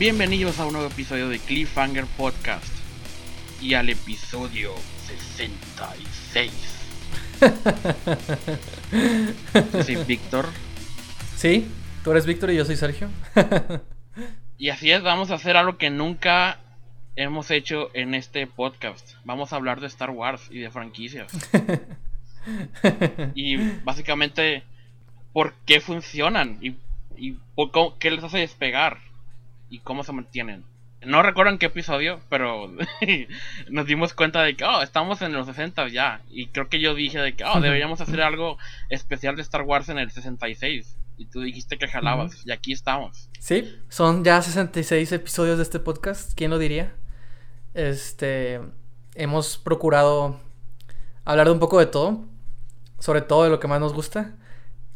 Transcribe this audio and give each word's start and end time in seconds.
Bienvenidos 0.00 0.58
a 0.58 0.66
un 0.66 0.72
nuevo 0.72 0.88
episodio 0.88 1.28
de 1.28 1.38
Cliffhanger 1.38 2.06
Podcast 2.16 2.66
y 3.60 3.74
al 3.74 3.88
episodio 3.90 4.72
66. 5.06 6.50
Yo 9.74 9.82
soy 9.84 9.96
Víctor 10.06 10.46
Sí, 11.36 11.68
tú 12.02 12.10
eres 12.12 12.24
Víctor 12.26 12.50
y 12.50 12.56
yo 12.56 12.64
soy 12.64 12.76
Sergio. 12.76 13.08
y 14.58 14.70
así 14.70 14.90
es, 14.90 15.02
vamos 15.02 15.30
a 15.30 15.34
hacer 15.34 15.56
algo 15.56 15.76
que 15.78 15.90
nunca 15.90 16.58
hemos 17.16 17.50
hecho 17.50 17.90
en 17.94 18.14
este 18.14 18.46
podcast. 18.46 19.14
Vamos 19.24 19.52
a 19.52 19.56
hablar 19.56 19.80
de 19.80 19.86
Star 19.86 20.10
Wars 20.10 20.42
y 20.50 20.58
de 20.60 20.70
franquicias. 20.70 21.30
y 23.34 23.56
básicamente 23.84 24.62
por 25.34 25.52
qué 25.66 25.80
funcionan 25.80 26.58
y, 26.62 26.74
y 27.16 27.32
por 27.54 27.70
cómo- 27.70 27.98
qué 27.98 28.10
les 28.10 28.24
hace 28.24 28.38
despegar 28.38 28.98
y 29.70 29.78
cómo 29.78 30.04
se 30.04 30.12
mantienen. 30.12 30.64
No 31.02 31.22
recuerdo 31.22 31.50
en 31.50 31.58
qué 31.58 31.66
episodio, 31.66 32.20
pero 32.28 32.70
nos 33.70 33.86
dimos 33.86 34.12
cuenta 34.12 34.42
de 34.42 34.54
que 34.54 34.64
oh, 34.64 34.82
estamos 34.82 35.22
en 35.22 35.32
los 35.32 35.46
60 35.46 35.88
ya. 35.88 36.20
Y 36.30 36.48
creo 36.48 36.68
que 36.68 36.80
yo 36.80 36.94
dije 36.94 37.18
de 37.18 37.32
que 37.32 37.44
oh, 37.44 37.60
deberíamos 37.60 38.02
hacer 38.02 38.20
algo 38.20 38.58
especial 38.90 39.34
de 39.36 39.42
Star 39.42 39.62
Wars 39.62 39.88
en 39.88 39.98
el 39.98 40.10
66. 40.10 40.96
Y 41.16 41.26
tú 41.26 41.40
dijiste 41.40 41.78
que 41.78 41.88
jalabas. 41.88 42.46
Y 42.46 42.52
aquí 42.52 42.72
estamos. 42.72 43.28
Sí, 43.38 43.78
son 43.88 44.24
ya 44.24 44.42
66 44.42 45.12
episodios 45.12 45.56
de 45.56 45.62
este 45.62 45.78
podcast, 45.78 46.32
¿quién 46.34 46.50
lo 46.50 46.58
diría? 46.58 46.94
Este, 47.72 48.60
hemos 49.14 49.56
procurado 49.56 50.38
hablar 51.24 51.46
de 51.46 51.52
un 51.52 51.60
poco 51.60 51.78
de 51.78 51.86
todo, 51.86 52.24
sobre 52.98 53.22
todo 53.22 53.44
de 53.44 53.50
lo 53.50 53.60
que 53.60 53.68
más 53.68 53.80
nos 53.80 53.94
gusta. 53.94 54.34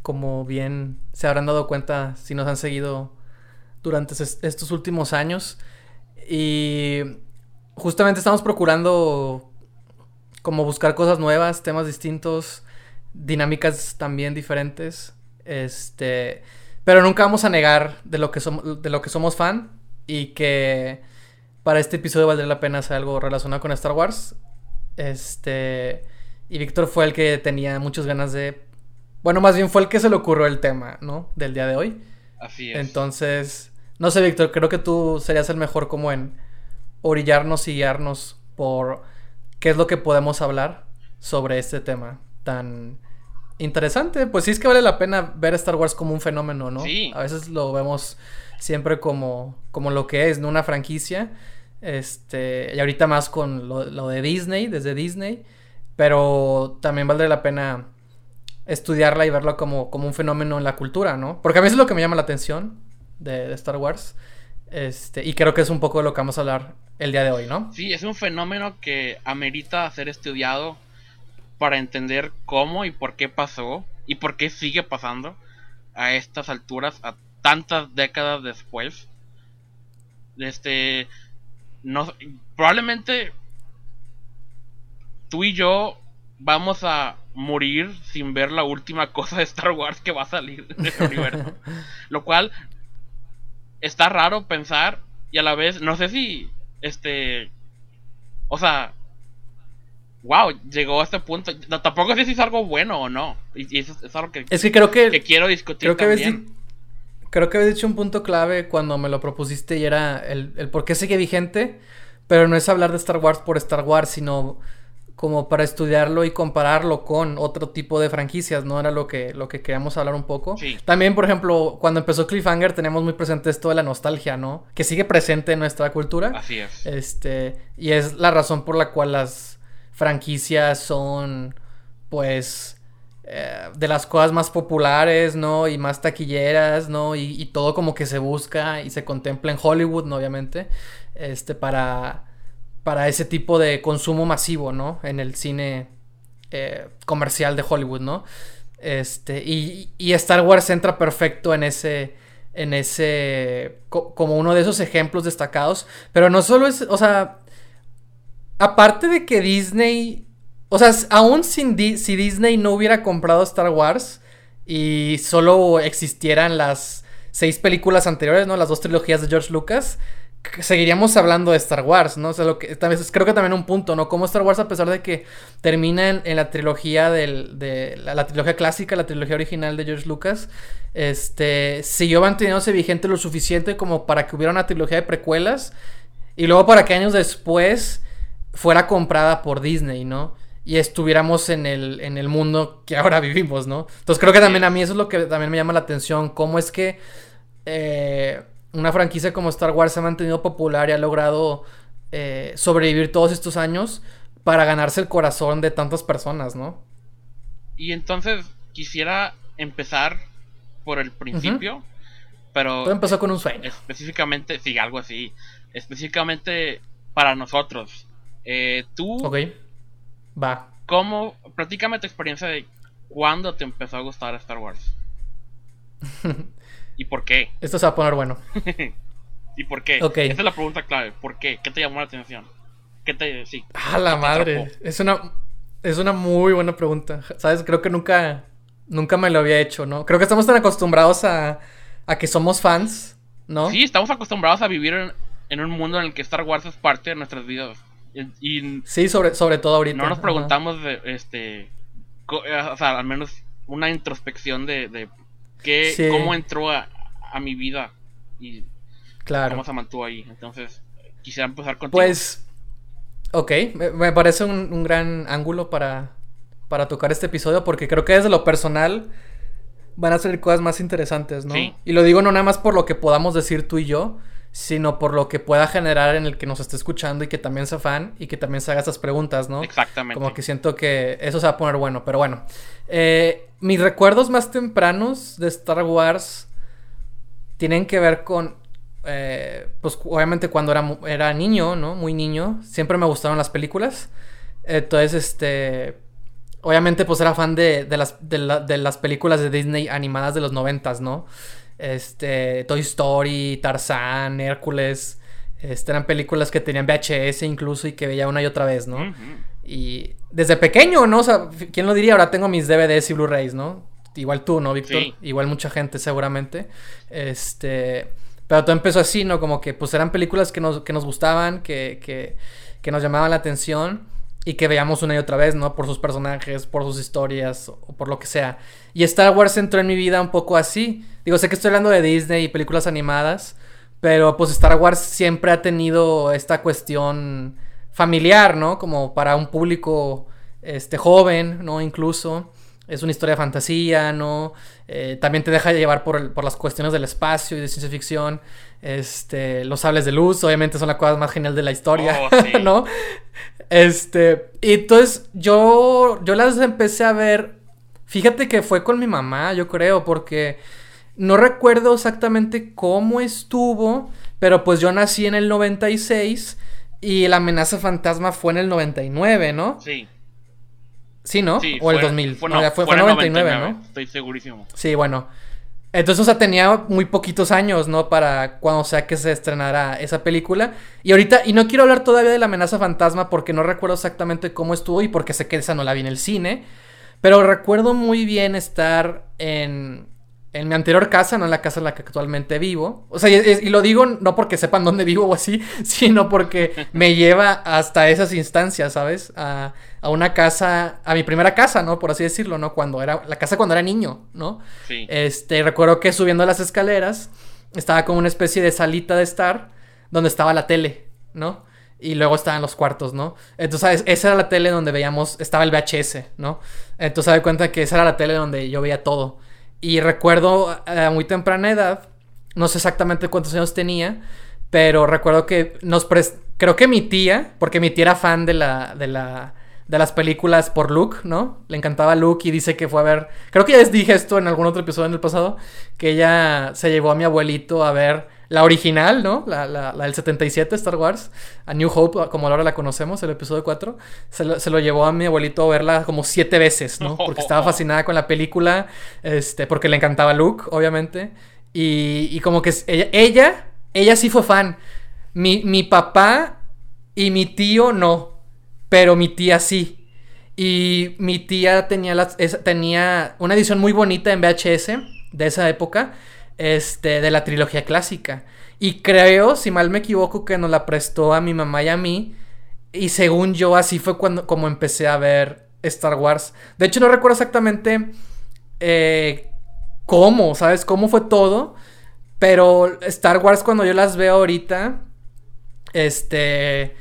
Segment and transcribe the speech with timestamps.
[0.03, 3.13] Como bien se habrán dado cuenta si nos han seguido
[3.85, 5.59] durante es- estos últimos años.
[6.29, 7.03] Y
[7.77, 9.53] justamente estamos procurando
[10.43, 12.65] como buscar cosas nuevas, temas distintos,
[13.15, 15.15] dinámicas también diferentes.
[15.45, 16.43] Este,
[16.85, 19.73] pero nunca vamos a negar de lo que somos de lo que somos fan
[20.07, 21.03] y que
[21.63, 24.37] para este episodio valdría la pena hacer algo relacionado con Star Wars.
[24.97, 26.03] Este,
[26.49, 28.63] y Víctor fue el que tenía muchas ganas de
[29.23, 31.31] bueno, más bien fue el que se le ocurrió el tema, ¿no?
[31.37, 32.03] Del día de hoy.
[32.39, 32.79] Así es.
[32.79, 36.35] Entonces, no sé, Víctor, creo que tú serías el mejor como en
[37.03, 39.03] orillarnos y guiarnos por
[39.61, 40.85] qué es lo que podemos hablar
[41.21, 42.99] sobre este tema tan
[43.59, 44.27] interesante.
[44.27, 46.81] Pues sí es que vale la pena ver Star Wars como un fenómeno, ¿no?
[46.81, 47.13] Sí.
[47.15, 48.17] A veces lo vemos
[48.59, 50.49] siempre como, como lo que es, ¿no?
[50.49, 51.33] Una franquicia.
[51.81, 55.45] Este, y ahorita más con lo, lo de Disney, desde Disney.
[55.97, 57.89] Pero también valdría la pena
[58.67, 61.41] estudiarla y verla como, como un fenómeno en la cultura, ¿no?
[61.43, 62.84] Porque a mí eso es lo que me llama la atención
[63.19, 64.17] de, de Star Wars.
[64.71, 67.25] Este, y creo que es un poco de lo que vamos a hablar el día
[67.25, 67.73] de hoy, ¿no?
[67.73, 70.77] Sí, es un fenómeno que amerita ser estudiado
[71.59, 75.37] para entender cómo y por qué pasó y por qué sigue pasando
[75.95, 79.09] a estas alturas, a tantas décadas después.
[80.39, 81.09] Este,
[81.83, 82.13] no,
[82.57, 83.33] probablemente
[85.29, 86.01] tú y yo
[86.39, 90.67] vamos a morir sin ver la última cosa de Star Wars que va a salir
[90.67, 91.55] de este universo.
[92.09, 92.53] Lo cual
[93.87, 95.01] está raro pensar
[95.31, 96.51] y a la vez no sé si
[96.81, 97.51] este
[98.49, 98.93] o sea
[100.23, 101.53] wow llegó a este punto.
[101.69, 103.37] No, tampoco sé si es algo bueno o no.
[103.55, 106.07] Y, y eso es algo que, Es que creo que, que quiero discutir creo que
[106.07, 106.57] también.
[107.31, 110.71] creo que habías dicho un punto clave cuando me lo propusiste y era el, el
[110.71, 111.81] por qué sigue vigente,
[112.27, 114.61] pero no es hablar de Star Wars por Star Wars, sino
[115.25, 118.79] como para estudiarlo y compararlo con otro tipo de franquicias, ¿no?
[118.79, 120.59] Era lo que, lo que queríamos hablar un poco.
[120.59, 120.77] Sí.
[120.85, 124.67] También, por ejemplo, cuando empezó Cliffhanger tenemos muy presente esto de la nostalgia, ¿no?
[124.75, 126.31] Que sigue presente en nuestra cultura.
[126.37, 129.59] así es Este, y es la razón por la cual las
[129.93, 131.55] franquicias son,
[132.11, 132.77] pues,
[133.23, 135.69] eh, de las cosas más populares, ¿no?
[135.69, 137.15] Y más taquilleras, ¿no?
[137.15, 140.17] Y, y todo como que se busca y se contempla en Hollywood, ¿no?
[140.17, 140.69] Obviamente,
[141.15, 142.25] este, para,
[142.85, 145.01] para ese tipo de consumo masivo, ¿no?
[145.03, 145.89] En el cine
[146.53, 148.25] eh, comercial de Hollywood, ¿no?
[148.79, 152.15] Este, y, y Star Wars entra perfecto en ese,
[152.53, 157.39] en ese, co- como uno de esos ejemplos destacados, pero no solo es, o sea,
[158.59, 160.27] aparte de que Disney,
[160.69, 164.21] o sea, aún sin Di- si Disney no hubiera comprado Star Wars
[164.67, 168.57] y solo existieran las seis películas anteriores, ¿no?
[168.57, 169.99] Las dos trilogías de George Lucas,
[170.61, 172.31] seguiríamos hablando de Star Wars, ¿no?
[172.31, 174.09] O sea, lo que creo que también un punto, ¿no?
[174.09, 175.25] Como Star Wars, a pesar de que
[175.61, 179.85] termina en, en la trilogía del, de la, la trilogía clásica, la trilogía original de
[179.85, 180.49] George Lucas,
[180.93, 185.73] este, siguió manteniéndose vigente lo suficiente como para que hubiera una trilogía de precuelas
[186.37, 188.03] y luego para que años después
[188.53, 190.35] fuera comprada por Disney, ¿no?
[190.65, 193.87] Y estuviéramos en el, en el mundo que ahora vivimos, ¿no?
[193.99, 196.29] Entonces creo que también a mí eso es lo que también me llama la atención,
[196.29, 196.99] cómo es que
[197.67, 198.43] eh,
[198.75, 201.65] una franquicia como Star Wars se ha mantenido popular y ha logrado
[202.13, 204.03] eh, sobrevivir todos estos años
[204.45, 206.83] para ganarse el corazón de tantas personas, ¿no?
[207.77, 210.19] y entonces quisiera empezar
[210.85, 211.83] por el principio
[212.53, 213.65] pero Todo empezó con un sueño.
[213.65, 215.33] específicamente sí algo así
[215.73, 216.81] específicamente
[217.15, 218.07] para nosotros
[218.45, 219.37] eh, tú Ok.
[220.41, 220.69] Va.
[220.87, 221.35] ¿Cómo?
[221.57, 222.67] Platícame tu experiencia de
[223.09, 224.95] cuándo te empezó a gustar Star Wars.
[226.97, 227.51] ¿Y por qué?
[227.61, 228.39] Esto se va a poner bueno.
[229.57, 230.03] ¿Y por qué?
[230.03, 230.19] Ok.
[230.19, 231.13] Esa es la pregunta clave.
[231.13, 231.59] ¿Por qué?
[231.63, 232.45] ¿Qué te llamó la atención?
[233.05, 233.47] ¿Qué te.?
[233.47, 233.65] Sí.
[233.75, 234.59] Ah, la ¿Qué te madre.
[234.63, 234.85] atrapó?
[234.85, 235.33] Es una,
[235.83, 237.23] es una muy buena pregunta.
[237.39, 237.63] ¿Sabes?
[237.63, 238.45] Creo que nunca,
[238.87, 240.05] nunca me lo había hecho, ¿no?
[240.07, 241.61] Creo que estamos tan acostumbrados a,
[242.07, 243.15] a que somos fans
[243.47, 243.71] ¿no?
[243.71, 244.95] Sí, estamos acostumbrados a vivir
[245.49, 247.79] en, un mundo en el que Star Wars es parte de nuestras vidas.
[248.41, 249.97] Y, sí, sobre, sobre todo ahorita.
[249.97, 251.71] No nos preguntamos de, este, eh,
[252.71, 255.09] o sea, al menos una introspección de, de
[255.65, 256.89] qué, cómo entró a,
[257.33, 257.93] a, mi vida
[258.39, 258.63] y
[259.25, 259.55] claro.
[259.55, 260.25] cómo se mantuvo ahí.
[260.29, 260.83] Entonces,
[261.23, 261.99] quisiera empezar contigo.
[261.99, 262.47] Pues,
[263.33, 266.13] ok, me, parece un, un, gran ángulo para,
[266.69, 269.11] para tocar este episodio porque creo que desde lo personal
[269.97, 271.55] van a ser cosas más interesantes, ¿no?
[271.57, 274.19] Y lo digo no nada más por lo que podamos decir tú y yo,
[274.55, 277.67] sino por lo que pueda generar en el que nos esté escuchando y que también
[277.67, 279.65] sea fan y que también se haga estas preguntas, ¿no?
[279.65, 280.15] Exactamente.
[280.15, 282.45] Como que siento que eso se va a poner bueno, pero bueno.
[282.87, 286.47] Eh, mis recuerdos más tempranos de Star Wars
[287.57, 288.55] tienen que ver con,
[289.03, 291.97] eh, pues obviamente cuando era, era niño, ¿no?
[291.97, 294.09] Muy niño, siempre me gustaron las películas.
[294.63, 295.99] Entonces, este,
[296.61, 301.01] obviamente pues era fan de, las, de, las películas de Disney animadas de los noventas,
[301.01, 301.27] ¿no?
[301.79, 305.19] Este, Toy Story, Tarzán, Hércules,
[305.59, 309.15] este, eran películas que tenían VHS incluso y que veía una y otra vez, ¿no?
[309.65, 311.21] Y desde pequeño, ¿no?
[311.21, 312.13] O sea, ¿quién lo diría?
[312.13, 313.87] Ahora tengo mis DVDs y Blu-rays, ¿no?
[314.15, 315.03] Igual tú, ¿no, Víctor?
[315.23, 316.69] Igual mucha gente seguramente.
[317.11, 318.09] Este,
[318.47, 319.41] pero todo empezó así, ¿no?
[319.41, 322.37] Como que pues eran películas que nos, que nos gustaban, que, que,
[322.83, 324.14] que nos llamaban la atención
[324.45, 325.75] y que veamos una y otra vez, ¿no?
[325.75, 328.59] Por sus personajes, por sus historias o por lo que sea.
[328.93, 331.05] Y Star Wars entró en mi vida un poco así.
[331.25, 333.57] Digo, sé que estoy hablando de Disney y películas animadas,
[334.01, 337.57] pero pues Star Wars siempre ha tenido esta cuestión
[337.91, 338.79] familiar, ¿no?
[338.79, 340.27] Como para un público
[340.61, 341.81] este joven, ¿no?
[341.81, 342.53] Incluso
[342.87, 344.53] es una historia de fantasía, ¿no?
[344.89, 348.43] Eh, también te deja llevar por, por, las cuestiones del espacio y de ciencia ficción.
[348.85, 352.59] Este, los sables de luz, obviamente son la cosa más genial de la historia, oh,
[352.63, 352.85] ¿no?
[353.71, 357.55] Este, y entonces yo, yo las empecé a ver.
[358.05, 360.59] Fíjate que fue con mi mamá, yo creo, porque
[361.17, 366.59] no recuerdo exactamente cómo estuvo, pero pues yo nací en el 96
[367.01, 369.81] y la amenaza fantasma fue en el 99, ¿no?
[369.81, 370.07] Sí.
[371.23, 371.59] Sí, ¿no?
[371.81, 372.37] o el 2000.
[372.37, 373.81] Fue, no, fue, 99, ¿no?
[373.87, 374.67] Estoy segurísimo.
[374.75, 375.27] Sí, bueno.
[375.95, 378.09] Entonces, o sea, tenía muy poquitos años, ¿no?
[378.09, 380.73] Para cuando sea que se estrenara esa película.
[381.05, 384.53] Y ahorita, y no quiero hablar todavía de la amenaza fantasma porque no recuerdo exactamente
[384.53, 386.65] cómo estuvo y porque sé que esa no la vi en el cine.
[387.21, 390.09] Pero recuerdo muy bien estar en,
[390.55, 393.07] en mi anterior casa, no en la casa en la que actualmente vivo.
[393.11, 397.17] O sea, y, lo digo no porque sepan dónde vivo o así, sino porque me
[397.17, 399.33] lleva hasta esas instancias, ¿sabes?
[399.37, 401.99] A, a, una casa, a mi primera casa, ¿no?
[401.99, 402.73] Por así decirlo, ¿no?
[402.73, 404.61] Cuando era, la casa cuando era niño, ¿no?
[404.87, 405.07] Sí.
[405.11, 407.31] Este, recuerdo que subiendo las escaleras
[407.75, 409.71] estaba como una especie de salita de estar
[410.13, 411.65] donde estaba la tele, ¿no?
[411.99, 413.35] Y luego estaban los cuartos, ¿no?
[413.59, 416.61] Entonces, esa era la tele donde veíamos, estaba el VHS, ¿no?
[416.99, 419.39] Entonces, se da cuenta que esa era la tele donde yo veía todo.
[419.81, 422.09] Y recuerdo a muy temprana edad,
[422.55, 424.23] no sé exactamente cuántos años tenía,
[424.71, 426.07] pero recuerdo que nos
[426.57, 429.55] creo que mi tía, porque mi tía era fan de la de la
[429.87, 431.59] de las películas por Luke, ¿no?
[431.69, 434.39] Le encantaba Luke y dice que fue a ver, creo que ya les dije esto
[434.39, 435.59] en algún otro episodio en el pasado,
[435.99, 439.43] que ella se llevó a mi abuelito a ver la original, ¿no?
[439.47, 441.31] La, la, la, del 77, Star Wars.
[441.67, 443.99] A New Hope, como ahora la conocemos, el episodio 4.
[444.31, 447.17] Se lo, se lo, llevó a mi abuelito a verla como siete veces, ¿no?
[447.27, 448.87] Porque estaba fascinada con la película.
[449.23, 451.33] Este, porque le encantaba Luke, obviamente.
[451.73, 454.77] Y, y como que ella, ella, ella sí fue fan.
[455.33, 456.61] Mi, mi papá
[457.17, 458.39] y mi tío no.
[458.89, 460.09] Pero mi tía sí.
[460.57, 464.93] Y mi tía tenía, las, tenía una edición muy bonita en VHS
[465.33, 466.15] de esa época
[466.59, 468.45] este, de la trilogía clásica.
[468.79, 471.97] Y creo, si mal me equivoco, que nos la prestó a mi mamá y a
[471.97, 472.37] mí.
[472.93, 476.55] Y según yo, así fue cuando como empecé a ver Star Wars.
[476.79, 478.11] De hecho, no recuerdo exactamente
[478.81, 479.51] eh,
[480.07, 480.85] cómo, ¿sabes?
[480.85, 481.75] Cómo fue todo.
[482.39, 485.01] Pero Star Wars, cuando yo las veo ahorita,
[485.93, 486.97] este.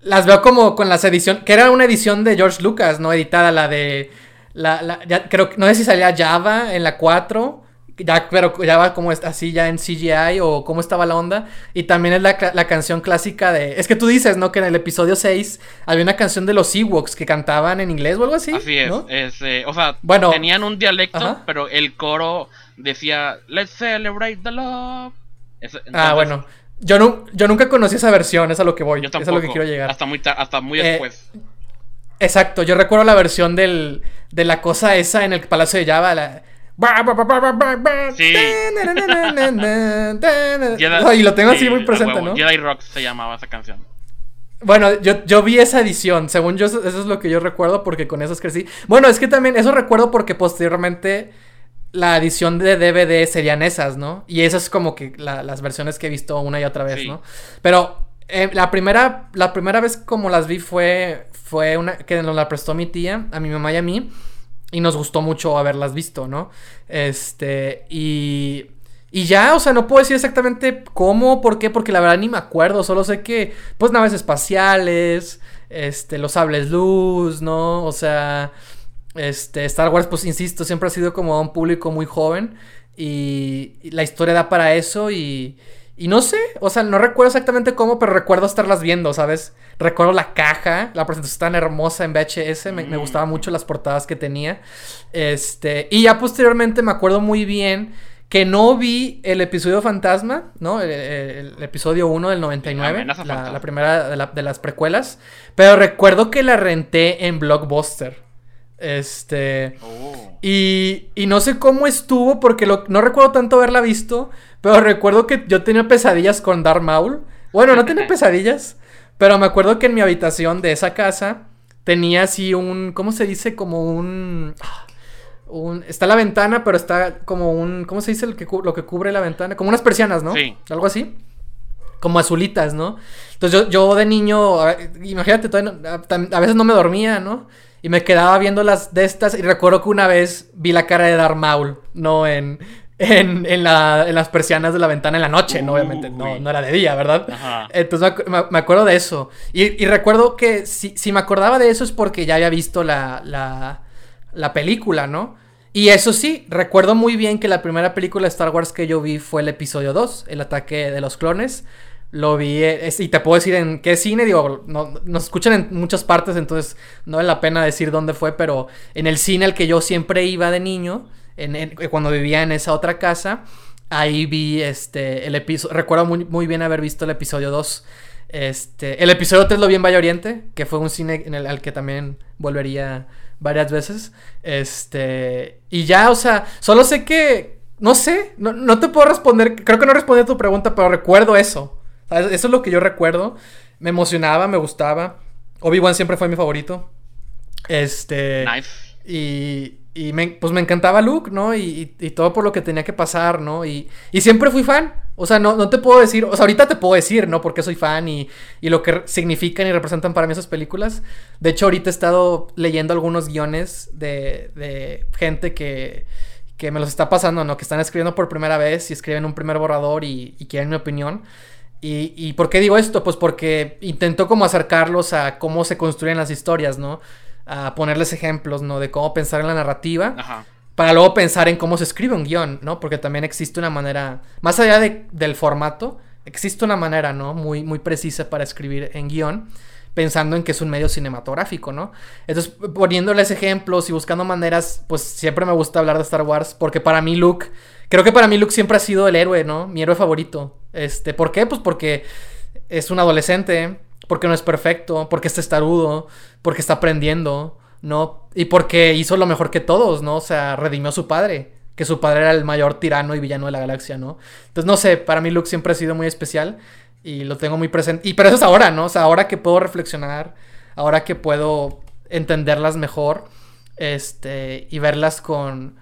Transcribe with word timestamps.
Las 0.00 0.26
veo 0.26 0.42
como 0.42 0.74
con 0.74 0.88
las 0.88 1.04
ediciones. 1.04 1.44
Que 1.44 1.54
era 1.54 1.70
una 1.70 1.84
edición 1.84 2.22
de 2.24 2.36
George 2.36 2.62
Lucas, 2.62 3.00
¿no? 3.00 3.12
Editada, 3.12 3.50
la 3.50 3.68
de. 3.68 4.10
La, 4.52 5.00
creo 5.30 5.50
no 5.56 5.66
sé 5.66 5.74
si 5.74 5.84
salía 5.84 6.14
Java 6.14 6.74
en 6.74 6.82
la 6.82 6.98
4 6.98 7.62
ya, 7.98 8.28
pero 8.30 8.62
ya 8.62 8.76
va 8.76 8.94
como 8.94 9.10
así 9.10 9.52
ya 9.52 9.68
en 9.68 9.76
CGI 9.76 10.40
o 10.40 10.64
cómo 10.64 10.80
estaba 10.80 11.06
la 11.06 11.16
onda. 11.16 11.48
Y 11.74 11.84
también 11.84 12.14
es 12.14 12.22
la, 12.22 12.36
la, 12.54 12.66
canción 12.66 13.00
clásica 13.00 13.52
de... 13.52 13.78
Es 13.78 13.88
que 13.88 13.96
tú 13.96 14.06
dices, 14.06 14.36
¿no? 14.36 14.52
Que 14.52 14.60
en 14.60 14.66
el 14.66 14.74
episodio 14.74 15.16
6 15.16 15.60
había 15.86 16.02
una 16.02 16.16
canción 16.16 16.46
de 16.46 16.54
los 16.54 16.74
Ewoks 16.74 17.16
que 17.16 17.26
cantaban 17.26 17.80
en 17.80 17.90
inglés 17.90 18.16
o 18.16 18.24
algo 18.24 18.34
así. 18.34 18.52
Así 18.52 18.76
es. 18.76 19.40
Eh, 19.40 19.64
o 19.66 19.74
sea, 19.74 19.98
tenían 20.30 20.62
un 20.62 20.78
dialecto, 20.78 21.40
pero 21.46 21.68
el 21.68 21.94
coro 21.94 22.48
decía, 22.76 23.38
Let's 23.48 23.70
celebrate 23.70 24.38
the 24.42 24.50
love. 24.50 25.12
ah, 25.92 26.14
bueno. 26.14 26.44
Yo, 26.84 26.98
no, 26.98 27.26
yo 27.32 27.46
nunca 27.46 27.68
conocí 27.68 27.94
esa 27.94 28.10
versión, 28.10 28.50
es 28.50 28.58
a 28.58 28.64
lo 28.64 28.74
que 28.74 28.82
voy. 28.82 29.04
es 29.06 29.28
a 29.28 29.30
lo 29.30 29.40
que 29.40 29.48
quiero 29.48 29.64
llegar. 29.64 29.88
Hasta 29.88 30.04
muy, 30.04 30.20
hasta 30.24 30.60
muy 30.60 30.80
eh, 30.80 30.82
después. 30.82 31.30
Exacto, 32.18 32.62
yo 32.62 32.74
recuerdo 32.74 33.04
la 33.04 33.14
versión 33.14 33.54
del, 33.54 34.02
de 34.30 34.44
la 34.44 34.60
cosa 34.60 34.96
esa 34.96 35.24
en 35.24 35.32
el 35.32 35.40
Palacio 35.40 35.78
de 35.78 35.86
Java, 35.86 36.14
la... 36.14 36.42
Sí. 38.16 38.34
y 41.14 41.22
lo 41.22 41.34
tengo 41.34 41.52
así 41.52 41.68
muy 41.68 41.84
presente, 41.84 42.20
¿no? 42.22 42.34
Jedi 42.34 42.56
Rock 42.56 42.80
se 42.80 43.02
llamaba 43.02 43.36
esa 43.36 43.46
canción. 43.46 43.78
Bueno, 44.64 45.00
yo, 45.00 45.24
yo 45.24 45.42
vi 45.42 45.58
esa 45.58 45.80
edición. 45.80 46.28
Según 46.28 46.56
yo, 46.56 46.66
eso 46.66 46.86
es 46.86 47.06
lo 47.06 47.18
que 47.18 47.28
yo 47.28 47.40
recuerdo 47.40 47.82
porque 47.82 48.06
con 48.06 48.22
esas 48.22 48.40
crecí. 48.40 48.66
Bueno, 48.86 49.08
es 49.08 49.18
que 49.18 49.28
también 49.28 49.56
eso 49.56 49.72
recuerdo 49.72 50.10
porque 50.10 50.34
posteriormente 50.34 51.32
la 51.92 52.16
edición 52.16 52.58
de 52.58 52.76
DVD 52.76 53.26
serían 53.26 53.62
esas, 53.62 53.96
¿no? 53.96 54.24
Y 54.26 54.42
esas 54.42 54.64
es 54.64 54.70
como 54.70 54.94
que 54.94 55.12
las 55.18 55.60
versiones 55.60 55.98
que 55.98 56.06
he 56.06 56.10
visto 56.10 56.40
una 56.40 56.60
y 56.60 56.64
otra 56.64 56.84
vez, 56.84 57.04
¿no? 57.06 57.22
Pero 57.60 58.08
eh, 58.28 58.48
la 58.52 58.70
primera 58.70 59.28
la 59.34 59.52
primera 59.52 59.80
vez 59.80 59.96
como 59.96 60.30
las 60.30 60.46
vi 60.46 60.58
fue 60.58 61.26
fue 61.32 61.76
una 61.76 61.98
que 61.98 62.22
nos 62.22 62.34
la 62.34 62.48
prestó 62.48 62.72
mi 62.72 62.86
tía, 62.86 63.26
a 63.30 63.40
mi 63.40 63.50
mamá 63.50 63.72
y 63.72 63.76
a 63.76 63.82
mí 63.82 64.10
y 64.72 64.80
nos 64.80 64.96
gustó 64.96 65.22
mucho 65.22 65.56
haberlas 65.56 65.94
visto, 65.94 66.26
¿no? 66.26 66.50
Este 66.88 67.86
y 67.88 68.66
y 69.14 69.24
ya, 69.24 69.54
o 69.54 69.60
sea, 69.60 69.74
no 69.74 69.86
puedo 69.86 70.00
decir 70.00 70.16
exactamente 70.16 70.84
cómo, 70.94 71.42
por 71.42 71.58
qué, 71.58 71.68
porque 71.68 71.92
la 71.92 72.00
verdad 72.00 72.16
ni 72.18 72.30
me 72.30 72.38
acuerdo, 72.38 72.82
solo 72.82 73.04
sé 73.04 73.22
que 73.22 73.54
pues 73.76 73.92
naves 73.92 74.14
espaciales, 74.14 75.40
este 75.68 76.16
los 76.18 76.32
sables 76.32 76.70
luz, 76.70 77.42
¿no? 77.42 77.84
O 77.84 77.92
sea, 77.92 78.52
este, 79.14 79.64
Star 79.66 79.90
Wars, 79.90 80.06
pues 80.06 80.24
insisto, 80.24 80.64
siempre 80.64 80.86
ha 80.86 80.90
sido 80.90 81.12
como 81.12 81.40
un 81.40 81.52
público 81.52 81.90
muy 81.90 82.06
joven. 82.06 82.56
Y, 82.96 83.78
la 83.90 84.02
historia 84.02 84.34
da 84.34 84.48
para 84.48 84.74
eso 84.74 85.10
y, 85.10 85.58
y 86.02 86.08
no 86.08 86.20
sé, 86.20 86.36
o 86.58 86.68
sea, 86.68 86.82
no 86.82 86.98
recuerdo 86.98 87.28
exactamente 87.28 87.76
cómo, 87.76 88.00
pero 88.00 88.12
recuerdo 88.12 88.44
estarlas 88.44 88.82
viendo, 88.82 89.14
¿sabes? 89.14 89.54
Recuerdo 89.78 90.12
la 90.12 90.34
caja, 90.34 90.90
la 90.94 91.06
presentación 91.06 91.38
tan 91.38 91.54
hermosa 91.54 92.04
en 92.04 92.12
VHS, 92.12 92.72
me, 92.72 92.84
me 92.86 92.96
gustaban 92.96 93.28
mucho 93.28 93.52
las 93.52 93.64
portadas 93.64 94.04
que 94.04 94.16
tenía. 94.16 94.62
Este, 95.12 95.86
y 95.92 96.02
ya 96.02 96.18
posteriormente 96.18 96.82
me 96.82 96.90
acuerdo 96.90 97.20
muy 97.20 97.44
bien 97.44 97.94
que 98.28 98.44
no 98.44 98.76
vi 98.76 99.20
el 99.22 99.40
episodio 99.42 99.80
Fantasma, 99.80 100.50
¿no? 100.58 100.80
El, 100.80 101.62
episodio 101.62 102.08
1 102.08 102.30
del 102.30 102.40
99, 102.40 103.04
la, 103.04 103.52
la, 103.52 103.60
primera 103.60 104.08
de, 104.08 104.28
de 104.34 104.42
las 104.42 104.58
precuelas, 104.58 105.20
pero 105.54 105.76
recuerdo 105.76 106.32
que 106.32 106.42
la 106.42 106.56
renté 106.56 107.28
en 107.28 107.38
Blockbuster. 107.38 108.22
Este. 108.82 109.76
Oh. 109.80 110.38
Y, 110.42 111.10
y 111.14 111.26
no 111.26 111.40
sé 111.40 111.60
cómo 111.60 111.86
estuvo, 111.86 112.40
porque 112.40 112.66
no 112.66 113.00
recuerdo 113.00 113.30
tanto 113.30 113.56
haberla 113.56 113.80
visto. 113.80 114.30
Pero 114.62 114.80
recuerdo 114.80 115.26
que 115.26 115.44
yo 115.48 115.62
tenía 115.62 115.86
pesadillas 115.88 116.40
con 116.40 116.62
Darth 116.62 116.82
Maul. 116.82 117.22
Bueno, 117.52 117.76
no 117.76 117.84
tenía 117.84 118.06
pesadillas. 118.08 118.76
Pero 119.18 119.38
me 119.38 119.46
acuerdo 119.46 119.78
que 119.78 119.86
en 119.86 119.94
mi 119.94 120.00
habitación 120.00 120.62
de 120.62 120.72
esa 120.72 120.94
casa 120.94 121.48
tenía 121.84 122.22
así 122.22 122.54
un. 122.54 122.92
¿Cómo 122.92 123.12
se 123.12 123.26
dice? 123.26 123.54
Como 123.54 123.84
un. 123.84 124.54
Un, 125.46 125.84
está 125.86 126.06
la 126.06 126.16
ventana, 126.16 126.64
pero 126.64 126.76
está 126.76 127.18
como 127.18 127.52
un. 127.52 127.84
¿Cómo 127.84 128.00
se 128.00 128.12
dice 128.12 128.24
el 128.24 128.36
que, 128.36 128.46
lo 128.62 128.72
que 128.72 128.84
cubre 128.84 129.12
la 129.12 129.20
ventana? 129.20 129.56
Como 129.56 129.68
unas 129.68 129.82
persianas, 129.82 130.22
¿no? 130.22 130.32
Sí. 130.32 130.56
Algo 130.70 130.86
así. 130.86 131.16
Como 132.00 132.18
azulitas, 132.18 132.72
¿no? 132.72 132.96
Entonces 133.34 133.60
yo, 133.60 133.68
yo 133.68 133.94
de 133.94 134.06
niño. 134.06 134.58
Imagínate, 135.02 135.50
a 135.56 136.40
veces 136.40 136.54
no 136.54 136.64
me 136.64 136.72
dormía, 136.72 137.20
¿no? 137.20 137.48
Y 137.82 137.88
me 137.88 138.04
quedaba 138.04 138.38
viendo 138.38 138.62
las 138.62 138.94
de 138.94 139.04
estas 139.04 139.36
y 139.36 139.42
recuerdo 139.42 139.82
que 139.82 139.88
una 139.88 140.06
vez 140.06 140.50
vi 140.54 140.72
la 140.72 140.86
cara 140.86 141.06
de 141.06 141.16
Darth 141.16 141.36
Maul, 141.36 141.80
¿no? 141.94 142.28
En, 142.28 142.60
en, 142.98 143.46
en, 143.46 143.64
la, 143.64 144.04
en 144.08 144.14
las 144.14 144.28
persianas 144.28 144.72
de 144.72 144.78
la 144.78 144.86
ventana 144.86 145.16
en 145.16 145.22
la 145.22 145.28
noche, 145.28 145.62
¿no? 145.62 145.74
Obviamente, 145.74 146.10
no, 146.10 146.38
no 146.38 146.50
era 146.50 146.62
de 146.62 146.72
día, 146.72 146.94
¿verdad? 146.94 147.68
Entonces 147.72 148.12
me, 148.26 148.58
acuerdo 148.58 148.84
de 148.84 148.96
eso. 148.96 149.30
Y, 149.52 149.82
y 149.82 149.86
recuerdo 149.86 150.36
que 150.36 150.66
si, 150.66 150.94
si, 150.96 151.12
me 151.12 151.20
acordaba 151.20 151.58
de 151.58 151.70
eso 151.70 151.84
es 151.84 151.92
porque 151.92 152.26
ya 152.26 152.36
había 152.36 152.50
visto 152.50 152.84
la, 152.84 153.22
la, 153.24 153.82
la 154.32 154.52
película, 154.52 155.06
¿no? 155.06 155.36
Y 155.74 155.88
eso 155.88 156.12
sí, 156.12 156.44
recuerdo 156.48 156.94
muy 156.94 157.16
bien 157.16 157.38
que 157.38 157.48
la 157.48 157.62
primera 157.62 157.94
película 157.94 158.24
de 158.24 158.28
Star 158.28 158.50
Wars 158.50 158.72
que 158.72 158.86
yo 158.86 159.00
vi 159.00 159.18
fue 159.18 159.40
el 159.40 159.48
episodio 159.48 159.94
2, 159.94 160.26
el 160.28 160.40
ataque 160.42 160.90
de 160.90 161.00
los 161.00 161.16
clones. 161.16 161.64
Lo 162.10 162.36
vi, 162.36 162.62
eh, 162.62 162.90
y 162.98 163.08
te 163.08 163.20
puedo 163.20 163.36
decir 163.36 163.54
en 163.54 163.80
qué 163.80 163.96
cine, 163.96 164.26
digo, 164.26 164.64
no, 164.66 165.00
nos 165.06 165.24
escuchan 165.24 165.54
en 165.54 165.68
muchas 165.70 166.04
partes, 166.04 166.36
entonces 166.36 166.76
no 167.06 167.16
vale 167.16 167.26
la 167.26 167.40
pena 167.40 167.64
decir 167.64 167.90
dónde 167.90 168.12
fue, 168.12 168.36
pero 168.36 168.68
en 168.92 169.06
el 169.06 169.16
cine 169.16 169.46
al 169.46 169.54
que 169.54 169.66
yo 169.66 169.80
siempre 169.80 170.24
iba 170.24 170.50
de 170.50 170.60
niño, 170.60 171.08
en, 171.36 171.74
cuando 171.90 172.10
vivía 172.10 172.42
en 172.42 172.52
esa 172.52 172.72
otra 172.72 172.98
casa, 172.98 173.44
ahí 173.90 174.26
vi 174.26 174.62
este, 174.62 175.26
el 175.26 175.34
episodio, 175.34 175.74
recuerdo 175.74 176.04
muy, 176.04 176.24
muy, 176.24 176.46
bien 176.46 176.62
haber 176.62 176.80
visto 176.80 177.04
el 177.04 177.10
episodio 177.10 177.50
2. 177.50 177.84
Este, 178.28 179.02
el 179.02 179.10
episodio 179.10 179.46
3 179.46 179.60
lo 179.60 179.66
vi 179.66 179.74
en 179.74 179.82
Valle 179.82 179.96
Oriente, 179.96 180.44
que 180.54 180.66
fue 180.66 180.78
un 180.78 180.90
cine 180.90 181.22
en 181.26 181.34
el 181.34 181.46
al 181.46 181.60
que 181.60 181.72
también 181.72 182.18
volvería 182.38 183.06
varias 183.40 183.70
veces. 183.70 184.12
Este, 184.42 185.60
y 185.68 185.84
ya, 185.84 186.10
o 186.10 186.14
sea, 186.14 186.46
solo 186.60 186.84
sé 186.84 187.04
que, 187.04 187.58
no 187.78 187.94
sé, 187.94 188.32
no, 188.38 188.52
no 188.52 188.78
te 188.80 188.88
puedo 188.88 189.08
responder, 189.08 189.56
creo 189.64 189.78
que 189.78 189.86
no 189.86 189.92
respondí 189.92 190.22
a 190.22 190.26
tu 190.26 190.38
pregunta, 190.38 190.74
pero 190.74 190.88
recuerdo 190.88 191.36
eso. 191.36 191.78
Eso 192.10 192.46
es 192.46 192.50
lo 192.50 192.62
que 192.62 192.70
yo 192.70 192.80
recuerdo. 192.80 193.36
Me 193.78 193.90
emocionaba, 193.90 194.46
me 194.46 194.56
gustaba. 194.56 195.18
Obi-Wan 195.60 195.94
siempre 195.94 196.16
fue 196.16 196.28
mi 196.28 196.36
favorito. 196.36 196.90
Este. 197.68 198.44
Nice. 198.44 198.70
Y, 199.04 199.78
y 199.94 200.12
me, 200.12 200.28
pues 200.28 200.52
me 200.52 200.60
encantaba 200.60 201.02
Luke, 201.02 201.30
¿no? 201.30 201.54
Y, 201.54 201.94
y, 201.98 202.10
todo 202.10 202.32
por 202.32 202.44
lo 202.44 202.52
que 202.52 202.62
tenía 202.62 202.82
que 202.82 202.94
pasar, 202.94 203.40
¿no? 203.40 203.64
Y, 203.64 203.88
y 204.10 204.20
siempre 204.22 204.50
fui 204.50 204.62
fan. 204.62 204.94
O 205.16 205.26
sea, 205.26 205.38
no, 205.38 205.54
no, 205.56 205.68
te 205.68 205.76
puedo 205.76 206.00
decir, 206.00 206.24
o 206.24 206.34
sea, 206.34 206.44
ahorita 206.44 206.66
te 206.66 206.76
puedo 206.76 206.94
decir, 206.94 207.28
¿no? 207.28 207.42
Porque 207.42 207.62
soy 207.62 207.74
fan 207.74 208.08
y, 208.08 208.28
y, 208.62 208.70
lo 208.70 208.82
que 208.82 209.02
significan 209.04 209.66
y 209.66 209.72
representan 209.72 210.14
para 210.14 210.26
mí 210.26 210.32
esas 210.32 210.46
películas. 210.46 211.02
De 211.40 211.50
hecho, 211.50 211.66
ahorita 211.66 211.90
he 211.90 211.92
estado 211.92 212.48
leyendo 212.56 212.94
algunos 212.94 213.28
guiones 213.28 213.90
de, 213.92 214.50
de 214.54 215.06
gente 215.14 215.52
que, 215.52 216.06
que 216.56 216.70
me 216.70 216.80
los 216.80 216.88
está 216.88 217.10
pasando, 217.10 217.44
¿no? 217.44 217.58
Que 217.58 217.62
están 217.62 217.80
escribiendo 217.80 218.14
por 218.14 218.30
primera 218.30 218.56
vez 218.56 218.90
y 218.90 218.94
escriben 218.94 219.26
un 219.26 219.34
primer 219.34 219.58
borrador 219.58 220.04
y, 220.04 220.36
y 220.38 220.46
quieren 220.46 220.70
mi 220.70 220.76
opinión. 220.76 221.22
Y, 221.82 222.14
y, 222.16 222.32
por 222.32 222.48
qué 222.48 222.60
digo 222.60 222.78
esto? 222.78 223.04
Pues 223.04 223.16
porque 223.16 223.76
intento 223.82 224.28
como 224.28 224.44
acercarlos 224.46 225.12
a 225.12 225.38
cómo 225.38 225.64
se 225.64 225.76
construyen 225.76 226.16
las 226.16 226.30
historias, 226.30 226.78
¿no? 226.78 227.00
A 227.46 227.74
ponerles 227.74 228.12
ejemplos, 228.12 228.62
¿no? 228.62 228.80
De 228.80 228.90
cómo 228.90 229.14
pensar 229.14 229.40
en 229.40 229.46
la 229.46 229.54
narrativa. 229.54 230.14
Ajá. 230.16 230.46
Para 230.74 230.92
luego 230.92 231.12
pensar 231.12 231.48
en 231.48 231.56
cómo 231.56 231.76
se 231.76 231.84
escribe 231.84 232.14
un 232.14 232.24
guion, 232.24 232.58
¿no? 232.62 232.80
Porque 232.80 232.98
también 232.98 233.24
existe 233.24 233.60
una 233.60 233.70
manera, 233.70 234.22
más 234.40 234.58
allá 234.58 234.80
de, 234.80 235.06
del 235.12 235.34
formato, 235.34 235.98
existe 236.24 236.64
una 236.64 236.76
manera, 236.76 237.12
¿no? 237.12 237.34
Muy, 237.34 237.62
muy 237.62 237.78
precisa 237.78 238.30
para 238.30 238.42
escribir 238.42 238.90
en 238.94 239.08
guion, 239.08 239.48
pensando 239.92 240.34
en 240.34 240.42
que 240.42 240.52
es 240.52 240.62
un 240.62 240.70
medio 240.70 240.88
cinematográfico, 240.88 241.72
¿no? 241.72 241.92
Entonces, 242.26 242.54
poniéndoles 242.74 243.30
ejemplos 243.30 243.90
y 243.90 243.92
buscando 243.92 244.24
maneras, 244.24 244.82
pues 244.86 245.02
siempre 245.02 245.44
me 245.44 245.52
gusta 245.52 245.78
hablar 245.78 245.98
de 245.98 246.04
Star 246.04 246.22
Wars, 246.22 246.54
porque 246.54 246.80
para 246.80 247.02
mí 247.02 247.16
Luke 247.16 247.50
Creo 247.92 248.04
que 248.04 248.12
para 248.12 248.26
mí 248.26 248.38
Luke 248.38 248.54
siempre 248.54 248.78
ha 248.78 248.80
sido 248.80 249.06
el 249.06 249.16
héroe, 249.16 249.44
¿no? 249.44 249.68
Mi 249.68 249.82
héroe 249.82 249.94
favorito. 249.94 250.56
Este, 250.72 251.12
¿por 251.12 251.30
qué? 251.30 251.44
Pues 251.44 251.60
porque 251.60 252.04
es 252.70 252.90
un 252.90 252.98
adolescente, 252.98 253.80
porque 254.12 254.28
no 254.28 254.34
es 254.34 254.42
perfecto, 254.42 255.08
porque 255.08 255.26
está 255.26 255.40
estarudo, 255.40 256.06
porque 256.42 256.60
está 256.60 256.74
aprendiendo, 256.74 257.56
¿no? 257.80 258.28
Y 258.34 258.44
porque 258.44 258.92
hizo 258.92 259.16
lo 259.16 259.24
mejor 259.24 259.50
que 259.50 259.60
todos, 259.60 260.02
¿no? 260.02 260.16
O 260.16 260.20
sea, 260.20 260.54
redimió 260.54 260.90
a 260.90 260.92
su 260.92 261.08
padre, 261.08 261.54
que 261.76 261.86
su 261.86 261.98
padre 261.98 262.20
era 262.20 262.32
el 262.32 262.44
mayor 262.44 262.74
tirano 262.74 263.14
y 263.14 263.20
villano 263.20 263.46
de 263.46 263.52
la 263.52 263.60
galaxia, 263.60 263.96
¿no? 263.96 264.18
Entonces, 264.48 264.66
no 264.66 264.76
sé, 264.76 264.98
para 264.98 265.22
mí 265.22 265.30
Luke 265.30 265.48
siempre 265.48 265.72
ha 265.72 265.74
sido 265.74 265.94
muy 265.94 266.06
especial 266.06 266.58
y 267.02 267.24
lo 267.24 267.38
tengo 267.38 267.56
muy 267.56 267.68
presente. 267.68 268.06
Y 268.06 268.12
pero 268.12 268.28
eso 268.28 268.36
es 268.36 268.42
ahora, 268.42 268.70
¿no? 268.70 268.84
O 268.84 268.88
sea, 268.90 269.00
ahora 269.00 269.28
que 269.28 269.38
puedo 269.38 269.60
reflexionar, 269.60 270.34
ahora 270.76 271.04
que 271.04 271.14
puedo 271.14 271.80
entenderlas 272.10 272.76
mejor, 272.76 273.24
este, 273.78 274.68
y 274.70 274.78
verlas 274.78 275.22
con 275.22 275.76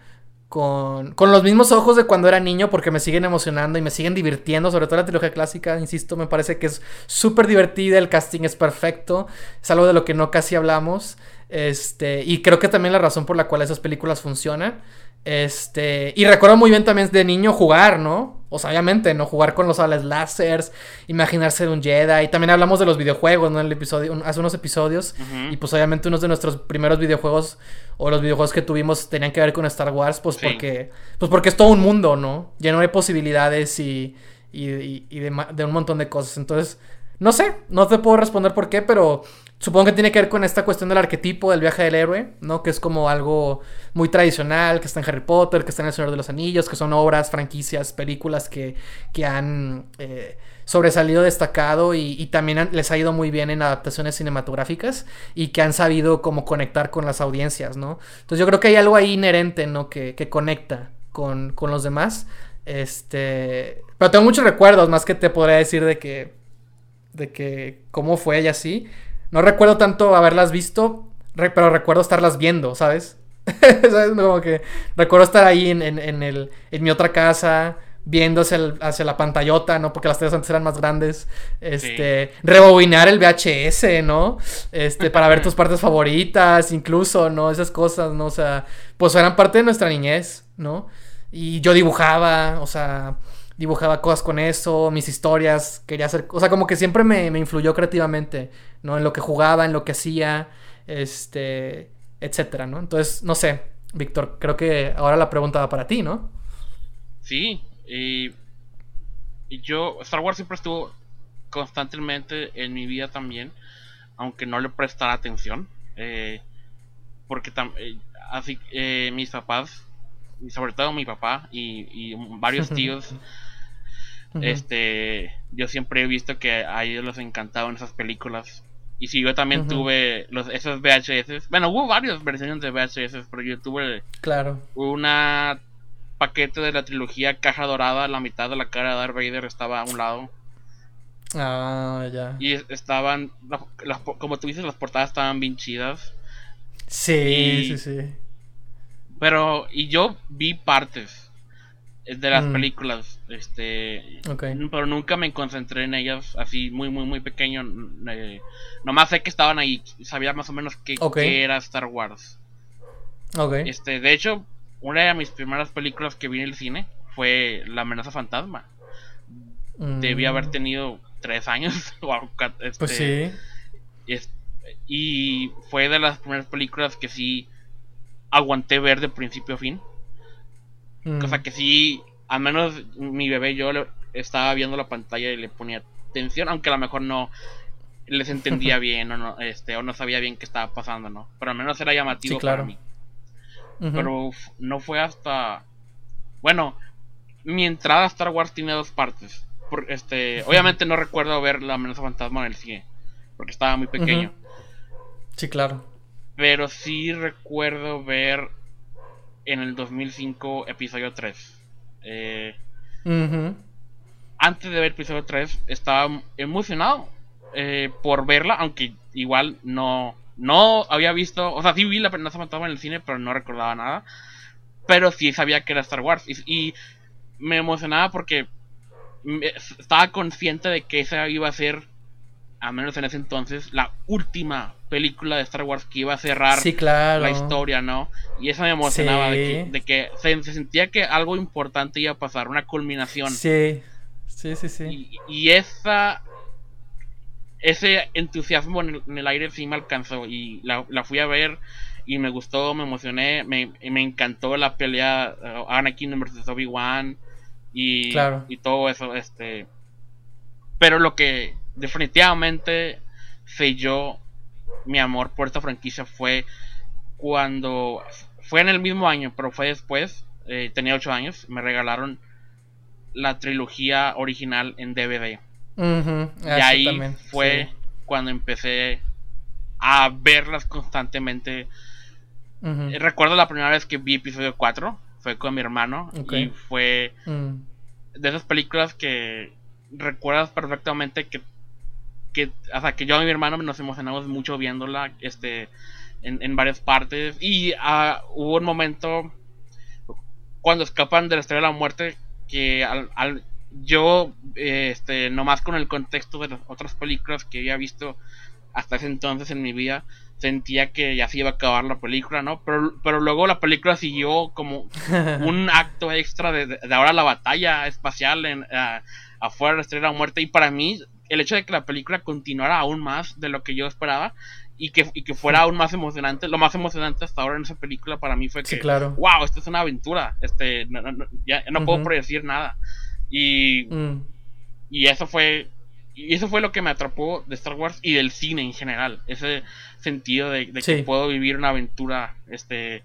con, 0.51 1.13
con, 1.13 1.33
los 1.33 1.43
mismos 1.43 1.73
ojos 1.73 1.97
de 1.97 2.05
cuando 2.05 2.29
era 2.29 2.41
niño 2.41 2.69
porque 2.69 2.91
me 2.91 3.01
siguen 3.01 3.25
emocionando 3.25 3.79
y 3.79 3.83
me 3.83 3.91
siguen 3.91 4.15
divirtiendo, 4.15 4.71
sobre 4.71 4.87
todo 4.87 4.97
la 4.97 5.07
trilogía 5.07 5.33
clásica, 5.33 5.81
insisto, 5.81 6.19
me 6.19 6.27
parece 6.27 6.59
que 6.59 6.67
es 6.67 6.83
súper 7.07 7.47
divertida, 7.47 7.97
el 7.97 8.11
casting 8.11 8.43
es 8.43 8.57
perfecto, 8.57 9.29
es 9.63 9.71
algo 9.71 9.87
de 9.87 9.95
lo 9.95 10.05
que 10.05 10.13
no 10.13 10.31
casi 10.31 10.57
hablamos, 10.57 11.17
este, 11.49 12.23
y 12.25 12.43
creo 12.43 12.59
que 12.59 12.69
también 12.69 12.93
la 12.93 12.99
razón 12.99 13.25
por 13.25 13.37
la 13.37 13.49
cual 13.49 13.63
esas 13.63 13.81
películas 13.81 14.21
funcionan 14.21 14.83
este, 15.25 16.15
y 16.17 16.25
recuerdo 16.25 16.57
muy 16.57 16.71
bien 16.71 16.85
también 16.85 17.11
de 17.11 17.25
niño 17.25 17.53
jugar, 17.53 17.99
¿no? 17.99 18.40
O 18.51 18.59
sea, 18.59 18.71
obviamente, 18.71 19.15
¿no? 19.15 19.27
Jugar 19.27 19.55
con 19.55 19.67
los 19.67 19.77
sables 19.77 20.05
láseres, 20.05 20.73
imaginarse 21.07 21.65
de 21.65 21.73
un 21.73 21.83
Jedi. 21.83 22.25
Y 22.25 22.29
también 22.29 22.51
hablamos 22.51 22.81
de 22.81 22.85
los 22.85 22.99
videojuegos, 22.99 23.51
¿no? 23.51 23.61
En 23.61 23.67
el 23.67 23.73
episodio, 23.73 24.21
hace 24.25 24.41
unos 24.41 24.53
episodios. 24.55 25.15
Y 25.51 25.57
pues 25.57 25.73
obviamente 25.73 26.09
unos 26.09 26.21
de 26.21 26.29
nuestros 26.29 26.57
primeros 26.57 26.99
videojuegos, 26.99 27.59
o 27.97 28.11
los 28.11 28.21
videojuegos 28.21 28.53
que 28.53 28.63
tuvimos, 28.63 29.09
tenían 29.09 29.31
que 29.31 29.41
ver 29.41 29.53
con 29.53 29.65
Star 29.67 29.91
Wars, 29.91 30.21
pues 30.21 30.37
porque. 30.37 30.91
Pues 31.19 31.31
porque 31.31 31.49
es 31.49 31.57
todo 31.57 31.69
un 31.69 31.81
mundo, 31.81 32.17
¿no? 32.17 32.53
Lleno 32.59 32.81
de 32.81 32.89
posibilidades 32.89 33.79
y. 33.79 34.17
y, 34.53 35.07
y 35.09 35.21
de, 35.21 35.33
de 35.55 35.65
un 35.65 35.73
montón 35.73 35.99
de 35.99 36.09
cosas. 36.09 36.37
Entonces, 36.37 36.79
no 37.21 37.33
sé, 37.33 37.55
no 37.69 37.87
te 37.87 37.99
puedo 37.99 38.17
responder 38.17 38.53
por 38.53 38.69
qué, 38.69 38.83
pero 38.83 39.23
supongo 39.61 39.87
que 39.87 39.93
tiene 39.93 40.11
que 40.11 40.21
ver 40.21 40.29
con 40.29 40.43
esta 40.43 40.65
cuestión 40.65 40.89
del 40.89 40.99
arquetipo 40.99 41.51
del 41.51 41.61
viaje 41.61 41.85
del 41.85 41.95
héroe, 41.95 42.33
¿no? 42.41 42.63
Que 42.63 42.71
es 42.71 42.81
como 42.81 43.09
algo 43.09 43.61
muy 43.93 44.09
tradicional, 44.09 44.81
que 44.81 44.87
está 44.87 45.01
en 45.01 45.09
Harry 45.09 45.21
Potter, 45.21 45.65
que 45.65 45.71
está 45.71 45.83
en 45.83 45.89
El 45.89 45.93
Señor 45.93 46.11
de 46.11 46.17
los 46.17 46.31
Anillos, 46.31 46.69
que 46.69 46.77
son 46.77 46.93
obras, 46.95 47.31
franquicias, 47.31 47.93
películas 47.93 48.49
que, 48.49 48.75
que 49.13 49.27
han 49.27 49.85
eh, 49.99 50.39
sobresalido, 50.65 51.23
destacado 51.23 51.95
y, 51.95 52.27
también 52.27 52.71
les 52.73 52.91
ha 52.91 52.97
ido 52.97 53.13
muy 53.13 53.31
bien 53.31 53.51
en 53.51 53.61
adaptaciones 53.61 54.15
cinematográficas 54.15 55.05
y 55.35 55.49
que 55.49 55.61
han 55.61 55.75
sabido 55.75 56.23
como 56.23 56.47
conectar 56.47 56.91
con 56.91 57.05
las 57.05 57.21
audiencias, 57.21 57.77
¿no? 57.77 57.99
Entonces 58.23 58.39
yo 58.39 58.47
creo 58.47 58.61
que 58.61 58.69
hay 58.69 58.77
algo 58.77 58.97
ahí 58.97 59.13
inherente, 59.13 59.67
¿no? 59.67 59.91
Que, 59.91 60.15
que 60.15 60.31
conecta 60.31 60.91
con, 61.13 61.53
con 61.53 61.71
los 61.71 61.83
demás. 61.83 62.27
Este... 62.65 63.83
Pero 63.99 64.11
tengo 64.11 64.25
muchos 64.25 64.45
recuerdos, 64.45 64.89
más 64.89 65.05
que 65.05 65.15
te 65.15 65.29
podría 65.29 65.57
decir 65.57 65.85
de 65.85 65.99
que 65.99 66.41
de 67.13 67.33
que 67.33 67.83
cómo 67.91 68.17
fue 68.17 68.41
y 68.41 68.49
así. 68.49 68.87
No 69.31 69.43
recuerdo 69.43 69.77
tanto 69.77 70.17
haberlas 70.17 70.51
visto, 70.53 71.09
pero 71.35 71.71
recuerdo 71.71 72.03
estarlas 72.03 72.39
viendo, 72.39 72.75
¿sabes? 72.75 73.17
¿Sabes? 73.61 74.11
Como 74.11 74.41
que 74.41 74.63
recuerdo 74.97 75.25
estar 75.25 75.45
ahí 75.45 75.71
en, 75.71 75.83
en, 75.83 76.23
el, 76.23 76.51
en 76.71 76.83
mi 76.83 76.91
otra 76.91 77.13
casa, 77.13 77.77
viendo 78.05 78.41
hacia, 78.41 79.05
la 79.05 79.17
pantallota, 79.17 79.79
¿no? 79.79 79.93
Porque 79.93 80.09
las 80.09 80.19
teles 80.19 80.35
antes 80.35 80.51
eran 80.51 80.63
más 80.65 80.79
grandes. 80.79 81.29
Este, 81.61 82.33
rebobinar 82.43 83.09
el 83.09 83.19
VHS, 83.19 84.03
¿no? 84.03 84.39
Este, 84.73 85.11
para 85.11 85.29
ver 85.29 85.43
tus 85.43 85.55
partes 85.55 85.81
favoritas, 85.81 86.73
incluso, 86.73 87.31
¿no? 87.31 87.51
Esas 87.51 87.71
cosas, 87.71 88.13
¿no? 88.13 88.27
O 88.27 88.31
sea, 88.31 88.67
pues 88.97 89.15
eran 89.15 89.37
parte 89.37 89.59
de 89.59 89.65
nuestra 89.65 89.89
niñez, 89.89 90.45
¿no? 90.57 90.89
Y 91.31 91.61
yo 91.61 91.73
dibujaba, 91.73 92.61
o 92.61 92.67
sea, 92.67 93.17
dibujaba 93.61 94.01
cosas 94.01 94.23
con 94.23 94.39
eso, 94.39 94.91
mis 94.91 95.07
historias, 95.07 95.85
quería 95.87 96.07
hacer, 96.07 96.27
o 96.31 96.41
sea, 96.41 96.49
como 96.49 96.67
que 96.67 96.77
siempre 96.77 97.05
me, 97.05 97.31
me 97.31 97.39
influyó 97.39 97.75
creativamente, 97.75 98.51
¿no? 98.83 98.97
En 98.97 99.05
lo 99.05 99.13
que 99.13 99.21
jugaba, 99.21 99.67
en 99.67 99.75
lo 99.75 99.85
que 99.85 99.93
hacía, 99.93 100.49
este, 100.87 101.91
etcétera, 102.23 102.67
¿no? 102.67 102.79
Entonces, 102.79 103.23
no 103.23 103.35
sé, 103.35 103.65
Víctor, 103.93 104.39
creo 104.41 104.57
que 104.57 104.95
ahora 104.97 105.19
la 105.19 105.29
pregunta 105.29 105.59
va 105.59 105.69
para 105.69 105.87
ti, 105.87 106.01
¿no? 106.01 106.31
Sí, 107.21 107.61
y, 107.87 108.33
yo, 109.51 109.99
Star 110.01 110.21
Wars 110.21 110.39
siempre 110.39 110.55
estuvo 110.55 110.95
constantemente 111.51 112.53
en 112.55 112.73
mi 112.73 112.87
vida 112.87 113.09
también, 113.09 113.53
aunque 114.17 114.47
no 114.47 114.59
le 114.59 114.71
prestara 114.71 115.13
atención, 115.13 115.69
eh, 115.97 116.41
porque 117.29 117.53
eh, 117.77 117.99
así 118.31 118.59
eh, 118.73 119.11
mis 119.13 119.29
papás, 119.29 119.85
y 120.41 120.49
sobre 120.49 120.73
todo 120.73 120.95
mi 120.95 121.05
papá 121.05 121.47
y, 121.53 122.15
varios 122.39 122.71
tíos, 122.75 123.15
este, 124.41 125.35
yo 125.53 125.69
siempre 125.69 126.03
he 126.03 126.07
visto 126.07 126.39
que 126.39 126.65
a 126.65 126.85
ellos 126.85 127.05
les 127.05 127.19
encantaban 127.19 127.77
esas 127.77 127.93
películas. 127.93 128.63
Y 128.99 129.09
si 129.09 129.23
yo 129.23 129.35
también 129.35 129.67
tuve 129.67 130.27
los, 130.31 130.49
esos 130.49 130.83
VHS, 130.83 131.49
bueno, 131.49 131.71
hubo 131.71 131.87
varias 131.87 132.23
versiones 132.23 132.61
de 132.61 132.71
VHS, 132.71 133.27
pero 133.31 133.43
yo 133.43 133.59
tuve 133.59 134.03
claro. 134.21 134.61
una 134.75 135.59
paquete 136.19 136.61
de 136.61 136.73
la 136.73 136.85
trilogía 136.85 137.39
Caja 137.39 137.65
Dorada, 137.65 138.07
la 138.09 138.21
mitad 138.21 138.51
de 138.51 138.57
la 138.57 138.69
cara 138.69 138.91
de 138.91 138.97
Darth 138.97 139.15
Vader 139.15 139.47
estaba 139.47 139.81
a 139.81 139.85
un 139.85 139.97
lado. 139.97 140.31
Ah, 141.35 142.09
ya. 142.13 142.37
Y 142.39 142.53
estaban, 142.53 143.31
como 144.19 144.39
tú 144.39 144.49
dices, 144.49 144.65
las 144.65 144.75
portadas 144.75 145.11
estaban 145.11 145.41
bien 145.41 145.57
chidas. 145.57 146.13
Sí, 146.87 147.65
sí, 147.69 147.79
sí. 147.79 148.15
Pero, 149.19 149.67
y 149.71 149.89
yo 149.89 150.17
vi 150.29 150.55
partes 150.55 151.31
de 152.05 152.31
las 152.31 152.45
mm. 152.45 152.53
películas, 152.53 153.20
este, 153.31 154.21
pero 154.71 154.87
nunca 154.87 155.17
me 155.17 155.33
concentré 155.33 155.85
en 155.85 155.95
ellas, 155.95 156.37
así 156.37 156.71
muy, 156.71 156.91
muy, 156.91 157.05
muy 157.07 157.21
pequeño. 157.21 157.65
Eh, 158.09 158.41
nomás 158.85 159.11
sé 159.11 159.23
que 159.23 159.31
estaban 159.31 159.59
ahí, 159.59 159.83
sabía 160.03 160.33
más 160.33 160.49
o 160.49 160.53
menos 160.53 160.77
qué, 160.77 160.97
era 161.17 161.57
Star 161.59 161.87
Wars. 161.87 162.39
Okay. 163.37 163.69
Este, 163.69 164.01
de 164.01 164.13
hecho, 164.13 164.45
una 164.81 165.05
de 165.05 165.15
mis 165.15 165.31
primeras 165.31 165.71
películas 165.71 166.17
que 166.17 166.29
vi 166.29 166.41
en 166.41 166.49
el 166.49 166.55
cine 166.55 166.87
fue 167.15 167.63
La 167.67 167.83
amenaza 167.83 168.11
fantasma. 168.11 168.65
Debía 169.77 170.31
haber 170.31 170.49
mm. 170.49 170.51
tenido 170.51 170.99
tres 171.21 171.49
años. 171.49 171.75
este, 172.61 172.79
pues 172.79 172.97
sí. 172.97 173.31
y 174.87 175.53
fue 175.71 175.89
de 175.89 175.99
las 175.99 176.19
primeras 176.19 176.47
películas 176.47 176.97
que 176.97 177.09
sí 177.09 177.49
aguanté 178.31 178.79
ver 178.79 179.01
de 179.01 179.09
principio 179.09 179.55
a 179.55 179.59
fin. 179.59 179.81
Mm. 181.05 181.21
Cosa 181.21 181.43
que 181.43 181.51
sí, 181.51 182.03
al 182.31 182.41
menos 182.41 182.81
mi 182.97 183.29
bebé 183.29 183.57
yo 183.57 183.73
estaba 184.13 184.55
viendo 184.55 184.77
la 184.77 184.89
pantalla 184.89 185.33
y 185.33 185.37
le 185.37 185.49
ponía 185.49 185.83
atención, 186.09 186.49
aunque 186.49 186.69
a 186.69 186.73
lo 186.73 186.79
mejor 186.79 187.03
no 187.03 187.29
les 188.07 188.29
entendía 188.29 188.79
bien 188.79 189.11
o 189.11 189.17
no, 189.17 189.39
este, 189.41 189.77
o 189.77 189.83
no 189.83 189.93
sabía 189.95 190.21
bien 190.21 190.37
qué 190.37 190.45
estaba 190.45 190.73
pasando, 190.73 191.11
¿no? 191.11 191.29
Pero 191.41 191.51
al 191.51 191.57
menos 191.57 191.81
era 191.81 191.93
llamativo 191.93 192.39
para 192.39 192.63
mí. 192.63 192.79
Pero 193.81 194.31
no 194.59 194.79
fue 194.79 195.01
hasta. 195.01 195.65
Bueno, 196.43 196.77
mi 197.45 197.67
entrada 197.67 198.05
a 198.05 198.09
Star 198.09 198.29
Wars 198.29 198.53
tiene 198.53 198.73
dos 198.73 198.91
partes. 198.91 199.45
Por, 199.69 199.91
este, 199.91 200.45
obviamente 200.45 200.85
no 200.85 200.97
recuerdo 200.97 201.41
ver 201.41 201.63
la 201.63 201.75
amenaza 201.75 202.03
fantasma 202.03 202.41
en 202.41 202.47
el 202.47 202.55
cine, 202.55 202.85
porque 203.37 203.53
estaba 203.53 203.77
muy 203.77 203.87
pequeño. 203.87 204.33
Sí, 205.35 205.49
claro. 205.49 205.85
Pero 206.37 206.69
sí 206.69 207.13
recuerdo 207.13 208.05
ver 208.05 208.51
en 209.47 209.61
el 209.61 209.75
2005 209.75 210.69
episodio 210.69 211.15
3. 211.15 211.60
Eh, 212.03 212.55
antes 214.39 214.71
de 214.71 214.81
ver 214.81 214.93
episodio 214.93 215.25
3 215.25 215.65
estaba 215.67 216.23
emocionado 216.37 217.09
eh, 217.55 217.91
por 218.03 218.27
verla, 218.27 218.55
aunque 218.55 218.95
igual 219.13 219.59
no, 219.63 220.15
no 220.37 220.87
había 220.89 221.13
visto, 221.13 221.53
o 221.53 221.63
sea, 221.63 221.75
sí 221.75 221.85
vi 221.85 221.99
la 221.99 222.09
amenaza 222.09 222.39
fantasma 222.39 222.67
en 222.67 222.73
el 222.73 222.79
cine, 222.79 223.01
pero 223.01 223.19
no 223.19 223.35
recordaba 223.35 223.75
nada. 223.75 224.05
Pero 224.87 225.13
sí 225.13 225.33
sabía 225.33 225.63
que 225.63 225.73
era 225.73 225.83
Star 225.83 226.01
Wars. 226.01 226.25
Y, 226.47 226.75
me 227.39 227.57
emocionaba 227.57 228.11
porque 228.11 228.47
estaba 229.79 230.09
consciente 230.13 230.69
de 230.69 230.83
que 230.83 231.01
esa 231.01 231.27
iba 231.29 231.49
a 231.49 231.53
ser, 231.53 231.85
a 232.61 232.73
menos 232.73 232.97
en 232.99 233.05
ese 233.05 233.17
entonces, 233.17 233.73
la 233.73 233.91
última 234.07 234.75
película 234.91 235.37
de 235.37 235.43
Star 235.43 235.63
Wars 235.63 235.87
que 235.87 236.01
iba 236.01 236.13
a 236.13 236.19
cerrar 236.19 236.59
la 236.65 237.31
historia, 237.31 237.81
¿no? 237.81 238.11
Y 238.41 238.51
eso 238.51 238.63
me 238.63 238.71
emocionaba 238.71 239.31
de 239.31 239.83
que, 239.85 240.11
se, 240.21 240.43
sentía 240.43 240.89
que 240.89 241.05
algo 241.05 241.37
importante 241.37 242.01
iba 242.01 242.13
a 242.13 242.19
pasar, 242.19 242.49
una 242.49 242.67
culminación. 242.67 243.31
Sí, 243.31 243.83
sí, 244.27 244.57
sí, 244.57 244.69
sí. 244.69 245.11
y 245.29 245.51
esa 245.51 246.23
ese 247.61 248.09
entusiasmo 248.15 248.81
en 248.81 249.19
el, 249.19 249.27
aire 249.27 249.51
sí 249.51 249.67
me 249.67 249.77
alcanzó 249.77 250.27
y 250.27 250.61
la, 250.63 251.05
fui 251.05 251.19
a 251.19 251.27
ver 251.27 251.59
y 252.07 252.19
me 252.19 252.31
gustó, 252.31 252.75
me 252.75 252.85
emocioné, 252.85 253.45
me, 253.45 253.73
me 253.91 254.01
encantó 254.01 254.57
la 254.57 254.77
pelea 254.77 255.37
uh, 255.43 255.71
Anakin 255.71 256.19
versus 256.19 256.49
Obi-Wan 256.49 257.19
y, 257.73 258.15
y 258.49 258.57
todo 258.57 258.89
eso, 258.89 259.15
este 259.15 259.67
pero 260.79 260.99
lo 260.99 261.15
que 261.15 261.60
definitivamente 261.77 262.99
selló 263.45 264.19
mi 264.87 264.99
amor 264.99 265.31
por 265.31 265.47
esta 265.47 265.61
franquicia 265.61 266.05
fue 266.05 266.45
cuando 267.17 268.03
fue 268.43 268.61
en 268.61 268.69
el 268.69 268.81
mismo 268.81 269.09
año, 269.09 269.33
pero 269.37 269.51
fue 269.51 269.69
después, 269.69 270.25
eh, 270.47 270.71
tenía 270.75 270.95
8 270.95 271.13
años, 271.13 271.47
me 271.49 271.61
regalaron 271.61 272.19
la 273.13 273.39
trilogía 273.39 274.15
original 274.17 274.75
en 274.79 274.95
DVD 274.95 275.39
y 275.77 276.49
ahí 276.49 276.87
fue 277.31 277.71
cuando 278.05 278.31
empecé 278.31 279.01
a 279.79 280.11
verlas 280.11 280.67
constantemente. 280.67 281.69
Recuerdo 282.61 283.37
la 283.37 283.49
primera 283.49 283.71
vez 283.71 283.87
que 283.87 283.97
vi 283.97 284.17
episodio 284.17 284.55
4, 284.57 284.99
fue 285.21 285.39
con 285.39 285.55
mi 285.55 285.61
hermano 285.61 286.11
y 286.31 286.49
fue 286.49 287.15
mm. 287.25 287.55
de 288.17 288.29
esas 288.29 288.43
películas 288.43 288.93
que 288.93 289.53
recuerdas 289.91 290.51
perfectamente 290.51 291.27
que 291.27 291.41
que 292.33 292.51
hasta 292.73 292.95
que 292.97 293.07
yo 293.07 293.21
y 293.21 293.25
mi 293.25 293.31
hermano 293.31 293.57
nos 293.59 293.81
emocionamos 293.81 294.29
mucho 294.29 294.59
viéndola 294.59 295.13
este 295.21 295.69
en, 296.23 296.55
varias 296.55 296.81
partes 296.81 297.37
y 297.41 297.73
ah, 297.81 298.23
hubo 298.35 298.59
un 298.59 298.65
momento 298.65 299.33
cuando 300.61 300.85
escapan 300.85 301.29
de 301.29 301.37
la 301.37 301.41
estrella 301.41 301.63
de 301.63 301.73
la 301.73 301.79
muerte 301.79 302.17
que 302.47 302.85
al, 302.85 303.43
yo, 303.73 304.33
este, 304.57 305.31
nomás 305.31 305.63
con 305.63 305.75
el 305.75 305.89
contexto 305.89 306.39
de 306.39 306.49
las 306.49 306.61
otras 306.67 306.95
películas 306.95 307.45
que 307.45 307.59
había 307.61 307.77
visto 307.77 308.17
hasta 308.73 308.97
ese 308.97 309.07
entonces 309.07 309.51
en 309.51 309.63
mi 309.63 309.73
vida, 309.73 310.05
sentía 310.39 310.93
que 310.93 311.17
ya 311.17 311.29
se 311.29 311.39
iba 311.39 311.51
a 311.51 311.53
acabar 311.53 311.85
la 311.85 312.01
película, 312.01 312.43
¿no? 312.43 312.63
Pero, 312.65 312.95
pero 313.03 313.21
luego 313.21 313.47
la 313.47 313.61
película 313.61 313.97
siguió 313.97 314.51
como 314.55 314.89
un 315.45 315.71
acto 315.71 316.13
extra 316.13 316.51
de, 316.53 316.67
de 316.67 316.95
ahora 316.95 317.13
la 317.13 317.23
batalla 317.23 317.87
espacial 317.87 318.45
en, 318.47 318.67
afuera 319.41 319.73
de 319.73 319.77
la 319.77 319.83
estrella 319.83 320.07
de 320.07 320.13
la 320.13 320.19
muerte. 320.19 320.41
Y 320.41 320.47
para 320.47 320.71
mí, 320.71 321.01
el 321.31 321.41
hecho 321.41 321.55
de 321.55 321.65
que 321.65 321.73
la 321.73 321.87
película 321.87 322.19
continuara 322.19 322.79
aún 322.79 323.01
más 323.01 323.41
de 323.41 323.49
lo 323.49 323.63
que 323.63 323.75
yo 323.75 323.87
esperaba 323.87 324.35
y 324.77 324.91
que, 324.91 325.11
y 325.15 325.23
que 325.23 325.35
fuera 325.35 325.61
aún 325.61 325.77
más 325.77 325.95
emocionante, 325.95 326.49
lo 326.49 326.59
más 326.59 326.75
emocionante 326.75 327.25
hasta 327.25 327.41
ahora 327.41 327.57
en 327.57 327.63
esa 327.63 327.77
película 327.77 328.19
para 328.19 328.37
mí 328.37 328.49
fue 328.49 328.63
que, 328.63 328.79
claro. 328.79 329.13
wow, 329.13 329.45
esta 329.45 329.61
es 329.61 329.67
una 329.67 329.81
aventura, 329.81 330.37
este, 330.43 330.87
no, 330.87 331.03
ya 331.47 331.65
no 331.71 331.85
puedo 331.87 332.03
predecir 332.03 332.45
nada. 332.45 332.77
Y, 333.31 333.85
mm. 333.85 334.25
y 334.91 335.07
eso 335.07 335.27
fue 335.27 335.69
y 336.15 336.35
eso 336.35 336.49
fue 336.49 336.61
lo 336.61 336.73
que 336.73 336.83
me 336.83 336.91
atrapó 336.91 337.45
de 337.47 337.55
Star 337.55 337.75
Wars 337.75 337.99
y 338.03 338.15
del 338.15 338.31
cine 338.31 338.63
en 338.63 338.73
general. 338.73 339.23
Ese 339.27 339.63
sentido 339.99 340.51
de, 340.51 340.73
que 340.73 341.03
puedo 341.05 341.29
vivir 341.29 341.57
una 341.57 341.69
aventura 341.69 342.35
este 342.51 343.05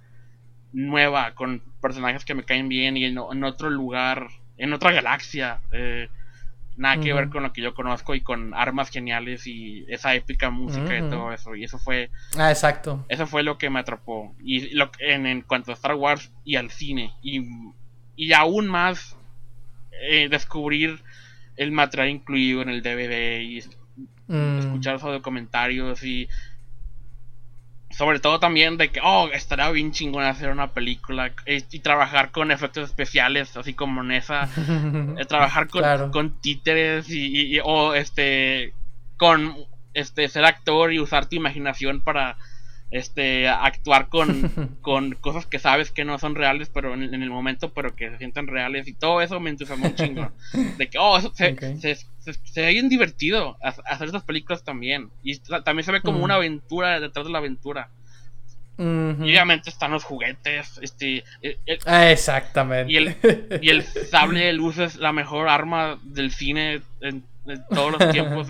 nueva 0.74 1.34
con 1.36 1.62
personajes 1.82 2.26
que 2.26 2.34
me 2.34 2.44
caen 2.44 2.68
bien 2.68 2.98
y 2.98 3.06
en, 3.06 3.18
otro 3.18 3.70
lugar, 3.70 4.28
en 4.58 4.74
otra 4.74 4.92
galaxia. 4.92 5.60
Eh, 5.72 6.10
nada 6.78 7.00
que 7.00 7.14
ver 7.14 7.30
con 7.30 7.44
lo 7.44 7.54
que 7.54 7.62
yo 7.62 7.74
conozco 7.74 8.16
y 8.16 8.22
con 8.22 8.54
armas 8.54 8.90
geniales 8.90 9.48
y 9.48 9.86
esa 9.88 10.14
épica 10.16 10.50
música 10.50 10.98
y 10.98 11.10
todo 11.10 11.32
eso. 11.32 11.56
Y 11.56 11.64
eso 11.64 11.78
fue. 11.78 12.10
Ah, 12.38 12.50
exacto. 12.50 13.06
Eso 13.10 13.28
fue 13.28 13.44
lo 13.44 13.58
que 13.58 13.70
me 13.70 13.80
atrapó. 13.80 14.36
Y 14.44 14.74
lo, 14.76 14.92
en, 15.00 15.26
en 15.26 15.42
cuanto 15.42 15.72
a 15.72 15.76
Star 15.76 15.96
Wars 15.96 16.32
y 16.44 16.56
al 16.56 16.72
cine. 16.72 17.14
Y, 17.22 17.42
y 18.16 18.34
aún 18.34 18.68
más 18.68 19.18
eh, 20.02 20.28
descubrir 20.30 21.02
el 21.56 21.72
material 21.72 22.10
incluido 22.10 22.62
en 22.62 22.70
el 22.70 22.82
DVD 22.82 23.42
y 23.42 23.64
mm. 24.28 24.60
escuchar 24.60 25.02
los 25.02 25.22
comentarios 25.22 26.04
y 26.04 26.28
sobre 27.96 28.20
todo 28.20 28.40
también 28.40 28.78
de 28.78 28.90
que, 28.90 29.00
oh, 29.02 29.30
estaría 29.32 29.70
bien 29.72 29.94
chingón 29.94 30.26
hacer 30.26 30.50
una 30.50 30.72
película 30.72 31.32
eh, 31.46 31.64
y, 31.72 31.80
trabajar 31.80 32.32
con 32.32 32.52
efectos 32.52 32.90
especiales, 32.90 33.56
así 33.56 33.74
como 33.74 34.04
Nessa, 34.04 34.50
eh, 35.18 35.26
trabajar 35.26 35.70
con, 35.70 36.12
con 36.12 36.42
títeres 36.42 37.10
y, 37.10 37.58
o 37.64 37.94
este, 37.94 38.74
con 39.16 39.56
este, 39.94 40.28
ser 40.28 40.44
actor 40.44 40.92
y 40.92 41.00
usar 41.00 41.28
tu 41.28 41.38
imaginación 41.38 42.02
para 42.02 42.36
este 42.96 43.50
actuar 43.50 44.08
con, 44.08 44.78
con 44.82 45.16
cosas 45.16 45.46
que 45.46 45.60
sabes 45.60 45.92
que 45.92 46.06
no 46.06 46.18
son 46.18 46.34
reales 46.36 46.70
pero 46.74 46.94
en, 46.94 47.14
el 47.14 47.30
momento 47.30 47.74
pero 47.74 47.94
que 47.94 48.10
se 48.10 48.18
sienten 48.18 48.48
reales 48.48 48.88
y 48.88 48.94
todo 48.94 49.22
eso 49.22 49.40
me 49.40 49.50
entusiasmó 49.50 49.88
un 49.88 49.96
chingo. 49.96 50.32
De 50.78 50.88
que 50.88 50.98
oh 50.98 51.20
se, 51.20 51.56
ve 52.56 52.70
bien 52.70 52.88
divertido 52.88 53.58
hacer 53.62 54.08
esas 54.08 54.24
películas 54.24 54.64
también. 54.64 55.10
Y 55.24 55.38
también 55.40 55.84
se 55.84 55.92
ve 55.92 56.02
como 56.02 56.24
una 56.24 56.36
aventura 56.36 57.00
detrás 57.00 57.26
de 57.26 57.32
la 57.32 57.40
aventura. 57.40 57.90
Y 58.78 58.84
obviamente 58.84 59.70
están 59.70 59.92
los 59.92 60.04
juguetes 60.04 60.80
este 60.82 61.24
ah, 61.86 62.12
exactamente. 62.12 62.92
y 62.92 62.98
el, 62.98 63.16
y 63.62 63.70
el 63.70 63.84
sable 64.10 64.42
de 64.42 64.54
luz 64.54 64.78
es 64.80 64.98
la 64.98 65.14
mejor 65.14 65.48
arma 65.48 65.98
del 66.04 66.32
cine 66.32 66.82
en 67.00 67.24
de 67.46 67.58
todos 67.70 67.92
los 68.00 68.12
tiempos. 68.12 68.48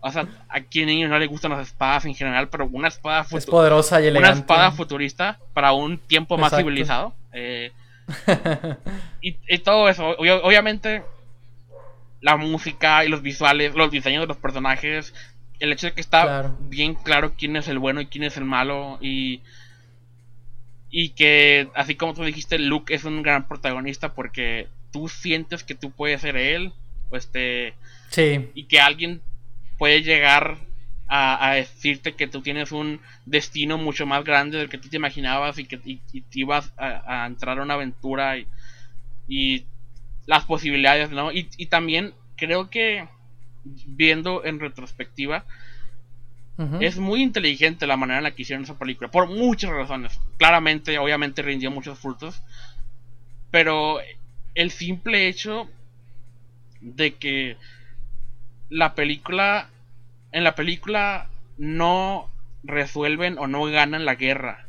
o 0.00 0.12
sea, 0.12 0.26
a 0.48 0.60
quien 0.60 0.86
niños 0.86 1.10
no 1.10 1.18
le 1.18 1.26
gustan 1.26 1.52
las 1.52 1.68
espadas 1.68 2.04
en 2.04 2.14
general, 2.14 2.48
pero 2.48 2.66
una 2.66 2.88
espada 2.88 3.26
es 3.30 3.46
poderosa 3.46 4.00
y 4.00 4.06
elegante. 4.06 4.32
Una 4.32 4.40
espada 4.40 4.70
futurista 4.72 5.38
para 5.52 5.72
un 5.72 5.98
tiempo 5.98 6.38
más 6.38 6.54
civilizado. 6.54 7.14
Eh, 7.32 7.72
y, 9.20 9.58
todo 9.58 9.88
eso, 9.88 10.16
obviamente, 10.18 11.02
la 12.20 12.36
música 12.36 13.04
y 13.04 13.08
los 13.08 13.22
visuales, 13.22 13.74
los 13.74 13.90
diseños 13.90 14.22
de 14.22 14.26
los 14.28 14.36
personajes, 14.36 15.12
el 15.58 15.72
hecho 15.72 15.88
de 15.88 15.92
que 15.94 16.00
está 16.00 16.52
bien 16.60 16.94
claro 16.94 17.32
quién 17.36 17.56
es 17.56 17.68
el 17.68 17.78
bueno 17.78 18.00
y 18.00 18.06
quién 18.06 18.24
es 18.24 18.36
el 18.36 18.44
malo 18.44 18.98
y 19.00 19.40
y 20.90 21.10
que 21.10 21.68
así 21.74 21.96
como 21.96 22.14
tú 22.14 22.22
dijiste 22.22 22.58
Luke 22.58 22.94
es 22.94 23.04
un 23.04 23.22
gran 23.22 23.48
protagonista 23.48 24.14
porque 24.14 24.68
tú 24.92 25.08
sientes 25.08 25.64
que 25.64 25.74
tú 25.74 25.90
puedes 25.90 26.20
ser 26.20 26.36
él 26.36 26.72
pues 27.10 27.28
te 27.28 27.74
y 28.54 28.64
que 28.64 28.80
alguien 28.80 29.20
puede 29.78 30.02
llegar 30.02 30.58
a, 31.08 31.54
decirte 31.54 32.14
que 32.14 32.26
tú 32.26 32.42
tienes 32.42 32.72
un 32.72 33.00
destino 33.26 33.78
mucho 33.78 34.06
más 34.06 34.24
grande 34.24 34.58
del 34.58 34.68
que 34.68 34.78
tú 34.78 34.88
te 34.88 34.96
imaginabas 34.96 35.58
y 35.58 35.64
que 35.64 35.78
te 35.78 36.00
ibas 36.34 36.72
a, 36.76 37.26
entrar 37.26 37.58
a 37.58 37.62
una 37.62 37.74
aventura 37.74 38.36
y, 39.28 39.64
las 40.26 40.44
posibilidades, 40.44 41.10
¿no? 41.10 41.30
Y, 41.30 41.44
también 41.66 42.12
creo 42.36 42.68
que 42.68 43.06
viendo 43.86 44.44
en 44.44 44.60
retrospectiva, 44.60 45.44
es 46.80 46.96
muy 46.96 47.22
inteligente 47.22 47.86
la 47.86 47.98
manera 47.98 48.18
en 48.18 48.24
la 48.24 48.30
que 48.30 48.42
hicieron 48.42 48.64
esa 48.64 48.78
película, 48.78 49.10
por 49.10 49.28
muchas 49.28 49.70
razones. 49.70 50.18
Claramente, 50.38 50.98
obviamente 50.98 51.42
rindió 51.42 51.70
muchos 51.70 51.98
frutos, 51.98 52.40
pero 53.50 54.00
el 54.54 54.70
simple 54.70 55.28
hecho 55.28 55.68
de 56.80 57.14
que 57.14 57.56
la 58.68 58.94
película, 58.94 59.68
en 60.32 60.44
la 60.44 60.54
película 60.54 61.28
no 61.58 62.30
resuelven 62.62 63.38
o 63.38 63.46
no 63.46 63.64
ganan 63.64 64.04
la 64.04 64.14
guerra. 64.14 64.66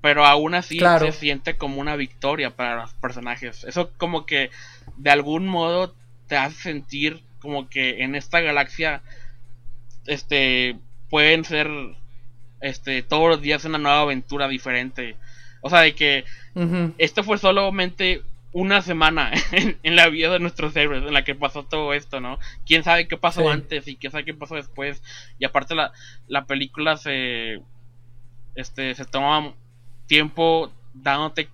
Pero 0.00 0.24
aún 0.24 0.54
así 0.54 0.78
se 0.78 1.12
siente 1.12 1.56
como 1.56 1.80
una 1.80 1.96
victoria 1.96 2.50
para 2.50 2.76
los 2.76 2.94
personajes. 2.94 3.64
Eso 3.64 3.90
como 3.98 4.24
que 4.24 4.50
de 4.96 5.10
algún 5.10 5.46
modo 5.46 5.94
te 6.26 6.36
hace 6.36 6.62
sentir 6.62 7.22
como 7.40 7.68
que 7.68 8.02
en 8.02 8.14
esta 8.14 8.40
galaxia 8.40 9.02
este 10.06 10.76
pueden 11.10 11.44
ser 11.44 11.68
este 12.60 13.02
todos 13.02 13.28
los 13.28 13.42
días 13.42 13.64
una 13.64 13.78
nueva 13.78 14.02
aventura 14.02 14.48
diferente. 14.48 15.16
O 15.60 15.68
sea, 15.68 15.80
de 15.80 15.94
que 15.94 16.24
esto 16.96 17.22
fue 17.22 17.36
solamente 17.36 18.22
una 18.52 18.82
semana 18.82 19.32
en, 19.82 19.96
la 19.96 20.08
vida 20.08 20.30
de 20.32 20.40
nuestros 20.40 20.74
héroes 20.76 21.04
en 21.04 21.14
la 21.14 21.24
que 21.24 21.34
pasó 21.34 21.64
todo 21.64 21.94
esto, 21.94 22.20
¿no? 22.20 22.38
¿Quién 22.66 22.82
sabe 22.82 23.08
qué 23.08 23.16
pasó 23.16 23.48
antes 23.48 23.86
y 23.86 23.96
quién 23.96 24.12
sabe 24.12 24.24
qué 24.24 24.34
pasó 24.34 24.56
después? 24.56 25.02
Y 25.38 25.44
aparte 25.44 25.74
la, 25.74 25.92
la 26.26 26.46
película 26.46 26.96
se 26.96 27.60
este 28.56 28.94
se 28.94 29.04
toma 29.04 29.54
tiempo 30.06 30.72
dándote 30.92 31.48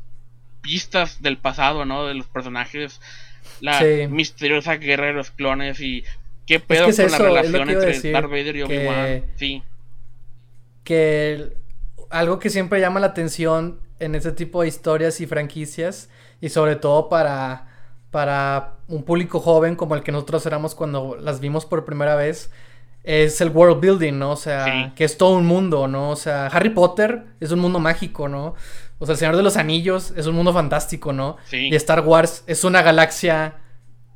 pistas 0.63 1.23
del 1.23 1.37
pasado, 1.37 1.85
¿no? 1.85 2.07
De 2.07 2.15
los 2.15 2.27
personajes, 2.27 3.01
la 3.61 3.81
misteriosa 4.09 4.77
guerra 4.77 5.07
de 5.07 5.13
los 5.13 5.31
clones 5.31 5.81
y 5.81 6.05
qué 6.47 6.61
pedo 6.61 6.87
con 6.87 7.11
la 7.11 7.19
relación 7.19 7.71
entre 7.71 8.13
Darth 8.13 8.31
Vader 8.31 8.57
y 8.57 8.63
Obi-Wan. 8.63 9.25
Sí. 9.37 9.63
Que 10.83 11.53
algo 12.11 12.39
que 12.39 12.51
siempre 12.51 12.81
llama 12.81 13.01
la 13.01 13.09
atención 13.09 13.81
en 13.99 14.15
este 14.15 14.33
tipo 14.33 14.63
de 14.63 14.69
historias 14.69 15.21
y 15.21 15.27
franquicias 15.27 16.09
y 16.41 16.49
sobre 16.49 16.77
todo 16.77 17.09
para, 17.09 17.67
para 18.11 18.75
un 18.89 19.03
público 19.03 19.41
joven 19.41 19.77
como 19.77 19.95
el 19.95 20.03
que 20.03 20.13
nosotros 20.13 20.47
éramos 20.47 20.75
cuando 20.75 21.17
las 21.21 21.41
vimos 21.41 21.65
por 21.67 21.85
primera 21.85 22.15
vez, 22.15 22.51
es 23.03 23.41
el 23.41 23.51
world 23.51 23.81
building, 23.81 24.19
¿no? 24.19 24.33
O 24.33 24.37
sea, 24.37 24.93
que 24.97 25.05
es 25.05 25.17
todo 25.17 25.37
un 25.37 25.47
mundo, 25.47 25.87
¿no? 25.87 26.11
O 26.11 26.17
sea, 26.17 26.47
Harry 26.49 26.71
Potter 26.71 27.25
es 27.41 27.53
un 27.53 27.61
mundo 27.61 27.79
mágico, 27.79 28.29
¿no? 28.29 28.55
O 28.99 29.07
sea, 29.07 29.13
El 29.13 29.19
Señor 29.19 29.37
de 29.37 29.43
los 29.43 29.57
Anillos 29.57 30.13
es 30.17 30.27
un 30.27 30.35
mundo 30.35 30.53
fantástico, 30.53 31.13
¿no? 31.13 31.37
Y 31.53 31.75
Star 31.77 32.01
Wars 32.01 32.43
es 32.47 32.65
una 32.65 32.83
galaxia 32.83 33.55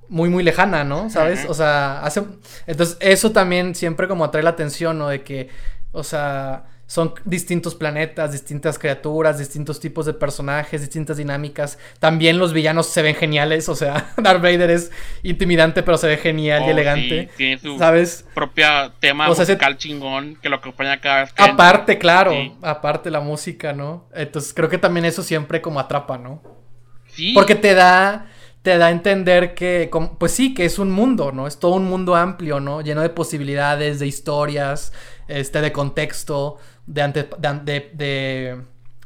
muy, 0.09 0.29
muy 0.29 0.43
lejana, 0.43 0.83
¿no? 0.83 1.09
¿Sabes? 1.09 1.47
O 1.49 1.55
sea, 1.55 2.03
hace... 2.03 2.25
Entonces, 2.67 2.97
eso 3.01 3.31
también 3.31 3.77
siempre 3.77 4.09
como 4.09 4.25
atrae 4.25 4.43
la 4.43 4.51
atención, 4.51 4.99
¿no? 4.99 5.09
De 5.09 5.23
que, 5.23 5.51
o 5.93 6.03
sea, 6.03 6.65
son 6.91 7.15
distintos 7.25 7.77
planetas, 7.77 8.33
distintas 8.33 8.77
criaturas, 8.77 9.39
distintos 9.39 9.79
tipos 9.79 10.07
de 10.07 10.13
personajes, 10.13 10.81
distintas 10.81 11.19
dinámicas. 11.19 11.79
También 12.01 12.37
los 12.37 12.53
villanos 12.53 12.87
se 12.87 13.01
ven 13.01 13.15
geniales, 13.15 13.69
o 13.69 13.77
sea, 13.77 14.13
Darth 14.17 14.43
Vader 14.43 14.71
es 14.71 14.91
intimidante, 15.23 15.85
pero 15.85 15.97
se 15.99 16.09
ve 16.09 16.17
genial 16.17 16.65
y 16.65 16.67
oh, 16.67 16.71
elegante. 16.71 17.29
Sí, 17.29 17.37
tiene 17.37 17.59
su 17.61 17.79
¿sabes? 17.79 18.27
propia 18.35 18.93
tema 18.99 19.29
musical 19.29 19.79
chingón 19.79 20.37
que 20.43 20.49
lo 20.49 20.57
acompaña 20.57 21.01
cada 21.01 21.21
vez 21.21 21.33
que 21.33 21.41
Aparte, 21.45 21.97
claro, 21.97 22.33
aparte 22.61 23.09
la 23.09 23.21
música, 23.21 23.73
¿no? 23.73 24.09
Entonces 24.13 24.53
creo 24.53 24.69
que 24.69 24.79
también 24.79 25.05
eso 25.05 25.23
siempre 25.23 25.63
como 25.63 25.79
atrapa, 25.79 26.19
¿no? 26.19 26.43
Sí. 27.07 27.35
Porque 27.35 27.55
te 27.55 27.75
da 27.75 28.27
te 28.63 28.77
da 28.77 28.89
a 28.89 28.91
entender 28.91 29.55
que, 29.55 29.91
pues 30.19 30.33
sí, 30.33 30.53
que 30.53 30.67
es 30.67 30.79
un 30.79 30.91
mundo, 30.91 31.33
¿no? 31.33 31.47
Es 31.47 31.59
todo 31.59 31.75
un 31.75 31.85
mundo 31.85 32.15
amplio, 32.15 32.61
¿no? 32.61 32.83
Lleno 32.83 33.01
de 33.01 33.09
posibilidades, 33.09 34.01
de 34.01 34.07
historias, 34.07 34.93
este, 35.29 35.61
de 35.61 35.73
contexto, 35.73 36.59
de, 36.91 37.03
ante, 37.03 37.91
de, 37.95 38.61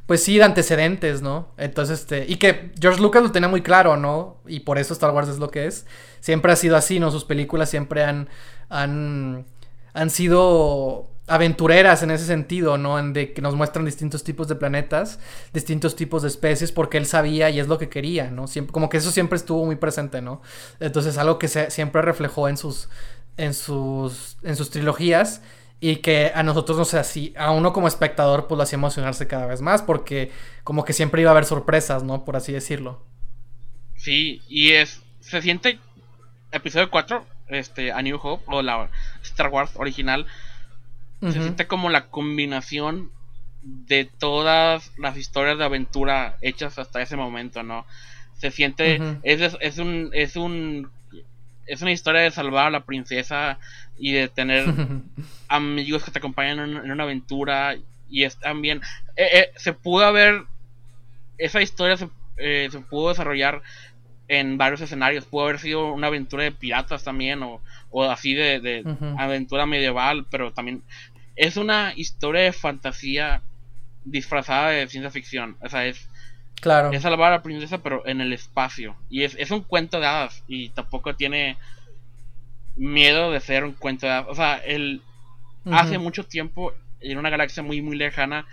pues 0.06 0.22
sí, 0.22 0.38
de 0.38 0.44
antecedentes, 0.44 1.20
¿no? 1.22 1.48
Entonces, 1.58 2.00
este, 2.00 2.24
y 2.26 2.36
que 2.36 2.72
George 2.80 3.00
Lucas 3.00 3.22
lo 3.22 3.30
tenía 3.30 3.48
muy 3.48 3.62
claro, 3.62 3.96
¿no? 3.96 4.38
Y 4.46 4.60
por 4.60 4.78
eso 4.78 4.94
Star 4.94 5.12
Wars 5.12 5.28
es 5.28 5.38
lo 5.38 5.50
que 5.50 5.66
es. 5.66 5.86
Siempre 6.20 6.52
ha 6.52 6.56
sido 6.56 6.76
así, 6.76 6.98
¿no? 6.98 7.10
Sus 7.10 7.24
películas 7.24 7.68
siempre 7.68 8.04
han, 8.04 8.28
han, 8.70 9.44
han 9.92 10.10
sido 10.10 11.10
aventureras 11.26 12.02
en 12.02 12.10
ese 12.10 12.24
sentido, 12.24 12.78
¿no? 12.78 12.98
En 12.98 13.12
de 13.12 13.34
que 13.34 13.42
nos 13.42 13.54
muestran 13.54 13.84
distintos 13.84 14.24
tipos 14.24 14.48
de 14.48 14.54
planetas, 14.54 15.18
distintos 15.52 15.94
tipos 15.94 16.22
de 16.22 16.28
especies, 16.28 16.72
porque 16.72 16.96
él 16.96 17.06
sabía 17.06 17.50
y 17.50 17.60
es 17.60 17.68
lo 17.68 17.76
que 17.76 17.90
quería, 17.90 18.30
¿no? 18.30 18.46
Siempre, 18.46 18.72
como 18.72 18.88
que 18.88 18.96
eso 18.96 19.10
siempre 19.10 19.36
estuvo 19.36 19.64
muy 19.64 19.76
presente, 19.76 20.22
¿no? 20.22 20.40
Entonces, 20.80 21.18
algo 21.18 21.38
que 21.38 21.48
se, 21.48 21.70
siempre 21.70 22.00
reflejó 22.00 22.48
en 22.48 22.56
sus, 22.56 22.88
en 23.36 23.52
sus, 23.52 24.38
en 24.42 24.56
sus 24.56 24.70
trilogías 24.70 25.42
y 25.86 25.96
que 25.96 26.32
a 26.34 26.42
nosotros, 26.42 26.78
no 26.78 26.86
sé, 26.86 26.98
así, 26.98 27.34
a 27.36 27.50
uno 27.50 27.74
como 27.74 27.88
espectador, 27.88 28.46
pues 28.46 28.56
lo 28.56 28.62
hacía 28.62 28.78
emocionarse 28.78 29.26
cada 29.26 29.44
vez 29.44 29.60
más, 29.60 29.82
porque 29.82 30.32
como 30.62 30.82
que 30.82 30.94
siempre 30.94 31.20
iba 31.20 31.30
a 31.30 31.32
haber 31.32 31.44
sorpresas, 31.44 32.02
¿no? 32.02 32.24
Por 32.24 32.36
así 32.36 32.52
decirlo. 32.52 33.02
Sí, 33.94 34.40
y 34.48 34.70
es, 34.70 35.02
se 35.20 35.42
siente, 35.42 35.78
episodio 36.52 36.90
4, 36.90 37.26
este, 37.48 37.92
A 37.92 38.00
New 38.00 38.18
Hope, 38.22 38.44
o 38.46 38.62
la 38.62 38.88
Star 39.24 39.48
Wars 39.48 39.72
original, 39.74 40.24
se 41.20 41.32
siente 41.32 41.66
como 41.66 41.90
la 41.90 42.06
combinación 42.06 43.10
de 43.62 44.06
todas 44.06 44.90
las 44.96 45.18
historias 45.18 45.58
de 45.58 45.64
aventura 45.64 46.38
hechas 46.40 46.78
hasta 46.78 47.02
ese 47.02 47.16
momento, 47.16 47.62
¿no? 47.62 47.84
Se 48.38 48.50
siente, 48.50 49.18
es, 49.22 49.54
es, 49.60 49.76
un, 49.76 50.08
es 50.14 50.36
un, 50.36 50.90
es 51.66 51.82
una 51.82 51.92
historia 51.92 52.22
de 52.22 52.30
salvar 52.30 52.66
a 52.66 52.70
la 52.70 52.84
princesa 52.84 53.58
y 53.98 54.12
de 54.12 54.28
tener 54.28 54.66
amigos 55.48 56.04
que 56.04 56.10
te 56.10 56.18
acompañan 56.18 56.58
en, 56.58 56.90
una 56.90 57.04
aventura 57.04 57.76
y 58.08 58.24
es 58.24 58.38
también, 58.38 58.80
eh, 59.16 59.28
eh, 59.32 59.52
se 59.56 59.72
pudo 59.72 60.04
haber, 60.04 60.44
esa 61.38 61.62
historia 61.62 61.96
se, 61.96 62.08
eh, 62.36 62.68
se 62.70 62.80
pudo 62.80 63.08
desarrollar 63.08 63.62
en 64.28 64.56
varios 64.58 64.80
escenarios. 64.80 65.24
Pudo 65.24 65.44
haber 65.44 65.58
sido 65.58 65.92
una 65.92 66.06
aventura 66.08 66.44
de 66.44 66.52
piratas 66.52 67.04
también, 67.04 67.42
o, 67.42 67.60
o 67.90 68.04
así 68.04 68.34
de, 68.34 68.60
de 68.60 68.84
aventura 69.18 69.66
medieval, 69.66 70.26
pero 70.30 70.52
también 70.52 70.82
es 71.36 71.56
una 71.56 71.92
historia 71.96 72.42
de 72.42 72.52
fantasía 72.52 73.42
disfrazada 74.04 74.70
de 74.70 74.86
ciencia 74.88 75.10
ficción. 75.10 75.56
O 75.60 75.68
sea, 75.68 75.86
es. 75.86 76.08
Claro. 76.64 76.90
Es 76.92 77.02
salvar 77.02 77.32
a 77.32 77.36
la 77.36 77.42
princesa, 77.42 77.78
pero 77.82 78.06
en 78.06 78.20
el 78.22 78.32
espacio. 78.32 78.96
Y 79.10 79.22
es, 79.22 79.36
es 79.38 79.50
un 79.52 79.60
cuento 79.62 80.00
de 80.00 80.06
hadas. 80.06 80.42
Y 80.48 80.70
tampoco 80.70 81.14
tiene 81.14 81.58
miedo 82.76 83.30
de 83.30 83.40
ser 83.40 83.64
un 83.64 83.72
cuento 83.72 84.06
de 84.06 84.12
hadas. 84.12 84.26
O 84.30 84.34
sea, 84.34 84.56
él. 84.56 85.02
Hace 85.70 85.96
mucho 85.98 86.24
tiempo 86.24 86.74
en 87.00 87.16
una 87.16 87.30
galaxia 87.30 87.62
muy 87.62 87.80
muy 87.80 87.96
lejana 87.96 88.46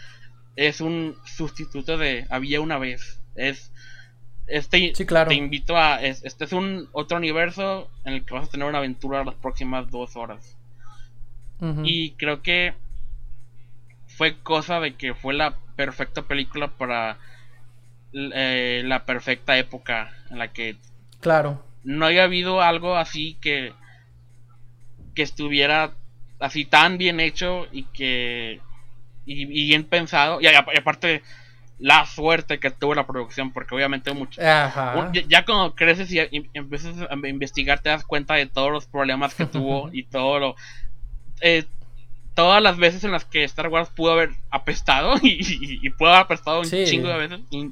es 0.56 0.80
un 0.80 1.16
sustituto 1.26 1.98
de 1.98 2.26
había 2.30 2.62
una 2.62 2.78
vez. 2.78 3.20
Es 3.36 3.72
este 4.48 4.94
Sí, 4.96 5.06
claro. 5.06 5.28
te 5.30 5.36
invito 5.36 5.76
a 5.78 6.02
es- 6.02 6.24
este 6.24 6.46
es 6.46 6.54
un 6.54 6.88
otro 6.94 7.18
universo 7.18 7.90
en 8.06 8.14
el 8.14 8.26
que 8.26 8.34
vas 8.34 8.48
a 8.48 8.52
tener 8.52 8.66
una 8.68 8.78
aventura 8.78 9.24
las 9.26 9.36
próximas 9.36 9.90
dos 9.92 10.16
horas. 10.16 10.58
Y 11.84 12.12
creo 12.12 12.42
que 12.42 12.74
fue 14.08 14.38
cosa 14.42 14.80
de 14.80 14.96
que 14.96 15.14
fue 15.14 15.34
la 15.34 15.58
perfecta 15.76 16.22
película 16.24 16.70
para 16.70 17.18
eh, 18.14 18.84
la 18.86 19.06
perfecta 19.06 19.58
época 19.58 20.12
en 20.30 20.40
la 20.40 20.50
que 20.50 20.76
Claro. 21.20 21.64
no 21.84 22.06
había 22.06 22.24
habido 22.24 22.62
algo 22.62 22.96
así 22.96 23.38
que 23.42 23.74
que 25.16 25.24
estuviera 25.24 25.92
así 26.40 26.66
tan 26.66 26.98
bien 26.98 27.20
hecho 27.20 27.68
y 27.72 27.84
que 27.84 28.60
y, 29.26 29.42
y 29.44 29.68
bien 29.68 29.84
pensado 29.84 30.42
y, 30.42 30.48
a- 30.48 30.66
y 30.74 30.78
aparte 30.78 31.22
la 31.80 32.06
suerte 32.06 32.60
que 32.60 32.72
tuvo 32.72 32.96
la 32.96 33.06
producción 33.08 33.52
porque 33.52 33.76
obviamente 33.76 34.14
mucho 34.14 34.42
Ajá. 34.42 35.12
ya 35.28 35.46
cuando 35.46 35.76
creces 35.76 36.12
y, 36.12 36.20
y 36.20 36.50
empiezas 36.54 36.96
a 37.10 37.28
investigar 37.28 37.80
te 37.82 37.90
das 37.90 38.04
cuenta 38.06 38.36
de 38.36 38.46
todos 38.46 38.72
los 38.72 38.86
problemas 38.88 39.34
que 39.36 39.46
tuvo 39.46 39.90
y 39.94 40.04
todo 40.04 40.40
lo 40.40 40.56
eh, 41.42 41.66
todas 42.42 42.62
las 42.64 42.78
veces 42.78 43.04
en 43.04 43.12
las 43.12 43.24
que 43.26 43.44
Star 43.44 43.68
Wars 43.68 43.90
pudo 43.96 44.14
haber 44.14 44.32
apestado 44.50 45.14
y, 45.22 45.28
y- 45.42 45.80
y 45.86 45.90
pudo 45.92 46.10
haber 46.10 46.22
apestado 46.24 46.60
un 46.62 46.66
Sí. 46.66 46.86
chingo 46.86 47.08
de 47.08 47.18
veces 47.18 47.40
y, 47.52 47.70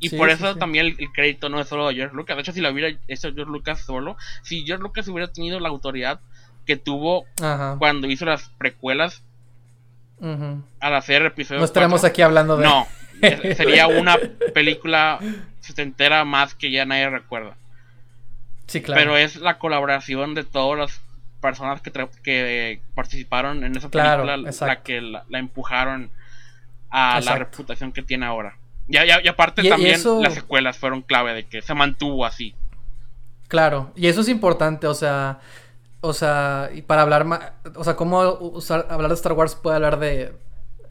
y 0.00 0.08
Sí, 0.08 0.16
por 0.16 0.28
eso 0.30 0.52
sí. 0.54 0.58
también 0.58 0.86
el, 0.86 0.96
el 0.98 1.12
crédito 1.12 1.48
no 1.48 1.60
es 1.60 1.68
solo 1.68 1.86
de 1.88 1.94
George 1.94 2.16
Lucas 2.16 2.34
de 2.36 2.42
hecho 2.42 2.52
si 2.52 2.60
lo 2.60 2.70
hubiera 2.70 2.88
hecho 3.06 3.32
George 3.32 3.50
Lucas 3.52 3.80
solo 3.84 4.16
si 4.42 4.64
George 4.66 4.82
Lucas 4.82 5.06
hubiera 5.08 5.32
tenido 5.32 5.60
la 5.60 5.68
autoridad 5.68 6.18
que 6.66 6.76
tuvo 6.76 7.24
Ajá. 7.40 7.76
cuando 7.78 8.08
hizo 8.10 8.24
las 8.24 8.48
precuelas 8.58 9.22
Ujú. 10.18 10.62
al 10.80 10.94
hacer 10.94 11.24
episodio 11.26 11.60
No 11.60 11.64
estaremos 11.64 12.00
4, 12.00 12.12
aquí 12.12 12.22
hablando 12.22 12.56
de. 12.56 12.64
no 12.64 12.86
sería 13.56 13.86
una 13.86 14.16
película 14.54 15.18
setentera 15.60 16.24
más 16.24 16.54
que 16.54 16.70
ya 16.72 16.84
nadie 16.84 17.08
recuerda 17.08 17.56
Sí, 18.66 18.80
claro. 18.80 19.00
pero 19.00 19.16
es 19.16 19.36
la 19.36 19.58
colaboración 19.58 20.34
de 20.34 20.44
todas 20.44 20.78
las 20.78 21.00
personas 21.42 21.82
que, 21.82 22.80
participaron 22.94 23.64
en 23.64 23.76
esa 23.76 23.90
Claro, 23.90 24.22
película 24.24 24.50
la 24.66 24.82
que 24.82 25.02
la, 25.02 25.24
la 25.28 25.38
empujaron 25.38 26.10
a 26.88 27.20
la 27.20 27.36
reputación 27.36 27.92
que 27.92 28.02
tiene 28.02 28.24
ahora. 28.24 28.56
Y, 28.88 28.96
y- 28.96 29.24
y 29.24 29.28
aparte 29.28 29.60
Y- 29.62 29.68
también 29.68 29.96
eso- 29.96 30.22
las 30.22 30.32
secuelas 30.34 30.78
fueron 30.78 31.02
clave 31.02 31.34
de 31.34 31.44
que 31.44 31.60
se 31.60 31.74
mantuvo 31.74 32.24
así. 32.24 32.54
Claro, 33.48 33.92
y 33.94 34.06
eso 34.06 34.22
es 34.22 34.28
importante, 34.28 34.86
o 34.86 34.94
sea, 34.94 35.40
o 36.00 36.14
sea, 36.14 36.70
y 36.74 36.80
para 36.82 37.02
hablar 37.02 37.24
más, 37.26 37.52
o 37.76 37.84
sea, 37.84 37.96
cómo 37.96 38.22
usar, 38.40 38.86
hablar 38.88 39.10
de 39.10 39.14
Star 39.14 39.32
Wars 39.34 39.54
puede 39.54 39.76
hablar 39.76 39.98
de 39.98 40.32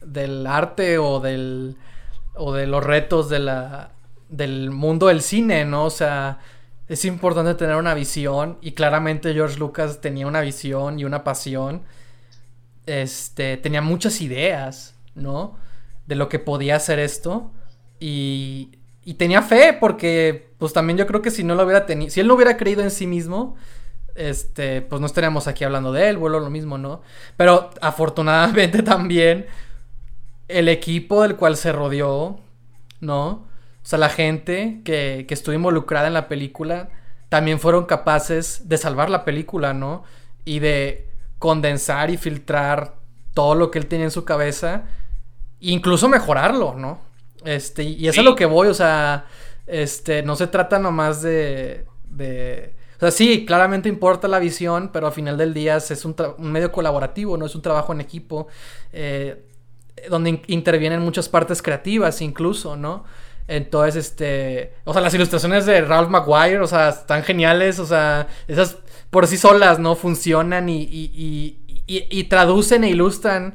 del 0.00 0.46
arte 0.46 0.98
o 0.98 1.20
del 1.20 1.76
o 2.34 2.52
de 2.52 2.66
los 2.66 2.82
retos 2.84 3.28
de 3.28 3.38
la 3.40 3.90
del 4.28 4.70
mundo 4.70 5.08
del 5.08 5.22
cine, 5.22 5.64
¿no? 5.64 5.84
O 5.84 5.90
sea, 5.90 6.38
es 6.88 7.04
importante 7.04 7.54
tener 7.54 7.76
una 7.76 7.94
visión 7.94 8.58
y 8.60 8.72
claramente 8.72 9.32
George 9.34 9.58
Lucas 9.58 10.00
tenía 10.00 10.26
una 10.26 10.40
visión 10.40 10.98
y 10.98 11.04
una 11.04 11.24
pasión. 11.24 11.82
Este, 12.86 13.56
tenía 13.56 13.80
muchas 13.82 14.20
ideas, 14.20 14.94
¿no? 15.14 15.56
De 16.06 16.16
lo 16.16 16.28
que 16.28 16.38
podía 16.38 16.76
hacer 16.76 16.98
esto 16.98 17.50
y 18.00 18.70
y 19.04 19.14
tenía 19.14 19.42
fe 19.42 19.76
porque 19.78 20.50
pues 20.58 20.72
también 20.72 20.96
yo 20.96 21.06
creo 21.06 21.22
que 21.22 21.30
si 21.30 21.44
no 21.44 21.54
lo 21.54 21.64
hubiera 21.64 21.86
tenido, 21.86 22.10
si 22.10 22.20
él 22.20 22.28
no 22.28 22.34
hubiera 22.34 22.56
creído 22.56 22.82
en 22.82 22.90
sí 22.90 23.06
mismo, 23.06 23.56
este, 24.14 24.82
pues 24.82 25.00
no 25.00 25.06
estaríamos 25.06 25.48
aquí 25.48 25.64
hablando 25.64 25.92
de 25.92 26.08
él, 26.08 26.18
vuelvo 26.18 26.38
a 26.38 26.42
lo 26.42 26.50
mismo, 26.50 26.78
¿no? 26.78 27.02
Pero 27.36 27.70
afortunadamente 27.80 28.82
también 28.84 29.46
el 30.48 30.68
equipo 30.68 31.22
del 31.22 31.36
cual 31.36 31.56
se 31.56 31.72
rodeó, 31.72 32.38
¿no? 33.00 33.46
O 33.82 33.86
sea, 33.86 33.98
la 33.98 34.08
gente 34.08 34.80
que, 34.84 35.24
que 35.26 35.34
estuvo 35.34 35.54
involucrada 35.54 36.06
en 36.06 36.14
la 36.14 36.28
película 36.28 36.88
también 37.28 37.58
fueron 37.60 37.86
capaces 37.86 38.68
de 38.68 38.78
salvar 38.78 39.10
la 39.10 39.24
película, 39.24 39.72
¿no? 39.74 40.04
Y 40.44 40.58
de 40.60 41.08
condensar 41.38 42.10
y 42.10 42.16
filtrar 42.16 42.94
todo 43.34 43.54
lo 43.54 43.70
que 43.70 43.78
él 43.78 43.86
tenía 43.86 44.04
en 44.06 44.10
su 44.10 44.24
cabeza, 44.24 44.84
incluso 45.60 46.08
mejorarlo, 46.08 46.74
¿no? 46.74 47.00
Este, 47.44 47.82
y 47.82 48.06
eso 48.08 48.10
es 48.10 48.14
Sí. 48.14 48.20
a 48.20 48.22
lo 48.24 48.36
que 48.36 48.46
voy, 48.46 48.68
o 48.68 48.74
sea, 48.74 49.26
este, 49.66 50.22
no 50.22 50.36
se 50.36 50.46
trata 50.46 50.78
nomás 50.78 51.22
de, 51.22 51.86
de, 52.04 52.74
o 52.96 53.00
sea, 53.00 53.10
sí, 53.10 53.44
claramente 53.46 53.88
importa 53.88 54.28
la 54.28 54.38
visión, 54.38 54.90
pero 54.92 55.06
al 55.08 55.12
final 55.12 55.36
del 55.36 55.54
día 55.54 55.76
es 55.76 56.04
un, 56.04 56.14
medio 56.38 56.70
colaborativo, 56.70 57.36
no 57.36 57.46
es 57.46 57.54
un 57.54 57.62
trabajo 57.62 57.92
en 57.92 58.00
equipo, 58.00 58.46
eh, 58.92 59.42
donde 60.08 60.30
in- 60.30 60.42
intervienen 60.48 61.00
muchas 61.00 61.28
partes 61.28 61.62
creativas 61.62 62.20
incluso, 62.22 62.76
¿no? 62.76 63.04
Entonces, 63.56 64.06
este, 64.06 64.74
o 64.84 64.92
sea, 64.92 65.02
las 65.02 65.14
ilustraciones 65.14 65.66
de 65.66 65.80
Ralph 65.82 66.08
McGuire, 66.10 66.60
o 66.60 66.66
sea, 66.66 66.88
están 66.90 67.22
geniales, 67.22 67.78
o 67.78 67.86
sea, 67.86 68.28
esas 68.48 68.78
por 69.10 69.26
sí 69.26 69.36
solas, 69.36 69.78
¿no? 69.78 69.94
Funcionan 69.94 70.68
y, 70.68 70.82
y, 70.82 71.58
y, 71.86 72.24
traducen 72.24 72.84
e 72.84 72.88
ilustran 72.90 73.54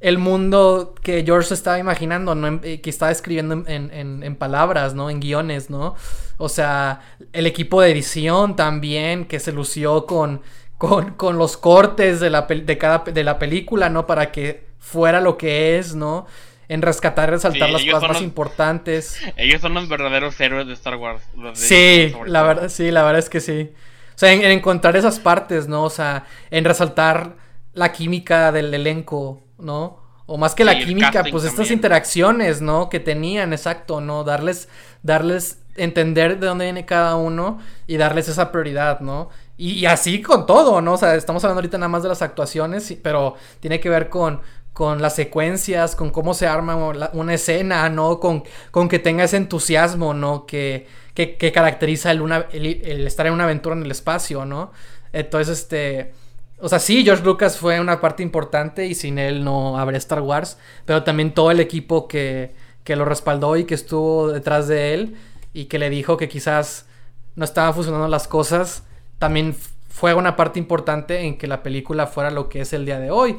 el 0.00 0.18
mundo 0.18 0.94
que 1.02 1.22
George 1.24 1.52
estaba 1.54 1.78
imaginando, 1.78 2.34
¿no? 2.34 2.60
Eh, 2.62 2.80
que 2.80 2.90
estaba 2.90 3.10
escribiendo 3.12 3.54
en, 3.66 3.90
en- 3.92 4.22
en 4.22 4.36
palabras, 4.36 4.94
¿no? 4.94 5.10
En 5.10 5.20
guiones, 5.20 5.70
¿no? 5.70 5.94
O 6.38 6.48
sea, 6.48 7.00
el 7.32 7.46
equipo 7.46 7.80
de 7.80 7.90
edición 7.90 8.56
también, 8.56 9.24
que 9.26 9.40
se 9.40 9.52
lució 9.52 10.06
con, 10.06 10.42
con, 10.78 11.12
con 11.14 11.38
los 11.38 11.56
cortes 11.56 12.20
de 12.20 12.30
la, 12.30 12.42
de 12.42 12.78
cada, 12.78 13.04
de 13.10 13.24
la 13.24 13.38
película, 13.38 13.88
¿no? 13.90 14.06
Para 14.06 14.30
que 14.32 14.66
fuera 14.78 15.20
lo 15.20 15.36
que 15.38 15.78
es, 15.78 15.94
¿no? 15.94 16.26
En 16.68 16.82
rescatar 16.82 17.28
y 17.28 17.32
resaltar 17.32 17.68
Sí, 17.68 17.72
las 17.72 17.84
cosas 17.84 18.02
más 18.02 18.12
los- 18.16 18.22
importantes. 18.22 19.20
Ellos 19.36 19.60
son 19.60 19.74
los 19.74 19.88
verdaderos 19.88 20.40
héroes 20.40 20.66
de 20.66 20.72
Star 20.72 20.96
Wars. 20.96 21.22
los 21.36 21.58
de- 21.60 21.66
Sí, 21.66 22.16
la 22.26 22.42
verdad, 22.42 22.68
sí, 22.68 22.90
la 22.90 23.02
verdad 23.04 23.20
es 23.20 23.28
que 23.30 23.40
sí. 23.40 23.72
O 24.14 24.18
sea, 24.18 24.32
en, 24.32 24.42
en 24.42 24.50
encontrar 24.50 24.96
esas 24.96 25.20
partes, 25.20 25.68
¿no? 25.68 25.84
O 25.84 25.90
sea, 25.90 26.24
en 26.50 26.64
resaltar 26.64 27.36
la 27.74 27.92
química 27.92 28.50
del 28.50 28.72
elenco, 28.72 29.42
¿no? 29.58 30.02
O 30.26 30.38
más 30.38 30.54
que 30.56 30.64
la 30.64 30.72
Sí, 30.72 30.86
química, 30.86 31.22
pues 31.30 31.44
estas 31.44 31.70
interacciones, 31.70 32.60
¿no? 32.60 32.88
Que 32.88 32.98
tenían, 32.98 33.52
exacto, 33.52 34.00
¿no? 34.00 34.24
Darles, 34.24 34.68
darles, 35.02 35.60
entender 35.76 36.40
de 36.40 36.46
dónde 36.46 36.64
viene 36.64 36.84
cada 36.86 37.14
uno 37.16 37.60
y 37.86 37.96
darles 37.96 38.28
esa 38.28 38.50
prioridad, 38.50 39.00
¿no? 39.00 39.28
Y, 39.58 39.72
y 39.74 39.86
así 39.86 40.20
con 40.22 40.44
todo, 40.46 40.80
¿no? 40.80 40.94
O 40.94 40.96
sea, 40.96 41.14
estamos 41.14 41.44
hablando 41.44 41.58
ahorita 41.60 41.78
nada 41.78 41.88
más 41.88 42.02
de 42.02 42.08
las 42.08 42.22
actuaciones, 42.22 42.92
pero 43.02 43.34
tiene 43.60 43.78
que 43.78 43.88
ver 43.88 44.08
con, 44.08 44.40
con 44.76 45.00
las 45.00 45.14
secuencias, 45.14 45.96
con 45.96 46.10
cómo 46.10 46.34
se 46.34 46.46
arma 46.46 46.76
una 47.14 47.32
escena, 47.32 47.88
¿no? 47.88 48.20
Con, 48.20 48.44
con 48.70 48.90
que 48.90 48.98
tenga 48.98 49.24
ese 49.24 49.38
entusiasmo, 49.38 50.12
¿no? 50.12 50.44
Que, 50.44 50.86
que, 51.14 51.50
caracteriza 51.50 52.10
el, 52.10 53.06
estar 53.06 53.26
en 53.26 53.32
una 53.32 53.44
aventura 53.44 53.74
en 53.74 53.84
el 53.84 53.90
espacio, 53.90 54.44
¿no? 54.44 54.72
Entonces, 55.14 55.60
este... 55.60 56.12
O 56.58 56.68
sea, 56.68 56.78
sí, 56.78 57.04
George 57.04 57.24
Lucas 57.24 57.56
fue 57.56 57.80
una 57.80 58.02
parte 58.02 58.22
importante 58.22 58.84
y 58.84 58.94
sin 58.94 59.18
él 59.18 59.42
no 59.42 59.78
habría 59.78 59.96
Star 59.96 60.20
Wars, 60.20 60.58
pero 60.84 61.04
también 61.04 61.32
todo 61.32 61.50
el 61.50 61.60
equipo 61.60 62.06
que, 62.06 62.52
que 62.84 62.96
lo 62.96 63.06
respaldó 63.06 63.56
y 63.56 63.64
que 63.64 63.74
estuvo 63.74 64.30
detrás 64.30 64.68
de 64.68 64.92
él 64.92 65.16
y 65.54 65.66
que 65.66 65.78
le 65.78 65.88
dijo 65.88 66.18
que 66.18 66.28
quizás 66.28 66.84
no 67.34 67.46
estaban 67.46 67.72
funcionando 67.72 68.08
las 68.08 68.28
cosas, 68.28 68.82
también 69.18 69.56
fue 69.88 70.12
una 70.12 70.36
parte 70.36 70.58
importante 70.58 71.20
en 71.20 71.38
que 71.38 71.46
la 71.46 71.62
película 71.62 72.06
fuera 72.06 72.30
lo 72.30 72.50
que 72.50 72.60
es 72.60 72.74
el 72.74 72.84
día 72.84 72.98
de 72.98 73.10
hoy. 73.10 73.38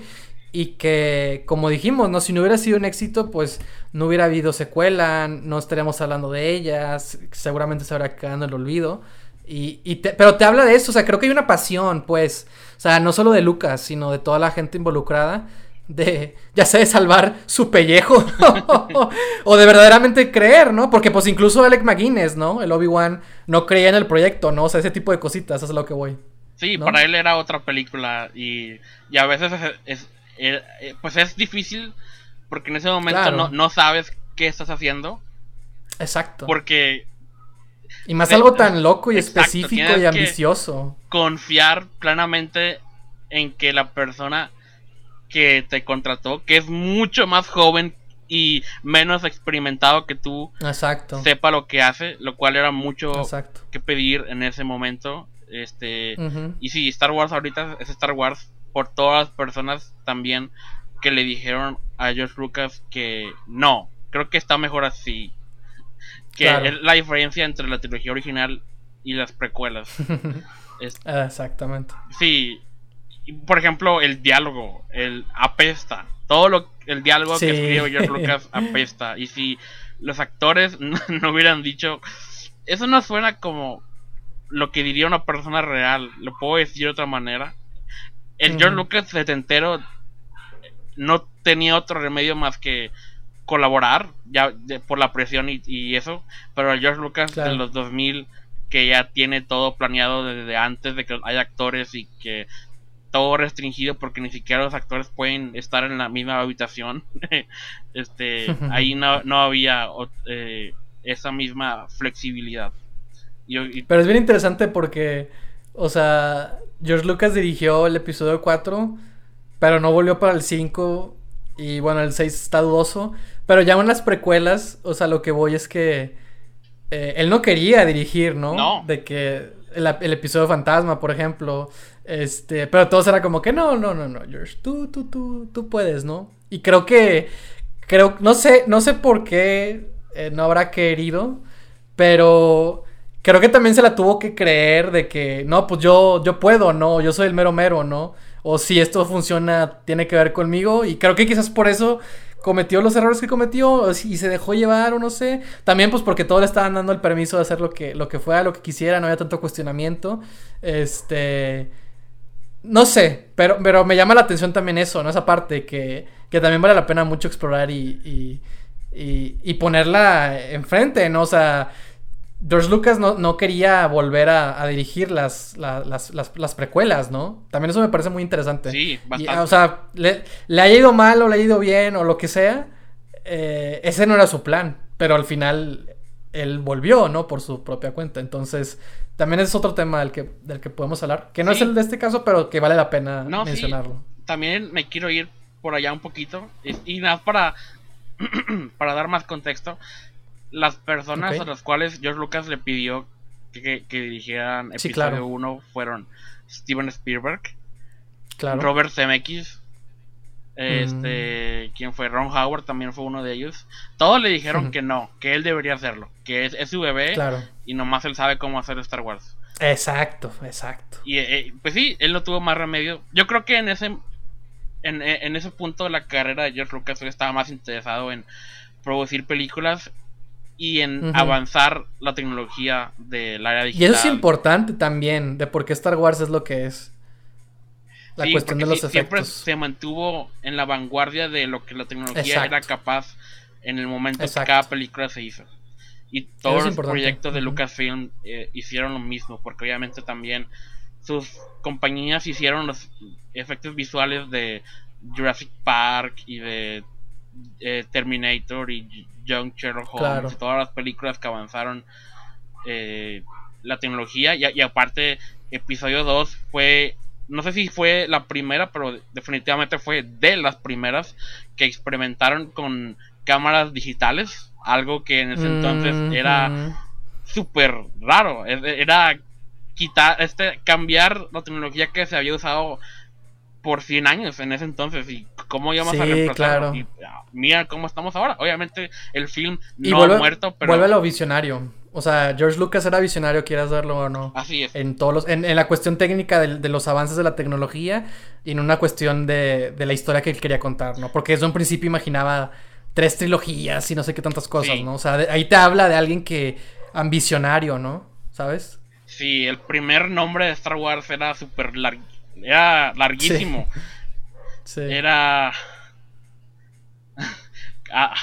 Y 0.51 0.77
que, 0.77 1.43
como 1.45 1.69
dijimos, 1.69 2.09
¿no? 2.09 2.21
Si 2.21 2.33
no 2.33 2.41
hubiera 2.41 2.57
sido 2.57 2.77
un 2.77 2.85
éxito, 2.85 3.29
pues 3.31 3.59
no 3.91 4.05
hubiera 4.07 4.25
habido 4.25 4.53
secuela, 4.53 5.27
no 5.27 5.57
estaríamos 5.59 5.99
hablando 6.01 6.31
de 6.31 6.49
ellas, 6.51 7.19
seguramente 7.31 7.83
se 7.85 7.93
habrá 7.93 8.15
quedado 8.15 8.37
en 8.37 8.43
el 8.43 8.53
olvido. 8.53 9.01
Y, 9.45 9.81
y 9.83 9.97
te- 9.97 10.13
pero 10.13 10.35
te 10.35 10.45
habla 10.45 10.65
de 10.65 10.75
eso, 10.75 10.91
o 10.91 10.93
sea, 10.93 11.05
creo 11.05 11.19
que 11.19 11.25
hay 11.27 11.31
una 11.31 11.47
pasión, 11.47 12.03
pues, 12.05 12.47
o 12.77 12.79
sea, 12.79 12.99
no 12.99 13.13
solo 13.13 13.31
de 13.31 13.41
Lucas, 13.41 13.81
sino 13.81 14.11
de 14.11 14.19
toda 14.19 14.39
la 14.39 14.51
gente 14.51 14.77
involucrada, 14.77 15.47
de, 15.87 16.35
ya 16.53 16.65
sea 16.65 16.79
de 16.81 16.85
salvar 16.85 17.35
su 17.45 17.69
pellejo, 17.71 18.25
o 19.45 19.57
de 19.57 19.65
verdaderamente 19.65 20.31
creer, 20.31 20.73
¿no? 20.73 20.89
Porque 20.89 21.11
pues 21.11 21.27
incluso 21.27 21.63
Alec 21.63 21.83
McGuinness, 21.83 22.35
¿no? 22.35 22.61
El 22.61 22.71
Obi-Wan 22.71 23.21
no 23.47 23.65
creía 23.65 23.89
en 23.89 23.95
el 23.95 24.05
proyecto, 24.07 24.51
¿no? 24.51 24.65
O 24.65 24.69
sea, 24.69 24.79
ese 24.81 24.91
tipo 24.91 25.11
de 25.11 25.19
cositas, 25.19 25.57
eso 25.57 25.65
es 25.65 25.71
a 25.71 25.73
lo 25.75 25.85
que 25.85 25.93
voy. 25.93 26.17
Sí, 26.55 26.77
¿no? 26.77 26.85
para 26.85 27.03
él 27.03 27.13
era 27.15 27.37
otra 27.37 27.63
película 27.63 28.29
y, 28.33 28.79
y 29.11 29.17
a 29.17 29.25
veces 29.27 29.51
es, 29.53 29.61
es- 29.85 30.09
eh, 30.37 30.61
eh, 30.81 30.95
pues 31.01 31.15
es 31.17 31.35
difícil 31.35 31.93
porque 32.49 32.69
en 32.69 32.77
ese 32.77 32.89
momento 32.89 33.21
Claro. 33.21 33.37
no, 33.37 33.49
no 33.49 33.69
sabes 33.69 34.15
qué 34.35 34.47
estás 34.47 34.69
haciendo 34.69 35.21
Exacto. 35.99 36.45
porque 36.45 37.05
Y 38.05 38.13
más 38.13 38.29
de- 38.29 38.35
algo 38.35 38.53
tan 38.53 38.83
loco 38.83 39.11
y 39.11 39.17
exacto, 39.17 39.41
específico 39.41 39.97
y 39.97 40.05
ambicioso. 40.05 40.95
confiar 41.09 41.87
plenamente 41.99 42.79
en 43.29 43.51
que 43.51 43.73
la 43.73 43.89
persona 43.91 44.51
que 45.29 45.65
te 45.67 45.83
contrató, 45.83 46.43
que 46.45 46.55
es 46.57 46.67
mucho 46.69 47.27
más 47.27 47.47
joven 47.49 47.93
y 48.29 48.63
menos 48.83 49.23
experimentado 49.25 50.05
que 50.05 50.15
tú, 50.15 50.51
Exacto. 50.61 51.21
sepa 51.23 51.51
lo 51.51 51.65
que 51.67 51.81
hace, 51.81 52.15
lo 52.19 52.35
cual 52.35 52.55
era 52.55 52.71
mucho 52.71 53.19
Exacto. 53.21 53.61
que 53.71 53.79
pedir 53.79 54.25
en 54.29 54.43
ese 54.43 54.63
momento. 54.63 55.27
Este, 55.49 56.15
y 56.59 56.69
sí, 56.69 56.89
Star 56.89 57.11
Wars 57.11 57.31
ahorita 57.31 57.77
es 57.79 57.89
Star 57.89 58.11
Wars 58.11 58.49
por 58.73 58.87
todas 58.93 59.27
las 59.27 59.35
personas 59.35 59.95
también 60.05 60.51
que 61.01 61.11
le 61.11 61.23
dijeron 61.23 61.77
a 61.97 62.13
George 62.13 62.35
Lucas 62.37 62.83
que 62.89 63.31
no, 63.47 63.89
creo 64.09 64.29
que 64.29 64.37
está 64.37 64.57
mejor 64.57 64.85
así. 64.85 65.31
Que 66.35 66.45
Claro. 66.45 66.65
es 66.65 66.81
la 66.81 66.93
diferencia 66.93 67.45
entre 67.45 67.67
la 67.67 67.79
trilogía 67.79 68.11
original 68.11 68.61
y 69.03 69.13
las 69.13 69.31
precuelas. 69.31 69.89
Es- 70.79 70.99
Ah, 71.05 71.23
Exactamente. 71.25 71.95
sí, 72.19 72.61
por 73.47 73.57
ejemplo, 73.57 73.99
el 74.01 74.21
diálogo, 74.21 74.85
el 74.91 75.25
apesta. 75.33 76.05
Todo 76.27 76.49
lo, 76.49 76.69
el 76.85 77.01
diálogo 77.03 77.37
Sí. 77.39 77.47
que 77.47 77.51
escribe 77.53 77.89
George 77.89 78.07
Lucas 78.09 78.47
apesta. 78.51 79.17
Y 79.17 79.25
si 79.27 79.57
los 79.99 80.19
actores 80.19 80.79
no, 80.79 80.97
no 81.21 81.31
hubieran 81.31 81.63
dicho, 81.63 81.99
eso 82.67 82.85
no 82.85 83.01
suena 83.01 83.37
como 83.39 83.81
lo 84.49 84.71
que 84.71 84.83
diría 84.83 85.07
una 85.07 85.23
persona 85.25 85.61
real, 85.63 86.11
lo 86.19 86.37
puedo 86.37 86.57
decir 86.57 86.83
de 86.85 86.91
otra 86.91 87.05
manera. 87.07 87.55
El 88.37 88.57
George. 88.57 88.75
Lucas 88.75 89.09
setentero 89.09 89.81
no 90.95 91.27
tenía 91.43 91.75
otro 91.77 91.99
remedio 91.99 92.35
más 92.35 92.57
que 92.57 92.91
colaborar 93.45 94.09
ya 94.25 94.51
de- 94.51 94.79
por 94.79 94.99
la 94.99 95.13
presión 95.13 95.49
y, 95.49 95.61
y 95.65 95.95
eso, 95.95 96.23
pero 96.55 96.73
el 96.73 96.79
George 96.81 96.99
Lucas 96.99 97.31
Claro. 97.31 97.51
de 97.51 97.55
los 97.57 97.71
2000 97.71 98.27
que 98.69 98.87
ya 98.87 99.09
tiene 99.11 99.41
todo 99.41 99.75
planeado 99.75 100.25
desde 100.25 100.57
antes 100.57 100.95
de 100.95 101.05
que 101.05 101.19
haya 101.23 101.39
actores 101.41 101.95
y 101.95 102.05
que 102.21 102.47
todo 103.11 103.37
restringido 103.37 103.93
porque 103.95 104.19
ni 104.19 104.29
siquiera 104.29 104.63
los 104.65 104.73
actores 104.73 105.07
pueden 105.07 105.55
estar 105.55 105.85
en 105.85 105.97
la 105.97 106.09
misma 106.09 106.39
habitación. 106.41 107.03
este, 107.93 108.47
ahí 108.71 108.95
no, 108.95 109.23
no 109.23 109.39
había 109.41 109.87
eh, 110.25 110.73
esa 111.03 111.31
misma 111.31 111.87
flexibilidad. 111.87 112.73
Y- 113.47 113.83
Pero 113.83 114.01
es 114.01 114.07
bien 114.07 114.17
interesante 114.17 114.67
porque, 114.67 115.29
o 115.73 115.87
sea, 115.87 116.57
George 116.83 117.05
Lucas 117.05 117.33
dirigió 117.33 117.87
el 117.87 117.95
episodio 117.95 118.41
4, 118.41 118.97
pero 119.59 119.79
no 119.79 119.91
volvió 119.91 120.19
para 120.19 120.33
el 120.33 120.41
5. 120.41 121.15
Y 121.57 121.79
bueno, 121.79 122.01
el 122.01 122.13
6 122.13 122.33
está 122.33 122.61
dudoso. 122.61 123.13
Pero 123.45 123.61
ya 123.61 123.73
en 123.73 123.87
las 123.87 124.01
precuelas, 124.01 124.79
o 124.83 124.93
sea, 124.93 125.07
lo 125.07 125.21
que 125.21 125.31
voy 125.31 125.55
es 125.55 125.67
que 125.67 126.15
eh, 126.91 127.13
él 127.17 127.29
no 127.29 127.41
quería 127.41 127.85
dirigir, 127.85 128.35
¿no? 128.35 128.53
No. 128.53 128.83
De 128.85 129.03
que 129.03 129.53
el, 129.73 129.87
el 130.01 130.13
episodio 130.13 130.47
Fantasma, 130.47 130.99
por 130.99 131.11
ejemplo. 131.11 131.69
Este, 132.07 132.67
pero 132.67 132.87
todos 132.87 133.05
era 133.07 133.21
como 133.21 133.41
que 133.41 133.51
no, 133.51 133.75
no, 133.75 133.93
no, 133.93 134.07
no, 134.07 134.21
George, 134.29 134.57
tú, 134.61 134.87
tú, 134.87 135.09
tú, 135.09 135.49
tú 135.53 135.67
puedes, 135.67 136.05
¿no? 136.05 136.31
Y 136.49 136.59
creo 136.59 136.85
que, 136.85 137.27
creo, 137.81 138.15
no 138.21 138.33
sé, 138.33 138.63
no 138.65 138.79
sé 138.79 138.93
por 138.93 139.25
qué 139.25 139.91
eh, 140.15 140.31
no 140.31 140.43
habrá 140.43 140.71
querido, 140.71 141.39
pero 141.97 142.85
creo 143.27 143.41
que 143.41 143.49
también 143.49 143.75
se 143.75 143.81
la 143.81 143.93
tuvo 143.93 144.19
que 144.19 144.33
creer 144.33 144.89
de 144.89 145.09
que, 145.09 145.43
no, 145.45 145.67
pues 145.67 145.81
yo, 145.81 146.23
yo 146.23 146.39
puedo, 146.39 146.71
¿no? 146.71 147.01
Yo 147.01 147.11
soy 147.11 147.27
el 147.27 147.33
mero 147.33 147.51
mero, 147.51 147.83
¿no? 147.83 148.13
O 148.41 148.57
si 148.57 148.79
esto 148.79 149.05
funciona, 149.05 149.79
tiene 149.83 150.07
que 150.07 150.15
ver 150.15 150.31
conmigo. 150.31 150.85
Y 150.85 150.95
creo 150.95 151.13
que 151.13 151.27
quizás 151.27 151.49
por 151.49 151.67
eso 151.67 151.99
cometió 152.41 152.81
los 152.81 152.95
errores 152.95 153.19
que 153.19 153.27
cometió 153.27 153.91
y 153.91 154.15
se 154.15 154.29
dejó 154.29 154.53
llevar 154.53 154.93
o 154.93 154.99
no 154.99 155.09
sé. 155.09 155.41
También 155.65 155.91
pues 155.91 156.03
porque 156.03 156.23
todos 156.23 156.39
le 156.39 156.45
estaban 156.45 156.75
dando 156.75 156.93
el 156.93 157.01
permiso 157.01 157.35
de 157.35 157.41
hacer 157.41 157.59
lo 157.59 157.69
que, 157.69 157.93
lo 157.95 158.07
que 158.07 158.19
fuera, 158.19 158.43
lo 158.43 158.53
que 158.53 158.61
quisiera, 158.61 159.01
no 159.01 159.07
había 159.07 159.17
tanto 159.17 159.41
cuestionamiento. 159.41 160.21
Este... 160.61 161.69
No 162.63 162.85
sé, 162.85 163.27
pero, 163.35 163.57
pero 163.61 163.83
me 163.83 163.97
llama 163.97 164.15
la 164.15 164.21
atención 164.21 164.53
también 164.53 164.77
eso, 164.77 165.03
¿no? 165.03 165.09
Esa 165.09 165.25
parte 165.25 165.65
que, 165.65 166.07
que 166.29 166.39
también 166.39 166.61
vale 166.61 166.75
la 166.75 166.85
pena 166.85 167.03
mucho 167.03 167.27
explorar 167.27 167.69
y, 167.71 168.41
y 168.93 169.53
ponerla 169.55 170.39
enfrente, 170.49 171.09
¿no? 171.09 171.23
O 171.23 171.25
sea, 171.25 171.71
George 172.47 172.69
Lucas 172.69 172.99
no, 172.99 173.15
no 173.15 173.35
quería 173.35 173.87
volver 173.87 174.29
a, 174.29 174.61
a 174.61 174.67
dirigir 174.67 175.09
las, 175.11 175.57
la- 175.57 175.79
las, 175.83 176.13
las, 176.13 176.31
las 176.35 176.53
precuelas, 176.55 177.09
¿no? 177.11 177.45
También 177.51 177.71
eso 177.71 177.81
me 177.81 177.89
parece 177.89 178.09
muy 178.11 178.21
interesante. 178.21 178.71
sí, 178.71 178.91
Y, 178.93 179.07
bastante. 179.07 179.41
o 179.41 179.47
sea, 179.47 179.81
le, 179.93 180.23
le 180.47 180.61
ha 180.61 180.69
ido 180.71 180.93
mal 180.93 181.21
o 181.21 181.27
le 181.29 181.35
ha 181.35 181.39
ido 181.39 181.57
bien 181.59 181.95
o 181.95 182.03
lo 182.03 182.17
que 182.17 182.27
sea, 182.27 182.67
eh, 183.25 183.81
ese 183.83 184.05
no 184.05 184.13
era 184.15 184.27
su 184.27 184.43
plan, 184.43 184.77
pero 184.97 185.15
al 185.15 185.25
final 185.25 185.95
él 186.31 186.59
volvió, 186.59 187.09
¿no? 187.09 187.27
Por 187.27 187.41
su 187.41 187.63
propia 187.63 187.91
cuenta. 187.91 188.19
Entonces, 188.19 188.79
también 189.15 189.39
es 189.39 189.55
otro 189.55 189.73
tema 189.73 189.99
del 189.99 190.11
que, 190.11 190.29
del 190.43 190.59
que 190.59 190.69
podemos 190.69 191.01
hablar, 191.01 191.31
que 191.33 191.43
no 191.43 191.51
Sí. 191.53 191.57
es 191.57 191.61
el 191.69 191.73
de 191.75 191.81
este 191.81 191.97
caso, 191.97 192.23
pero 192.23 192.49
que 192.51 192.59
vale 192.59 192.75
la 192.75 192.89
pena 192.91 193.23
No, 193.23 193.45
sí. 193.45 193.51
mencionarlo. 193.51 194.03
también 194.25 194.71
me 194.73 194.87
quiero 194.87 195.09
ir 195.09 195.27
por 195.61 195.73
allá 195.73 195.91
un 195.91 195.99
poquito. 196.01 196.47
Y, 196.63 196.97
y 196.97 196.99
nada, 196.99 197.17
para, 197.23 197.55
para 198.77 198.93
dar 198.93 199.07
más 199.07 199.23
contexto, 199.23 199.77
las 200.51 200.75
personas 200.75 201.39
a 201.39 201.45
las 201.45 201.61
cuales 201.61 201.99
George 202.01 202.19
Lucas 202.19 202.47
le 202.47 202.57
pidió 202.57 203.05
que, 203.51 203.83
dirigieran 203.89 204.71
Sí, 204.77 204.89
episodio 204.89 205.09
claro. 205.09 205.25
1 205.27 205.61
fueron 205.73 206.07
Steven 206.49 206.87
Spielberg, 206.89 207.41
Claro. 208.37 208.61
Robert 208.61 208.91
Zemeckis, 208.91 209.61
Mm. 210.55 210.59
este, 210.59 211.71
¿quién 211.75 211.93
fue? 211.93 212.09
Ron 212.09 212.27
Howard 212.35 212.63
también 212.63 212.91
fue 212.93 213.03
uno 213.03 213.21
de 213.23 213.33
ellos. 213.33 213.67
Todos 213.97 214.19
le 214.21 214.29
dijeron 214.29 214.71
que 214.71 214.81
no, 214.81 215.11
que 215.19 215.33
él 215.35 215.43
debería 215.43 215.75
hacerlo, 215.75 216.09
que 216.23 216.45
es, 216.45 216.53
es 216.55 216.69
su 216.71 216.79
bebé 216.81 217.13
Claro. 217.13 217.43
y 217.65 217.73
nomás 217.75 218.05
él 218.05 218.15
sabe 218.15 218.37
cómo 218.39 218.57
hacer 218.59 218.79
Star 218.79 219.01
Wars. 219.01 219.35
Exacto, 219.59 220.31
exacto. 220.43 220.97
Y 221.05 221.17
eh, 221.19 221.53
pues 221.61 221.73
sí, 221.75 221.95
él 221.99 222.11
no 222.13 222.23
tuvo 222.23 222.39
más 222.41 222.57
remedio. 222.57 223.01
Yo 223.11 223.27
creo 223.27 223.43
que 223.45 223.57
en 223.57 223.69
ese 223.69 223.97
en, 224.83 225.01
en 225.01 225.35
ese 225.35 225.49
punto 225.51 225.83
de 225.85 225.89
la 225.89 226.05
carrera 226.05 226.43
de 226.43 226.53
George 226.53 226.75
Lucas 226.75 227.01
él 227.01 227.07
estaba 227.07 227.33
más 227.33 227.49
interesado 227.49 228.11
en 228.11 228.23
producir 228.83 229.25
películas 229.25 229.91
y 230.57 230.81
en 230.81 231.05
avanzar 231.13 231.85
la 231.99 232.15
tecnología 232.15 232.91
del 232.97 233.45
área 233.45 233.67
Y 233.71 233.73
digital. 233.73 233.95
eso 233.95 233.95
es 233.95 234.05
importante 234.05 234.73
también, 234.73 235.37
de 235.37 235.47
por 235.47 235.65
qué 235.65 235.73
Star 235.73 235.95
Wars 235.95 236.21
es 236.21 236.29
lo 236.29 236.43
que 236.43 236.65
es. 236.65 236.91
La 238.15 238.25
Sí, 238.25 238.31
cuestión 238.31 238.59
de 238.59 238.65
los 238.65 238.81
sí, 238.81 238.87
siempre 238.87 239.21
efectos. 239.21 239.29
se 239.29 239.55
mantuvo 239.55 240.31
en 240.41 240.57
la 240.57 240.65
vanguardia 240.65 241.29
de 241.29 241.47
lo 241.47 241.65
que 241.65 241.75
la 241.75 241.85
tecnología 241.85 242.21
Exacto. 242.21 242.45
era 242.45 242.63
capaz 242.63 243.15
en 243.61 243.77
el 243.79 243.87
momento 243.87 244.23
Exacto. 244.23 244.39
que 244.39 244.45
cada 244.45 244.69
película 244.69 245.09
se 245.09 245.21
hizo. 245.21 245.43
Y 246.11 246.23
todos 246.41 246.63
es 246.63 246.65
los 246.65 246.71
importante. 246.73 246.91
proyectos 246.91 247.33
de. 247.33 247.41
Lucasfilm 247.41 248.09
eh, 248.23 248.49
hicieron 248.53 248.93
lo 248.93 248.99
mismo, 248.99 249.39
porque 249.43 249.65
obviamente 249.65 250.01
también 250.01 250.47
sus 251.01 251.37
compañías 251.61 252.25
hicieron 252.27 252.65
los 252.67 252.89
efectos 253.33 253.75
visuales 253.75 254.29
de 254.31 254.63
Jurassic 255.15 255.49
Park 255.63 256.23
y 256.25 256.39
de 256.39 256.83
eh, 257.59 257.85
Terminator 257.91 258.71
y 258.71 259.07
Young 259.27 259.53
Sherlock 259.55 259.93
Holmes 259.93 259.99
Claro. 260.21 260.29
y 260.31 260.35
todas 260.35 260.57
las 260.57 260.69
películas 260.69 261.19
que 261.19 261.27
avanzaron 261.27 261.85
eh, 262.65 263.23
la 263.61 263.77
tecnología 263.77 264.35
y, 264.35 264.43
y 264.55 264.61
aparte 264.61 265.19
episodio 265.51 266.03
2 266.03 266.35
fue 266.51 266.95
no 267.27 267.43
sé 267.43 267.51
si 267.51 267.67
fue 267.67 268.07
la 268.07 268.25
primera 268.25 268.71
pero 268.71 268.99
definitivamente 269.11 269.77
fue 269.79 270.03
de 270.03 270.37
las 270.37 270.55
primeras 270.55 271.15
que 271.55 271.65
experimentaron 271.65 272.51
con 272.51 272.97
cámaras 273.25 273.73
digitales 273.73 274.51
algo 274.63 275.03
que 275.03 275.21
en 275.21 275.31
ese 275.31 275.47
entonces 275.47 276.01
era 276.11 276.51
Ujú. 276.51 276.73
súper 277.23 277.73
raro. 278.01 278.45
Era 278.45 279.17
quitar, 279.75 280.21
este, 280.21 280.59
cambiar 280.63 281.27
la 281.31 281.41
tecnología 281.41 281.87
que 281.87 282.05
se 282.05 282.17
había 282.17 282.35
usado 282.35 282.79
por 283.61 283.81
100 283.81 284.07
años 284.07 284.39
en 284.39 284.51
ese 284.51 284.65
entonces 284.65 285.09
y 285.09 285.25
cómo 285.47 285.73
íbamos 285.73 285.93
a 285.99 286.03
Sí, 286.05 286.11
reemplazarlo. 286.11 286.71
claro. 286.71 286.75
Y, 286.75 286.85
ah, 287.05 287.23
mira 287.31 287.65
cómo 287.65 287.87
estamos 287.87 288.15
ahora. 288.15 288.35
Obviamente 288.39 288.89
el 289.13 289.27
film 289.27 289.57
Y 289.81 289.89
no 289.91 289.97
vuelve, 289.97 290.15
ha 290.15 290.19
muerto, 290.19 290.55
pero 290.57 290.71
vuelve 290.71 290.85
a 290.85 290.89
lo 290.89 291.01
visionario. 291.01 291.71
O 291.93 292.01
sea, 292.01 292.35
George 292.37 292.59
Lucas 292.59 292.85
era 292.85 292.99
visionario, 292.99 293.43
quieras 293.43 293.71
verlo 293.71 293.97
o 293.97 294.09
no. 294.09 294.31
así 294.35 294.63
es. 294.63 294.75
En 294.75 294.95
todos 294.97 295.13
los, 295.13 295.27
en, 295.27 295.45
en 295.45 295.55
la 295.55 295.67
cuestión 295.67 295.97
técnica 295.97 296.39
de, 296.39 296.69
los 296.69 296.87
avances 296.87 297.17
de 297.17 297.23
la 297.23 297.35
tecnología 297.35 298.05
y 298.43 298.51
en 298.51 298.59
una 298.59 298.77
cuestión 298.77 299.25
de, 299.25 299.71
de 299.71 299.85
la 299.87 299.93
historia 299.93 300.21
que 300.21 300.29
él 300.29 300.39
quería 300.39 300.59
contar, 300.59 300.99
¿no? 300.99 301.11
Porque 301.11 301.31
desde 301.31 301.47
un 301.47 301.53
principio 301.53 301.87
imaginaba 301.87 302.51
tres 302.93 303.17
trilogías 303.17 303.89
y 303.89 303.95
no 303.95 304.03
sé 304.03 304.13
qué 304.13 304.21
tantas 304.21 304.47
cosas, 304.47 304.75
Sí. 304.75 304.83
¿no? 304.83 304.93
O 304.93 304.99
sea, 304.99 305.17
de- 305.17 305.29
ahí 305.31 305.45
te 305.45 305.55
habla 305.55 305.87
de 305.89 305.95
alguien 305.95 306.23
que 306.23 306.57
ambicionario, 306.93 307.79
¿no? 307.79 308.05
¿Sabes? 308.31 308.79
Sí, 309.05 309.47
el 309.47 309.57
primer 309.59 310.09
nombre 310.09 310.45
de 310.45 310.51
Star 310.51 310.75
Wars 310.75 311.09
era 311.09 311.33
súper 311.33 311.75
largo. 311.77 312.03
Era 312.43 312.93
larguísimo. 312.93 313.67
Sí. 313.73 313.79
Era. 314.75 315.53
Ah, 317.89 318.13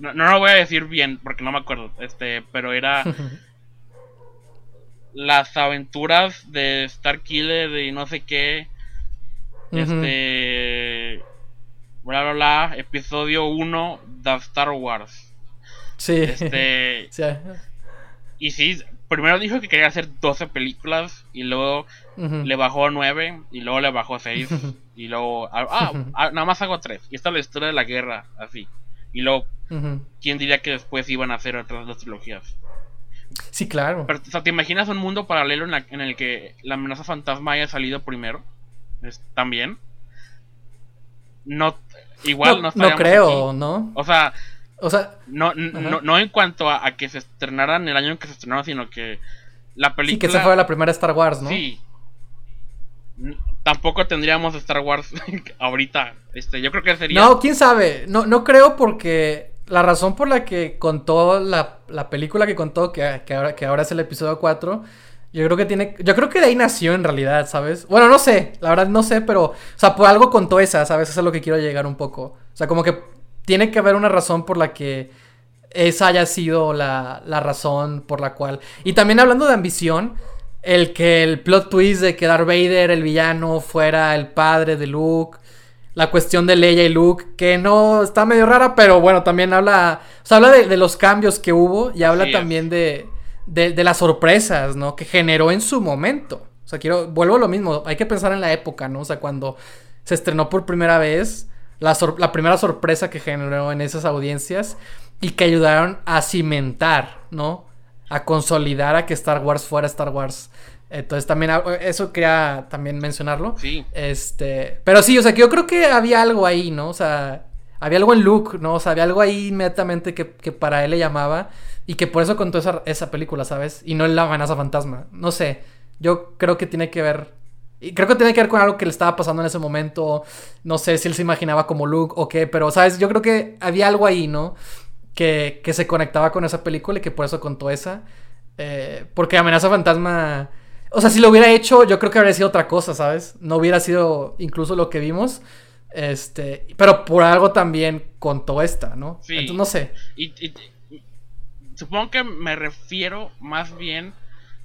no, 0.00 0.12
no 0.12 0.28
lo 0.28 0.40
voy 0.40 0.50
a 0.50 0.54
decir 0.54 0.86
bien 0.86 1.18
porque 1.18 1.44
no 1.44 1.52
me 1.52 1.58
acuerdo. 1.58 1.92
Este, 2.00 2.42
pero 2.50 2.72
era. 2.72 3.04
las 5.14 5.56
aventuras 5.56 6.50
de 6.50 6.86
Starkiller 6.88 7.70
y 7.78 7.92
no 7.92 8.06
sé 8.06 8.20
qué. 8.20 8.66
Este. 9.70 11.22
Bla 12.02 12.22
bla 12.22 12.32
bla. 12.32 12.74
Episodio 12.76 13.46
1 13.46 14.00
de 14.06 14.34
Star 14.34 14.70
Wars. 14.70 15.32
Sí. 15.96 16.22
Este. 16.22 17.08
Sí. 17.10 17.22
y 18.38 18.50
sí, 18.50 18.82
primero 19.08 19.38
dijo 19.38 19.60
que 19.60 19.68
quería 19.68 19.86
hacer 19.86 20.08
12 20.20 20.48
películas. 20.48 21.24
Y 21.32 21.44
luego 21.44 21.86
Le 22.16 22.56
bajó 22.56 22.86
a 22.86 22.90
9. 22.90 23.40
Y 23.52 23.60
luego 23.60 23.80
le 23.80 23.90
bajó 23.90 24.14
a 24.16 24.18
6. 24.20 24.48
y 24.96 25.08
luego. 25.08 25.46
Ah, 25.52 25.66
ah, 25.70 25.92
ah, 26.14 26.30
nada 26.30 26.44
más 26.46 26.60
hago 26.62 26.78
3. 26.80 27.00
Y 27.10 27.16
esta 27.16 27.28
es 27.30 27.32
la 27.32 27.38
historia 27.40 27.68
de 27.68 27.74
la 27.74 27.84
guerra. 27.84 28.24
Así. 28.38 28.68
Y 29.12 29.22
luego. 29.22 29.46
¿quién 30.20 30.38
diría 30.38 30.58
que 30.58 30.70
después 30.72 31.08
iban 31.08 31.30
a 31.30 31.34
hacer 31.36 31.56
otras 31.56 31.86
dos 31.86 31.98
trilogías? 31.98 32.56
Sí, 33.50 33.66
claro. 33.66 34.04
Pero, 34.06 34.20
o 34.20 34.30
sea, 34.30 34.42
¿te 34.44 34.50
imaginas 34.50 34.88
un 34.88 34.98
mundo 34.98 35.26
paralelo 35.26 35.64
en, 35.64 35.70
la- 35.72 35.86
en 35.90 36.00
el 36.00 36.14
que 36.14 36.54
la 36.62 36.74
amenaza 36.74 37.02
fantasma 37.02 37.52
haya 37.52 37.66
salido 37.66 38.02
primero? 38.02 38.42
Es- 39.02 39.20
También. 39.34 39.78
no 41.44 41.76
igual 42.24 42.62
no, 42.62 42.72
no, 42.74 42.94
creo, 42.96 43.52
¿no? 43.52 43.90
O 43.94 44.04
sea, 44.04 44.32
o 44.80 44.88
sea, 44.90 45.14
no, 45.26 45.52
no, 45.54 46.00
no, 46.00 46.18
en 46.18 46.28
cuanto 46.28 46.70
a, 46.70 46.90
que 46.92 47.08
se 47.08 47.18
estrenaran 47.18 47.86
el 47.88 47.96
año 47.96 48.12
en 48.12 48.18
que 48.18 48.26
se 48.28 48.32
estrenó, 48.34 48.62
sino 48.64 48.88
que 48.90 49.18
la 49.74 49.94
película. 49.94 50.14
Sí, 50.14 50.18
que 50.18 50.28
se 50.38 50.40
fue 50.44 50.56
la 50.56 50.66
primera 50.66 50.90
Star 50.92 51.12
Wars, 51.12 51.42
¿no? 51.42 51.48
Sí. 51.50 51.80
Tampoco 53.62 54.06
tendríamos 54.06 54.54
Star 54.54 54.80
Wars 54.80 55.10
ahorita. 55.58 56.14
Este, 56.34 56.60
yo 56.60 56.70
creo 56.70 56.82
que 56.82 56.96
sería. 56.96 57.20
No, 57.20 57.38
quién 57.38 57.54
sabe. 57.54 58.04
No, 58.08 58.26
no 58.26 58.44
creo 58.44 58.76
porque 58.76 59.52
la 59.66 59.82
razón 59.82 60.14
por 60.16 60.28
la 60.28 60.44
que 60.44 60.78
contó 60.78 61.40
la, 61.40 61.78
la 61.88 62.10
película 62.10 62.46
que 62.46 62.54
contó, 62.54 62.92
que, 62.92 63.22
que, 63.24 63.34
ahora, 63.34 63.54
que 63.54 63.66
ahora 63.66 63.82
es 63.82 63.92
el 63.92 64.00
episodio 64.00 64.38
4, 64.38 64.84
yo 65.32 65.44
creo 65.44 65.56
que 65.56 65.64
tiene. 65.64 65.96
Yo 65.98 66.14
creo 66.14 66.28
que 66.28 66.40
de 66.40 66.46
ahí 66.46 66.56
nació 66.56 66.94
en 66.94 67.04
realidad, 67.04 67.48
¿sabes? 67.48 67.88
Bueno, 67.88 68.08
no 68.08 68.18
sé, 68.18 68.52
la 68.60 68.70
verdad 68.70 68.88
no 68.88 69.02
sé, 69.02 69.20
pero. 69.20 69.44
O 69.44 69.54
sea, 69.76 69.96
por 69.96 70.06
algo 70.06 70.30
contó 70.30 70.60
esa, 70.60 70.84
¿sabes? 70.86 71.08
Eso 71.08 71.20
es 71.20 71.24
lo 71.24 71.32
que 71.32 71.40
quiero 71.40 71.58
llegar 71.58 71.86
un 71.86 71.96
poco. 71.96 72.22
O 72.22 72.56
sea, 72.56 72.66
como 72.66 72.82
que 72.82 73.02
tiene 73.44 73.70
que 73.70 73.78
haber 73.78 73.94
una 73.94 74.08
razón 74.08 74.44
por 74.44 74.56
la 74.56 74.72
que 74.72 75.10
esa 75.70 76.06
haya 76.06 76.24
sido 76.24 76.72
la, 76.72 77.20
razón 77.26 78.02
por 78.02 78.20
la 78.20 78.34
cual. 78.34 78.60
Y 78.84 78.92
también 78.92 79.20
hablando 79.20 79.46
de 79.46 79.54
ambición, 79.54 80.14
el 80.64 80.92
que 80.92 81.22
el 81.22 81.40
plot 81.40 81.70
twist 81.70 82.00
de 82.00 82.16
que 82.16 82.26
Darth 82.26 82.46
Vader, 82.46 82.90
el 82.90 83.02
villano, 83.02 83.60
fuera 83.60 84.14
el 84.14 84.28
padre 84.28 84.76
de 84.76 84.86
Luke. 84.86 85.38
La 85.94 86.10
cuestión 86.10 86.46
de 86.46 86.56
Leia 86.56 86.84
y 86.84 86.88
Luke, 86.88 87.24
que 87.36 87.56
no 87.56 88.02
está 88.02 88.24
medio 88.26 88.46
rara, 88.46 88.74
pero 88.74 89.00
bueno, 89.00 89.22
también 89.22 89.52
habla. 89.52 90.00
O 90.22 90.26
sea, 90.26 90.38
habla 90.38 90.50
de, 90.50 90.76
los 90.76 90.96
cambios 90.96 91.38
que 91.38 91.52
hubo 91.52 91.92
y 91.94 92.02
habla 92.02 92.30
también 92.32 92.68
de, 92.68 93.06
de, 93.46 93.84
las 93.84 93.98
sorpresas, 93.98 94.74
¿no? 94.74 94.96
Que 94.96 95.04
generó 95.04 95.52
en 95.52 95.60
su 95.60 95.80
momento. 95.80 96.48
O 96.64 96.68
sea, 96.68 96.80
quiero. 96.80 97.06
Vuelvo 97.06 97.36
a 97.36 97.38
lo 97.38 97.46
mismo. 97.46 97.84
Hay 97.86 97.94
que 97.94 98.06
pensar 98.06 98.32
en 98.32 98.40
la 98.40 98.52
época, 98.52 98.88
¿no? 98.88 99.00
O 99.00 99.04
sea, 99.04 99.20
cuando 99.20 99.56
se 100.02 100.14
estrenó 100.14 100.48
por 100.50 100.66
primera 100.66 100.98
vez 100.98 101.46
la, 101.80 102.32
primera 102.32 102.56
sorpresa 102.56 103.10
que 103.10 103.20
generó 103.20 103.72
en 103.72 103.80
esas 103.80 104.04
audiencias 104.04 104.76
y 105.20 105.30
que 105.30 105.44
ayudaron 105.44 105.98
a 106.06 106.22
cimentar, 106.22 107.18
¿no? 107.30 107.66
A 108.08 108.24
consolidar 108.24 108.96
a 108.96 109.06
que 109.06 109.14
Star 109.14 109.42
Wars 109.42 109.64
fuera 109.64 109.86
Star 109.86 110.10
Wars. 110.10 110.50
Entonces 110.90 111.26
también 111.26 111.50
eso 111.80 112.12
quería 112.12 112.66
también 112.70 112.98
mencionarlo. 112.98 113.56
Sí. 113.58 113.84
Este, 113.92 114.80
pero 114.84 115.02
sí, 115.02 115.18
o 115.18 115.22
sea, 115.22 115.34
que 115.34 115.40
yo 115.40 115.48
creo 115.48 115.66
que 115.66 115.86
había 115.86 116.22
algo 116.22 116.46
ahí, 116.46 116.70
¿no? 116.70 116.88
O 116.88 116.94
sea, 116.94 117.46
había 117.80 117.98
algo 117.98 118.12
en 118.12 118.22
Luke, 118.22 118.58
¿no? 118.60 118.74
O 118.74 118.80
sea, 118.80 118.92
había 118.92 119.04
algo 119.04 119.20
ahí 119.20 119.48
inmediatamente 119.48 120.14
que, 120.14 120.24
para 120.52 120.84
él 120.84 120.92
le 120.92 120.98
llamaba 120.98 121.50
y 121.86 121.94
que 121.94 122.06
por 122.06 122.22
eso 122.22 122.36
contó 122.36 122.58
esa, 122.58 122.82
esa 122.86 123.10
película, 123.10 123.44
¿sabes? 123.44 123.82
Y 123.84 123.94
no 123.94 124.06
la 124.06 124.22
amenaza 124.22 124.54
fantasma. 124.56 125.06
No 125.10 125.32
sé, 125.32 125.62
yo 125.98 126.34
creo 126.36 126.56
que 126.58 126.66
tiene 126.66 126.90
que 126.90 127.02
ver 127.02 127.32
y 127.84 127.92
creo 127.92 128.08
que 128.08 128.14
tiene 128.14 128.32
que 128.32 128.40
ver 128.40 128.48
con 128.48 128.60
algo 128.60 128.78
que 128.78 128.86
le 128.86 128.90
estaba 128.90 129.14
pasando 129.14 129.42
en 129.42 129.46
ese 129.46 129.58
momento. 129.58 130.22
No 130.62 130.78
sé 130.78 130.96
si 130.96 131.06
él 131.06 131.14
se 131.14 131.20
imaginaba 131.20 131.66
como 131.66 131.84
Luke 131.86 132.14
o 132.16 132.28
qué, 132.28 132.46
pero, 132.46 132.70
¿sabes? 132.70 132.98
Yo 132.98 133.08
creo 133.10 133.20
que 133.20 133.58
había 133.60 133.88
algo 133.88 134.06
ahí, 134.06 134.26
¿no? 134.26 134.54
Que, 135.14 135.60
que 135.62 135.72
se 135.72 135.86
conectaba 135.86 136.32
con 136.32 136.44
esa 136.44 136.64
película 136.64 136.98
y 136.98 137.02
que 137.02 137.10
por 137.10 137.24
eso 137.24 137.40
contó 137.40 137.70
esa. 137.70 138.02
Eh, 138.58 139.06
porque 139.14 139.38
Amenaza 139.38 139.68
Fantasma. 139.68 140.50
O 140.90 141.00
sea, 141.00 141.10
si 141.10 141.20
lo 141.20 141.28
hubiera 141.28 141.50
hecho, 141.50 141.84
yo 141.84 141.98
creo 141.98 142.10
que 142.10 142.18
habría 142.18 142.34
sido 142.34 142.48
otra 142.48 142.68
cosa, 142.68 142.94
¿sabes? 142.94 143.36
No 143.40 143.56
hubiera 143.56 143.80
sido 143.80 144.36
incluso 144.38 144.76
lo 144.76 144.90
que 144.90 145.00
vimos. 145.00 145.42
Este. 145.92 146.66
Pero 146.76 147.04
por 147.04 147.22
algo 147.22 147.52
también 147.52 148.04
contó 148.18 148.62
esta, 148.62 148.96
¿no? 148.96 149.20
Sí. 149.22 149.36
Entonces, 149.38 149.56
no 149.56 149.64
sé. 149.64 149.92
y, 150.16 150.32
supongo 151.74 152.10
que 152.10 152.24
me 152.24 152.56
refiero 152.56 153.30
más 153.40 153.76
bien 153.76 154.12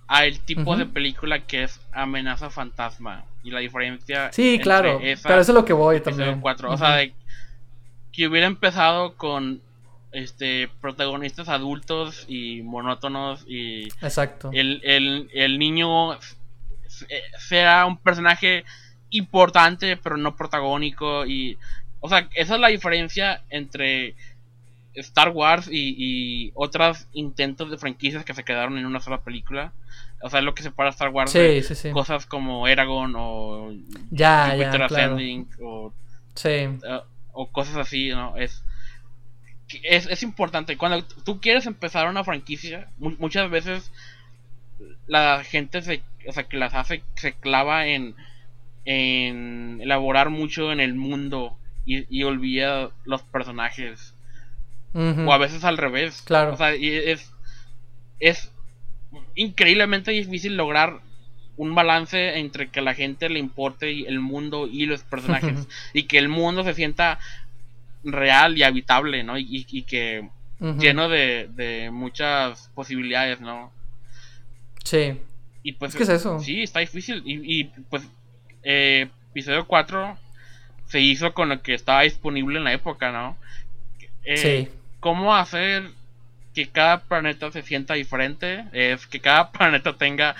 a 0.07 0.25
el 0.25 0.39
tipo 0.39 0.75
de 0.75 0.85
película 0.85 1.45
que 1.45 1.63
es 1.63 1.79
amenaza 1.91 2.49
fantasma 2.49 3.25
y 3.43 3.51
la 3.51 3.59
diferencia 3.59 4.31
sí 4.31 4.59
claro 4.61 4.99
pero 4.99 5.39
eso 5.39 5.51
es 5.51 5.55
lo 5.55 5.65
que 5.65 5.73
voy 5.73 6.01
también 6.01 6.41
o 6.43 6.77
sea 6.77 7.07
que 8.11 8.27
hubiera 8.27 8.47
empezado 8.47 9.15
con 9.15 9.61
este 10.11 10.69
protagonistas 10.81 11.49
adultos 11.49 12.25
y 12.27 12.61
monótonos 12.63 13.45
y 13.47 13.89
exacto 14.01 14.49
el, 14.53 14.81
el, 14.83 15.29
el 15.33 15.59
niño 15.59 16.17
sea 17.37 17.85
un 17.85 17.97
personaje 17.97 18.63
importante 19.11 19.97
pero 19.97 20.17
no 20.17 20.35
protagónico 20.35 21.25
y 21.25 21.57
o 21.99 22.09
sea 22.09 22.27
esa 22.33 22.55
es 22.55 22.59
la 22.59 22.69
diferencia 22.69 23.43
entre 23.49 24.15
Star 24.95 25.29
Wars 25.29 25.69
y, 25.71 25.95
y 25.97 26.51
otros 26.55 27.07
intentos 27.13 27.69
de 27.69 27.77
franquicias 27.77 28.25
que 28.25 28.33
se 28.33 28.43
quedaron 28.43 28.77
en 28.77 28.85
una 28.85 28.99
sola 28.99 29.21
película. 29.21 29.71
O 30.21 30.29
sea, 30.29 30.41
lo 30.41 30.53
que 30.53 30.63
separa 30.63 30.89
Star 30.89 31.09
Wars 31.09 31.31
sí, 31.31 31.61
sí, 31.61 31.75
sí. 31.75 31.91
cosas 31.91 32.25
como 32.25 32.67
Eragon 32.67 33.13
o 33.15 33.71
ya, 34.11 34.55
ya, 34.55 34.87
claro. 34.87 35.17
o, 35.61 35.93
sí. 36.33 36.67
O 37.31 37.47
cosas 37.47 37.77
así, 37.77 38.09
¿no? 38.09 38.35
Es, 38.35 38.63
es, 39.83 40.07
es 40.07 40.23
importante. 40.23 40.77
Cuando 40.77 41.03
tú 41.03 41.39
quieres 41.39 41.65
empezar 41.65 42.09
una 42.09 42.23
franquicia, 42.23 42.87
muchas 42.97 43.49
veces 43.49 43.91
la 45.07 45.43
gente 45.43 45.81
se, 45.81 46.01
o 46.27 46.31
sea, 46.31 46.43
que 46.43 46.57
las 46.57 46.73
hace, 46.73 47.03
se 47.15 47.33
clava 47.33 47.87
en, 47.87 48.15
en 48.85 49.79
elaborar 49.81 50.29
mucho 50.29 50.71
en 50.71 50.79
el 50.79 50.95
mundo 50.95 51.57
y, 51.85 52.05
y 52.15 52.23
olvida 52.23 52.91
los 53.05 53.21
personajes. 53.23 54.13
O 54.93 55.31
a 55.31 55.37
veces 55.37 55.63
al 55.63 55.77
revés. 55.77 56.23
Claro. 56.23 56.53
O 56.53 56.57
sea, 56.57 56.75
y 56.75 56.89
es, 56.89 57.31
es 58.19 58.51
increíblemente 59.35 60.11
difícil 60.11 60.57
lograr 60.57 61.01
un 61.57 61.75
balance 61.75 62.39
entre 62.39 62.69
que 62.69 62.79
a 62.79 62.83
la 62.83 62.95
gente 62.95 63.29
le 63.29 63.37
importe 63.37 64.07
el 64.07 64.19
mundo 64.19 64.67
y 64.67 64.85
los 64.85 65.03
personajes 65.03 65.67
y 65.93 66.03
que 66.03 66.17
el 66.17 66.29
mundo 66.29 66.63
se 66.63 66.73
sienta 66.73 67.19
real 68.03 68.57
y 68.57 68.63
habitable, 68.63 69.23
¿no? 69.23 69.37
Y, 69.37 69.83
que 69.83 70.29
lleno 70.59 71.09
de, 71.09 71.89
muchas 71.91 72.69
posibilidades, 72.75 73.39
¿no? 73.41 73.71
Sí. 74.83 75.19
Y 75.63 75.73
pues, 75.73 75.95
¿Qué 75.95 76.03
es 76.03 76.09
eso? 76.09 76.39
Sí, 76.39 76.63
está 76.63 76.79
difícil. 76.79 77.21
Y, 77.25 77.65
pues, 77.89 78.07
eh, 78.63 79.09
episodio 79.31 79.65
4 79.65 80.17
se 80.87 80.99
hizo 80.99 81.33
con 81.33 81.49
lo 81.49 81.61
que 81.61 81.73
estaba 81.75 82.01
disponible 82.01 82.57
en 82.57 82.63
la 82.63 82.73
época, 82.73 83.11
¿no? 83.11 83.37
Eh, 84.23 84.37
sí. 84.37 84.69
¿Cómo 84.99 85.35
hacer 85.35 85.91
que 86.53 86.67
cada 86.67 87.01
planeta 87.01 87.51
se 87.51 87.61
sienta 87.61 87.93
diferente, 87.93 88.65
es 88.73 89.07
que 89.07 89.19
cada 89.19 89.51
planeta 89.53 89.97
tenga 89.97 90.35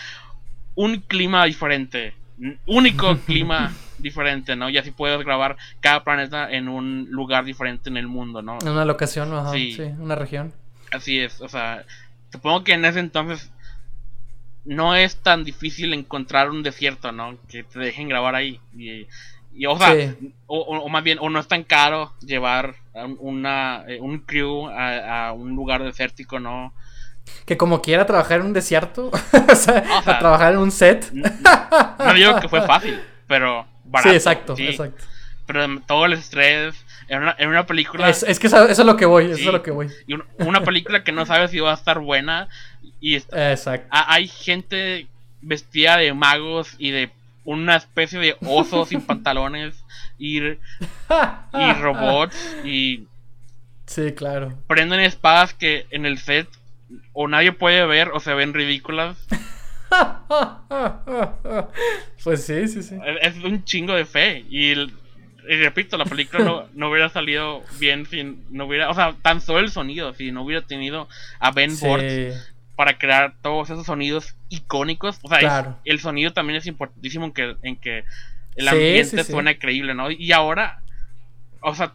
un 0.75 0.99
clima 1.01 1.45
diferente, 1.45 2.13
único 2.65 3.17
clima 3.25 3.73
diferente, 4.01 4.55
¿no? 4.55 4.69
Y 4.69 4.77
así 4.77 4.91
puedes 4.91 5.23
grabar 5.23 5.57
cada 5.79 6.03
planeta 6.03 6.51
en 6.51 6.67
un 6.67 7.07
lugar 7.09 7.45
diferente 7.45 7.89
en 7.89 7.97
el 7.97 8.07
mundo, 8.07 8.41
¿no? 8.41 8.57
En 8.61 8.69
una 8.69 8.85
locación, 8.85 9.33
ajá, 9.33 9.51
sí. 9.51 9.77
una 9.99 10.15
región. 10.15 10.53
Así 10.91 11.19
es, 11.19 11.41
o 11.41 11.47
sea, 11.47 11.85
supongo 12.31 12.63
que 12.63 12.73
en 12.73 12.85
ese 12.85 12.99
entonces 12.99 13.51
no 14.65 14.95
es 14.95 15.17
tan 15.17 15.43
difícil 15.43 15.93
encontrar 15.93 16.49
un 16.49 16.63
desierto, 16.63 17.11
¿no? 17.11 17.37
Que 17.47 17.63
te 17.63 17.79
dejen 17.79 18.09
grabar 18.09 18.35
ahí. 18.35 18.59
Y, 18.75 19.07
y 19.53 19.65
o 19.65 19.77
sea, 19.77 20.15
o, 20.47 20.89
más 20.89 21.03
bien, 21.03 21.17
o 21.19 21.29
no 21.29 21.39
es 21.39 21.47
tan 21.47 21.63
caro 21.63 22.13
llevar 22.21 22.75
una, 23.19 23.83
eh, 23.87 23.99
un 23.99 24.19
crew 24.19 24.67
a, 24.67 25.33
un 25.33 25.55
lugar 25.55 25.83
desértico, 25.83 26.39
¿no? 26.39 26.73
Que 27.45 27.57
como 27.57 27.81
quiera 27.81 28.05
trabajar 28.05 28.39
en 28.39 28.47
un 28.47 28.53
desierto, 28.53 29.11
o, 29.51 29.55
sea, 29.55 29.83
a 30.05 30.19
trabajar 30.19 30.53
en 30.53 30.59
un 30.59 30.71
set. 30.71 31.11
No, 31.11 32.13
digo 32.13 32.39
que 32.39 32.47
fue 32.47 32.61
fácil, 32.65 33.01
pero 33.27 33.65
barato. 33.89 34.09
Sí, 34.09 34.15
exacto, 34.15 34.55
exacto. 34.57 35.03
Pero 35.45 35.81
todo 35.81 36.05
el 36.05 36.13
estrés, 36.13 36.75
en 37.07 37.23
una, 37.23 37.35
en 37.39 37.49
una 37.49 37.65
película... 37.65 38.09
Es, 38.09 38.39
que 38.39 38.47
eso, 38.47 38.67
es 38.67 38.77
lo 38.79 38.95
que 38.95 39.05
voy, 39.05 39.25
eso 39.25 39.35
es 39.35 39.45
lo 39.45 39.63
que 39.63 39.71
voy. 39.71 39.89
Y 40.05 40.15
una 40.43 40.61
película 40.63 41.03
que 41.03 41.11
no 41.11 41.25
sabes 41.25 41.49
si 41.49 41.59
va 41.59 41.71
a 41.71 41.75
estar 41.75 41.99
buena. 41.99 42.47
Y 43.01 43.15
Exacto. 43.15 43.87
Hay 43.89 44.27
gente 44.27 45.07
vestida 45.41 45.97
de 45.97 46.13
magos 46.13 46.75
y 46.77 46.91
de 46.91 47.11
una 47.45 47.77
especie 47.77 48.19
de 48.19 48.35
oso 48.45 48.85
sin 48.85 49.01
pantalones 49.05 49.75
y, 50.17 50.39
y 50.39 50.57
robots 51.81 52.57
y 52.63 53.07
sí 53.85 54.11
claro 54.11 54.53
prenden 54.67 54.99
espadas 54.99 55.53
que 55.53 55.87
en 55.89 56.05
el 56.05 56.19
set 56.19 56.47
o 57.13 57.27
nadie 57.27 57.51
puede 57.51 57.85
ver 57.85 58.09
o 58.09 58.19
se 58.19 58.33
ven 58.33 58.53
ridículas 58.53 59.17
pues 62.23 62.45
sí 62.45 62.67
sí 62.67 62.83
sí. 62.83 62.97
Es 63.21 63.37
un 63.37 63.63
chingo 63.63 63.93
de 63.93 64.05
fe. 64.05 64.45
Y, 64.49 64.75
repito 65.47 65.97
la 65.97 66.05
película 66.05 66.43
no, 66.43 66.67
no, 66.73 66.91
hubiera 66.91 67.09
salido 67.09 67.63
bien 67.79 68.05
si 68.05 68.37
no 68.51 68.65
hubiera 68.65 68.91
o 68.91 68.93
sea 68.93 69.15
tan 69.23 69.41
solo 69.41 69.59
el 69.59 69.71
sonido 69.71 70.13
si 70.13 70.31
no 70.31 70.43
hubiera 70.43 70.63
tenido 70.63 71.07
a 71.39 71.51
Ben 71.51 71.71
sí. 71.71 71.87
Para 72.75 72.97
crear 72.97 73.33
todos 73.41 73.69
esos 73.69 73.85
sonidos 73.85 74.35
icónicos. 74.47 75.19
O 75.23 75.27
sea, 75.27 75.77
el 75.83 75.99
sonido 75.99 76.31
también 76.31 76.57
es 76.57 76.65
importantísimo 76.65 77.25
en 77.25 77.33
que, 77.33 77.55
en 77.61 77.75
que 77.75 78.05
el 78.55 78.67
ambiente 78.67 79.23
suena 79.23 79.57
creíble, 79.57 79.93
¿no? 79.93 80.11
Y 80.11 80.31
ahora, 80.31 80.81
o 81.59 81.75
sea, 81.75 81.93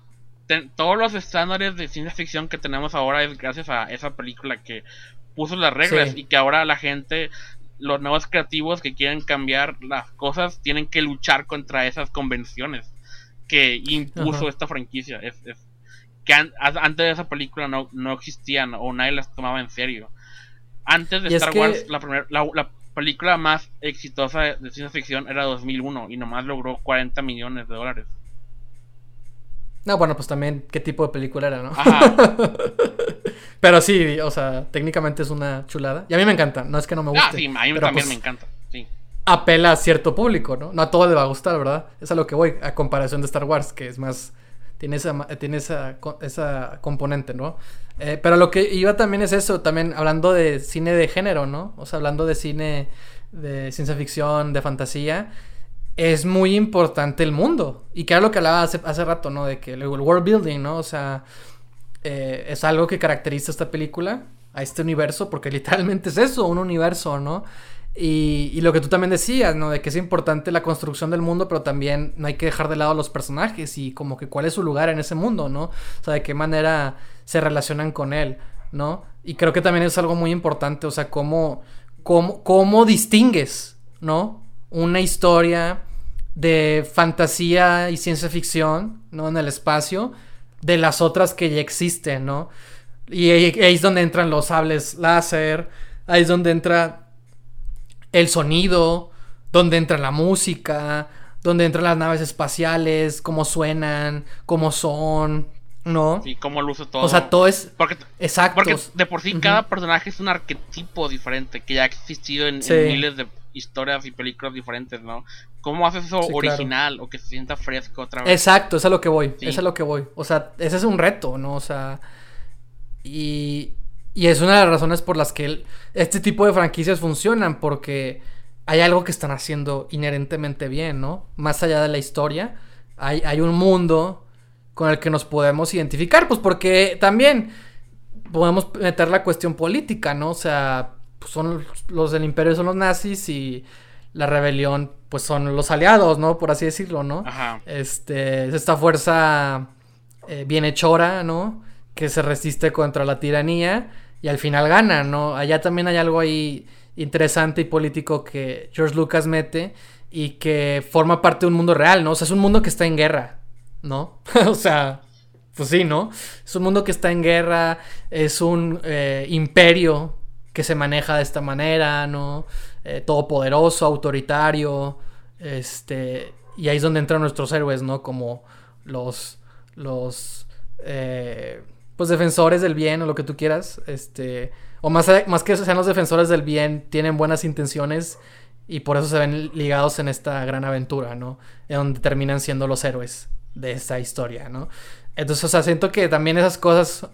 todos 0.76 0.98
los 0.98 1.14
estándares 1.14 1.76
de 1.76 1.88
ciencia 1.88 2.14
ficción 2.14 2.48
que 2.48 2.58
tenemos 2.58 2.94
ahora 2.94 3.22
es 3.22 3.38
gracias 3.38 3.68
a 3.68 3.84
esa 3.84 4.14
película 4.14 4.62
que 4.62 4.84
puso 5.34 5.56
las 5.56 5.72
reglas 5.72 6.16
y 6.16 6.24
que 6.24 6.36
ahora 6.36 6.64
la 6.64 6.76
gente, 6.76 7.30
los 7.78 8.00
nuevos 8.00 8.26
creativos 8.26 8.80
que 8.80 8.94
quieren 8.94 9.20
cambiar 9.20 9.76
las 9.82 10.10
cosas, 10.12 10.60
tienen 10.62 10.86
que 10.86 11.02
luchar 11.02 11.46
contra 11.46 11.86
esas 11.86 12.10
convenciones. 12.10 12.90
que 13.46 13.82
impuso 13.86 14.48
esta 14.48 14.66
franquicia. 14.66 15.18
Es, 15.18 15.34
que 16.24 16.32
antes 16.32 16.96
de 16.96 17.10
esa 17.10 17.28
película 17.28 17.68
no, 17.68 17.88
no 17.92 18.12
existían 18.12 18.74
o 18.74 18.92
nadie 18.92 19.12
las 19.12 19.34
tomaba 19.34 19.60
en 19.60 19.70
serio. 19.70 20.08
Antes 20.84 21.22
de 21.22 21.36
Star 21.36 21.56
Wars, 21.56 21.86
la, 21.88 22.00
la, 22.30 22.70
película 22.94 23.36
más 23.36 23.70
exitosa 23.80 24.40
de, 24.40 24.56
ciencia 24.70 24.88
ficción 24.88 25.28
era 25.28 25.44
2001 25.44 26.06
y 26.10 26.16
nomás 26.16 26.44
logró 26.44 26.78
40 26.82 27.20
millones 27.22 27.68
de 27.68 27.74
dólares. 27.74 28.06
No, 29.84 29.98
bueno, 29.98 30.16
pues 30.16 30.28
también 30.28 30.64
qué 30.70 30.80
tipo 30.80 31.06
de 31.06 31.12
película 31.12 31.48
era, 31.48 31.62
¿no? 31.62 31.72
pero 33.64 33.80
sí, 33.80 34.20
o 34.20 34.30
sea, 34.30 34.66
técnicamente 34.70 35.22
es 35.22 35.30
una 35.30 35.64
chulada. 35.66 36.04
Y 36.10 36.12
a 36.12 36.18
mí 36.18 36.26
me 36.26 36.32
encanta, 36.32 36.64
no 36.64 36.76
es 36.76 36.86
que 36.86 36.94
no 36.94 37.02
me 37.02 37.12
guste. 37.12 37.24
Ah, 37.26 37.32
sí, 37.32 37.46
a 37.46 37.48
mí 37.48 37.56
también 37.56 37.94
pues 37.94 38.06
me 38.08 38.12
encanta, 38.12 38.46
sí. 38.70 38.86
Apela 39.24 39.72
a 39.72 39.76
cierto 39.76 40.14
público, 40.14 40.58
¿no? 40.58 40.74
No 40.74 40.82
a 40.82 40.90
todo 40.90 41.08
le 41.08 41.14
va 41.14 41.22
a 41.22 41.24
gustar, 41.24 41.56
¿verdad? 41.56 41.86
Es 41.98 42.12
a 42.12 42.14
lo 42.14 42.26
que 42.26 42.34
voy, 42.34 42.56
a 42.60 42.74
comparación 42.74 43.22
de 43.22 43.24
Star 43.24 43.44
Wars, 43.44 43.72
que 43.72 43.86
es 43.86 43.98
más 43.98 44.34
tiene 44.76 44.96
esa, 44.96 45.16
tiene 45.38 45.56
esa, 45.56 45.96
esa 46.20 46.78
componente, 46.82 47.32
¿no? 47.32 47.56
Eh, 47.98 48.20
pero 48.22 48.36
lo 48.36 48.50
que 48.50 48.68
iba 48.70 48.98
también 48.98 49.22
es 49.22 49.32
eso, 49.32 49.62
también 49.62 49.94
hablando 49.96 50.34
de 50.34 50.60
cine 50.60 50.92
de 50.92 51.08
género, 51.08 51.46
¿no? 51.46 51.72
O 51.78 51.86
sea, 51.86 51.96
hablando 51.96 52.26
de 52.26 52.34
cine 52.34 52.90
de 53.32 53.72
ciencia 53.72 53.96
ficción, 53.96 54.52
de 54.52 54.60
fantasía, 54.60 55.32
es 55.96 56.26
muy 56.26 56.54
importante 56.54 57.22
el 57.22 57.32
mundo. 57.32 57.86
Y 57.94 58.04
que 58.04 58.12
era 58.12 58.20
lo 58.20 58.30
que 58.30 58.40
hablaba 58.40 58.62
hace, 58.62 58.78
hace 58.84 59.06
rato, 59.06 59.30
¿no? 59.30 59.46
De 59.46 59.58
que 59.58 59.72
el 59.72 59.86
world 59.86 60.22
building, 60.22 60.60
¿no? 60.60 60.76
O 60.76 60.82
sea, 60.82 61.24
eh, 62.04 62.46
es 62.48 62.62
algo 62.64 62.86
que 62.86 62.98
caracteriza 62.98 63.50
esta 63.50 63.70
película, 63.70 64.24
a 64.54 64.62
este 64.62 64.82
universo, 64.82 65.28
porque 65.28 65.50
literalmente 65.50 66.08
es 66.08 66.16
eso, 66.16 66.46
un 66.46 66.58
universo, 66.58 67.20
¿no? 67.20 67.44
Y, 67.96 68.60
lo 68.60 68.72
que 68.72 68.80
tú 68.80 68.88
también 68.88 69.10
decías, 69.10 69.54
¿no? 69.54 69.70
De 69.70 69.80
que 69.80 69.88
es 69.88 69.94
importante 69.94 70.50
la 70.50 70.64
construcción 70.64 71.10
del 71.10 71.22
mundo, 71.22 71.46
pero 71.46 71.62
también 71.62 72.12
no 72.16 72.26
hay 72.26 72.34
que 72.34 72.46
dejar 72.46 72.68
de 72.68 72.74
lado 72.74 72.90
a 72.90 72.94
los 72.94 73.08
personajes 73.08 73.78
y 73.78 73.92
como 73.92 74.16
que 74.16 74.28
cuál 74.28 74.46
es 74.46 74.54
su 74.54 74.64
lugar 74.64 74.88
en 74.88 74.98
ese 74.98 75.14
mundo, 75.14 75.48
¿no? 75.48 75.64
O 75.64 75.72
sea, 76.02 76.14
de 76.14 76.22
qué 76.22 76.34
manera 76.34 76.96
se 77.24 77.40
relacionan 77.40 77.92
con 77.92 78.12
él, 78.12 78.38
¿no? 78.72 79.04
Y 79.22 79.36
creo 79.36 79.52
que 79.52 79.60
también 79.60 79.86
es 79.86 79.96
algo 79.96 80.16
muy 80.16 80.32
importante, 80.32 80.88
o 80.88 80.90
sea, 80.90 81.08
cómo, 81.08 81.62
cómo, 82.02 82.42
cómo 82.42 82.84
distingues, 82.84 83.76
¿no? 84.00 84.42
Una 84.70 85.00
historia 85.00 85.82
de 86.34 86.88
fantasía 86.92 87.90
y 87.90 87.96
ciencia 87.96 88.28
ficción, 88.28 89.02
¿no? 89.12 89.28
En 89.28 89.36
el 89.36 89.46
espacio, 89.46 90.12
de 90.64 90.78
las 90.78 91.02
otras 91.02 91.34
que 91.34 91.50
ya 91.50 91.60
existen, 91.60 92.24
¿no? 92.24 92.48
Y 93.10 93.30
ahí 93.30 93.52
es 93.54 93.82
donde 93.82 94.00
entran 94.00 94.30
los 94.30 94.46
sables 94.46 94.94
láser, 94.94 95.68
ahí 96.06 96.22
es 96.22 96.28
donde 96.28 96.52
entra 96.52 97.08
el 98.12 98.28
sonido, 98.28 99.10
donde 99.52 99.76
entra 99.76 99.98
la 99.98 100.10
música, 100.10 101.08
donde 101.42 101.66
entran 101.66 101.84
las 101.84 101.98
naves 101.98 102.22
espaciales, 102.22 103.20
cómo 103.20 103.44
suenan, 103.44 104.24
cómo 104.46 104.72
son, 104.72 105.48
¿no? 105.84 106.22
Sí, 106.24 106.34
cómo 106.36 106.62
luce 106.62 106.86
todo. 106.86 107.02
O 107.02 107.08
sea, 107.10 107.28
todo 107.28 107.46
es. 107.46 107.70
Porque, 107.76 107.98
Exacto. 108.18 108.54
Porque 108.54 108.74
de 108.94 109.04
por 109.04 109.20
sí 109.20 109.34
cada 109.34 109.68
personaje 109.68 110.08
es 110.08 110.18
un 110.18 110.28
arquetipo 110.28 111.10
diferente 111.10 111.60
que 111.60 111.74
ya 111.74 111.82
ha 111.82 111.86
existido 111.86 112.48
en, 112.48 112.60
miles 112.60 113.18
de 113.18 113.26
historias 113.52 114.06
y 114.06 114.12
películas 114.12 114.54
diferentes, 114.54 115.02
¿no? 115.02 115.26
¿Cómo 115.64 115.86
haces 115.86 116.04
eso 116.04 116.20
original 116.20 117.00
o 117.00 117.08
que 117.08 117.18
se 117.18 117.26
sienta 117.26 117.56
fresco 117.56 118.02
otra 118.02 118.22
vez? 118.22 118.32
Exacto, 118.32 118.76
es 118.76 118.84
a 118.84 118.90
lo 118.90 119.00
que 119.00 119.08
voy. 119.08 119.34
Es 119.40 119.56
a 119.56 119.62
lo 119.62 119.72
que 119.72 119.82
voy. 119.82 120.04
O 120.14 120.22
sea, 120.22 120.52
ese 120.58 120.76
es 120.76 120.84
un 120.84 120.98
reto, 120.98 121.38
¿no? 121.38 121.54
O 121.54 121.60
sea. 121.60 122.00
Y. 123.02 123.72
Y 124.12 124.26
es 124.26 124.42
una 124.42 124.60
de 124.60 124.60
las 124.60 124.68
razones 124.68 125.00
por 125.00 125.16
las 125.16 125.32
que 125.32 125.64
este 125.94 126.20
tipo 126.20 126.44
de 126.44 126.52
franquicias 126.52 127.00
funcionan, 127.00 127.60
porque 127.60 128.20
hay 128.66 128.80
algo 128.80 129.04
que 129.04 129.10
están 129.10 129.30
haciendo 129.30 129.88
inherentemente 129.90 130.68
bien, 130.68 131.00
¿no? 131.00 131.28
Más 131.36 131.62
allá 131.62 131.80
de 131.80 131.88
la 131.88 131.96
historia, 131.96 132.56
hay, 132.98 133.22
hay 133.24 133.40
un 133.40 133.54
mundo 133.54 134.26
con 134.74 134.90
el 134.90 134.98
que 134.98 135.08
nos 135.08 135.24
podemos 135.24 135.72
identificar, 135.72 136.28
pues 136.28 136.40
porque 136.40 136.98
también 137.00 137.52
podemos 138.30 138.68
meter 138.74 139.08
la 139.08 139.24
cuestión 139.24 139.54
política, 139.54 140.12
¿no? 140.12 140.30
O 140.30 140.34
sea, 140.34 140.90
pues 141.18 141.32
son 141.32 141.64
los 141.88 142.12
del 142.12 142.22
imperio 142.22 142.54
son 142.54 142.66
los 142.66 142.76
nazis 142.76 143.30
y 143.30 143.64
la 144.12 144.26
rebelión 144.26 144.92
pues 145.14 145.22
son 145.22 145.54
los 145.54 145.70
aliados, 145.70 146.18
¿no? 146.18 146.38
Por 146.38 146.50
así 146.50 146.64
decirlo, 146.64 147.04
¿no? 147.04 147.22
Ajá. 147.24 147.62
Este, 147.66 148.48
es 148.48 148.54
esta 148.54 148.76
fuerza 148.76 149.68
eh, 150.26 150.44
bienhechora, 150.44 151.22
¿no? 151.22 151.62
Que 151.94 152.08
se 152.08 152.20
resiste 152.20 152.72
contra 152.72 153.04
la 153.04 153.20
tiranía 153.20 153.92
y 154.22 154.26
al 154.26 154.38
final 154.38 154.68
gana, 154.68 155.04
¿no? 155.04 155.36
Allá 155.36 155.60
también 155.60 155.86
hay 155.86 155.98
algo 155.98 156.18
ahí 156.18 156.66
interesante 156.96 157.60
y 157.60 157.64
político 157.66 158.24
que 158.24 158.70
George 158.72 158.96
Lucas 158.96 159.28
mete 159.28 159.74
y 160.10 160.30
que 160.30 160.84
forma 160.90 161.22
parte 161.22 161.46
de 161.46 161.50
un 161.50 161.54
mundo 161.54 161.74
real, 161.74 162.02
¿no? 162.02 162.10
O 162.10 162.14
sea, 162.16 162.24
es 162.24 162.32
un 162.32 162.40
mundo 162.40 162.60
que 162.60 162.70
está 162.70 162.84
en 162.84 162.96
guerra, 162.96 163.38
¿no? 163.82 164.18
o 164.48 164.56
sea, 164.56 165.02
pues 165.54 165.68
sí, 165.68 165.84
¿no? 165.84 166.10
Es 166.44 166.56
un 166.56 166.64
mundo 166.64 166.82
que 166.82 166.90
está 166.90 167.12
en 167.12 167.22
guerra, 167.22 167.78
es 168.10 168.40
un 168.40 168.80
eh, 168.82 169.26
imperio 169.28 170.16
que 170.54 170.64
se 170.64 170.74
maneja 170.74 171.16
de 171.16 171.22
esta 171.22 171.42
manera, 171.42 172.06
¿no? 172.06 172.46
Eh, 172.84 173.02
todopoderoso, 173.02 173.84
autoritario, 173.84 174.98
este, 175.38 176.32
y 176.56 176.68
ahí 176.68 176.78
es 176.78 176.82
donde 176.82 177.00
entran 177.00 177.20
nuestros 177.20 177.52
héroes, 177.52 177.82
¿no? 177.82 178.02
Como 178.02 178.44
los, 178.84 179.38
los, 179.74 180.46
eh, 180.84 181.62
pues 181.96 182.08
defensores 182.08 182.62
del 182.62 182.74
bien 182.74 183.02
o 183.02 183.06
lo 183.06 183.14
que 183.14 183.24
tú 183.24 183.36
quieras, 183.36 183.82
este, 183.86 184.52
o 184.80 184.88
más, 184.88 185.10
más 185.26 185.42
que 185.42 185.56
sean 185.56 185.76
los 185.76 185.86
defensores 185.86 186.28
del 186.28 186.42
bien, 186.42 186.86
tienen 186.88 187.16
buenas 187.16 187.44
intenciones 187.44 188.18
y 188.66 188.80
por 188.80 188.96
eso 188.96 189.08
se 189.08 189.18
ven 189.18 189.50
ligados 189.54 189.98
en 189.98 190.08
esta 190.08 190.44
gran 190.44 190.64
aventura, 190.64 191.14
¿no? 191.14 191.38
En 191.68 191.76
donde 191.76 192.00
terminan 192.00 192.40
siendo 192.40 192.66
los 192.66 192.84
héroes 192.84 193.28
de 193.54 193.72
esta 193.72 193.98
historia, 193.98 194.48
¿no? 194.48 194.68
Entonces, 195.16 195.44
o 195.44 195.48
sea, 195.48 195.62
siento 195.62 195.92
que 195.92 196.08
también 196.08 196.38
esas 196.38 196.58
cosas, 196.58 197.08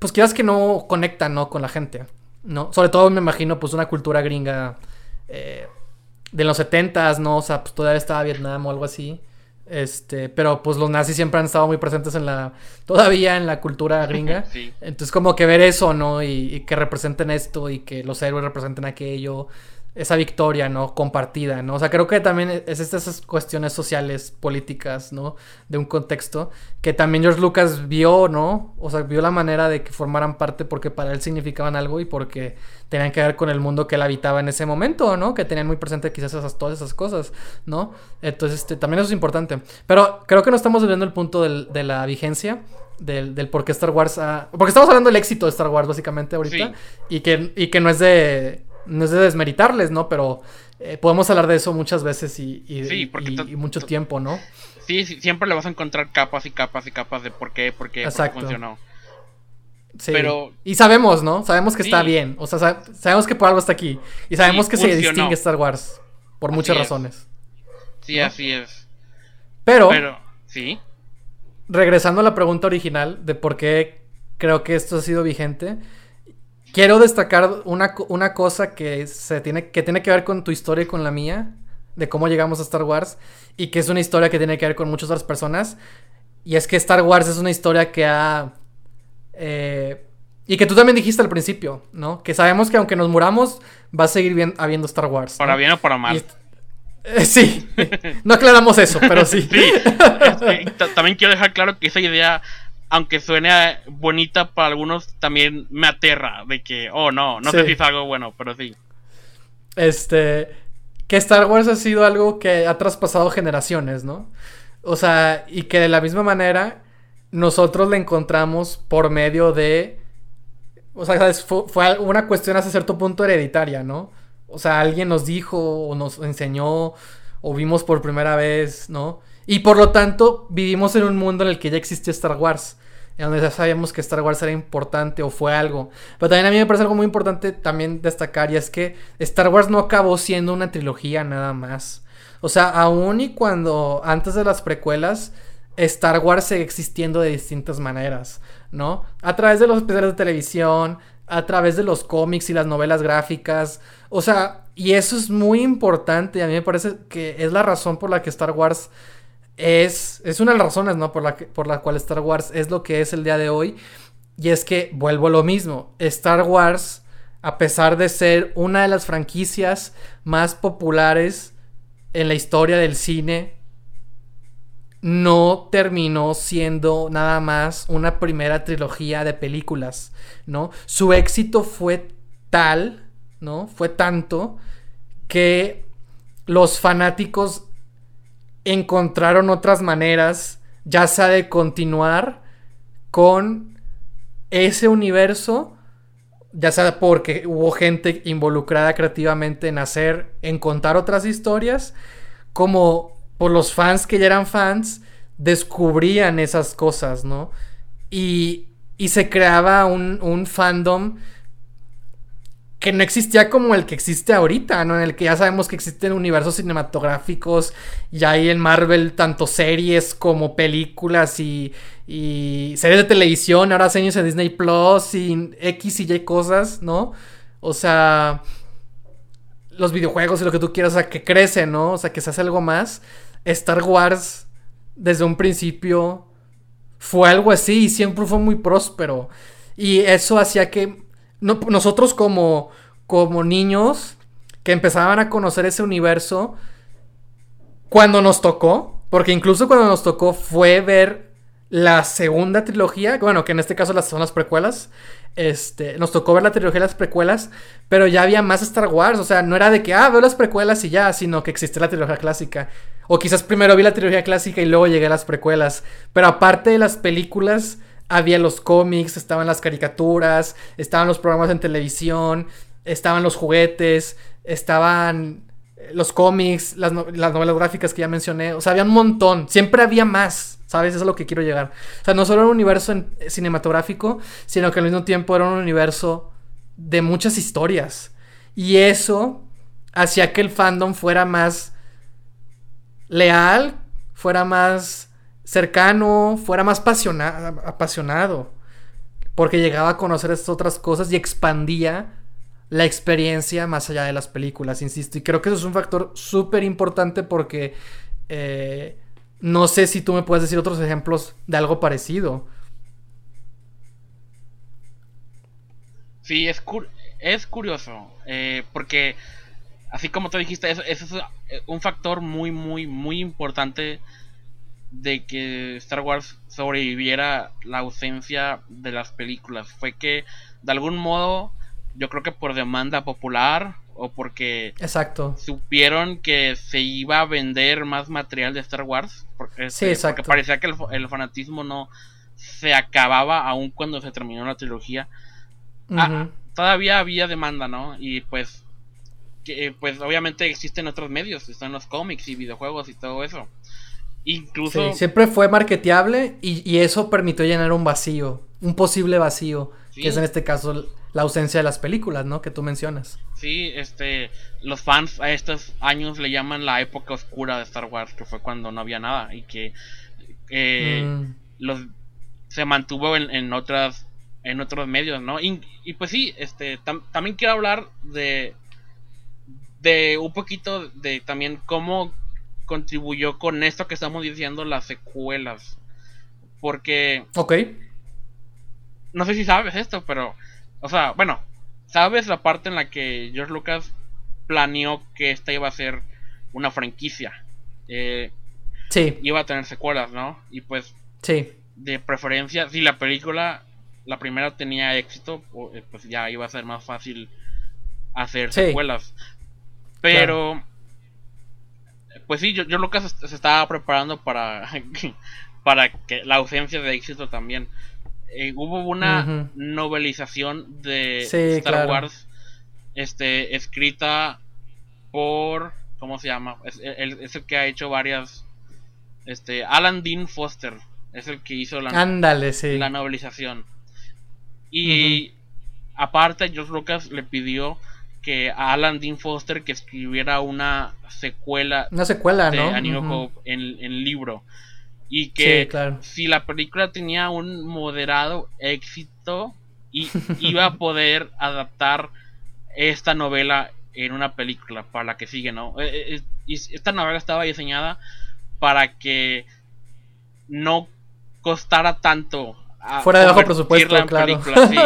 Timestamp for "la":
1.62-1.68, 12.26-12.54, 13.46-13.60, 29.20-29.32, 41.84-42.06, 72.24-72.34, 81.02-81.10, 115.88-116.00, 157.52-157.62, 158.10-158.22, 161.22-161.36, 172.28-172.34, 251.70-252.04, 256.42-256.50, 261.80-261.88, 263.82-263.94, 302.68-302.84, 327.64-327.78, 344.44-344.54, 361.12-361.22, 366.64-366.80, 392.28-392.42, 392.76-392.88, 402.82-402.98, 404.04-404.20, 416.24-416.36, 431.80-431.90, 431.90-432.90, 446.28-446.46, 455.04-455.16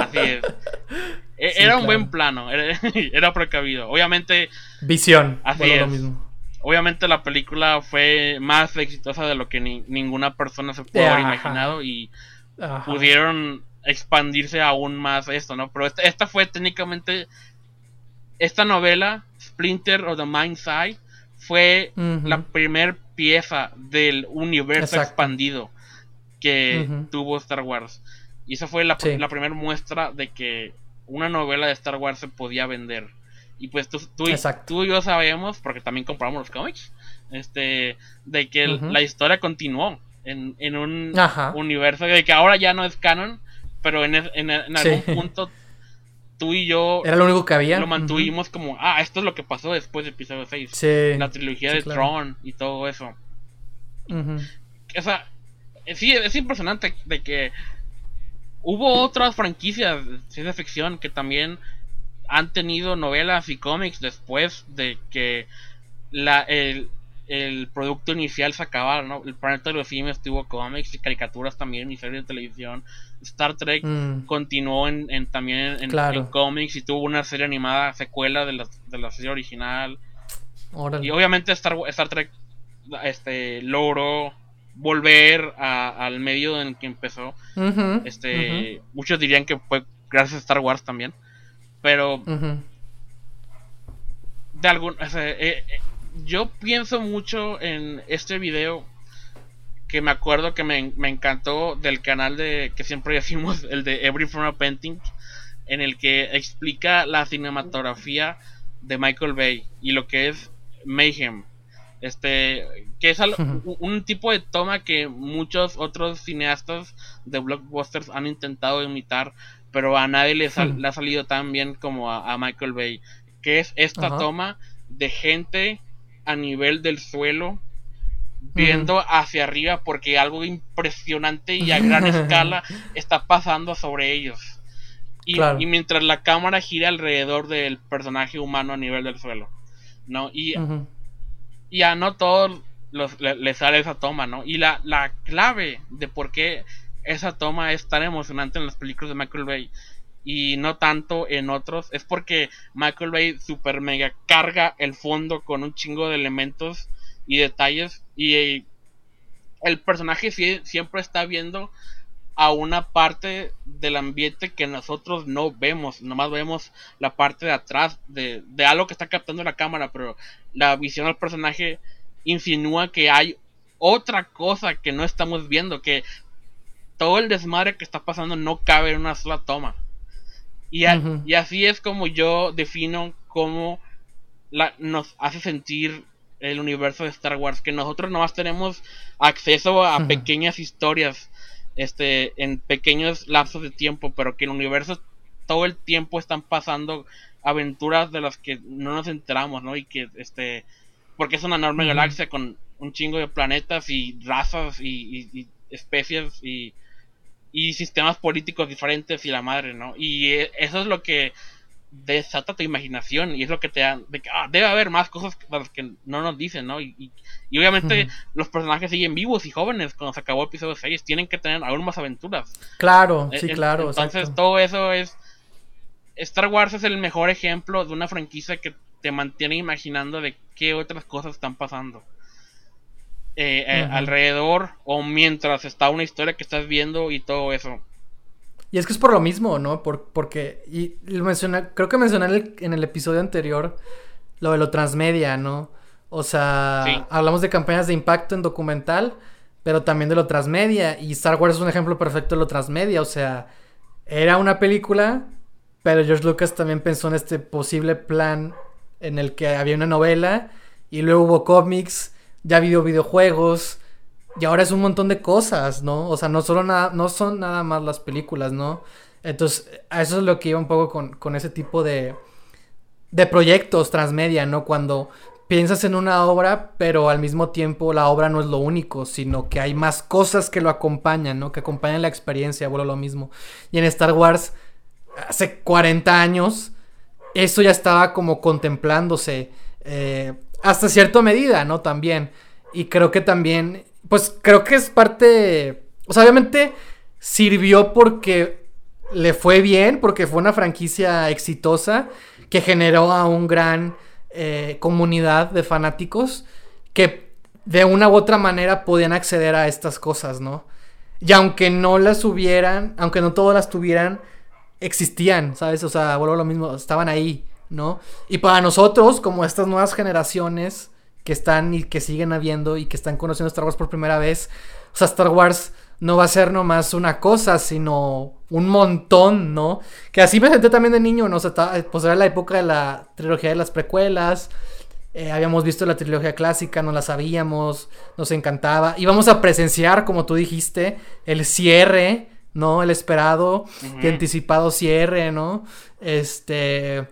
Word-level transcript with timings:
así 0.00 0.18
es. 0.18 0.42
E, 1.42 1.54
era 1.56 1.76
un 1.76 1.86
buen 1.86 2.08
plano, 2.08 2.48
era, 2.52 3.32
precavido. 3.32 3.90
Obviamente. 3.90 4.48
Visión. 4.80 5.40
Así 5.42 5.64
es. 5.64 5.80
Lo 5.80 5.86
mismo 5.88 6.32
obviamente 6.62 7.08
la 7.08 7.22
película 7.22 7.82
fue 7.82 8.38
más 8.40 8.76
exitosa 8.76 9.26
de 9.26 9.34
lo 9.34 9.48
que 9.48 9.60
ninguna 9.60 10.34
persona 10.36 10.72
se 10.72 10.84
pudo 10.84 11.06
haber 11.06 11.20
imaginado 11.20 11.82
y 11.82 12.08
pudieron 12.86 13.62
expandirse 13.84 14.60
aún 14.60 14.96
más 14.96 15.28
esto, 15.28 15.56
¿no? 15.56 15.70
Pero 15.72 15.86
esta, 15.86 16.26
fue 16.26 16.46
técnicamente 16.46 17.26
esta 18.38 18.64
novela, 18.64 19.24
Splinter 19.40 20.04
of 20.04 20.16
the 20.16 20.24
Mind's 20.24 20.66
Eye, 20.66 20.98
fue 21.36 21.92
la 21.96 22.42
primer 22.42 22.96
pieza 23.16 23.72
del 23.74 24.26
universo 24.30 25.02
expandido 25.02 25.70
que 26.40 26.88
tuvo 27.10 27.36
Star 27.38 27.62
Wars. 27.62 28.00
Y 28.46 28.54
esa 28.54 28.66
fue 28.66 28.84
la, 28.84 28.98
la 29.18 29.28
primera 29.28 29.54
muestra 29.54 30.12
de 30.12 30.28
que 30.28 30.74
una 31.12 31.28
novela 31.28 31.66
de 31.66 31.72
Star 31.72 31.96
Wars 31.96 32.18
se 32.18 32.28
podía 32.28 32.66
vender. 32.66 33.08
Y 33.58 33.68
pues 33.68 33.88
tú, 33.88 34.00
tú, 34.16 34.24
tú, 34.66 34.84
y 34.84 34.88
yo 34.88 35.02
sabemos, 35.02 35.60
porque 35.60 35.80
también 35.80 36.04
compramos 36.04 36.40
los 36.40 36.50
cómics, 36.50 36.92
este, 37.30 37.96
de 38.24 38.48
que 38.48 38.66
la 38.66 39.02
historia 39.02 39.38
continuó 39.38 40.00
en, 40.24 40.56
en 40.58 40.76
un 40.76 41.14
universo 41.54 42.06
de 42.06 42.24
que 42.24 42.32
ahora 42.32 42.56
ya 42.56 42.74
no 42.74 42.84
es 42.84 42.96
canon, 42.96 43.40
pero 43.82 44.04
en, 44.04 44.14
en, 44.14 44.50
algún 44.50 45.02
punto 45.02 45.50
tú 46.38 46.54
y 46.54 46.66
yo 46.66 47.02
era 47.04 47.16
lo 47.16 47.24
único 47.24 47.44
que 47.44 47.54
había. 47.54 47.78
lo 47.78 47.86
mantuvimos 47.86 48.48
como 48.48 48.76
ah 48.80 49.00
esto 49.00 49.20
es 49.20 49.24
lo 49.24 49.34
que 49.34 49.44
pasó 49.44 49.72
después 49.72 50.04
de 50.04 50.10
episodio 50.10 50.44
6 50.44 51.18
la 51.18 51.30
trilogía 51.30 51.72
de 51.72 51.82
Tron 51.82 52.36
y 52.42 52.52
todo 52.52 52.88
eso. 52.88 53.14
O 54.08 55.02
sea 55.02 55.26
sí 55.94 56.12
es 56.12 56.34
impresionante 56.34 56.94
de 57.04 57.22
que 57.22 57.52
hubo 58.62 59.00
otras 59.00 59.34
franquicias 59.34 60.06
de 60.06 60.18
ciencia 60.28 60.52
ficción 60.52 60.98
que 60.98 61.08
también 61.08 61.58
han 62.28 62.52
tenido 62.52 62.96
novelas 62.96 63.48
y 63.48 63.58
cómics 63.58 64.00
después 64.00 64.64
de 64.68 64.98
que 65.10 65.46
la, 66.10 66.40
el, 66.40 66.88
producto 67.72 68.12
inicial 68.12 68.52
se 68.52 68.62
acabara, 68.62 69.02
¿no? 69.02 69.22
El 69.24 69.34
planeta 69.34 69.70
de 69.70 69.74
los 69.74 69.88
simios 69.88 70.20
tuvo 70.20 70.44
cómics 70.44 70.94
y 70.94 70.98
caricaturas 70.98 71.56
también 71.56 71.90
y 71.90 71.96
series 71.96 72.22
de 72.22 72.26
televisión. 72.26 72.84
Star 73.22 73.54
Trek 73.54 73.84
mm. 73.84 74.26
continuó 74.26 74.88
en, 74.88 75.26
también 75.26 75.78
en, 75.80 76.24
cómics 76.26 76.76
y 76.76 76.82
tuvo 76.82 77.00
una 77.02 77.24
serie 77.24 77.46
animada 77.46 77.92
secuela 77.94 78.44
de 78.44 78.52
la, 78.52 78.66
de 78.86 78.98
la 78.98 79.10
serie 79.10 79.30
original. 79.30 79.98
Y 81.02 81.10
obviamente 81.10 81.52
Star, 81.52 81.76
Star 81.88 82.08
Trek 82.08 82.30
este 83.02 83.62
logró 83.62 84.34
volver 84.74 85.54
al 85.58 86.20
medio 86.20 86.60
en 86.60 86.74
que 86.74 86.86
empezó. 86.86 87.34
este, 88.04 88.82
muchos 88.92 89.18
dirían 89.18 89.44
que 89.44 89.58
fue 89.58 89.84
gracias 90.10 90.34
a 90.34 90.38
Star 90.38 90.58
Wars 90.60 90.82
también. 90.82 91.12
Pero. 91.80 92.22
De 94.54 94.68
algún. 94.68 94.94
Eh, 95.00 95.36
eh, 95.38 95.64
yo 96.24 96.50
pienso 96.60 97.00
mucho 97.00 97.60
en 97.60 98.02
este 98.06 98.38
video. 98.38 98.86
Que 99.88 100.00
me 100.00 100.10
acuerdo 100.10 100.54
que 100.54 100.64
me, 100.64 100.78
encantó 100.78 101.76
del 101.76 102.00
canal 102.00 102.38
de 102.38 102.72
que 102.74 102.82
siempre 102.82 103.14
decimos, 103.16 103.66
el 103.68 103.84
de 103.84 104.06
Every 104.06 104.26
From 104.26 104.44
a 104.44 104.52
Painting, 104.52 104.98
en 105.66 105.82
el 105.82 105.98
que 105.98 106.34
explica 106.34 107.04
la 107.04 107.26
cinematografía 107.26 108.38
de 108.80 108.96
Michael 108.96 109.34
Bay 109.34 109.66
y 109.82 109.92
lo 109.92 110.06
que 110.06 110.28
es 110.28 110.50
Mayhem. 110.86 111.44
Este, 112.02 112.66
que 112.98 113.10
es 113.10 113.20
un 113.64 114.04
tipo 114.04 114.32
de 114.32 114.40
toma 114.40 114.82
que 114.82 115.06
muchos 115.06 115.76
otros 115.76 116.20
cineastas 116.20 116.96
de 117.24 117.38
blockbusters 117.38 118.10
han 118.10 118.26
intentado 118.26 118.82
imitar, 118.82 119.32
pero 119.70 119.96
a 119.96 120.08
nadie 120.08 120.34
le, 120.34 120.46
ha 120.46 120.92
salido 120.92 121.24
tan 121.26 121.52
bien 121.52 121.74
como 121.74 122.10
a, 122.10 122.36
Michael 122.38 122.72
Bay, 122.72 123.00
que 123.40 123.60
es 123.60 123.72
esta 123.76 124.18
toma 124.18 124.58
de 124.88 125.10
gente 125.10 125.80
a 126.24 126.34
nivel 126.34 126.82
del 126.82 126.98
suelo 126.98 127.60
viendo 128.54 128.98
hacia 129.08 129.44
arriba 129.44 129.84
porque 129.84 130.18
algo 130.18 130.44
impresionante 130.44 131.54
y 131.54 131.70
a 131.70 131.78
gran 131.78 132.04
escala 132.08 132.64
está 132.94 133.28
pasando 133.28 133.76
sobre 133.76 134.12
ellos. 134.12 134.40
Y, 135.24 135.38
mientras 135.66 136.02
la 136.02 136.24
cámara 136.24 136.60
gira 136.60 136.88
alrededor 136.88 137.46
del 137.46 137.78
personaje 137.78 138.40
humano 138.40 138.72
a 138.72 138.76
nivel 138.76 139.04
del 139.04 139.20
suelo. 139.20 139.48
¿No? 140.08 140.30
Y, 140.34 140.54
y 141.72 141.82
a 141.82 141.94
no 141.94 142.16
todos 142.16 142.60
los, 142.90 143.18
le, 143.18 143.54
sale 143.54 143.78
esa 143.78 143.94
toma, 143.94 144.26
¿no? 144.26 144.44
Y 144.44 144.58
la, 144.58 144.82
la 144.84 145.14
clave 145.24 145.80
de 145.88 146.06
por 146.06 146.30
qué 146.30 146.66
esa 147.02 147.38
toma 147.38 147.72
es 147.72 147.88
tan 147.88 148.02
emocionante 148.02 148.58
en 148.58 148.66
las 148.66 148.76
películas 148.76 149.08
de 149.08 149.14
Michael 149.14 149.44
Bay 149.44 149.70
y 150.22 150.58
no 150.58 150.76
tanto 150.76 151.26
en 151.28 151.48
otros 151.48 151.88
es 151.92 152.04
porque 152.04 152.50
Michael 152.74 153.10
Bay 153.10 153.38
super 153.38 153.80
mega 153.80 154.12
carga 154.26 154.74
el 154.78 154.92
fondo 154.92 155.40
con 155.40 155.62
un 155.64 155.74
chingo 155.74 156.10
de 156.10 156.16
elementos 156.16 156.90
y 157.26 157.38
detalles 157.38 158.04
y 158.16 158.66
el 159.62 159.80
personaje 159.80 160.30
siempre 160.30 161.00
está 161.00 161.24
viendo 161.24 161.70
a 162.34 162.52
una 162.52 162.88
parte 162.88 163.52
del 163.64 163.96
ambiente 163.96 164.50
que 164.50 164.66
nosotros 164.66 165.26
no 165.26 165.52
vemos, 165.52 166.02
nomás 166.02 166.30
vemos 166.30 166.72
la 166.98 167.14
parte 167.14 167.46
de 167.46 167.52
atrás 167.52 167.98
de, 168.08 168.42
de 168.46 168.64
algo 168.64 168.86
que 168.86 168.94
está 168.94 169.06
captando 169.06 169.44
la 169.44 169.54
cámara, 169.54 169.92
pero 169.92 170.16
la 170.54 170.76
visión 170.76 171.06
del 171.06 171.16
personaje 171.16 171.78
insinúa 172.24 172.90
que 172.90 173.10
hay 173.10 173.36
otra 173.78 174.24
cosa 174.24 174.76
que 174.76 174.92
no 174.92 175.04
estamos 175.04 175.48
viendo, 175.48 175.82
que 175.82 176.04
todo 176.96 177.18
el 177.18 177.28
desmadre 177.28 177.76
que 177.76 177.84
está 177.84 178.04
pasando 178.04 178.36
no 178.36 178.58
cabe 178.58 178.92
en 178.92 179.00
una 179.00 179.16
sola 179.16 179.38
toma. 179.44 179.74
Y, 180.70 180.84
así 180.86 181.66
es 181.66 181.80
como 181.80 182.06
yo 182.06 182.52
defino 182.52 183.12
cómo 183.26 183.80
la, 184.50 184.72
nos 184.78 185.16
hace 185.18 185.40
sentir 185.40 186.04
el 186.38 186.60
universo 186.60 187.02
de 187.02 187.10
Star 187.10 187.36
Wars, 187.36 187.60
que 187.60 187.72
nosotros 187.72 188.10
nomás 188.10 188.34
tenemos 188.34 188.84
acceso 189.18 189.84
a 189.84 190.06
pequeñas 190.06 190.58
historias 190.60 191.28
este 191.76 192.32
en 192.42 192.58
pequeños 192.58 193.28
lapsos 193.28 193.62
de 193.62 193.70
tiempo, 193.70 194.12
pero 194.14 194.36
que 194.36 194.44
el 194.44 194.50
universo 194.50 195.00
todo 195.46 195.64
el 195.64 195.76
tiempo 195.76 196.18
están 196.18 196.42
pasando 196.42 197.06
aventuras 197.42 198.12
de 198.12 198.20
las 198.20 198.36
que 198.36 198.58
no 198.64 198.94
nos 198.94 199.08
enteramos, 199.08 199.62
¿no? 199.62 199.76
Y 199.76 199.84
que 199.84 200.08
este 200.16 200.64
porque 201.16 201.36
es 201.36 201.44
una 201.44 201.56
enorme 201.56 201.86
galaxia 201.86 202.28
con 202.28 202.56
un 202.78 202.92
chingo 202.92 203.18
de 203.18 203.28
planetas 203.28 203.90
y 203.90 204.18
razas 204.24 204.80
y 204.80 205.48
especies 205.70 206.42
y 206.42 206.74
y 207.52 207.74
sistemas 207.74 208.16
políticos 208.16 208.68
diferentes 208.68 209.24
y 209.26 209.30
la 209.30 209.42
madre, 209.42 209.74
¿no? 209.74 209.94
Y 209.96 210.32
eh, 210.32 210.50
eso 210.58 210.80
es 210.80 210.86
lo 210.86 211.02
que 211.02 211.32
desata 211.92 212.56
tu 212.56 212.62
imaginación 212.62 213.36
y 213.36 213.42
es 213.42 213.50
lo 213.50 213.60
que 213.60 213.68
te 213.68 213.80
da, 213.80 214.00
de 214.08 214.20
que, 214.20 214.30
ah, 214.32 214.48
debe 214.50 214.66
haber 214.66 214.88
más 214.88 215.10
cosas 215.10 215.36
que, 215.36 215.46
las 215.50 215.68
que 215.68 215.92
no 216.04 216.22
nos 216.22 216.38
dicen, 216.38 216.66
¿no? 216.66 216.80
Y, 216.80 217.12
y, 217.50 217.58
obviamente 217.58 218.08
los 218.34 218.48
personajes 218.48 218.90
siguen 218.90 219.14
vivos 219.14 219.44
y 219.44 219.50
jóvenes 219.50 219.94
cuando 219.94 220.14
se 220.14 220.20
acabó 220.20 220.42
el 220.42 220.48
episodio 220.48 220.74
6, 220.74 221.04
tienen 221.04 221.28
que 221.28 221.38
tener 221.38 221.62
aún 221.62 221.84
más 221.84 221.98
aventuras. 221.98 222.52
Claro, 222.78 223.30
sí, 223.38 223.48
claro. 223.48 223.90
Entonces 223.90 224.34
todo 224.34 224.58
eso 224.58 224.92
es... 224.92 225.16
Star 226.16 226.48
Wars 226.48 226.74
es 226.74 226.84
el 226.84 226.98
mejor 226.98 227.30
ejemplo 227.30 227.84
de 227.84 227.92
una 227.92 228.08
franquicia 228.08 228.56
que 228.56 228.74
te 229.00 229.12
mantiene 229.12 229.56
imaginando 229.56 230.20
de 230.20 230.36
qué 230.54 230.74
otras 230.74 231.04
cosas 231.04 231.34
están 231.34 231.56
pasando. 231.56 232.02
Eh, 233.34 233.64
eh, 233.66 233.88
alrededor 233.90 234.72
o 234.84 235.02
mientras 235.02 235.64
está 235.64 235.88
una 235.88 236.02
historia 236.02 236.34
que 236.34 236.44
estás 236.44 236.66
viendo 236.66 237.10
y 237.10 237.20
todo 237.20 237.52
eso. 237.52 237.80
Y 238.72 238.78
es 238.78 238.86
que 238.86 238.94
es 238.94 238.98
por 238.98 239.12
lo 239.12 239.20
mismo, 239.20 239.58
¿no? 239.58 239.82
Por, 239.82 240.06
porque, 240.12 240.64
y, 240.66 240.96
menciona, 241.06 241.68
creo 241.74 241.90
que 241.90 241.98
mencioné 241.98 242.54
en 242.58 242.72
el, 242.72 242.82
episodio 242.82 243.20
anterior 243.20 243.76
lo 244.40 244.52
de 244.52 244.58
lo 244.58 244.70
transmedia, 244.70 245.36
¿no? 245.36 245.70
O 246.08 246.22
sea, 246.22 247.06
hablamos 247.10 247.42
de 247.42 247.50
campañas 247.50 247.86
de 247.86 247.92
impacto 247.92 248.34
en 248.34 248.40
documental, 248.40 249.14
pero 249.62 249.82
también 249.82 250.08
de 250.08 250.14
lo 250.14 250.26
transmedia. 250.26 250.98
Y 250.98 251.12
Star 251.12 251.36
Wars 251.36 251.56
es 251.56 251.60
un 251.60 251.68
ejemplo 251.68 251.98
perfecto 251.98 252.34
de 252.34 252.40
lo 252.40 252.46
transmedia. 252.46 253.02
O 253.02 253.04
sea, 253.04 253.48
era 254.06 254.38
una 254.38 254.58
película, 254.58 255.26
pero 255.82 256.02
George 256.02 256.24
Lucas 256.24 256.54
también 256.54 256.80
pensó 256.80 257.08
en 257.08 257.14
este 257.14 257.38
posible 257.38 257.94
plan 257.94 258.54
en 259.00 259.18
el 259.18 259.34
que 259.34 259.54
había 259.54 259.76
una 259.76 259.86
novela 259.86 260.50
y 260.90 261.02
luego 261.02 261.24
hubo 261.24 261.44
cómics, 261.44 262.14
ya 262.42 262.56
habido 262.56 262.82
videojuegos 262.82 263.78
y 264.40 264.44
ahora 264.44 264.62
es 264.62 264.72
un 264.72 264.80
montón 264.80 265.08
de 265.08 265.20
cosas, 265.20 265.82
¿no? 265.82 266.08
O 266.08 266.16
sea, 266.16 266.28
no 266.28 266.42
solo 266.42 266.62
nada, 266.62 266.90
no 266.92 267.08
son 267.08 267.40
nada 267.40 267.62
más 267.62 267.82
las 267.82 268.00
películas, 268.00 268.52
¿no? 268.52 268.82
Entonces, 269.22 269.70
a 269.90 270.02
eso 270.02 270.18
es 270.18 270.24
lo 270.24 270.38
que 270.38 270.50
iba 270.50 270.58
un 270.58 270.66
poco 270.68 270.88
con, 270.88 271.14
con 271.14 271.36
ese 271.36 271.50
tipo 271.50 271.82
de, 271.82 272.14
de 273.10 273.26
proyectos 273.26 273.90
transmedia, 273.90 274.46
¿no? 274.46 274.64
Cuando 274.64 275.10
piensas 275.52 275.84
en 275.84 275.94
una 275.94 276.24
obra, 276.24 276.72
pero 276.78 277.10
al 277.10 277.18
mismo 277.18 277.50
tiempo 277.50 277.92
la 277.92 278.08
obra 278.08 278.30
no 278.30 278.40
es 278.40 278.46
lo 278.46 278.56
único, 278.56 279.04
sino 279.04 279.50
que 279.50 279.60
hay 279.60 279.74
más 279.74 280.02
cosas 280.02 280.48
que 280.48 280.62
lo 280.62 280.70
acompañan, 280.70 281.38
¿no? 281.38 281.52
Que 281.52 281.60
acompañan 281.60 282.00
la 282.00 282.08
experiencia, 282.08 282.68
vuelvo 282.68 282.86
lo 282.86 282.96
mismo. 282.96 283.30
Y 283.70 283.78
en 283.78 283.84
Star 283.84 284.12
Wars, 284.14 284.54
hace 285.28 285.60
40 285.60 286.22
años, 286.22 286.72
eso 287.34 287.60
ya 287.60 287.70
estaba 287.70 288.14
como 288.14 288.40
contemplándose 288.40 289.50
eh, 289.84 290.32
hasta 290.62 290.88
cierta 290.88 291.20
medida, 291.20 291.66
¿no? 291.66 291.80
También. 291.80 292.30
Y 292.72 292.86
creo 292.86 293.10
que 293.10 293.20
también, 293.20 293.84
pues 294.12 294.36
creo 294.42 294.62
que 294.62 294.74
es 294.74 294.90
parte, 294.90 295.84
o 296.06 296.12
sea, 296.12 296.24
obviamente 296.24 296.74
sirvió 297.18 297.94
porque 297.94 298.66
le 299.14 299.32
fue 299.32 299.62
bien, 299.62 300.00
porque 300.02 300.26
fue 300.26 300.42
una 300.42 300.52
franquicia 300.52 301.30
exitosa 301.30 302.10
que 302.50 302.60
generó 302.60 303.10
a 303.10 303.24
un 303.24 303.46
gran 303.46 303.96
eh, 304.28 304.76
comunidad 304.80 305.50
de 305.50 305.62
fanáticos 305.62 306.44
que 306.92 307.32
de 307.64 307.86
una 307.86 308.10
u 308.10 308.14
otra 308.14 308.36
manera 308.36 308.84
podían 308.84 309.14
acceder 309.14 309.54
a 309.54 309.66
estas 309.66 309.98
cosas, 309.98 310.42
¿no? 310.42 310.66
Y 311.18 311.32
aunque 311.32 311.70
no 311.70 311.98
las 311.98 312.22
hubieran, 312.26 312.94
aunque 312.98 313.22
no 313.22 313.32
todas 313.32 313.54
las 313.54 313.70
tuvieran, 313.70 314.20
existían, 314.80 315.56
¿sabes? 315.56 315.84
O 315.84 315.88
sea, 315.88 316.18
vuelvo 316.18 316.34
a 316.34 316.36
lo 316.36 316.44
mismo, 316.44 316.74
estaban 316.74 317.08
ahí, 317.08 317.46
¿no? 317.70 317.98
Y 318.28 318.36
para 318.36 318.60
nosotros, 318.60 319.22
como 319.22 319.42
estas 319.42 319.66
nuevas 319.68 319.94
generaciones 319.94 320.90
que 321.24 321.32
están 321.32 321.74
y 321.74 321.84
que 321.84 322.00
siguen 322.00 322.32
habiendo 322.32 322.76
y 322.76 322.86
que 322.86 322.96
están 322.96 323.16
conociendo 323.16 323.48
Star 323.48 323.64
Wars 323.64 323.76
por 323.76 323.88
primera 323.88 324.18
vez, 324.18 324.50
o 324.92 324.96
sea, 324.96 325.06
Star 325.06 325.28
Wars 325.28 325.72
no 326.00 326.16
va 326.16 326.24
a 326.24 326.28
ser 326.28 326.52
nomás 326.52 326.94
una 326.94 327.20
cosa, 327.20 327.58
sino 327.58 328.34
un 328.50 328.68
montón, 328.68 329.54
¿no? 329.54 329.80
Que 330.10 330.20
así 330.20 330.40
me 330.40 330.48
senté 330.48 330.68
también 330.68 330.92
de 330.92 331.00
niño, 331.00 331.28
¿no? 331.28 331.36
O 331.36 331.40
sea, 331.40 331.54
pues 331.90 332.04
era 332.04 332.16
la 332.16 332.26
época 332.26 332.56
de 332.56 332.64
la 332.64 333.08
trilogía 333.14 333.50
de 333.50 333.56
las 333.56 333.70
precuelas, 333.70 334.50
eh, 335.14 335.30
habíamos 335.30 335.62
visto 335.62 335.86
la 335.86 335.96
trilogía 335.96 336.34
clásica, 336.34 336.82
no 336.82 336.90
la 336.90 337.02
sabíamos, 337.02 337.88
nos 338.16 338.30
encantaba. 338.32 338.94
Íbamos 338.98 339.28
a 339.28 339.40
presenciar, 339.40 340.04
como 340.04 340.26
tú 340.26 340.34
dijiste, 340.34 340.98
el 341.26 341.44
cierre 341.44 342.32
¿no? 342.54 342.82
El 342.82 342.90
esperado 342.90 343.64
y 344.02 344.06
anticipado 344.06 344.70
cierre, 344.70 345.32
¿no? 345.32 345.64
Este... 346.00 347.08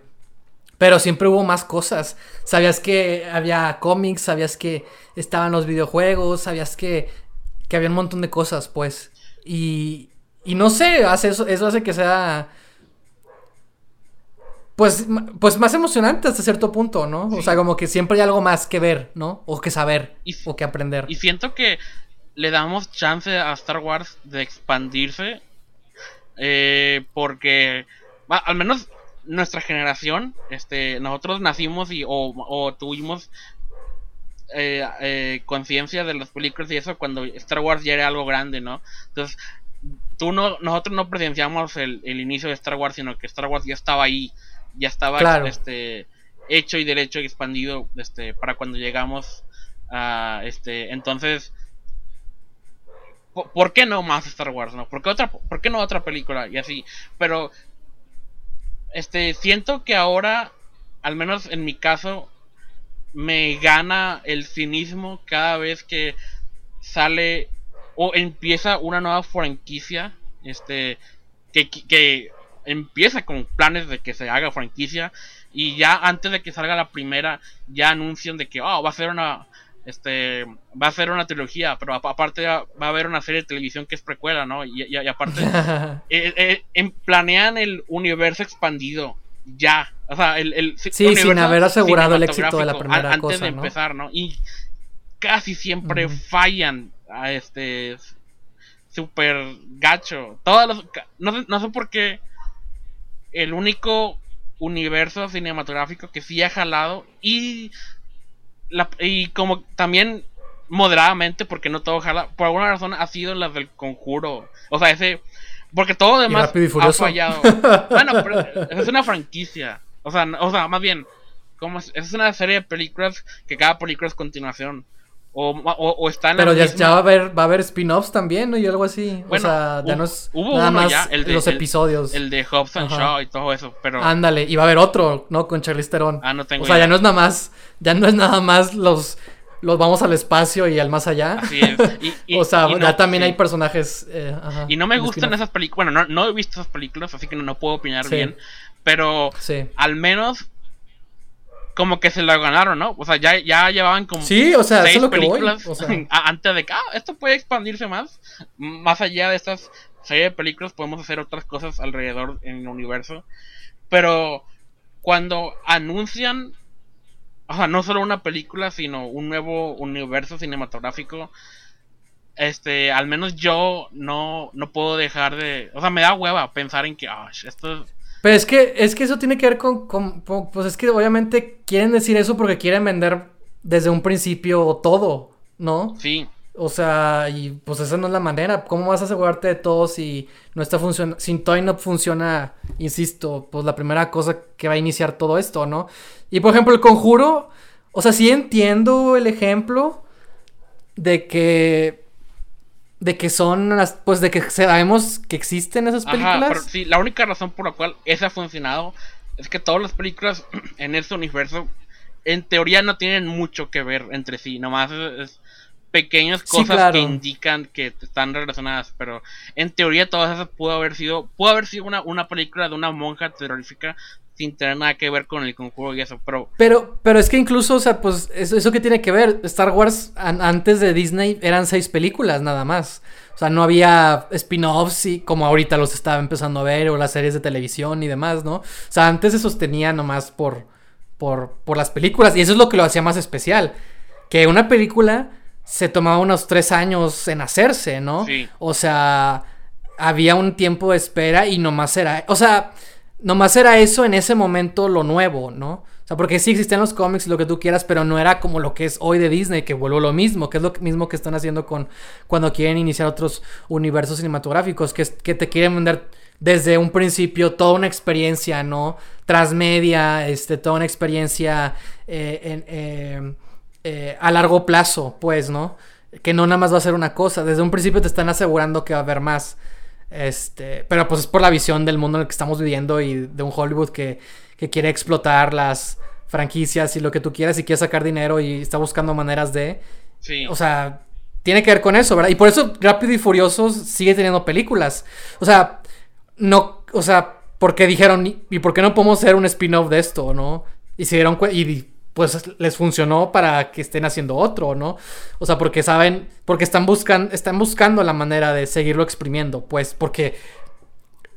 Pero 0.81 0.97
siempre 0.97 1.27
hubo 1.27 1.43
más 1.43 1.63
cosas. 1.63 2.17
Sabías 2.43 2.79
que 2.79 3.29
había 3.31 3.77
cómics, 3.79 4.23
sabías 4.23 4.57
que 4.57 4.83
estaban 5.15 5.51
los 5.51 5.67
videojuegos, 5.67 6.41
sabías 6.41 6.75
que, 6.75 7.07
que 7.69 7.75
había 7.75 7.89
un 7.89 7.93
montón 7.93 8.19
de 8.21 8.31
cosas, 8.31 8.67
pues. 8.67 9.11
Y, 9.45 10.09
y 10.43 10.55
no 10.55 10.71
sé, 10.71 11.05
hace 11.05 11.27
eso, 11.27 11.45
eso 11.45 11.67
hace 11.67 11.83
que 11.83 11.93
sea... 11.93 12.49
Pues, 14.75 15.05
pues 15.39 15.59
más 15.59 15.75
emocionante 15.75 16.27
hasta 16.27 16.41
cierto 16.41 16.71
punto, 16.71 17.05
¿no? 17.05 17.27
O 17.27 17.43
sea, 17.43 17.55
como 17.55 17.75
que 17.75 17.85
siempre 17.85 18.17
hay 18.17 18.23
algo 18.23 18.41
más 18.41 18.65
que 18.65 18.79
ver, 18.79 19.11
¿no? 19.13 19.43
O 19.45 19.61
que 19.61 19.69
saber, 19.69 20.15
o 20.45 20.55
que 20.55 20.63
aprender. 20.63 21.05
Y 21.09 21.13
siento 21.13 21.53
que 21.53 21.77
le 22.33 22.49
damos 22.49 22.91
chance 22.91 23.37
a 23.37 23.53
Star 23.53 23.77
Wars 23.77 24.17
de 24.23 24.41
expandirse. 24.41 25.43
Eh, 26.37 27.05
porque 27.13 27.85
al 28.27 28.55
menos 28.55 28.87
nuestra 29.25 29.61
generación, 29.61 30.35
este, 30.49 30.99
nosotros 30.99 31.41
nacimos 31.41 31.91
y 31.91 32.03
o, 32.07 32.75
tuvimos 32.77 33.29
eh, 34.53 34.87
eh, 34.99 35.41
conciencia 35.45 36.03
de 36.03 36.13
las 36.13 36.29
películas 36.29 36.71
y 36.71 36.77
eso 36.77 36.97
cuando 36.97 37.23
Star 37.25 37.59
Wars 37.59 37.83
ya 37.83 37.93
era 37.93 38.07
algo 38.07 38.25
grande, 38.25 38.61
¿no? 38.61 38.81
Entonces, 39.09 39.37
tú 40.17 40.31
no, 40.31 40.57
nosotros 40.59 40.95
no 40.95 41.09
presenciamos 41.09 41.77
el, 41.77 42.01
inicio 42.03 42.49
de 42.49 42.55
Star 42.55 42.75
Wars, 42.75 42.95
sino 42.95 43.17
que 43.17 43.27
Star 43.27 43.47
Wars 43.47 43.65
ya 43.65 43.73
estaba 43.73 44.03
ahí, 44.03 44.31
ya 44.75 44.87
estaba 44.87 45.47
este, 45.47 46.07
hecho 46.49 46.77
y 46.77 46.83
derecho 46.83 47.19
y 47.19 47.25
expandido 47.25 47.87
este, 47.95 48.33
para 48.33 48.55
cuando 48.55 48.77
llegamos 48.77 49.43
a 49.89 50.41
este, 50.45 50.91
entonces 50.91 51.53
¿Por, 53.33 53.71
qué 53.71 53.85
no 53.85 54.03
más 54.03 54.27
Star 54.27 54.49
Wars? 54.49 54.73
¿No? 54.73 54.87
¿Por 54.87 55.01
qué, 55.01 55.09
otra, 55.09 55.31
¿Por 55.31 55.61
qué 55.61 55.69
no 55.69 55.79
otra 55.79 56.03
película? 56.03 56.47
Y 56.47 56.57
así. 56.57 56.83
Pero. 57.17 57.51
Este. 58.93 59.33
Siento 59.33 59.83
que 59.83 59.95
ahora. 59.95 60.51
Al 61.01 61.15
menos 61.15 61.47
en 61.47 61.65
mi 61.65 61.73
caso. 61.73 62.29
Me 63.13 63.55
gana 63.55 64.21
el 64.23 64.45
cinismo 64.45 65.21
cada 65.25 65.57
vez 65.57 65.83
que 65.83 66.15
sale. 66.81 67.49
O 67.95 68.11
empieza 68.13 68.77
una 68.77 69.01
nueva 69.01 69.23
franquicia. 69.23 70.13
Este. 70.43 70.97
Que, 71.53 71.69
que 71.69 72.31
empieza 72.65 73.23
con 73.23 73.45
planes 73.45 73.87
de 73.87 73.99
que 73.99 74.13
se 74.13 74.29
haga 74.29 74.51
franquicia. 74.51 75.11
Y 75.53 75.75
ya 75.75 75.95
antes 75.95 76.31
de 76.31 76.41
que 76.41 76.51
salga 76.51 76.75
la 76.75 76.91
primera. 76.91 77.41
Ya 77.67 77.89
anuncian 77.89 78.37
de 78.37 78.47
que. 78.47 78.61
Oh, 78.61 78.83
va 78.83 78.89
a 78.89 78.93
ser 78.93 79.09
una 79.09 79.47
este 79.85 80.45
va 80.81 80.87
a 80.87 80.91
ser 80.91 81.11
una 81.11 81.25
trilogía, 81.25 81.77
pero 81.79 81.93
aparte 81.93 82.45
va 82.45 82.65
a 82.79 82.87
haber 82.87 83.07
una 83.07 83.21
serie 83.21 83.41
de 83.41 83.47
televisión 83.47 83.85
que 83.85 83.95
es 83.95 84.01
precuela, 84.01 84.45
¿no? 84.45 84.63
Y, 84.65 84.95
aparte 85.07 85.41
eh, 86.09 86.63
eh, 86.73 86.91
planean 87.05 87.57
el 87.57 87.83
universo 87.87 88.43
expandido 88.43 89.17
ya, 89.45 89.91
o 90.07 90.15
sea, 90.15 90.39
el, 90.39 90.53
el 90.53 90.77
sí, 90.77 90.91
sin 90.91 91.39
haber 91.39 91.63
asegurado 91.63 92.15
el 92.15 92.23
éxito 92.23 92.57
de 92.57 92.65
la 92.65 92.77
primera 92.77 93.11
antes 93.11 93.39
de 93.39 93.47
empezar, 93.47 93.95
¿no? 93.95 94.09
Y 94.11 94.37
casi 95.19 95.55
siempre 95.55 96.09
fallan 96.09 96.91
a 97.09 97.31
este 97.31 97.97
super 98.89 99.55
gacho. 99.79 100.39
Todos 100.43 100.67
los, 100.67 100.85
no, 101.17 101.43
no 101.47 101.59
sé 101.59 101.69
por 101.69 101.89
qué 101.89 102.19
el 103.31 103.53
único 103.53 104.19
universo 104.59 105.27
cinematográfico 105.27 106.11
que 106.11 106.21
sí 106.21 106.41
ha 106.43 106.49
jalado 106.49 107.05
y 107.21 107.71
y 108.99 109.27
como 109.27 109.63
también 109.75 110.23
moderadamente, 110.71 111.43
porque 111.43 111.69
no 111.69 111.81
todo 111.81 111.95
ojalá, 111.95 112.29
por 112.29 112.47
alguna 112.47 112.69
razón 112.69 112.93
ha 112.93 113.05
sido 113.07 113.35
la 113.35 113.49
del 113.49 113.69
conjuro. 113.69 114.49
O 114.69 114.79
sea, 114.79 114.89
ese. 114.89 115.21
Porque 115.75 115.95
todo 115.95 116.19
demás 116.19 116.51
ha 116.81 116.93
fallado. 116.93 117.41
bueno, 117.89 118.13
pero 118.23 118.69
es 118.69 118.87
una 118.87 119.03
franquicia. 119.03 119.81
O 120.03 120.11
sea, 120.11 120.25
o 120.39 120.51
sea, 120.51 120.67
más 120.67 120.81
bien, 120.81 121.05
como 121.57 121.79
es, 121.79 122.13
una 122.13 122.33
serie 122.33 122.55
de 122.55 122.61
películas 122.61 123.25
que 123.47 123.57
cada 123.57 123.77
película 123.77 124.07
es 124.07 124.15
continuación. 124.15 124.85
O, 125.33 125.51
o, 125.51 126.09
está 126.09 126.31
en 126.31 126.37
Pero 126.37 126.51
ya, 126.51 126.65
ya, 126.65 126.89
va 126.89 126.95
a 126.95 126.99
haber, 126.99 127.37
va 127.37 127.43
a 127.43 127.45
haber 127.45 127.61
spin-offs 127.61 128.11
también, 128.11 128.51
¿no? 128.51 128.57
Y 128.57 128.67
algo 128.67 128.83
así. 128.83 129.23
o 129.29 129.39
sea, 129.39 129.81
ya 129.85 129.95
no 129.95 130.03
es 130.03 130.29
hubo 130.33 130.57
nada 130.57 130.71
más 130.71 130.91
ya, 130.91 131.07
el 131.09 131.23
de, 131.23 131.31
los 131.31 131.47
episodios. 131.47 132.13
El, 132.13 132.29
de 132.29 132.43
Hobbs 132.43 132.75
and 132.75 132.89
Shaw 132.89 133.21
y 133.21 133.27
todo 133.27 133.53
eso, 133.53 133.73
pero... 133.81 134.03
Ándale, 134.03 134.43
y 134.43 134.57
va 134.57 134.63
a 134.63 134.65
haber 134.65 134.77
otro, 134.77 135.27
¿no? 135.29 135.47
Con 135.47 135.61
Charlize 135.61 135.89
Theron. 135.89 136.19
Ah, 136.21 136.33
no 136.33 136.43
tengo 136.45 136.65
O 136.65 136.67
sea, 136.67 136.77
ya 136.77 136.87
no 136.87 136.95
es 136.95 137.01
nada 137.01 137.15
más, 137.15 137.53
ya 137.79 137.93
no 137.93 138.07
es 138.07 138.13
nada 138.13 138.41
más 138.41 138.75
los, 138.75 139.17
los 139.61 139.77
vamos 139.77 140.01
al 140.01 140.11
espacio 140.11 140.67
y 140.67 140.79
al 140.79 140.89
más 140.89 141.07
allá. 141.07 141.39
Así 141.41 141.61
es. 141.61 141.79
o 142.37 142.43
sea, 142.43 142.67
ya 142.77 142.97
también 142.97 143.23
hay 143.23 143.31
personajes... 143.31 144.07
Eh, 144.09 144.35
y 144.67 144.75
no 144.75 144.85
me 144.85 144.99
gustan 144.99 145.33
esas 145.33 145.49
películas, 145.49 145.93
bueno, 145.93 146.07
no, 146.09 146.13
no, 146.13 146.29
he 146.29 146.33
visto 146.33 146.59
esas 146.59 146.67
películas, 146.67 147.13
así 147.13 147.27
que 147.27 147.37
no, 147.37 147.57
puedo 147.57 147.75
opinar 147.75 148.09
bien, 148.09 148.35
pero 148.83 149.29
al 149.77 149.95
menos 149.95 150.50
como 151.75 151.99
que 151.99 152.11
se 152.11 152.21
lo 152.21 152.39
ganaron, 152.39 152.79
¿no? 152.79 152.95
O 152.97 153.05
sea, 153.05 153.17
ya, 153.17 153.39
ya 153.39 153.69
llevaban 153.69 154.05
como 154.05 154.23
sí, 154.23 154.53
o 154.55 154.63
sea, 154.63 154.83
seis 154.83 155.03
películas 155.07 155.63
antes 156.09 156.55
de 156.55 156.65
que 156.65 156.73
ah, 156.73 156.81
esto 156.93 157.15
puede 157.15 157.35
expandirse 157.35 157.87
más. 157.87 158.19
Más 158.57 159.01
allá 159.01 159.29
de 159.29 159.35
estas 159.35 159.71
serie 160.03 160.23
de 160.23 160.31
películas, 160.31 160.73
podemos 160.73 161.01
hacer 161.01 161.19
otras 161.19 161.45
cosas 161.45 161.79
alrededor 161.79 162.39
en 162.41 162.61
el 162.61 162.67
universo. 162.67 163.23
Pero 163.89 164.45
cuando 165.01 165.53
anuncian, 165.65 166.53
o 167.47 167.55
sea, 167.55 167.67
no 167.67 167.83
solo 167.83 168.01
una 168.01 168.23
película, 168.23 168.71
sino 168.71 169.07
un 169.07 169.29
nuevo 169.29 169.73
universo 169.73 170.37
cinematográfico, 170.37 171.31
este, 172.35 172.91
al 172.91 173.07
menos 173.07 173.35
yo 173.35 173.89
no, 173.91 174.49
no 174.53 174.71
puedo 174.71 174.97
dejar 174.97 175.35
de, 175.35 175.69
o 175.73 175.81
sea, 175.81 175.89
me 175.89 176.01
da 176.01 176.13
hueva 176.13 176.53
pensar 176.53 176.85
en 176.85 176.95
que, 176.95 177.07
ah, 177.07 177.29
esto 177.45 177.85
pero 178.21 178.35
es 178.35 178.45
que, 178.45 178.73
es 178.77 178.95
que 178.95 179.03
eso 179.03 179.17
tiene 179.17 179.37
que 179.37 179.47
ver 179.47 179.57
con, 179.57 179.87
Pues 180.53 180.65
es 180.65 180.77
que 180.77 180.89
obviamente 180.89 181.61
quieren 181.65 181.91
decir 181.91 182.17
eso 182.17 182.37
porque 182.37 182.57
quieren 182.57 182.85
vender 182.85 183.25
desde 183.63 183.89
un 183.89 184.01
principio 184.01 184.79
todo, 184.81 185.31
¿no? 185.57 185.95
Sí. 185.99 186.27
O 186.53 186.67
sea, 186.69 187.29
y 187.33 187.51
pues 187.63 187.79
esa 187.79 187.97
no 187.97 188.07
es 188.07 188.13
la 188.13 188.19
manera. 188.19 188.65
¿Cómo 188.65 188.87
vas 188.87 189.01
a 189.01 189.05
asegurarte 189.05 189.47
de 189.47 189.55
todo 189.55 189.87
si 189.87 190.27
no 190.53 190.61
está 190.61 190.77
funcionando? 190.77 191.19
Si 191.19 191.37
Toy 191.39 191.61
no 191.61 191.77
funciona, 191.77 192.53
insisto, 192.77 193.47
pues 193.49 193.63
la 193.63 193.75
primera 193.75 194.11
cosa 194.11 194.37
que 194.57 194.67
va 194.67 194.73
a 194.73 194.77
iniciar 194.77 195.13
todo 195.13 195.37
esto, 195.37 195.65
¿no? 195.65 195.87
Y 196.29 196.39
por 196.41 196.51
ejemplo, 196.53 196.73
el 196.73 196.81
conjuro. 196.81 197.49
O 197.93 198.01
sea, 198.01 198.13
sí 198.13 198.29
entiendo 198.29 199.15
el 199.17 199.27
ejemplo 199.27 200.03
de 200.95 201.27
que. 201.27 202.00
De 203.01 203.17
que 203.17 203.29
son. 203.29 203.77
Pues 204.05 204.21
de 204.21 204.31
que 204.31 204.49
sabemos 204.49 205.19
que 205.19 205.35
existen 205.35 205.89
esas 205.89 206.05
películas. 206.05 206.45
pero 206.47 206.61
sí, 206.61 206.85
la 206.85 206.99
única 206.99 207.25
razón 207.25 207.51
por 207.51 207.65
la 207.65 207.73
cual 207.73 207.95
esa 208.05 208.27
ha 208.27 208.29
funcionado 208.29 208.93
es 209.37 209.49
que 209.49 209.59
todas 209.59 209.81
las 209.81 209.91
películas 209.91 210.45
en 210.77 210.95
este 210.95 211.13
universo, 211.13 211.67
en 212.23 212.43
teoría, 212.43 212.81
no 212.81 212.97
tienen 212.97 213.27
mucho 213.27 213.69
que 213.69 213.83
ver 213.83 214.05
entre 214.11 214.37
sí. 214.37 214.59
Nomás 214.59 214.91
es, 214.91 215.41
pequeñas 215.91 216.43
cosas 216.43 216.93
que 216.93 216.99
indican 216.99 217.65
que 217.65 217.93
están 218.01 218.33
relacionadas, 218.33 218.93
pero 218.97 219.21
en 219.55 219.69
teoría 219.71 220.09
todas 220.09 220.33
esas 220.33 220.47
pudo 220.47 220.71
haber 220.71 220.95
sido, 220.95 221.27
pudo 221.35 221.49
haber 221.49 221.67
sido 221.67 221.83
una, 221.83 222.01
una 222.01 222.29
película 222.29 222.69
de 222.69 222.75
una 222.75 222.91
monja 222.91 223.31
terrorífica 223.31 223.97
sin 224.35 224.55
tener 224.55 224.77
nada 224.77 224.95
que 224.95 225.09
ver 225.09 225.27
con 225.27 225.43
el 225.43 225.53
conjuro 225.53 225.93
y 225.93 226.01
eso, 226.01 226.19
pero... 226.25 226.49
Pero, 226.57 226.99
pero 227.03 227.19
es 227.19 227.29
que 227.29 227.37
incluso, 227.37 227.75
o 227.75 227.79
sea, 227.79 228.01
pues, 228.01 228.29
eso, 228.33 228.57
eso 228.57 228.71
que 228.71 228.79
tiene 228.79 229.01
que 229.01 229.11
ver, 229.11 229.39
Star 229.43 229.71
Wars 229.71 230.13
antes 230.15 230.79
de 230.79 230.93
Disney 230.93 231.37
eran 231.41 231.67
seis 231.67 231.89
películas 231.89 232.41
nada 232.41 232.65
más. 232.65 233.01
O 233.35 233.37
sea, 233.37 233.49
no 233.49 233.63
había 233.63 234.27
spin-offs 234.31 235.05
y 235.05 235.19
como 235.21 235.45
ahorita 235.45 235.77
los 235.77 235.93
estaba 235.93 236.19
empezando 236.19 236.61
a 236.61 236.63
ver, 236.63 236.89
o 236.89 236.97
las 236.97 237.11
series 237.11 237.33
de 237.33 237.39
televisión 237.39 238.01
y 238.03 238.07
demás, 238.07 238.43
¿no? 238.43 238.55
O 238.55 238.63
sea, 238.89 239.07
antes 239.07 239.33
se 239.33 239.39
sostenía 239.39 239.93
nomás 239.93 240.31
por, 240.31 240.65
por, 241.17 241.57
por 241.63 241.77
las 241.77 241.91
películas, 241.91 242.35
y 242.35 242.41
eso 242.41 242.53
es 242.53 242.57
lo 242.57 242.69
que 242.69 242.77
lo 242.77 242.83
hacía 242.83 243.01
más 243.01 243.17
especial. 243.17 243.73
Que 244.29 244.47
una 244.47 244.67
película 244.67 245.31
se 245.63 245.89
tomaba 245.89 246.17
unos 246.17 246.47
tres 246.47 246.71
años 246.71 247.27
en 247.27 247.41
hacerse, 247.41 248.01
¿no? 248.01 248.25
Sí. 248.25 248.49
O 248.59 248.73
sea, 248.73 249.43
había 249.97 250.35
un 250.35 250.55
tiempo 250.55 250.91
de 250.91 250.97
espera 250.97 251.47
y 251.47 251.57
nomás 251.57 251.95
era... 251.97 252.25
O 252.27 252.35
sea 252.35 252.71
nomás 253.21 253.55
era 253.55 253.77
eso 253.79 254.05
en 254.05 254.13
ese 254.13 254.35
momento 254.35 254.89
lo 254.89 255.03
nuevo, 255.03 255.51
¿no? 255.51 255.83
O 256.03 256.07
sea, 256.07 256.17
porque 256.17 256.39
sí 256.39 256.51
existían 256.51 256.81
los 256.81 256.93
cómics 256.93 257.27
y 257.27 257.29
lo 257.29 257.37
que 257.37 257.45
tú 257.45 257.59
quieras, 257.59 257.83
pero 257.83 258.03
no 258.03 258.19
era 258.19 258.39
como 258.39 258.59
lo 258.59 258.73
que 258.73 258.85
es 258.85 258.97
hoy 258.99 259.17
de 259.19 259.29
Disney, 259.29 259.61
que 259.61 259.73
vuelvo 259.73 259.99
lo 259.99 260.13
mismo, 260.13 260.49
que 260.49 260.57
es 260.57 260.63
lo 260.63 260.73
mismo 260.81 261.07
que 261.07 261.15
están 261.15 261.35
haciendo 261.35 261.65
con 261.65 261.87
cuando 262.27 262.51
quieren 262.51 262.77
iniciar 262.77 263.07
otros 263.07 263.43
universos 263.69 264.17
cinematográficos, 264.17 264.93
que, 264.93 265.05
que 265.05 265.35
te 265.35 265.47
quieren 265.49 265.75
vender 265.75 266.09
desde 266.41 266.79
un 266.79 266.89
principio 266.89 267.53
toda 267.53 267.73
una 267.73 267.87
experiencia, 267.87 268.63
¿no? 268.63 268.97
Transmedia, 269.25 270.27
este, 270.27 270.57
toda 270.57 270.77
una 270.77 270.85
experiencia 270.85 271.75
eh, 272.07 272.63
eh, 272.67 273.33
eh, 273.83 274.17
a 274.19 274.31
largo 274.31 274.65
plazo, 274.65 275.15
pues, 275.21 275.51
¿no? 275.51 275.77
Que 276.23 276.33
no 276.33 276.47
nada 276.47 276.57
más 276.57 276.73
va 276.73 276.79
a 276.79 276.81
ser 276.81 276.95
una 276.95 277.13
cosa, 277.13 277.43
desde 277.43 277.61
un 277.61 277.71
principio 277.71 278.01
te 278.01 278.07
están 278.07 278.27
asegurando 278.27 278.83
que 278.83 278.93
va 278.93 278.99
a 278.99 279.03
haber 279.03 279.21
más. 279.21 279.55
Este, 280.11 280.85
pero 280.89 281.07
pues 281.07 281.21
es 281.21 281.27
por 281.27 281.41
la 281.41 281.49
visión 281.49 281.85
del 281.85 281.97
mundo 281.97 282.17
en 282.17 282.23
el 282.23 282.27
que 282.27 282.33
estamos 282.33 282.59
viviendo 282.59 282.99
y 282.99 283.27
de 283.27 283.43
un 283.43 283.51
Hollywood 283.55 283.89
que, 283.89 284.19
quiere 284.71 284.89
explotar 284.89 285.55
las 285.55 285.97
franquicias 286.27 286.95
y 286.95 286.99
lo 286.99 287.09
que 287.09 287.19
tú 287.19 287.33
quieras 287.33 287.57
y 287.57 287.63
quiere 287.63 287.77
sacar 287.77 288.03
dinero 288.03 288.39
y 288.39 288.61
está 288.61 288.77
buscando 288.77 289.15
maneras 289.15 289.53
de... 289.53 289.81
Sí. 290.19 290.45
O 290.45 290.55
sea, 290.55 291.01
tiene 291.41 291.63
que 291.63 291.71
ver 291.71 291.81
con 291.81 291.95
eso, 291.95 292.15
¿verdad? 292.15 292.29
Y 292.29 292.35
por 292.35 292.47
eso 292.47 292.73
Rápido 292.79 293.11
y 293.11 293.17
Furiosos 293.17 293.75
sigue 293.75 294.13
teniendo 294.13 294.45
películas. 294.45 295.03
O 295.39 295.45
sea, 295.45 295.81
no, 296.37 296.83
o 296.93 297.01
sea, 297.01 297.39
porque 297.57 297.87
dijeron, 297.87 298.43
¿y 298.51 298.59
por 298.59 298.75
qué 298.75 298.83
no 298.83 298.93
podemos 298.93 299.17
hacer 299.17 299.33
un 299.33 299.45
spin-off 299.45 299.89
de 299.89 299.97
esto, 299.97 300.31
no? 300.31 300.65
Y 300.95 301.05
se 301.05 301.15
dieron 301.15 301.39
y 301.51 301.90
pues 302.13 302.43
les 302.57 302.75
funcionó 302.75 303.31
para 303.31 303.71
que 303.71 303.81
estén 303.81 304.05
haciendo 304.05 304.35
otro, 304.35 304.75
¿no? 304.75 304.97
O 305.39 305.45
sea, 305.45 305.57
porque 305.57 305.81
saben, 305.83 306.27
porque 306.45 306.63
están 306.63 306.85
buscando, 306.85 307.33
están 307.33 307.57
buscando 307.57 308.03
la 308.03 308.13
manera 308.13 308.53
de 308.53 308.67
seguirlo 308.67 309.03
exprimiendo, 309.03 309.65
pues, 309.65 309.93
porque 309.93 310.35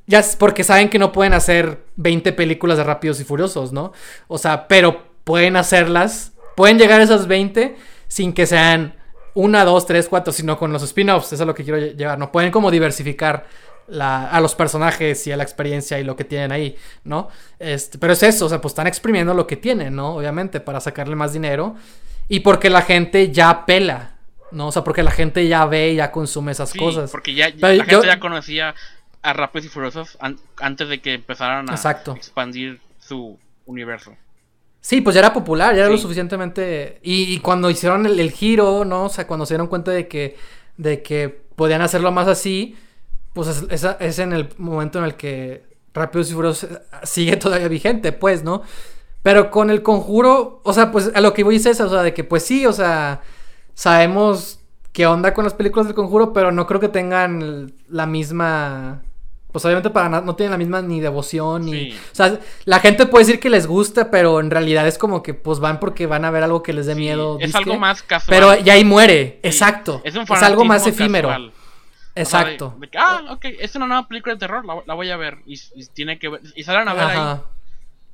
ya 0.06 0.22
porque 0.38 0.64
saben 0.64 0.90
que 0.90 0.98
no 0.98 1.12
pueden 1.12 1.32
hacer 1.32 1.84
20 1.96 2.32
películas 2.32 2.76
de 2.76 2.84
Rápidos 2.84 3.20
y 3.20 3.24
Furiosos, 3.24 3.72
¿no? 3.72 3.92
O 4.26 4.38
sea, 4.38 4.68
pero 4.68 5.04
pueden 5.24 5.56
hacerlas, 5.56 6.32
pueden 6.56 6.78
llegar 6.78 7.00
a 7.00 7.04
esas 7.04 7.26
20 7.26 7.76
sin 8.08 8.32
que 8.32 8.46
sean 8.46 8.96
una, 9.34 9.64
dos, 9.64 9.86
tres, 9.86 10.08
cuatro, 10.08 10.32
sino 10.32 10.58
con 10.58 10.72
los 10.72 10.82
spin-offs, 10.82 11.32
eso 11.32 11.42
es 11.42 11.46
lo 11.46 11.54
que 11.54 11.64
quiero 11.64 11.78
llevar, 11.78 12.18
¿no? 12.18 12.30
Pueden 12.30 12.50
como 12.50 12.70
diversificar 12.70 13.46
a 14.00 14.40
los 14.40 14.54
personajes 14.54 15.26
y 15.26 15.32
a 15.32 15.36
la 15.36 15.42
experiencia 15.42 15.98
y 15.98 16.04
lo 16.04 16.16
que 16.16 16.24
tienen 16.24 16.52
ahí, 16.52 16.76
¿no? 17.04 17.28
Este, 17.58 17.98
pero 17.98 18.12
es 18.12 18.22
eso, 18.22 18.46
o 18.46 18.48
sea, 18.48 18.60
pues 18.60 18.72
están 18.72 18.86
exprimiendo 18.86 19.34
lo 19.34 19.46
que 19.46 19.56
tienen, 19.56 19.94
¿no? 19.94 20.16
Obviamente, 20.16 20.60
para 20.60 20.80
sacarle 20.80 21.16
más 21.16 21.32
dinero. 21.32 21.76
Y 22.28 22.40
porque 22.40 22.70
la 22.70 22.82
gente 22.82 23.30
ya 23.30 23.66
pela, 23.66 24.16
¿no? 24.50 24.68
O 24.68 24.72
sea, 24.72 24.82
porque 24.84 25.02
la 25.02 25.10
gente 25.10 25.46
ya 25.46 25.66
ve 25.66 25.90
y 25.90 25.96
ya 25.96 26.10
consume 26.10 26.52
esas 26.52 26.72
cosas. 26.72 27.10
Porque 27.10 27.34
ya, 27.34 27.50
la 27.56 27.84
gente 27.84 28.06
ya 28.06 28.18
conocía 28.18 28.74
a 29.22 29.32
Rápidos 29.32 29.66
y 29.66 29.68
Furiosos 29.68 30.18
antes 30.56 30.88
de 30.88 31.00
que 31.00 31.14
empezaran 31.14 31.66
a 31.68 31.74
expandir 31.74 32.80
su 32.98 33.38
universo. 33.66 34.16
Sí, 34.80 35.00
pues 35.00 35.14
ya 35.14 35.20
era 35.20 35.32
popular, 35.32 35.74
ya 35.74 35.82
era 35.82 35.90
lo 35.90 35.96
suficientemente. 35.96 37.00
Y, 37.02 37.38
cuando 37.40 37.70
hicieron 37.70 38.04
el, 38.04 38.20
el, 38.20 38.30
giro, 38.30 38.84
¿no? 38.84 39.04
O 39.04 39.08
sea, 39.08 39.26
cuando 39.26 39.46
se 39.46 39.54
dieron 39.54 39.66
cuenta 39.66 39.90
de 39.90 40.08
que, 40.08 40.36
de 40.76 41.02
que 41.02 41.28
podían 41.28 41.80
hacerlo 41.80 42.12
más 42.12 42.28
así, 42.28 42.76
pues 43.34 43.48
es, 43.68 43.86
es, 43.98 44.18
en 44.20 44.32
el 44.32 44.48
momento 44.56 45.00
en 45.00 45.04
el 45.04 45.14
que 45.16 45.64
Rápidos 45.92 46.30
y 46.30 46.34
Furiosos 46.34 46.70
sigue 47.02 47.36
todavía 47.36 47.68
vigente, 47.68 48.12
pues, 48.12 48.42
¿no? 48.42 48.62
Pero 49.22 49.50
con 49.50 49.70
el 49.70 49.82
conjuro, 49.82 50.60
o 50.64 50.72
sea, 50.72 50.92
pues 50.92 51.10
a 51.14 51.20
lo 51.20 51.34
que 51.34 51.44
voy 51.44 51.56
es 51.56 51.66
eso, 51.66 51.86
o 51.86 51.90
sea, 51.90 52.02
de 52.02 52.14
que 52.14 52.24
pues 52.24 52.44
sí, 52.44 52.66
o 52.66 52.72
sea, 52.72 53.22
sabemos 53.74 54.60
qué 54.92 55.06
onda 55.06 55.34
con 55.34 55.44
las 55.44 55.54
películas 55.54 55.86
del 55.86 55.96
conjuro, 55.96 56.32
pero 56.32 56.52
no 56.52 56.66
creo 56.66 56.80
que 56.80 56.88
tengan 56.88 57.72
la 57.88 58.06
misma... 58.06 59.02
Pues 59.50 59.64
obviamente 59.64 59.90
para 59.90 60.08
nada, 60.08 60.26
no 60.26 60.34
tienen 60.34 60.50
la 60.50 60.58
misma 60.58 60.82
ni 60.82 61.00
devoción 61.00 61.64
ni... 61.66 61.92
O 61.92 62.14
sea, 62.14 62.40
la 62.64 62.80
gente 62.80 63.06
puede 63.06 63.24
decir 63.24 63.40
que 63.40 63.50
les 63.50 63.66
gusta, 63.68 64.10
pero 64.10 64.40
en 64.40 64.50
realidad 64.50 64.86
es 64.86 64.98
como 64.98 65.22
que 65.22 65.32
pues 65.32 65.60
van 65.60 65.78
porque 65.78 66.06
van 66.06 66.24
a 66.24 66.30
ver 66.30 66.42
algo 66.42 66.62
que 66.62 66.72
les 66.72 66.86
dé 66.86 66.94
miedo. 66.94 67.38
Es 67.40 67.54
algo 67.54 67.78
más 67.78 68.02
casual. 68.02 68.36
Pero 68.36 68.58
ya 68.62 68.74
ahí 68.74 68.84
muere, 68.84 69.38
exacto. 69.42 70.00
Es, 70.04 70.16
un 70.16 70.22
es 70.22 70.42
algo 70.42 70.64
más 70.64 70.86
efímero. 70.86 71.30
Exacto. 72.14 72.76
ah, 72.96 73.22
ok, 73.30 73.44
es 73.58 73.74
una 73.74 73.86
nueva 73.86 74.06
película 74.06 74.34
de 74.34 74.38
terror, 74.38 74.64
la, 74.64 74.94
voy 74.94 75.10
a 75.10 75.16
ver. 75.16 75.38
Y, 75.46 75.58
tiene 75.94 76.18
que 76.18 76.28
ver. 76.28 76.40
Y 76.54 76.62
sale 76.62 76.78
Anabel 76.78 77.04
ahí. 77.04 77.40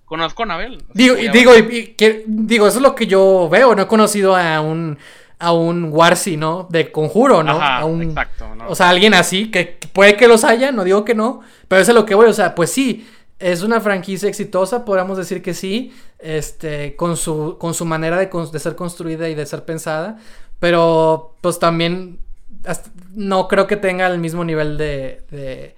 Conozco 0.04 0.42
a 0.42 0.44
Anabel. 0.44 0.82
Digo, 0.94 1.14
digo, 1.14 1.52
digo, 2.26 2.66
eso 2.66 2.78
es 2.78 2.82
lo 2.82 2.94
que 2.94 3.06
yo 3.06 3.48
veo. 3.48 3.74
No 3.74 3.82
he 3.82 3.86
conocido 3.86 4.34
a 4.36 4.60
un 4.60 4.98
a 5.40 5.52
un 5.52 5.88
Warsi, 5.90 6.36
¿no? 6.36 6.68
De 6.70 6.92
conjuro, 6.92 7.42
¿no? 7.42 7.60
a 7.60 7.84
un, 7.86 8.02
exacto. 8.02 8.46
O 8.68 8.74
sea, 8.74 8.90
alguien 8.90 9.14
así, 9.14 9.50
que, 9.50 9.78
puede 9.92 10.14
que 10.14 10.28
los 10.28 10.44
haya, 10.44 10.70
no 10.70 10.84
digo 10.84 11.02
que 11.04 11.14
no, 11.14 11.40
pero 11.66 11.80
eso 11.80 11.92
es 11.92 11.94
lo 11.94 12.04
que 12.04 12.14
voy, 12.14 12.26
o 12.26 12.32
sea, 12.34 12.54
pues 12.54 12.70
sí, 12.70 13.08
es 13.38 13.62
una 13.62 13.80
franquicia 13.80 14.28
exitosa, 14.28 14.84
podríamos 14.84 15.16
decir 15.16 15.40
que 15.40 15.54
sí, 15.54 15.94
este, 16.18 16.94
con 16.94 17.16
su, 17.16 17.56
con 17.58 17.72
su 17.72 17.86
manera 17.86 18.18
de, 18.18 18.26
de 18.52 18.58
ser 18.58 18.76
construida 18.76 19.30
y 19.30 19.34
de 19.34 19.46
ser 19.46 19.64
pensada, 19.64 20.18
pero 20.58 21.34
pues 21.40 21.58
también 21.58 22.18
no 23.14 23.48
creo 23.48 23.66
que 23.66 23.76
tenga 23.76 24.06
el 24.06 24.18
mismo 24.18 24.44
nivel 24.44 24.76
de, 24.78 25.74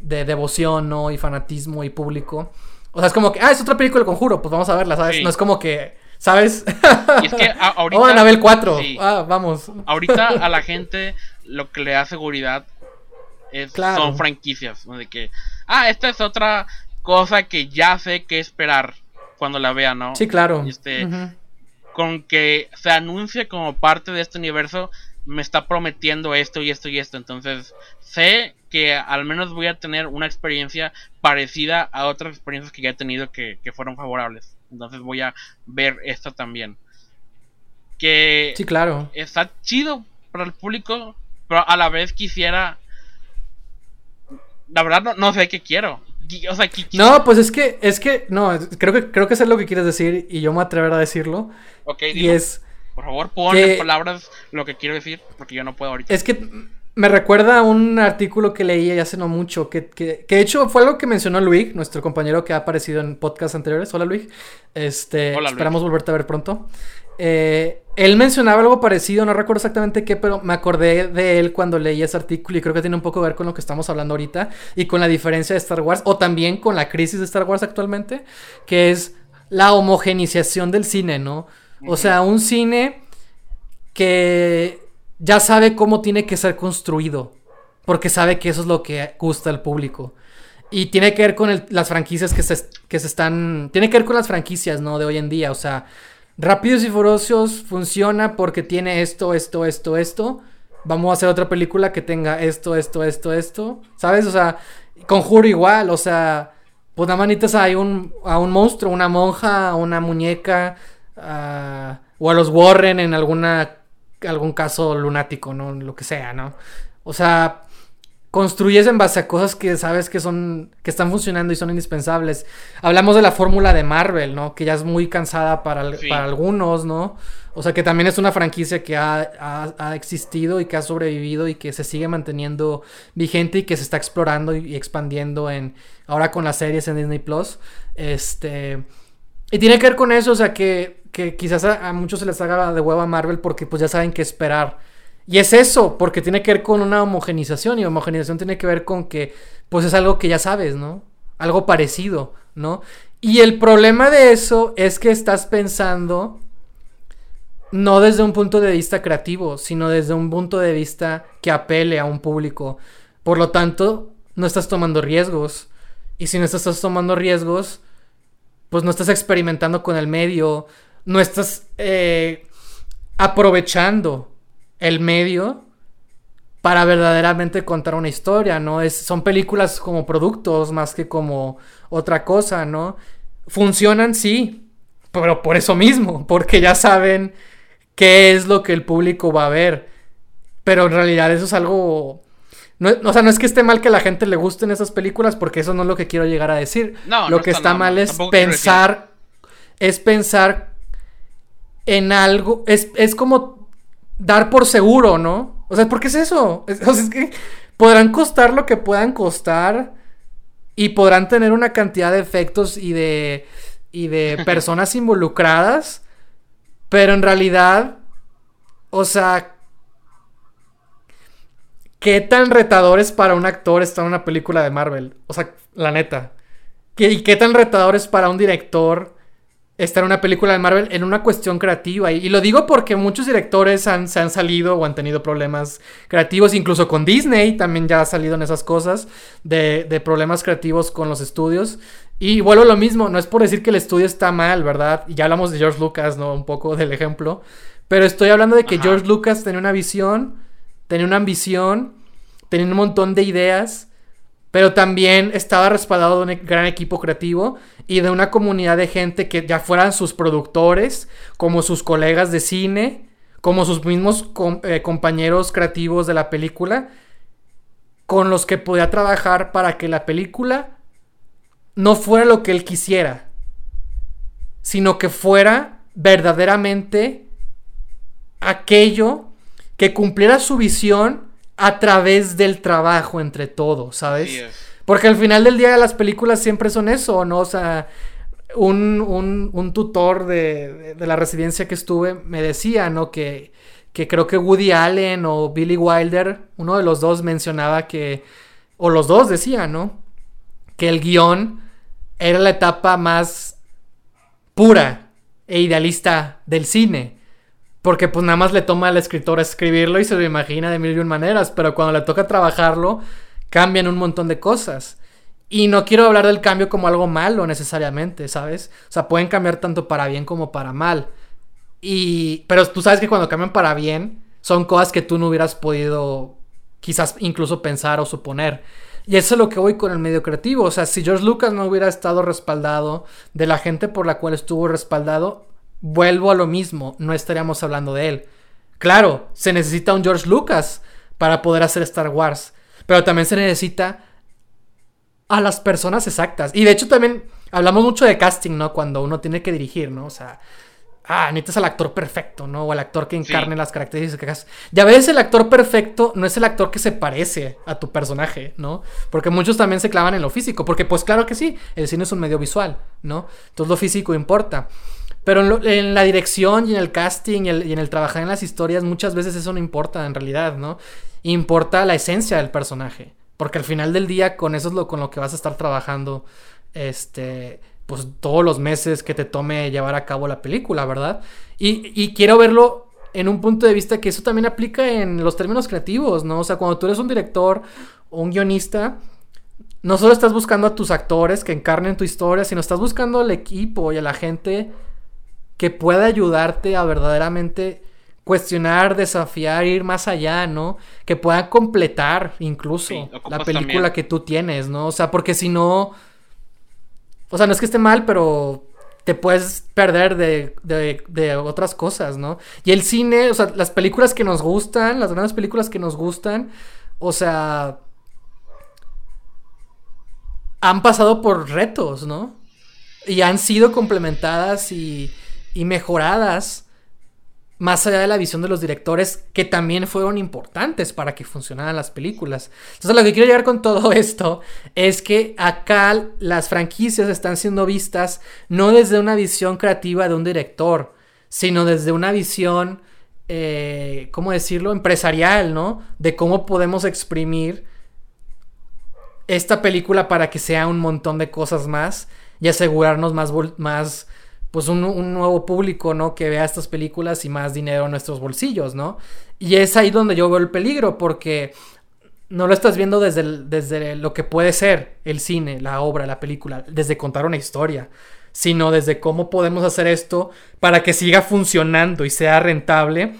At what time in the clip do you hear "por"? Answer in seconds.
52.98-53.04, 163.22-163.36, 185.40-185.56, 204.50-204.66, 205.88-206.00, 243.28-243.42, 333.88-334.04, 421.22-421.48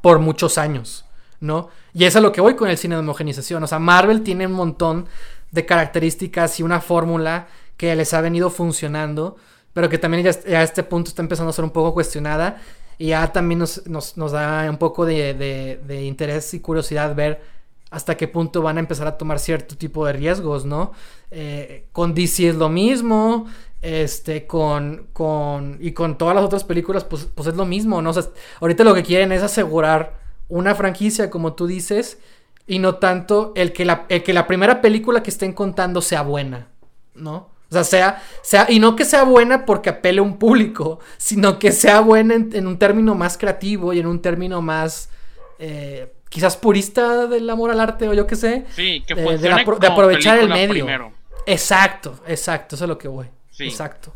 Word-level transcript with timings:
por 0.00 0.18
muchos 0.18 0.58
años, 0.58 1.04
¿no? 1.40 1.68
Y 1.92 2.04
eso 2.04 2.18
es 2.18 2.22
a 2.22 2.26
lo 2.26 2.32
que 2.32 2.40
voy 2.40 2.54
con 2.54 2.70
el 2.70 2.78
cine 2.78 2.94
de 2.94 3.00
homogenización. 3.00 3.62
O 3.64 3.66
sea, 3.66 3.78
Marvel 3.78 4.22
tiene 4.22 4.46
un 4.46 4.52
montón 4.52 5.08
de 5.50 5.66
características 5.66 6.60
y 6.60 6.62
una 6.62 6.80
fórmula 6.80 7.48
que 7.76 7.94
les 7.96 8.14
ha 8.14 8.20
venido 8.20 8.50
funcionando 8.50 9.36
pero 9.78 9.88
que 9.88 9.98
también 9.98 10.24
ya, 10.24 10.58
a 10.58 10.64
este 10.64 10.82
punto 10.82 11.10
está 11.10 11.22
empezando 11.22 11.50
a 11.50 11.52
ser 11.52 11.62
un 11.62 11.70
poco 11.70 11.94
cuestionada 11.94 12.60
y 12.98 13.10
ya 13.10 13.32
también 13.32 13.60
nos, 13.60 13.84
da 14.32 14.66
un 14.68 14.76
poco 14.76 15.06
de, 15.06 16.02
interés 16.04 16.52
y 16.52 16.58
curiosidad 16.58 17.14
ver 17.14 17.40
hasta 17.88 18.16
qué 18.16 18.26
punto 18.26 18.60
van 18.60 18.78
a 18.78 18.80
empezar 18.80 19.06
a 19.06 19.16
tomar 19.16 19.38
cierto 19.38 19.76
tipo 19.76 20.04
de 20.04 20.14
riesgos, 20.14 20.64
¿no? 20.64 20.90
Eh, 21.30 21.84
con 21.92 22.12
DC 22.12 22.48
es 22.48 22.56
lo 22.56 22.68
mismo, 22.68 23.46
este, 23.80 24.48
con, 24.48 25.06
con, 25.12 25.78
y 25.80 25.92
con 25.92 26.18
todas 26.18 26.34
las 26.34 26.42
otras 26.44 26.64
películas, 26.64 27.04
pues, 27.04 27.28
pues 27.32 27.46
es 27.46 27.54
lo 27.54 27.64
mismo, 27.64 28.02
¿no? 28.02 28.10
O 28.10 28.14
sea, 28.14 28.24
ahorita 28.60 28.82
lo 28.82 28.94
que 28.94 29.04
quieren 29.04 29.30
es 29.30 29.44
asegurar 29.44 30.18
una 30.48 30.74
franquicia, 30.74 31.30
como 31.30 31.52
tú 31.52 31.68
dices, 31.68 32.18
y 32.66 32.80
no 32.80 32.96
tanto 32.96 33.52
el 33.54 33.72
que 33.72 33.84
la, 33.84 34.06
el 34.08 34.24
que 34.24 34.32
la 34.32 34.48
primera 34.48 34.80
película 34.80 35.22
que 35.22 35.30
estén 35.30 35.52
contando 35.52 36.02
sea 36.02 36.22
buena, 36.22 36.66
¿no? 37.14 37.56
O 37.70 37.72
sea, 37.72 37.84
sea, 37.84 38.22
sea, 38.42 38.66
y 38.70 38.78
no 38.78 38.96
que 38.96 39.04
sea 39.04 39.24
buena 39.24 39.66
porque 39.66 39.90
apele 39.90 40.20
a 40.20 40.22
un 40.22 40.38
público, 40.38 41.00
sino 41.18 41.58
que 41.58 41.70
sea 41.70 42.00
buena 42.00 42.34
en, 42.34 42.66
un 42.66 42.78
término 42.78 43.14
más 43.14 43.36
creativo 43.36 43.92
y 43.92 43.98
en 43.98 44.06
un 44.06 44.22
término 44.22 44.62
más, 44.62 45.10
eh, 45.58 46.10
quizás 46.30 46.56
purista 46.56 47.26
del 47.26 47.48
amor 47.50 47.70
al 47.70 47.80
arte 47.80 48.08
o 48.08 48.14
yo 48.14 48.26
qué 48.26 48.36
sé. 48.36 48.64
Sí, 48.70 49.04
que 49.06 49.14
de, 49.14 49.36
de, 49.38 49.86
aprovechar 49.86 50.38
el 50.38 50.48
medio. 50.48 51.12
Exacto, 51.46 52.20
exacto, 52.26 52.74
eso 52.74 52.84
es 52.84 52.88
lo 52.88 52.96
que 52.96 53.08
voy. 53.08 53.26
Sí. 53.50 53.64
Exacto. 53.64 54.14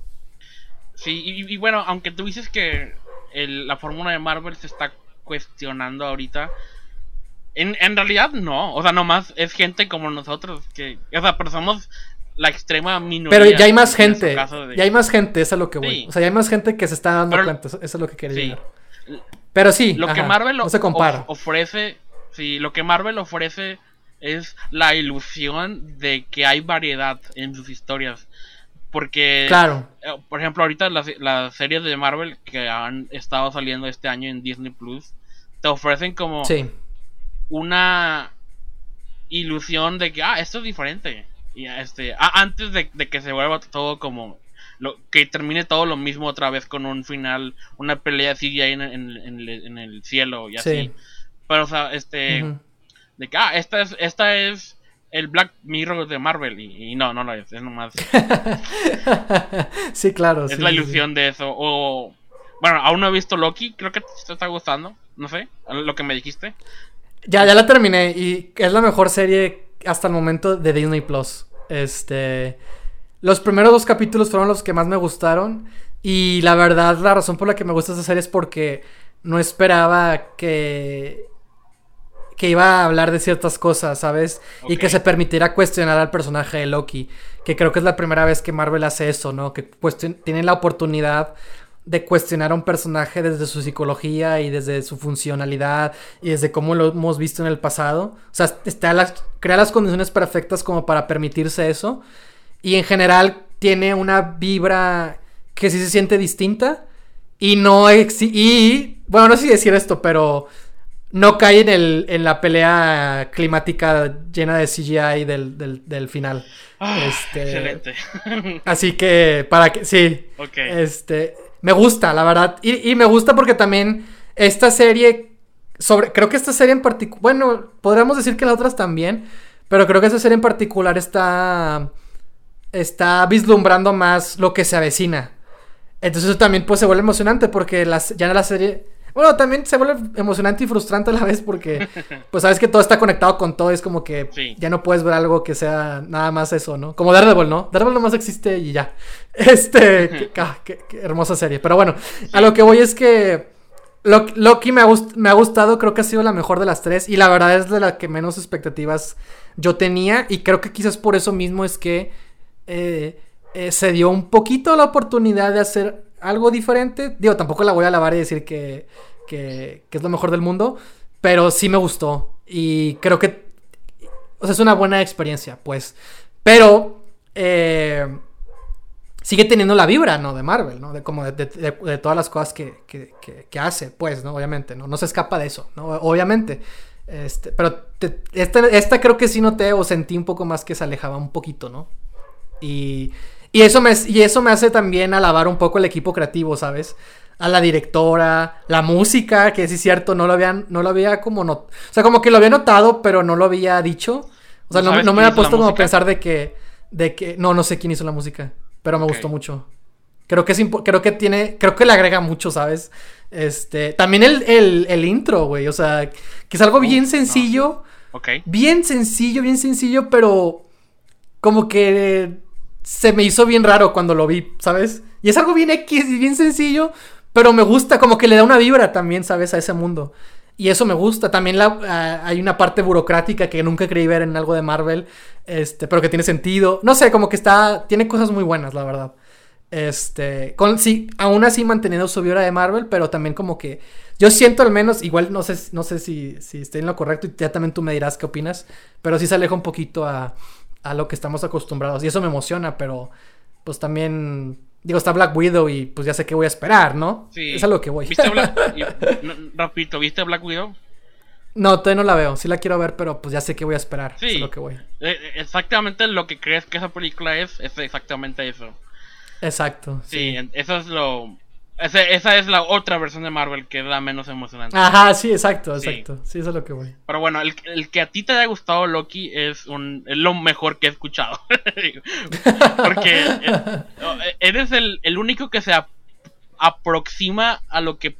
Sí, 0.94 1.22
y, 1.24 1.56
bueno, 1.56 1.82
aunque 1.86 2.12
tú 2.12 2.24
dices 2.24 2.48
que 2.48 2.94
la 3.34 3.76
fórmula 3.76 4.12
de 4.12 4.18
Marvel 4.18 4.54
se 4.56 4.68
está 4.68 4.92
cuestionando 5.24 6.06
ahorita, 6.06 6.50
en, 7.54 7.76
en 7.80 7.96
realidad 7.96 8.30
no, 8.30 8.74
o 8.74 8.82
sea, 8.82 8.92
nomás 8.92 9.34
es 9.36 9.52
gente 9.52 9.88
como 9.88 10.10
nosotros 10.10 10.62
que, 10.74 10.98
o 11.12 11.20
sea, 11.20 11.36
pero 11.36 11.50
somos 11.50 11.90
la 12.36 12.48
extrema 12.48 12.98
minoría. 13.00 13.38
Pero 13.38 13.58
ya 13.58 13.64
hay 13.66 13.72
más 13.72 13.94
gente. 13.94 14.34
Ya 14.76 14.84
hay 14.84 14.90
más 14.90 15.10
gente, 15.10 15.40
eso 15.40 15.54
es 15.54 15.58
lo 15.58 15.70
que 15.70 15.78
voy. 15.78 16.06
O 16.08 16.12
sea, 16.12 16.20
ya 16.20 16.28
hay 16.28 16.32
más 16.32 16.48
gente 16.48 16.76
que 16.76 16.88
se 16.88 16.94
está 16.94 17.12
dando 17.12 17.42
cuenta. 17.42 17.68
Eso 17.68 17.78
es 17.80 17.94
lo 17.94 18.08
que 18.08 18.16
quería 18.16 18.36
decir. 18.36 18.58
Pero 19.52 19.72
sí. 19.72 19.94
Lo 19.94 20.12
que 20.12 20.22
Marvel 20.22 20.56
no 20.56 20.68
se 20.68 20.80
compara. 20.80 21.24
ofrece. 21.26 21.98
Sí, 22.32 22.58
lo 22.58 22.72
que 22.72 22.82
Marvel 22.82 23.18
ofrece 23.18 23.78
es 24.20 24.56
la 24.70 24.94
ilusión 24.94 25.98
de 25.98 26.24
que 26.30 26.46
hay 26.46 26.60
variedad 26.60 27.20
en 27.34 27.54
sus 27.54 27.68
historias. 27.68 28.26
Porque, 28.90 29.46
claro. 29.48 29.88
Eh, 30.02 30.14
por 30.28 30.40
ejemplo, 30.40 30.62
ahorita 30.62 30.88
las, 30.88 31.06
las, 31.18 31.54
series 31.54 31.82
de 31.82 31.96
Marvel 31.96 32.38
que 32.44 32.68
han 32.68 33.08
estado 33.10 33.50
saliendo 33.52 33.86
este 33.86 34.08
año 34.08 34.30
en 34.30 34.42
Disney 34.42 34.70
Plus 34.70 35.12
te 35.60 35.68
ofrecen 35.68 36.14
como 36.14 36.42
una 37.48 38.32
ilusión 39.28 39.98
de 39.98 40.12
que, 40.12 40.22
ah, 40.22 40.40
esto 40.40 40.58
es 40.58 40.64
diferente. 40.64 41.26
Y 41.54 41.66
este, 41.66 42.14
antes 42.18 42.72
de, 42.72 42.88
que 42.88 43.20
se 43.20 43.32
vuelva 43.32 43.60
todo 43.60 43.98
como 43.98 44.38
lo, 44.78 44.96
que 45.10 45.26
termine 45.26 45.64
todo 45.64 45.86
lo 45.86 45.96
mismo 45.96 46.26
otra 46.26 46.50
vez 46.50 46.66
con 46.66 46.86
un 46.86 47.04
final, 47.04 47.54
una 47.76 47.96
pelea 47.96 48.32
así 48.32 48.60
en, 48.60 48.80
en, 48.80 49.78
el 49.78 50.02
cielo 50.04 50.48
y 50.48 50.56
así. 50.56 50.90
Pero, 51.46 51.64
o 51.64 51.66
sea, 51.66 51.92
este, 51.92 52.56
de 53.16 53.28
que, 53.28 53.36
ah, 53.36 53.54
esta 53.54 53.82
es, 53.82 53.94
esta 53.98 54.36
es 54.36 54.78
el 55.10 55.28
Black 55.28 55.52
Mirror 55.62 56.08
de 56.08 56.18
Marvel 56.18 56.58
y, 56.58 56.94
no, 56.96 57.12
no 57.12 57.22
lo 57.22 57.34
es, 57.34 57.52
es 57.52 57.62
nomás. 57.62 57.92
sí, 59.92 60.14
claro. 60.14 60.46
Es 60.46 60.58
la 60.58 60.70
ilusión 60.70 61.14
de 61.14 61.28
eso. 61.28 61.52
O, 61.54 62.14
bueno, 62.62 62.78
aún 62.78 63.00
no 63.00 63.08
he 63.08 63.12
visto 63.12 63.36
Loki, 63.36 63.74
creo 63.74 63.92
que 63.92 64.00
te 64.00 64.32
está 64.32 64.46
gustando, 64.46 64.96
no 65.16 65.28
sé, 65.28 65.48
lo 65.68 65.94
que 65.94 66.02
me 66.02 66.14
dijiste. 66.14 66.54
Ya, 67.26 67.44
ya 67.44 67.54
la 67.54 67.66
terminé 67.66 68.12
y 68.16 68.52
es 68.56 68.72
la 68.72 68.80
mejor 68.80 69.10
serie 69.10 69.61
hasta 69.86 70.08
el 70.08 70.14
momento 70.14 70.56
de 70.56 70.72
Disney 70.72 71.00
Plus. 71.00 71.46
Este. 71.68 72.58
Los 73.20 73.40
primeros 73.40 73.72
dos 73.72 73.84
capítulos 73.84 74.30
fueron 74.30 74.48
los 74.48 74.62
que 74.62 74.72
más 74.72 74.86
me 74.86 74.96
gustaron. 74.96 75.66
Y 76.02 76.40
la 76.42 76.54
verdad, 76.54 76.98
la 76.98 77.14
razón 77.14 77.36
por 77.36 77.46
la 77.46 77.54
que 77.54 77.64
me 77.64 77.72
gusta 77.72 77.92
esta 77.92 78.04
serie 78.04 78.20
es 78.20 78.28
porque 78.28 78.82
no 79.22 79.38
esperaba 79.38 80.34
que. 80.36 81.26
que 82.36 82.48
iba 82.48 82.80
a 82.80 82.84
hablar 82.84 83.12
de 83.12 83.20
ciertas 83.20 83.58
cosas, 83.58 84.00
¿sabes? 84.00 84.40
Y 84.68 84.76
que 84.76 84.88
se 84.88 85.00
permitiera 85.00 85.54
cuestionar 85.54 85.98
al 85.98 86.10
personaje 86.10 86.58
de 86.58 86.66
Loki. 86.66 87.08
Que 87.44 87.56
creo 87.56 87.72
que 87.72 87.78
es 87.78 87.84
la 87.84 87.96
primera 87.96 88.24
vez 88.24 88.42
que 88.42 88.52
Marvel 88.52 88.84
hace 88.84 89.08
eso, 89.08 89.32
¿no? 89.32 89.52
Que 89.52 89.62
tiene 90.24 90.42
la 90.42 90.52
oportunidad 90.52 91.34
de 91.84 92.04
cuestionar 92.04 92.52
a 92.52 92.54
un 92.54 92.62
personaje 92.62 93.22
desde 93.22 93.46
su 93.46 93.62
psicología 93.62 94.40
y 94.40 94.50
desde 94.50 94.82
su 94.82 94.96
funcionalidad 94.96 95.92
y 96.20 96.30
desde 96.30 96.52
cómo 96.52 96.74
lo 96.74 96.88
hemos 96.88 97.18
visto 97.18 97.42
en 97.42 97.48
el 97.48 97.58
pasado. 97.58 98.16
O 98.16 98.34
sea, 98.34 98.56
está 98.64 98.92
las, 98.92 99.24
crea 99.40 99.56
las 99.56 99.72
condiciones 99.72 100.10
perfectas 100.10 100.62
como 100.62 100.86
para 100.86 101.06
permitirse 101.06 101.68
eso. 101.68 102.02
Y 102.62 102.76
en 102.76 102.84
general 102.84 103.42
tiene 103.58 103.94
una 103.94 104.22
vibra 104.22 105.18
que 105.54 105.70
sí 105.70 105.78
se 105.78 105.90
siente 105.90 106.18
distinta. 106.18 106.84
Y 107.38 107.56
no 107.56 107.92
y 107.92 109.02
bueno, 109.08 109.28
no 109.28 109.36
sé 109.36 109.42
si 109.42 109.48
decir 109.48 109.74
esto, 109.74 110.00
pero 110.00 110.48
no 111.12 111.36
cae 111.36 111.60
en, 111.60 111.68
el, 111.68 112.06
en 112.08 112.24
la 112.24 112.40
pelea 112.40 113.30
climática 113.32 114.16
llena 114.32 114.58
de 114.58 114.66
CGI 114.66 115.24
del, 115.24 115.86
del, 115.86 116.08
final. 116.08 116.44
Ah, 116.80 116.98
este, 117.06 117.42
excelente. 117.42 117.94
así 118.64 118.92
que, 118.92 119.46
para 119.48 119.70
que, 119.70 119.84
sí. 119.84 120.28
Ok. 120.38 120.56
Este, 120.56 121.34
me 121.62 121.72
gusta, 121.72 122.12
la 122.12 122.24
verdad. 122.24 122.56
Y, 122.60 122.94
me 122.96 123.04
gusta 123.04 123.34
porque 123.34 123.54
también 123.54 124.06
esta 124.36 124.70
serie. 124.70 125.32
Sobre, 125.78 126.12
creo 126.12 126.28
que 126.28 126.36
esta 126.36 126.52
serie 126.52 126.72
en 126.72 126.82
particular. 126.82 127.22
Bueno, 127.22 127.70
podríamos 127.80 128.16
decir 128.16 128.36
que 128.36 128.44
las 128.44 128.54
otras 128.54 128.76
también. 128.76 129.28
Pero 129.68 129.86
creo 129.86 130.00
que 130.00 130.08
esta 130.08 130.18
serie 130.18 130.34
en 130.34 130.40
particular 130.40 130.98
está. 130.98 131.90
Está 132.72 133.24
vislumbrando 133.26 133.92
más 133.92 134.38
lo 134.38 134.52
que 134.52 134.64
se 134.64 134.76
avecina. 134.76 135.32
Entonces 136.00 136.30
eso 136.30 136.38
también 136.38 136.66
pues 136.66 136.80
se 136.80 136.86
vuelve 136.86 137.00
emocionante 137.00 137.48
porque 137.48 137.86
las, 137.86 138.16
ya 138.16 138.32
la 138.34 138.42
serie. 138.42 138.86
Bueno, 139.14 139.36
también 139.36 139.64
se 139.66 139.76
vuelve 139.76 140.00
emocionante 140.16 140.64
y 140.64 140.66
frustrante 140.66 141.10
a 141.10 141.14
la 141.14 141.24
vez 141.24 141.40
porque, 141.42 141.88
pues 142.30 142.42
sabes 142.42 142.58
que 142.58 142.68
todo 142.68 142.80
está 142.82 142.98
conectado 142.98 143.36
con 143.38 143.56
todo. 143.56 143.70
Es 143.70 143.82
como 143.82 144.02
que 144.04 144.28
Sí. 144.32 144.56
ya 144.58 144.70
no 144.70 144.82
puedes 144.82 145.02
ver 145.02 145.14
algo 145.14 145.42
que 145.44 145.54
sea 145.54 146.02
nada 146.06 146.30
más 146.32 146.52
eso, 146.52 146.76
¿no? 146.78 146.94
Como 146.96 147.12
Daredevil, 147.12 147.48
¿no? 147.48 147.68
Daredevil 147.72 147.94
nomás 147.94 148.14
existe 148.14 148.58
y 148.58 148.72
ya. 148.72 148.92
Este, 149.34 150.08
qué, 150.08 150.30
qué- 150.64 150.78
qué 150.88 151.00
hermosa 151.00 151.36
serie. 151.36 151.58
Pero 151.58 151.76
bueno, 151.76 151.94
a 152.32 152.40
lo 152.40 152.52
que 152.54 152.62
voy 152.62 152.78
es 152.78 152.94
que 152.94 153.50
Lo- 154.04 154.26
Loki 154.34 154.72
me 154.72 154.80
ha, 154.80 154.86
me 155.14 155.28
ha 155.28 155.32
gustado, 155.32 155.78
creo 155.78 155.94
que 155.94 156.00
ha 156.00 156.04
sido 156.04 156.22
la 156.24 156.32
mejor 156.32 156.58
de 156.58 156.66
las 156.66 156.82
tres. 156.82 157.08
Y 157.08 157.16
la 157.16 157.28
verdad 157.28 157.54
es 157.56 157.70
de 157.70 157.78
la 157.80 157.98
que 157.98 158.08
menos 158.08 158.36
expectativas 158.36 159.16
yo 159.56 159.76
tenía. 159.76 160.26
Y 160.28 160.38
creo 160.38 160.60
que 160.60 160.72
quizás 160.72 160.96
por 160.98 161.14
eso 161.16 161.32
mismo 161.32 161.64
es 161.64 161.78
que 161.78 162.10
eh, 162.66 163.20
eh, 163.54 163.70
se 163.72 163.92
dio 163.92 164.10
un 164.10 164.28
poquito 164.28 164.74
la 164.76 164.84
oportunidad 164.84 165.52
de 165.52 165.60
hacer 165.60 166.02
algo 166.22 166.50
diferente. 166.50 167.16
Digo, 167.18 167.36
tampoco 167.36 167.64
la 167.64 167.72
voy 167.72 167.84
a 167.84 167.90
lavar 167.90 168.14
y 168.14 168.18
decir 168.18 168.44
que, 168.44 168.86
que, 169.26 169.84
es 169.90 170.02
lo 170.02 170.08
mejor 170.08 170.30
del 170.30 170.40
mundo. 170.40 170.76
Pero 171.20 171.50
sí 171.50 171.68
me 171.68 171.78
gustó. 171.78 172.30
Y 172.46 172.94
creo 172.96 173.18
que 173.18 173.52
o 174.38 174.46
sea, 174.46 174.52
es 174.52 174.58
una 174.58 174.74
buena 174.74 175.00
experiencia, 175.00 175.58
pues. 175.62 175.94
Pero 176.42 177.02
eh, 177.34 178.18
sigue 179.22 179.44
teniendo 179.44 179.74
la 179.74 179.86
vibra, 179.86 180.18
¿no? 180.18 180.34
De 180.34 180.42
Marvel, 180.42 180.80
¿no? 180.80 180.92
De 180.92 181.02
como 181.02 181.24
de, 181.24 181.46
todas 181.98 182.16
las 182.16 182.28
cosas 182.28 182.52
que, 182.52 182.82
que- 182.86 183.60
hace, 183.60 183.90
pues, 183.90 184.24
¿no? 184.24 184.34
Obviamente, 184.34 184.74
¿no? 184.74 184.88
No 184.88 184.96
se 184.96 185.04
escapa 185.04 185.38
de 185.38 185.46
eso, 185.46 185.70
¿no? 185.76 185.86
Obviamente. 185.86 186.60
Este, 187.06 187.52
pero 187.52 187.86
esta, 188.32 188.66
esta 188.68 189.00
creo 189.00 189.16
que 189.16 189.28
sí 189.28 189.40
noté 189.40 189.72
o 189.72 189.84
sentí 189.84 190.16
un 190.16 190.24
poco 190.24 190.44
más 190.44 190.64
que 190.64 190.74
se 190.74 190.84
alejaba 190.84 191.16
un 191.16 191.30
poquito, 191.30 191.68
¿no? 191.68 191.88
Y, 192.60 193.12
y, 193.52 193.62
eso 193.62 193.80
me, 193.80 193.92
y 194.06 194.22
eso 194.22 194.42
me 194.42 194.50
hace 194.50 194.70
también 194.70 195.14
alabar 195.14 195.48
un 195.48 195.58
poco 195.58 195.78
el 195.78 195.84
equipo 195.84 196.12
creativo, 196.12 196.56
¿sabes? 196.56 196.96
A 197.38 197.48
la 197.48 197.60
directora, 197.60 198.62
la 198.68 198.82
música, 198.82 199.52
que 199.52 199.68
sí 199.68 199.74
es 199.74 199.80
cierto, 199.80 200.14
no 200.14 200.26
lo 200.26 200.32
habían, 200.34 200.66
no 200.68 200.82
lo 200.82 200.88
había 200.90 201.20
como 201.20 201.44
no, 201.44 201.52
o 201.52 201.68
sea, 201.90 202.02
como 202.02 202.22
que 202.22 202.30
lo 202.30 202.36
había 202.38 202.50
notado, 202.50 203.02
pero 203.02 203.22
no 203.22 203.36
lo 203.36 203.44
había 203.44 203.80
dicho. 203.82 204.22
O 204.68 204.72
sea, 204.72 204.82
¿No 204.82 205.02
no, 205.02 205.12
me 205.12 205.22
había 205.22 205.34
puesto 205.34 205.56
como 205.58 205.68
a 205.68 205.74
pensar 205.74 206.04
de 206.04 206.18
que, 206.18 206.56
de 206.90 207.14
que, 207.14 207.36
no, 207.38 207.52
no 207.54 207.62
sé 207.62 207.78
quién 207.78 207.90
hizo 207.90 208.04
la 208.04 208.12
música, 208.12 208.52
pero 208.82 208.98
me 208.98 209.06
gustó 209.06 209.28
mucho. 209.28 209.66
Creo 210.26 210.44
que 210.44 210.52
es 210.52 210.60
creo 210.84 211.02
que 211.02 211.12
tiene, 211.12 211.56
creo 211.58 211.74
que 211.76 211.84
le 211.84 211.92
agrega 211.92 212.20
mucho, 212.20 212.50
¿sabes? 212.50 212.90
Este, 213.30 213.92
también 213.92 214.22
el, 214.22 214.42
el, 214.44 214.86
el 214.88 215.04
intro, 215.04 215.44
güey, 215.46 215.68
o 215.68 215.72
sea, 215.72 216.08
que 216.10 216.56
es 216.56 216.60
algo 216.62 216.80
bien 216.80 217.04
no. 217.04 217.10
sencillo, 217.10 217.82
Ok. 218.12 218.28
bien 218.44 218.84
sencillo, 218.84 219.42
bien 219.42 219.58
sencillo, 219.58 220.08
pero 220.10 220.62
como 221.40 221.68
que 221.68 222.41
se 222.82 223.12
me 223.12 223.22
hizo 223.22 223.46
bien 223.46 223.64
raro 223.64 223.92
cuando 223.92 224.14
lo 224.14 224.26
vi, 224.26 224.52
¿sabes? 224.58 225.02
Y 225.22 225.30
es 225.30 225.36
algo 225.36 225.54
bien 225.54 225.70
X 225.70 226.04
y 226.08 226.18
bien 226.18 226.36
sencillo, 226.36 226.92
pero 227.32 227.52
me 227.52 227.62
gusta, 227.62 227.98
como 227.98 228.18
que 228.18 228.28
le 228.28 228.36
da 228.36 228.44
una 228.44 228.58
vibra 228.58 228.92
también, 228.92 229.24
¿sabes? 229.24 229.54
A 229.54 229.58
ese 229.58 229.72
mundo. 229.72 230.12
Y 230.56 230.68
eso 230.68 230.84
me 230.84 230.94
gusta. 230.94 231.30
También 231.30 231.56
la, 231.58 231.78
ah, 231.88 232.20
hay 232.24 232.40
una 232.40 232.58
parte 232.58 232.82
burocrática 232.82 233.48
que 233.48 233.62
nunca 233.62 233.88
creí 233.88 234.06
ver 234.06 234.22
en 234.22 234.36
algo 234.36 234.54
de 234.54 234.62
Marvel, 234.62 235.06
este, 235.46 235.88
pero 235.88 236.02
que 236.02 236.08
tiene 236.08 236.22
sentido. 236.22 236.80
No 236.82 236.94
sé, 236.94 237.10
como 237.10 237.28
que 237.28 237.36
está, 237.36 237.86
tiene 237.88 238.06
cosas 238.06 238.30
muy 238.30 238.44
buenas, 238.44 238.74
la 238.74 238.84
verdad. 238.84 239.12
Este, 239.70 240.54
con, 240.54 240.78
sí, 240.78 241.08
aún 241.16 241.44
así 241.44 241.64
manteniendo 241.64 242.06
su 242.06 242.20
vibra 242.20 242.42
de 242.42 242.52
Marvel, 242.52 242.86
pero 242.86 243.08
también 243.08 243.32
como 243.34 243.56
que 243.56 243.80
yo 244.18 244.30
siento 244.30 244.62
al 244.62 244.70
menos, 244.70 245.02
igual 245.02 245.32
no 245.32 245.42
sé, 245.42 245.56
no 245.72 245.82
sé 245.82 245.98
si, 245.98 246.36
si 246.42 246.60
estoy 246.60 246.80
en 246.80 246.86
lo 246.86 246.94
correcto 246.94 247.26
y 247.26 247.32
ya 247.38 247.50
también 247.50 247.72
tú 247.72 247.80
me 247.80 247.94
dirás 247.94 248.18
qué 248.18 248.26
opinas, 248.26 248.66
pero 249.00 249.18
sí 249.18 249.26
se 249.26 249.34
aleja 249.34 249.54
un 249.54 249.62
poquito 249.62 250.04
a, 250.04 250.34
a 250.82 250.94
lo 250.94 251.08
que 251.08 251.14
estamos 251.14 251.44
acostumbrados 251.44 252.02
y 252.04 252.06
eso 252.08 252.20
me 252.20 252.26
emociona, 252.26 252.76
pero 252.76 253.10
pues 253.64 253.78
también, 253.78 254.58
digo, 254.82 254.98
está 254.98 255.12
Black 255.12 255.36
Widow 255.36 255.68
y 255.68 255.86
pues 255.86 256.06
ya 256.06 256.14
sé 256.14 256.26
qué 256.26 256.34
voy 256.34 256.44
a 256.44 256.48
esperar, 256.48 256.94
¿no? 256.94 257.28
Sí. 257.32 257.54
Es 257.54 257.64
a 257.64 257.68
lo 257.68 257.80
que 257.80 257.90
voy. 257.90 258.06
¿Viste 258.06 258.28
Black 258.30 258.56
no, 259.22 259.34
Rapidito, 259.54 259.98
¿viste 259.98 260.22
Black 260.24 260.42
Widow? 260.44 260.74
no, 261.54 261.80
todavía 261.80 262.02
no 262.02 262.06
la 262.06 262.14
veo, 262.14 262.34
sí 262.36 262.48
la 262.48 262.56
quiero 262.56 262.78
ver, 262.78 262.96
pero 262.96 263.20
pues 263.20 263.32
ya 263.34 263.40
sé 263.42 263.54
qué 263.54 263.64
voy 263.66 263.74
a 263.74 263.76
esperar, 263.76 264.14
Sí. 264.18 264.26
es 264.30 264.36
a 264.36 264.38
lo 264.38 264.50
que 264.50 264.58
voy. 264.60 264.74
Eh, 264.74 264.80
eh, 265.00 265.32
exactamente 265.36 266.06
lo 266.06 266.26
que 266.26 266.40
crees 266.40 266.64
que 266.64 266.78
esa 266.78 266.88
película 266.88 267.36
es, 267.38 267.60
es 267.60 267.76
exactamente 267.78 268.48
eso. 268.48 268.72
Exacto, 269.40 270.00
Sí, 270.06 270.36
eso 270.52 270.76
es 270.76 270.86
lo. 270.86 271.36
Esa 271.84 272.36
es 272.36 272.46
la 272.46 272.62
otra 272.62 272.98
versión 272.98 273.22
de 273.24 273.30
Marvel 273.30 273.66
que 273.66 273.80
es 273.80 273.84
la 273.84 274.00
menos 274.00 274.28
emocionante. 274.28 274.76
Ajá, 274.76 275.12
sí, 275.14 275.30
exacto, 275.32 275.74
exacto, 275.76 276.20
sí, 276.24 276.38
eso 276.38 276.50
es 276.50 276.54
lo 276.54 276.64
que 276.64 276.72
voy. 276.72 276.94
Pero 277.06 277.20
bueno, 277.20 277.40
el, 277.40 277.54
el 277.64 277.88
que 277.90 278.00
a 278.00 278.06
ti 278.06 278.22
te 278.22 278.32
haya 278.32 278.46
gustado 278.46 278.86
Loki 278.86 279.30
es 279.34 279.66
un 279.66 280.04
es 280.06 280.16
lo 280.16 280.34
mejor 280.34 280.78
que 280.78 280.86
he 280.86 280.90
escuchado. 280.90 281.40
Porque 282.76 283.24
eh, 283.26 284.36
eres 284.40 284.72
el, 284.72 285.00
el 285.02 285.18
único 285.18 285.50
que 285.50 285.60
se 285.60 285.72
ap- 285.72 285.88
aproxima 286.58 287.60
a 287.68 287.80
lo 287.80 287.98
que. 287.98 288.16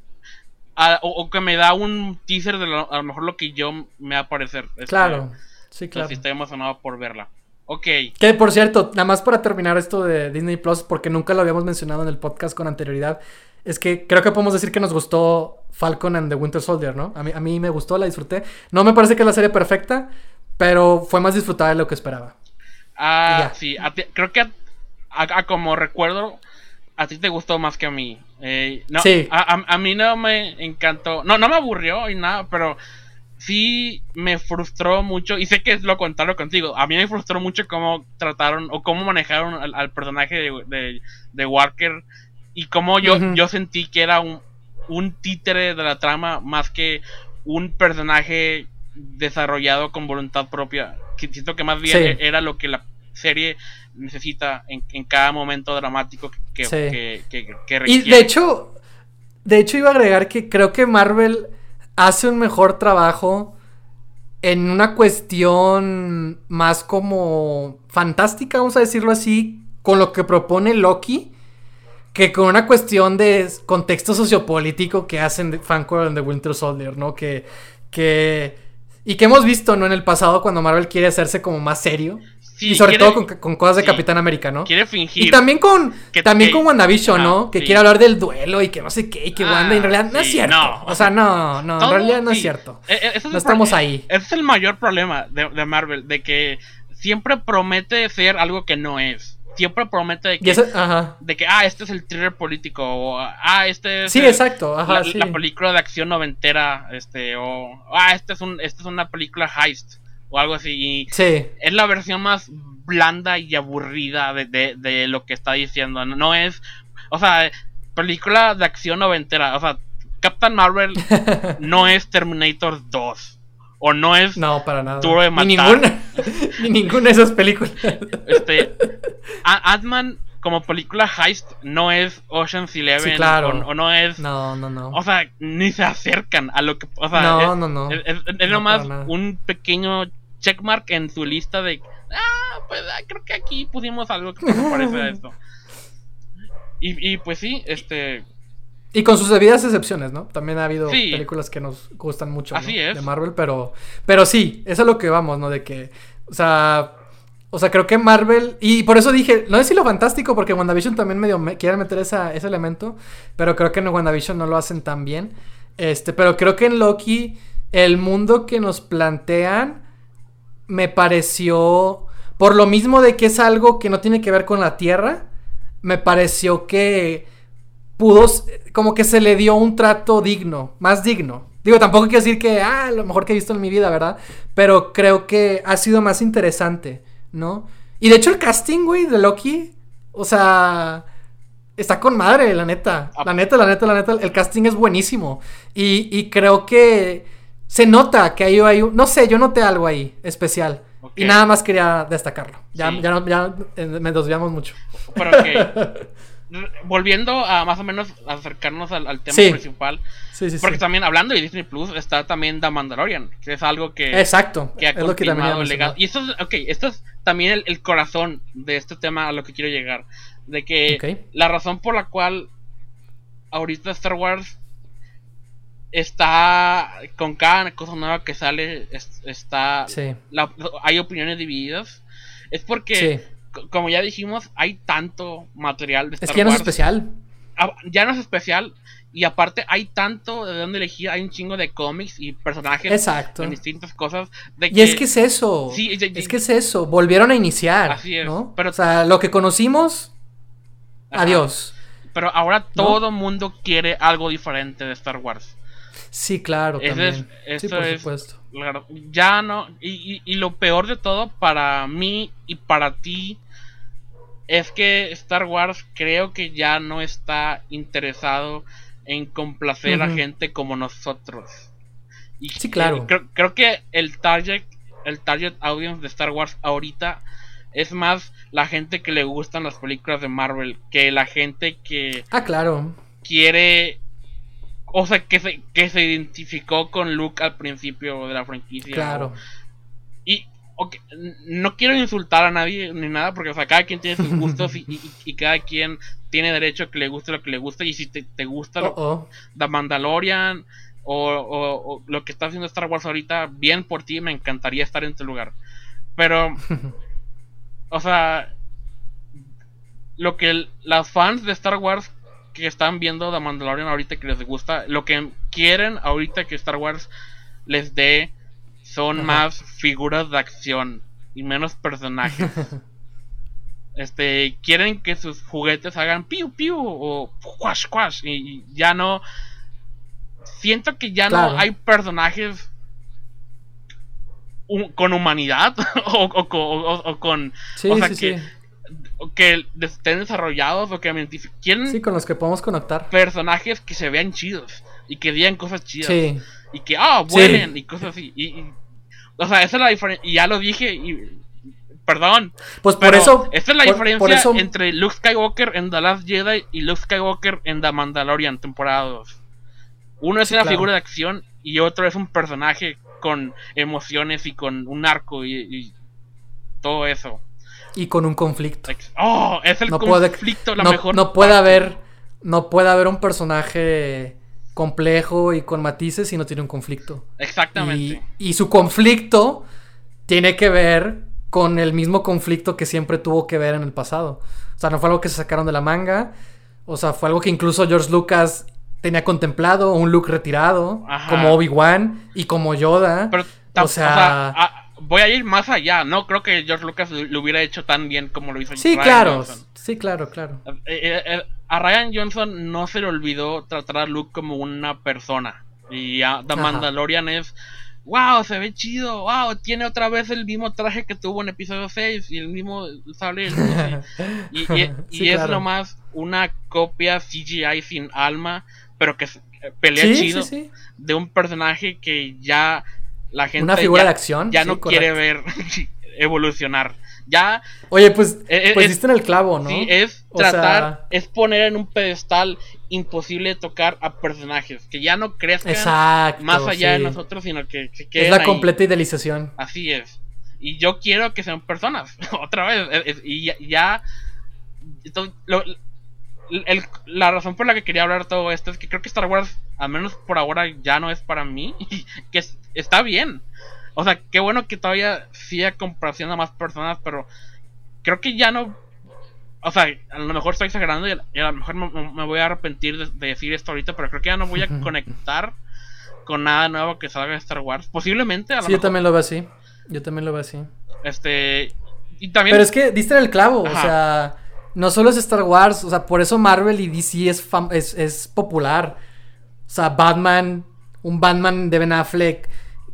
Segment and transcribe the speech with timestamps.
[0.76, 3.52] a- o, o que me da un teaser de lo- a lo mejor lo que
[3.52, 4.66] yo me va a parecer.
[4.76, 5.30] Este, Claro,
[5.70, 6.08] sí, entonces claro.
[6.08, 7.28] sí estoy emocionado por verla.
[7.66, 7.86] Ok.
[8.18, 11.64] Que por cierto, nada más para terminar esto de Disney Plus, porque nunca lo habíamos
[11.64, 13.20] mencionado en el podcast con anterioridad,
[13.64, 17.12] es que creo que podemos decir que nos gustó Falcon and the Winter Soldier, ¿no?
[17.16, 18.42] A mí, a mí me gustó, la disfruté.
[18.70, 20.10] No me parece que es la serie perfecta,
[20.56, 22.34] pero fue más disfrutada de lo que esperaba.
[22.96, 24.50] Ah, sí, a ti- creo que a,
[25.10, 26.38] a- a como recuerdo,
[26.96, 28.18] a ti te gustó más que a mí.
[28.40, 29.28] Eh, no, Sí.
[29.30, 32.76] a, mí no me encantó, no, no me aburrió y nada, pero
[33.38, 37.40] sí me frustró mucho, y sé que es lo contrario contigo, a mí me frustró
[37.40, 41.00] mucho cómo trataron o cómo manejaron al, al personaje de, de,
[41.32, 42.04] de Walker
[42.54, 44.40] y cómo yo, yo sentí que era un,
[44.88, 47.00] un títere de la trama más que
[47.44, 50.96] un personaje desarrollado con voluntad propia.
[51.16, 52.16] Que siento que más bien Sí.
[52.20, 52.84] era lo que la
[53.14, 53.56] serie
[53.94, 56.70] necesita en, en cada momento dramático que, Sí.
[56.70, 58.10] que, que- que Y requiere.
[58.10, 58.74] de hecho,
[59.44, 61.46] de hecho iba a agregar que creo que Marvel
[61.96, 63.56] hace un mejor trabajo
[64.42, 71.31] en una cuestión más como fantástica, vamos a decirlo así, con lo que propone Loki,
[72.12, 76.96] que con una cuestión de contexto sociopolítico que hacen de Falcon and the Winter Soldier,
[76.96, 77.14] ¿no?
[77.14, 77.46] Que,
[77.90, 78.58] que
[79.04, 79.86] y que hemos visto, ¿no?
[79.86, 82.18] En el pasado cuando Marvel quiere hacerse como más serio.
[82.40, 83.86] Sí, y sobre quiere- todo con, con cosas de sí.
[83.86, 84.62] Capitán América, ¿no?
[84.62, 85.24] quiere fingir.
[85.26, 87.50] Y también con que- también que- con WandaVision, ¿no?
[87.50, 87.64] Que sí.
[87.64, 90.12] quiere hablar del duelo y que no sé qué, y que Ah, Wanda en realidad
[90.12, 90.54] no es cierto.
[90.54, 90.84] no.
[90.84, 92.80] O sea, no, no, en realidad no es cierto.
[92.86, 94.04] E- e- ese es No estamos ahí.
[94.08, 96.58] Ese es el mayor problema de, de Marvel, de que
[96.94, 99.38] siempre promete ser algo que no es.
[99.56, 100.64] Siempre promete de que, eso,
[101.20, 104.78] de que ah, este es el thriller político, o ah, este es Sí, el- exacto,
[104.78, 105.18] ajá, la, sí.
[105.18, 109.50] la película de acción noventera, este, o ah, este es un, esta es una película
[109.54, 109.96] heist,
[110.30, 110.70] o algo así.
[110.72, 115.52] Y Sí, es la versión más blanda y aburrida de, de, de lo que está
[115.52, 116.04] diciendo.
[116.06, 116.62] No, no es,
[117.10, 117.50] o sea,
[117.94, 119.54] película de acción noventera.
[119.56, 119.76] O sea,
[120.20, 120.94] Captain Marvel
[121.60, 123.38] no es Terminator 2.
[123.84, 125.00] O no es, no, para nada.
[125.00, 125.80] Duro de Ni matar.
[125.80, 126.02] ninguna,
[126.60, 127.72] ni ninguna de esas películas.
[128.28, 128.76] este,
[129.42, 133.10] A- Ant-Man como película heist no es Ocean's Eleven.
[133.12, 133.48] Sí, claro.
[133.48, 134.90] o, o no es, No, no, no.
[134.90, 137.90] o sea, ni se acercan a lo que, o sea, No, es, no, no.
[137.90, 140.04] es, es- es No, nomás un pequeño
[140.38, 141.80] checkmark en su lista de.
[142.12, 145.32] Ah, pues ah, creo que aquí pusimos algo que se parece a esto.
[146.84, 148.24] Y, y pues sí, este.
[148.92, 150.24] Y con sus debidas excepciones, ¿no?
[150.32, 151.10] También ha habido Sí.
[151.10, 152.80] películas que nos gustan mucho Así ¿no?
[152.82, 152.94] es.
[152.96, 153.72] de Marvel, pero,
[154.04, 155.48] pero sí, eso es lo que vamos, ¿no?
[155.48, 155.90] De que,
[156.26, 156.92] o sea,
[157.54, 160.54] o sea, creo que Marvel, y por eso dije, no es si lo fantástico, porque
[160.54, 162.96] WandaVision también medio me, quieren meter esa, ese elemento,
[163.36, 165.32] pero creo que en WandaVision no lo hacen tan bien.
[165.76, 167.38] Este, pero creo que en Loki,
[167.72, 169.82] el mundo que nos plantean
[170.66, 172.06] me pareció,
[172.38, 175.24] por lo mismo de que es algo que no tiene que ver con la Tierra,
[175.82, 177.26] me pareció que
[178.02, 178.26] pudo,
[178.72, 181.44] como que se le dio un trato digno, más digno.
[181.62, 184.16] Digo, tampoco quiero decir que, ah, lo mejor que he visto en mi vida, ¿verdad?
[184.54, 187.68] Pero creo que ha sido más interesante, ¿no?
[188.00, 189.72] Y de hecho el casting, güey, de Loki,
[190.10, 191.04] o sea,
[191.76, 193.12] está con madre, la neta.
[193.24, 195.40] La neta, la neta, la neta, el casting es buenísimo.
[195.72, 197.24] Y, y creo que
[197.68, 200.82] se nota que ahí hay, un- no sé, yo noté algo ahí especial.
[201.00, 201.12] Ok.
[201.14, 202.58] Y nada más quería destacarlo.
[202.74, 203.00] Ya, Sí.
[203.00, 204.74] ya, no- ya eh, me desviamos mucho.
[205.14, 206.08] Pero que.
[206.84, 209.50] volviendo a más o menos acercarnos al, al tema Sí.
[209.50, 210.00] principal.
[210.32, 213.94] Sí, sí, Porque también hablando de Disney Plus está también The Mandalorian, que es algo
[213.94, 214.74] que, Exacto.
[214.78, 215.94] que ha es lo que legado.
[215.96, 219.44] Y esto es, ok, esto es también el, el corazón de este tema a lo
[219.44, 220.04] que quiero llegar.
[220.46, 221.26] De que Ok.
[221.32, 222.48] la razón por la cual
[223.50, 224.58] ahorita Star Wars
[225.92, 229.86] está con cada cosa nueva que sale, es- está
[230.30, 230.50] la-
[230.82, 232.02] hay opiniones divididas.
[232.50, 233.24] Es porque,
[233.70, 236.60] como ya dijimos, hay tanto material de Star Es que ya no es Wars.
[236.62, 237.10] especial.
[237.56, 238.74] Ah, ya no es especial.
[239.14, 241.10] Y aparte hay tanto de dónde elegir.
[241.10, 243.42] Hay un chingo de cómics y personajes Exacto.
[243.42, 244.30] en distintas cosas.
[244.56, 245.70] De Y es que es eso.
[245.74, 246.86] Sí, y- y- es que es eso.
[246.86, 247.92] Volvieron a iniciar.
[247.92, 248.54] Así es, ¿no?
[248.56, 250.12] pero- O sea, lo que conocimos.
[251.10, 251.22] Ajá.
[251.24, 251.74] Adiós.
[252.14, 255.56] Pero ahora todo mundo quiere algo diferente de Star Wars.
[256.10, 256.80] Sí, claro.
[256.80, 257.28] Eso también.
[257.46, 258.34] es- sí, por es- supuesto.
[258.52, 259.68] Claro, ya no.
[259.80, 263.38] Y, y- y lo peor de todo para mí y para ti
[264.48, 268.64] es que Star Wars creo que ya no está interesado
[269.06, 271.50] en complacer a gente como nosotros.
[272.40, 273.06] Y Sí, claro.
[273.06, 274.62] Creo, creo que el target,
[275.04, 277.22] el target audience de Star Wars ahorita
[277.72, 282.24] es más la gente que le gustan las películas de Marvel que la gente que
[282.30, 282.94] Ah, claro.
[283.24, 283.98] quiere
[284.92, 289.32] o sea que se, que se identificó con Luke al principio de la franquicia Claro.
[290.24, 290.46] y
[291.46, 294.74] no quiero insultar a nadie ni nada porque o sea cada quien tiene sus gustos
[294.76, 295.98] y, y- y cada quien
[296.30, 298.80] tiene derecho a que le guste lo que le guste y si te, te gusta
[298.80, 299.28] lo- Oh, oh.
[299.56, 300.64] The Mandalorian
[301.04, 304.82] o, o- o lo que está haciendo Star Wars ahorita bien por ti me encantaría
[304.84, 305.52] estar en tu lugar
[306.16, 306.54] pero
[307.88, 308.52] o sea,
[310.16, 312.10] lo que el- las fans de Star Wars
[312.52, 316.76] que están viendo The Mandalorian ahorita que les gusta, lo que quieren ahorita que Star
[316.76, 317.08] Wars
[317.66, 318.30] les dé
[318.82, 319.26] son Ajá.
[319.26, 321.02] más figuras de acción
[321.34, 322.50] y menos personajes.
[323.94, 329.20] este, quieren que sus juguetes hagan piu piu o quash quash y, y ya no
[330.44, 331.52] siento que ya Claro.
[331.52, 332.68] no hay personajes
[334.94, 335.76] con humanidad
[336.06, 338.44] o, o co- o- o con Sí, o sea sí, que, sí.
[339.34, 343.08] Que estén desarrollados o que identif- quieren Sí, con los que podemos conectar.
[343.10, 346.38] personajes que se vean chidos y que digan cosas chidas Sí.
[346.72, 348.72] y que ah vuelen y cosas así y, y-
[349.36, 351.38] o sea esa es la diferencia y ya lo dije y
[352.04, 353.48] perdón Pues por eso.
[353.52, 356.80] esta es la por- diferencia por eso- entre Luke Skywalker en The Last Jedi y
[356.82, 359.38] Luke Skywalker en The Mandalorian temporada 2
[360.20, 360.74] uno es Sí, una claro.
[360.76, 365.54] figura de acción y otro es un personaje con emociones y con un arco y,
[365.54, 365.94] y
[366.80, 367.40] todo eso
[367.94, 368.90] Y con un conflicto.
[369.18, 371.58] Oh es el No puede, conflicto la no, mejor no puede parte.
[371.70, 371.98] haber.
[372.42, 374.36] No puede haber un personaje
[374.74, 377.24] complejo y con matices si no tiene un conflicto.
[377.38, 379.64] exactamente Y, y su conflicto
[380.26, 384.40] tiene que ver con el mismo conflicto que siempre tuvo que ver en el pasado.
[384.74, 386.32] O sea, no fue algo que se sacaron de la manga.
[386.86, 388.66] O sea, fue algo que incluso George Lucas
[389.02, 391.28] tenía contemplado, un look retirado, Ajá.
[391.28, 393.28] como Obi-Wan y como Yoda.
[393.30, 393.44] Pero,
[393.74, 394.54] tam- o sea,
[395.12, 396.04] voy a ir más allá.
[396.04, 399.04] No creo que George Lucas lo, hubiera hecho tan bien como lo hizo sí, Ryan
[399.04, 399.66] claro, Johnson.
[399.74, 400.62] sí, claro, claro.
[400.86, 405.00] Eh, eh, eh, a Ryan Johnson no se le olvidó tratar a Luke como una
[405.02, 405.64] persona.
[405.90, 406.62] Y a The Ajá.
[406.62, 407.54] Mandalorian es.
[408.06, 408.42] ¡Wow!
[408.44, 409.24] Se ve chido.
[409.24, 409.56] ¡Wow!
[409.56, 413.48] Tiene otra vez el mismo traje que tuvo en episodio 6 y el mismo sable.
[414.50, 418.64] Y, y- y- y Sí, es nomás una copia CGI sin alma,
[418.96, 419.28] pero que
[419.80, 420.70] pelea Sí, chido sí.
[420.96, 422.82] de un personaje que ya
[423.32, 424.52] la gente Una figura ya, de acción.
[424.52, 425.00] ya sí, no correcto.
[425.00, 425.42] quiere ver
[426.18, 426.94] evolucionar.
[427.26, 429.68] Ya Oye, pues, Eh, eh, pues es- diste en el clavo, ¿no?
[429.70, 434.86] sí es O tratar, sea- es poner en un pedestal imposible de tocar a personajes
[434.90, 436.44] que ya no crezcan Exacto.
[436.44, 436.98] más allá sí.
[437.02, 438.44] de nosotros, sino que queden Es la ahí.
[438.44, 439.52] completa idealización.
[439.56, 440.20] Así es.
[440.58, 442.88] Y yo quiero que sean personas, otra vez.
[443.06, 443.54] es- es- y ya.
[443.60, 444.02] ya-
[445.04, 445.62] esto- lo,
[447.06, 449.58] la razón por la que quería hablar todo esto es que creo que Star Wars,
[449.78, 451.74] al menos por ahora, ya no es para mí.
[452.32, 452.42] que
[452.74, 453.42] está bien.
[453.94, 457.26] O sea, qué bueno que todavía siga complaciendo a más personas, pero
[458.02, 458.74] creo que ya no.
[459.60, 462.98] O sea, a lo mejor estoy exagerando y a, lo mejor me, voy a arrepentir
[462.98, 465.52] de, decir esto ahorita, pero creo que ya no voy a conectar
[466.24, 467.86] con nada nuevo que salga de Star Wars.
[467.86, 469.46] Posiblemente, a lo sí, yo también lo veo así.
[469.88, 470.64] Yo también lo veo así.
[471.04, 471.74] Este.
[472.18, 472.54] Y también.
[472.54, 474.36] Pero es que diste el clavo, o sea.
[474.74, 478.26] No solo es Star Wars, o sea, por eso Marvel y DC es, es, es
[478.26, 478.96] popular.
[479.66, 480.64] O sea, Batman,
[481.02, 482.48] un Batman de Ben Affleck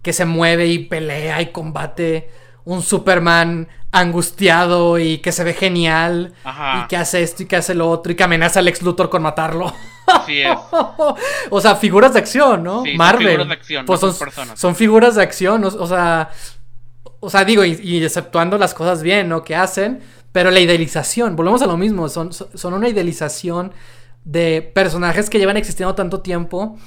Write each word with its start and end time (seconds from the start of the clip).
que 0.09 0.15
se 0.15 0.25
mueve 0.25 0.69
y 0.69 0.79
pelea 0.79 1.43
y 1.43 1.53
combate. 1.53 2.31
Un 2.65 2.81
Superman 2.81 3.69
angustiado 3.93 4.99
y 4.99 5.19
que 5.19 5.33
se 5.33 5.45
ve 5.45 5.53
genial. 5.53 6.33
Y 6.47 6.87
que 6.87 6.97
hace 6.97 7.23
esto 7.23 7.43
y 7.43 7.47
que 7.47 7.57
hace 7.57 7.75
lo 7.75 7.91
otro. 7.91 8.11
Y 8.11 8.15
que 8.15 8.25
amenaza 8.25 8.61
al 8.61 8.69
ex 8.69 8.81
Luthor 8.81 9.11
con 9.11 9.21
matarlo. 9.21 9.71
Así 10.07 10.41
es. 10.41 10.57
o 11.51 11.61
sea, 11.61 11.77
figuras 11.77 12.15
de 12.15 12.21
acción, 12.21 12.65
¿no? 12.65 12.85
Marvel. 12.97 13.27
Son 13.27 13.29
figuras 13.29 13.49
de 13.49 13.53
acción, 13.53 13.85
pues 13.85 14.01
son, 14.01 14.17
personas. 14.17 14.59
son 14.59 14.77
figuras 14.77 15.15
de 15.17 15.23
acción. 15.23 15.63
O, 15.63 15.87
sea. 15.87 16.31
O 17.21 17.29
sea, 17.29 17.45
digo, 17.45 17.63
y, 17.63 18.03
exceptuando 18.03 18.57
las 18.57 18.73
cosas 18.73 19.03
bien, 19.03 19.29
¿no? 19.29 19.45
Que 19.45 19.57
hacen. 19.57 20.01
Pero 20.33 20.51
la 20.51 20.61
idealización, 20.61 21.37
volvemos 21.37 21.61
a 21.61 21.67
lo 21.67 21.77
mismo. 21.77 22.09
Son, 22.09 22.33
son 22.33 22.73
una 22.73 22.89
idealización 22.89 23.73
de 24.25 24.63
personajes 24.63 25.29
que 25.29 25.39
llevan 25.39 25.59
existiendo 25.59 25.95
tanto 25.95 26.21
tiempo 26.21 26.79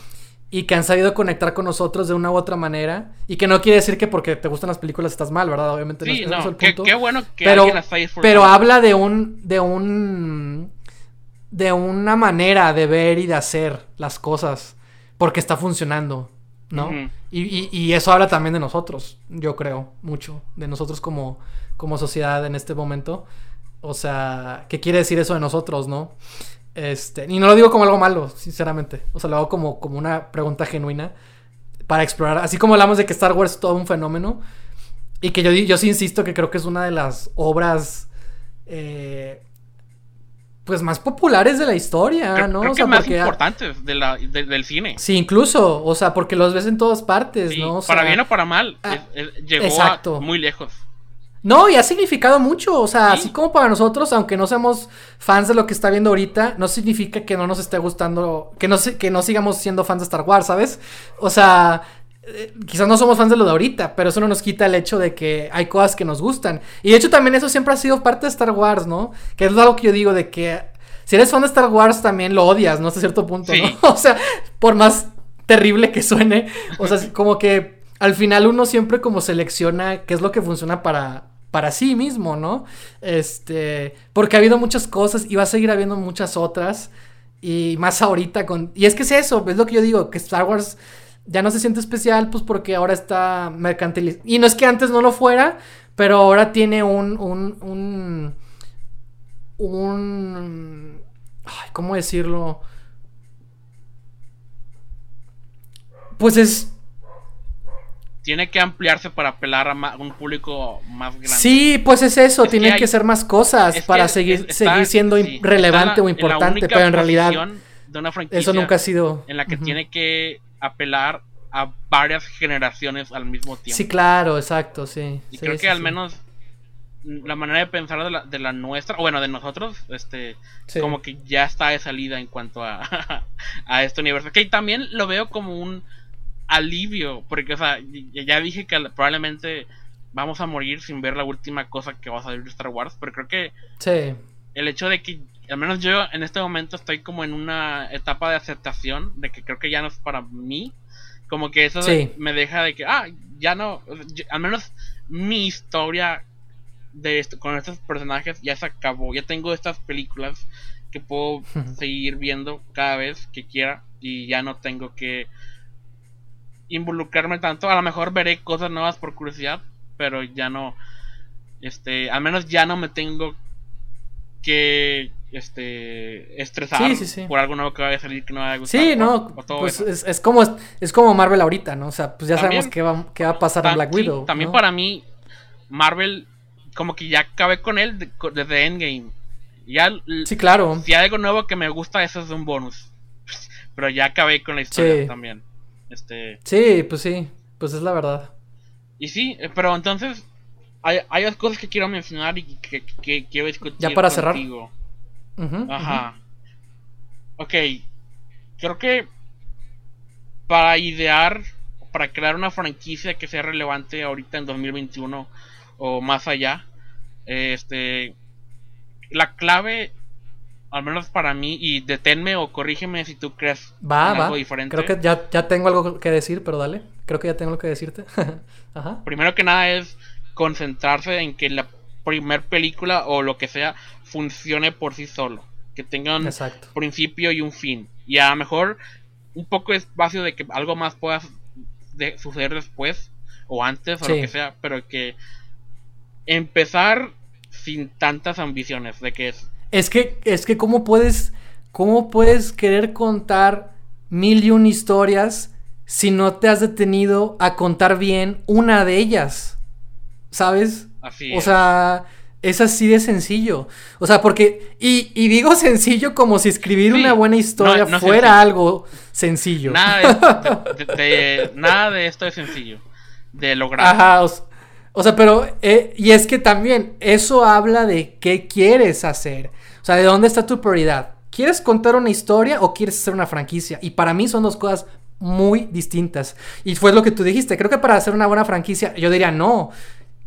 y 0.54 0.64
que 0.64 0.76
han 0.76 0.84
sabido 0.84 1.14
conectar 1.14 1.54
con 1.54 1.64
nosotros 1.64 2.10
de 2.10 2.14
una 2.14 2.30
u 2.30 2.36
otra 2.36 2.58
manera. 2.58 3.14
Y 3.26 3.38
que 3.38 3.48
no 3.48 3.62
quiere 3.62 3.78
decir 3.78 3.98
que 3.98 4.08
porque 4.08 4.36
te 4.36 4.50
gustan 4.50 4.68
las 4.68 4.78
películas 4.78 5.14
estás 5.14 5.32
mal, 5.32 5.50
¿verdad? 5.50 5.74
Obviamente 5.74 6.06
no, 6.06 6.12
es 6.12 6.46
el 6.46 6.56
punto. 6.58 6.84
Qué, 6.84 6.94
bueno 6.94 7.24
que 7.36 7.46
pero, 7.46 7.68
Pero 8.22 8.44
habla 8.44 8.82
de 8.82 8.94
un. 8.94 9.48
de 9.48 9.62
un. 9.62 10.72
de 11.52 11.72
una 11.72 12.18
manera 12.18 12.74
de 12.74 12.86
ver 12.86 13.18
y 13.18 13.28
de 13.28 13.36
hacer 13.36 13.80
las 13.98 14.20
cosas. 14.20 14.76
Porque 15.18 15.40
está 15.40 15.56
funcionando. 15.56 16.30
¿No? 16.70 16.90
y, 17.32 17.70
y, 17.78 17.94
eso 17.94 18.14
habla 18.14 18.30
también 18.30 18.54
de 18.54 18.60
nosotros, 18.60 19.18
yo 19.28 19.58
creo, 19.58 19.92
mucho. 20.02 20.42
De 20.56 20.70
nosotros 20.70 21.02
como, 21.02 21.38
como 21.76 21.98
sociedad 21.98 22.46
en 22.46 22.56
este 22.56 22.76
momento. 22.76 23.26
O 23.82 23.94
sea, 23.94 24.68
¿qué 24.70 24.80
quiere 24.80 25.00
decir 25.00 25.20
eso 25.20 25.34
de 25.34 25.42
nosotros, 25.42 25.90
no? 25.90 26.12
Este, 26.74 27.26
y 27.28 27.40
no 27.40 27.48
lo 27.48 27.56
digo 27.56 27.70
como 27.70 27.84
algo 27.84 27.98
malo, 27.98 28.30
sinceramente. 28.30 29.04
O 29.14 29.20
sea, 29.20 29.30
lo 29.30 29.38
hago 29.38 29.50
como, 29.50 29.80
como 29.80 29.98
una 29.98 30.32
pregunta 30.32 30.66
genuina 30.66 31.14
para 31.88 32.04
explorar. 32.04 32.38
Así 32.38 32.58
como 32.58 32.74
hablamos 32.74 32.98
de 32.98 33.06
que 33.06 33.14
Star 33.14 33.34
Wars 33.34 33.52
es 33.52 33.60
todo 33.60 33.76
un 33.76 33.88
fenómeno. 33.88 34.42
Y 35.22 35.32
que 35.32 35.44
yo, 35.44 35.52
yo 35.52 35.78
sí 35.78 35.88
insisto 35.88 36.24
que 36.24 36.34
creo 36.34 36.50
que 36.50 36.58
es 36.58 36.66
una 36.66 36.86
de 36.86 36.92
las 36.92 37.30
obras. 37.36 38.10
Eh, 38.66 39.42
pues 40.64 40.82
más 40.82 41.00
populares 41.00 41.58
de 41.60 41.66
la 41.66 41.74
historia, 41.74 42.48
¿no? 42.48 42.62
o 42.62 42.76
sea, 42.76 42.86
más 42.86 43.08
importantes 43.08 43.84
del 43.84 44.64
cine. 44.64 44.96
Sí, 44.98 45.18
incluso, 45.18 45.84
o 45.84 45.96
sea, 45.96 46.14
porque 46.14 46.36
los 46.36 46.54
ves 46.54 46.68
en 46.68 46.78
todas 46.78 47.02
partes, 47.02 47.58
¿no? 47.58 47.82
para 47.82 48.04
bien 48.04 48.20
o 48.20 48.28
para 48.28 48.46
mal, 48.46 48.78
ah, 48.84 49.00
llegó 49.46 50.22
muy 50.22 50.38
lejos. 50.38 50.72
No, 51.44 51.70
y 51.70 51.76
ha 51.76 51.82
significado 51.82 52.40
mucho, 52.40 52.80
o 52.80 52.88
sea, 52.88 53.14
así 53.14 53.30
como 53.30 53.52
para 53.52 53.68
nosotros, 53.68 54.14
aunque 54.14 54.38
no 54.38 54.46
seamos 54.46 54.90
fans 55.18 55.48
de 55.48 55.56
lo 55.56 55.66
que 55.66 55.74
está 55.74 55.90
viendo 55.90 56.12
ahorita, 56.12 56.54
no 56.60 56.68
significa 56.68 57.26
que 57.26 57.36
no 57.36 57.48
nos 57.48 57.58
esté 57.58 57.80
gustando, 57.80 58.52
que 58.60 58.68
no, 58.68 58.78
que 59.00 59.10
no 59.10 59.24
sigamos 59.24 59.58
siendo 59.58 59.84
fans 59.84 60.02
de 60.02 60.04
Star 60.04 60.22
Wars, 60.22 60.46
¿sabes? 60.46 60.80
O 61.20 61.32
sea, 61.32 61.82
eh, 62.22 62.54
quizás 62.68 62.88
no 62.88 62.96
somos 62.96 63.18
fans 63.18 63.32
de 63.32 63.38
lo 63.38 63.46
de 63.46 63.52
ahorita, 63.52 63.96
pero 63.96 64.10
eso 64.10 64.20
no 64.20 64.28
nos 64.28 64.44
quita 64.44 64.68
el 64.68 64.76
hecho 64.76 65.00
de 65.00 65.16
que 65.16 65.50
hay 65.52 65.66
cosas 65.66 65.96
que 65.96 66.06
nos 66.06 66.22
gustan. 66.22 66.62
Y 66.84 66.92
de 66.92 66.98
hecho 66.98 67.10
también 67.10 67.34
eso 67.34 67.50
siempre 67.50 67.74
ha 67.74 67.78
sido 67.78 68.04
parte 68.04 68.28
de 68.28 68.30
Star 68.30 68.52
Wars, 68.52 68.86
¿no? 68.86 69.12
Que 69.36 69.46
es 69.46 69.58
algo 69.58 69.76
que 69.76 69.88
yo 69.88 69.92
digo 69.92 70.14
de 70.14 70.30
que 70.30 70.62
si 71.06 71.16
eres 71.16 71.32
fan 71.32 71.42
de 71.42 71.48
Star 71.48 71.70
Wars 71.70 72.04
también 72.04 72.36
lo 72.36 72.46
odias, 72.46 72.80
¿no? 72.80 72.90
Hasta 72.90 73.00
cierto 73.00 73.26
punto, 73.26 73.52
¿no? 73.54 73.90
O 73.90 73.98
sea, 73.98 74.16
por 74.60 74.76
más 74.76 75.08
terrible 75.48 75.92
que 75.92 76.04
suene, 76.04 76.48
o 76.78 76.86
sea, 76.86 77.12
como 77.12 77.40
que 77.40 77.82
al 78.00 78.14
final 78.16 78.48
uno 78.48 78.66
siempre 78.66 79.02
como 79.02 79.20
selecciona 79.22 80.04
qué 80.04 80.14
es 80.14 80.22
lo 80.22 80.32
que 80.32 80.42
funciona 80.42 80.84
para, 80.84 81.31
para 81.52 81.72
sí 81.72 81.96
mismo, 81.96 82.36
¿no? 82.36 82.66
Este, 83.02 83.96
porque 84.14 84.38
ha 84.38 84.40
habido 84.40 84.58
muchas 84.58 84.88
cosas 84.88 85.26
y 85.30 85.36
va 85.36 85.44
a 85.44 85.46
seguir 85.46 85.70
habiendo 85.70 85.98
muchas 85.98 86.38
otras 86.38 86.90
y 87.42 87.76
más 87.78 88.02
ahorita 88.02 88.46
con 88.46 88.72
y 88.76 88.86
es 88.86 88.96
que 88.96 89.04
es 89.04 89.12
eso, 89.12 89.46
es 89.48 89.58
lo 89.58 89.66
que 89.66 89.76
yo 89.76 89.82
digo, 89.82 90.10
que 90.10 90.18
Star 90.18 90.46
Wars 90.46 90.78
ya 91.26 91.42
no 91.42 91.52
se 91.52 91.60
siente 91.60 91.80
especial 91.80 92.30
pues 92.30 92.44
porque 92.44 92.76
ahora 92.76 92.94
está 92.94 93.52
mercantilizado 93.56 94.24
y 94.26 94.40
no 94.40 94.48
es 94.48 94.56
que 94.56 94.66
antes 94.66 94.90
no 94.90 95.02
lo 95.02 95.12
fuera, 95.12 95.60
pero 95.96 96.18
ahora 96.18 96.54
tiene 96.54 96.84
un 96.84 97.18
un 97.20 98.36
un 99.58 101.02
¿cómo 101.74 101.96
decirlo? 101.96 102.62
Pues 106.18 106.38
es 106.38 106.74
tiene 108.32 108.50
que 108.50 108.62
ampliarse 108.62 109.10
para 109.10 109.28
apelar 109.28 109.68
a 109.68 109.98
un 109.98 110.14
público 110.14 110.82
más 110.88 111.16
grande. 111.16 111.36
Sí, 111.36 111.82
pues 111.84 112.02
es 112.02 112.18
eso, 112.18 112.46
tiene 112.46 112.78
que, 112.78 112.88
ser 112.88 113.04
más 113.04 113.26
cosas 113.26 113.82
para 113.82 114.08
seguir, 114.08 114.54
seguir 114.54 114.86
siendo 114.86 115.18
relevante 115.42 116.00
o 116.00 116.08
importante, 116.08 116.70
pero 116.70 116.86
en 116.86 116.94
realidad 116.94 117.50
eso 118.30 118.54
nunca 118.54 118.76
ha 118.76 118.80
sido 118.80 119.26
en 119.28 119.36
la 119.36 119.46
que 119.48 119.58
tiene 119.58 119.90
que 119.90 120.40
apelar 120.62 121.24
a 121.52 121.74
varias 121.90 122.26
generaciones 122.26 123.12
al 123.12 123.26
mismo 123.26 123.58
tiempo. 123.58 123.76
Sí, 123.76 123.86
claro, 123.90 124.38
exacto, 124.38 124.88
sí. 124.88 125.20
Y 125.30 125.38
creo 125.38 125.58
que 125.58 125.70
al 125.70 125.82
menos 125.82 126.16
la 127.04 127.36
manera 127.36 127.60
de 127.60 127.68
pensar 127.68 128.02
de 128.02 128.12
la, 128.12 128.24
de 128.24 128.40
la 128.40 128.54
nuestra, 128.54 128.96
o 128.98 129.02
bueno, 129.02 129.20
de 129.20 129.28
nosotros, 129.28 129.78
este, 129.90 130.38
como 130.80 131.02
que 131.02 131.18
ya 131.26 131.44
está 131.44 131.68
de 131.68 131.80
salida 131.80 132.18
en 132.18 132.28
cuanto 132.28 132.64
a, 132.64 133.26
a 133.66 133.84
este 133.84 134.00
universo. 134.00 134.32
Que 134.32 134.46
también 134.46 134.88
lo 134.92 135.06
veo 135.06 135.28
como 135.28 135.60
un 135.60 135.84
alivio, 136.52 137.24
porque, 137.30 137.54
o 137.54 137.58
sea, 137.58 137.80
ya 138.12 138.42
dije 138.42 138.66
que 138.66 138.78
probablemente 138.94 139.68
vamos 140.12 140.42
a 140.42 140.46
morir 140.48 140.82
sin 140.82 141.00
ver 141.00 141.16
la 141.16 141.24
última 141.24 141.70
cosa 141.70 141.94
que 141.94 142.10
va 142.10 142.20
a 142.20 142.24
salir 142.24 142.44
de 142.44 142.50
Star 142.50 142.68
Wars, 142.68 142.98
pero 143.00 143.14
creo 143.14 143.28
que 143.30 143.52
sí. 143.80 144.14
el 144.54 144.68
hecho 144.68 144.90
de 144.90 145.02
que, 145.02 145.22
al 145.50 145.58
menos 145.58 145.80
yo 145.80 146.06
en 146.12 146.24
este 146.24 146.42
momento 146.42 146.76
estoy 146.76 147.00
como 147.00 147.24
en 147.24 147.32
una 147.32 147.90
etapa 147.94 148.30
de 148.30 148.36
aceptación, 148.36 149.14
de 149.16 149.30
que 149.30 149.44
creo 149.44 149.60
que 149.60 149.72
ya 149.72 149.82
no 149.82 149.88
es 149.88 149.96
para 150.00 150.22
mí, 150.22 150.74
como 151.30 151.52
que 151.52 151.64
eso 151.66 151.80
me 152.18 152.34
deja 152.34 152.64
de 152.64 152.76
que, 152.76 152.84
ah, 152.84 153.08
ya 153.40 153.56
no, 153.56 153.82
al 154.30 154.40
menos 154.42 154.74
mi 155.08 155.48
historia 155.48 156.26
de 156.92 157.20
esto, 157.20 157.40
con 157.40 157.58
estos 157.58 157.80
personajes 157.80 158.42
ya 158.42 158.58
se 158.58 158.66
acabó, 158.66 159.14
ya 159.14 159.22
tengo 159.22 159.54
estas 159.54 159.80
películas 159.80 160.46
que 160.92 161.00
puedo 161.00 161.44
seguir 161.78 162.18
viendo 162.18 162.62
cada 162.74 162.98
vez 162.98 163.28
que 163.28 163.46
quiera 163.46 163.84
y 164.02 164.28
ya 164.28 164.42
no 164.42 164.58
tengo 164.58 164.94
que 164.96 165.28
involucrarme 166.72 167.40
tanto. 167.40 167.70
A 167.70 167.76
lo 167.76 167.82
mejor 167.82 168.12
veré 168.12 168.40
cosas 168.44 168.72
nuevas 168.72 168.98
por 168.98 169.14
curiosidad, 169.14 169.62
pero 169.98 170.24
ya 170.24 170.50
no. 170.50 170.76
Este, 171.62 172.10
al 172.10 172.22
menos 172.22 172.48
ya 172.48 172.66
no 172.66 172.78
me 172.78 172.90
tengo 172.90 173.36
que 174.42 175.12
este 175.32 176.42
estresar 176.42 176.92
por 177.28 177.40
algo 177.40 177.56
nuevo 177.56 177.74
que 177.74 177.82
vaya 177.82 177.96
a 177.96 178.00
salir 178.00 178.26
que 178.26 178.34
no 178.34 178.42
vaya 178.42 178.54
a 178.54 178.58
gustar. 178.58 178.82
Sí, 178.82 178.96
no, 178.96 179.34
pues 179.36 179.80
es, 179.80 180.20
como 180.20 180.44
es 180.80 180.92
como 180.92 181.14
Marvel 181.14 181.42
ahorita, 181.42 181.76
¿no? 181.76 181.88
O 181.88 181.92
sea, 181.92 182.18
pues 182.18 182.30
ya 182.30 182.38
sabemos 182.38 182.68
qué 182.68 182.82
va, 182.82 183.06
qué 183.14 183.24
va 183.24 183.32
a 183.32 183.40
pasar 183.40 183.66
en 183.66 183.76
Black 183.76 183.94
Widow. 183.94 184.26
también 184.26 184.52
para 184.52 184.72
mí 184.72 185.04
Marvel 185.70 186.28
como 186.76 186.96
que 186.96 187.08
ya 187.08 187.22
acabé 187.22 187.62
con 187.62 187.78
él 187.78 188.12
desde 188.34 188.66
Endgame. 188.66 189.12
Ya 189.68 189.92
Sí, 190.26 190.36
claro. 190.36 190.82
Si 190.84 190.94
hay 190.94 191.06
algo 191.06 191.18
nuevo 191.18 191.48
que 191.48 191.56
me 191.56 191.70
gusta, 191.70 192.04
eso 192.04 192.22
es 192.22 192.30
un 192.30 192.46
bonus. 192.46 192.92
Pero 193.76 193.90
ya 193.90 194.06
acabé 194.06 194.44
con 194.44 194.56
la 194.56 194.62
historia 194.62 195.08
también. 195.08 195.44
Este... 195.92 196.40
Sí, 196.44 196.84
pues 196.84 197.02
sí, 197.02 197.28
pues 197.58 197.74
es 197.74 197.82
la 197.82 197.92
verdad. 197.92 198.32
Y 198.98 199.10
sí, 199.10 199.38
eh, 199.40 199.50
pero 199.54 199.76
entonces 199.76 200.26
hay, 200.82 201.00
hay 201.10 201.24
dos 201.26 201.36
cosas 201.36 201.58
que 201.58 201.68
quiero 201.68 201.88
mencionar 201.88 202.38
y 202.38 202.44
que, 202.44 202.84
quiero 203.30 203.48
discutir. 203.48 203.80
Ya 203.80 203.92
para 203.92 204.10
cerrar. 204.10 204.36
Ajá. 205.70 206.16
Ok, 207.38 207.54
creo 208.58 208.78
que 208.78 209.08
para 210.48 210.78
idear, 210.78 211.42
para 211.92 212.10
crear 212.10 212.36
una 212.36 212.52
franquicia 212.52 213.16
que 213.16 213.28
sea 213.28 213.42
relevante 213.42 214.04
ahorita 214.04 214.38
en 214.38 214.46
2021 214.46 215.28
o 215.78 216.02
más 216.02 216.28
allá, 216.28 216.66
este, 217.26 218.16
la 219.10 219.36
clave 219.36 219.94
al 220.72 220.84
menos 220.84 221.08
para 221.10 221.34
mí, 221.34 221.58
y 221.60 221.82
deténme 221.82 222.36
o 222.38 222.52
corrígeme 222.52 223.04
si 223.06 223.16
tú 223.16 223.36
crees 223.36 223.74
va, 223.90 224.12
algo 224.12 224.36
diferente. 224.36 224.76
Creo 224.76 224.86
que 224.98 225.04
ya, 225.04 225.30
ya 225.30 225.48
tengo 225.48 225.68
algo 225.68 226.00
que 226.00 226.10
decir, 226.10 226.44
pero 226.44 226.58
dale. 226.58 226.82
Creo 227.06 227.20
que 227.20 227.28
ya 227.28 227.36
tengo 227.38 227.50
algo 227.50 227.60
que 227.60 227.68
decirte. 227.68 228.06
Ajá. 228.74 229.04
Primero 229.04 229.36
que 229.36 229.44
nada 229.44 229.70
es 229.70 229.98
concentrarse 230.34 231.18
en 231.20 231.36
que 231.36 231.50
la 231.50 231.68
primer 232.06 232.42
película 232.44 233.06
o 233.06 233.22
lo 233.22 233.38
que 233.38 233.48
sea 233.48 233.76
funcione 234.04 234.72
por 234.72 234.94
sí 234.96 235.06
solo. 235.08 235.44
que 235.76 235.84
tengan 235.84 236.26
Exacto. 236.26 236.68
principio 236.74 237.32
y 237.32 237.42
un 237.42 237.52
fin. 237.52 237.88
Y 238.08 238.18
a 238.18 238.30
lo 238.30 238.36
mejor 238.38 238.78
un 239.36 239.46
poco 239.46 239.72
de 239.74 239.78
espacio 239.78 240.24
de 240.24 240.36
que 240.36 240.46
algo 240.50 240.76
más 240.76 240.96
pueda 240.96 241.22
de- 241.94 242.18
suceder 242.18 242.54
después 242.54 243.12
o 243.48 243.64
antes 243.64 244.02
o 244.02 244.08
lo 244.08 244.16
que 244.16 244.28
sea, 244.28 244.56
pero 244.62 244.88
que 244.88 245.16
empezar 246.26 247.10
sin 247.50 247.90
tantas 247.90 248.40
ambiciones 248.40 249.00
de 249.02 249.12
que 249.12 249.30
es 249.30 249.50
Es 249.72 249.90
que, 249.90 250.20
es 250.26 250.46
que 250.46 250.58
cómo 250.58 250.84
puedes, 250.84 251.34
cómo 251.72 252.10
puedes 252.10 252.52
querer 252.52 252.94
contar 252.94 253.74
mil 254.10 254.44
y 254.44 254.52
un 254.52 254.66
historias 254.66 255.52
si 255.86 256.12
no 256.12 256.34
te 256.36 256.48
has 256.50 256.60
detenido 256.60 257.38
a 257.40 257.56
contar 257.56 257.98
bien 257.98 258.44
una 258.48 258.86
de 258.86 258.98
ellas, 258.98 259.58
¿sabes? 260.30 260.88
así. 261.02 261.34
O 261.34 261.38
es. 261.40 261.44
sea, 261.46 262.06
es 262.42 262.60
así 262.62 262.88
de 262.88 263.00
sencillo. 263.00 263.68
O 264.00 264.08
sea, 264.08 264.22
porque, 264.22 264.76
y, 264.80 265.12
y 265.16 265.28
digo 265.28 265.56
sencillo 265.56 266.14
como 266.16 266.40
si 266.40 266.50
escribir 266.50 266.94
Sí, 266.94 267.00
una 267.00 267.14
buena 267.14 267.38
historia 267.38 267.86
no- 267.86 267.92
no 267.92 268.00
fuera 268.00 268.28
sencillo. 268.30 268.42
algo 268.42 268.86
sencillo. 269.12 269.72
nada 269.72 270.64
de, 270.78 270.86
de- 270.86 270.96
de- 270.96 271.52
nada 271.56 271.92
de 271.92 272.08
esto 272.08 272.26
es 272.26 272.34
sencillo 272.34 272.80
de 273.34 273.56
lograr. 273.56 273.96
Ajá, 273.96 274.22
o, 274.24 274.26
s- 274.26 274.42
o 274.94 275.04
sea, 275.04 275.16
pero, 275.16 275.48
eh, 275.62 275.94
y 275.96 276.12
es 276.12 276.28
que 276.28 276.38
también 276.38 276.96
eso 277.00 277.46
habla 277.46 277.86
de 277.86 278.18
qué 278.20 278.48
quieres 278.48 279.06
hacer. 279.06 279.50
O 279.82 279.86
sea, 279.86 279.96
de 279.96 280.04
dónde 280.04 280.28
está 280.28 280.46
tu 280.46 280.60
prioridad. 280.60 281.16
¿Quieres 281.30 281.62
contar 281.62 281.96
una 281.96 282.10
historia 282.10 282.60
o 282.62 282.74
quieres 282.74 283.00
hacer 283.00 283.14
una 283.14 283.26
franquicia? 283.26 283.80
Y 283.82 283.92
para 283.92 284.14
mí 284.14 284.28
son 284.28 284.44
dos 284.44 284.58
cosas 284.58 284.86
muy 285.20 285.70
distintas. 285.72 286.36
Y 286.66 286.76
fue 286.76 286.92
lo 286.92 287.04
que 287.04 287.12
tú 287.12 287.24
dijiste. 287.24 287.58
Creo 287.58 287.70
que 287.70 287.78
para 287.78 287.96
hacer 287.96 288.14
una 288.14 288.28
buena 288.28 288.44
franquicia, 288.44 288.94
yo 288.96 289.10
diría 289.10 289.32
no. 289.32 289.70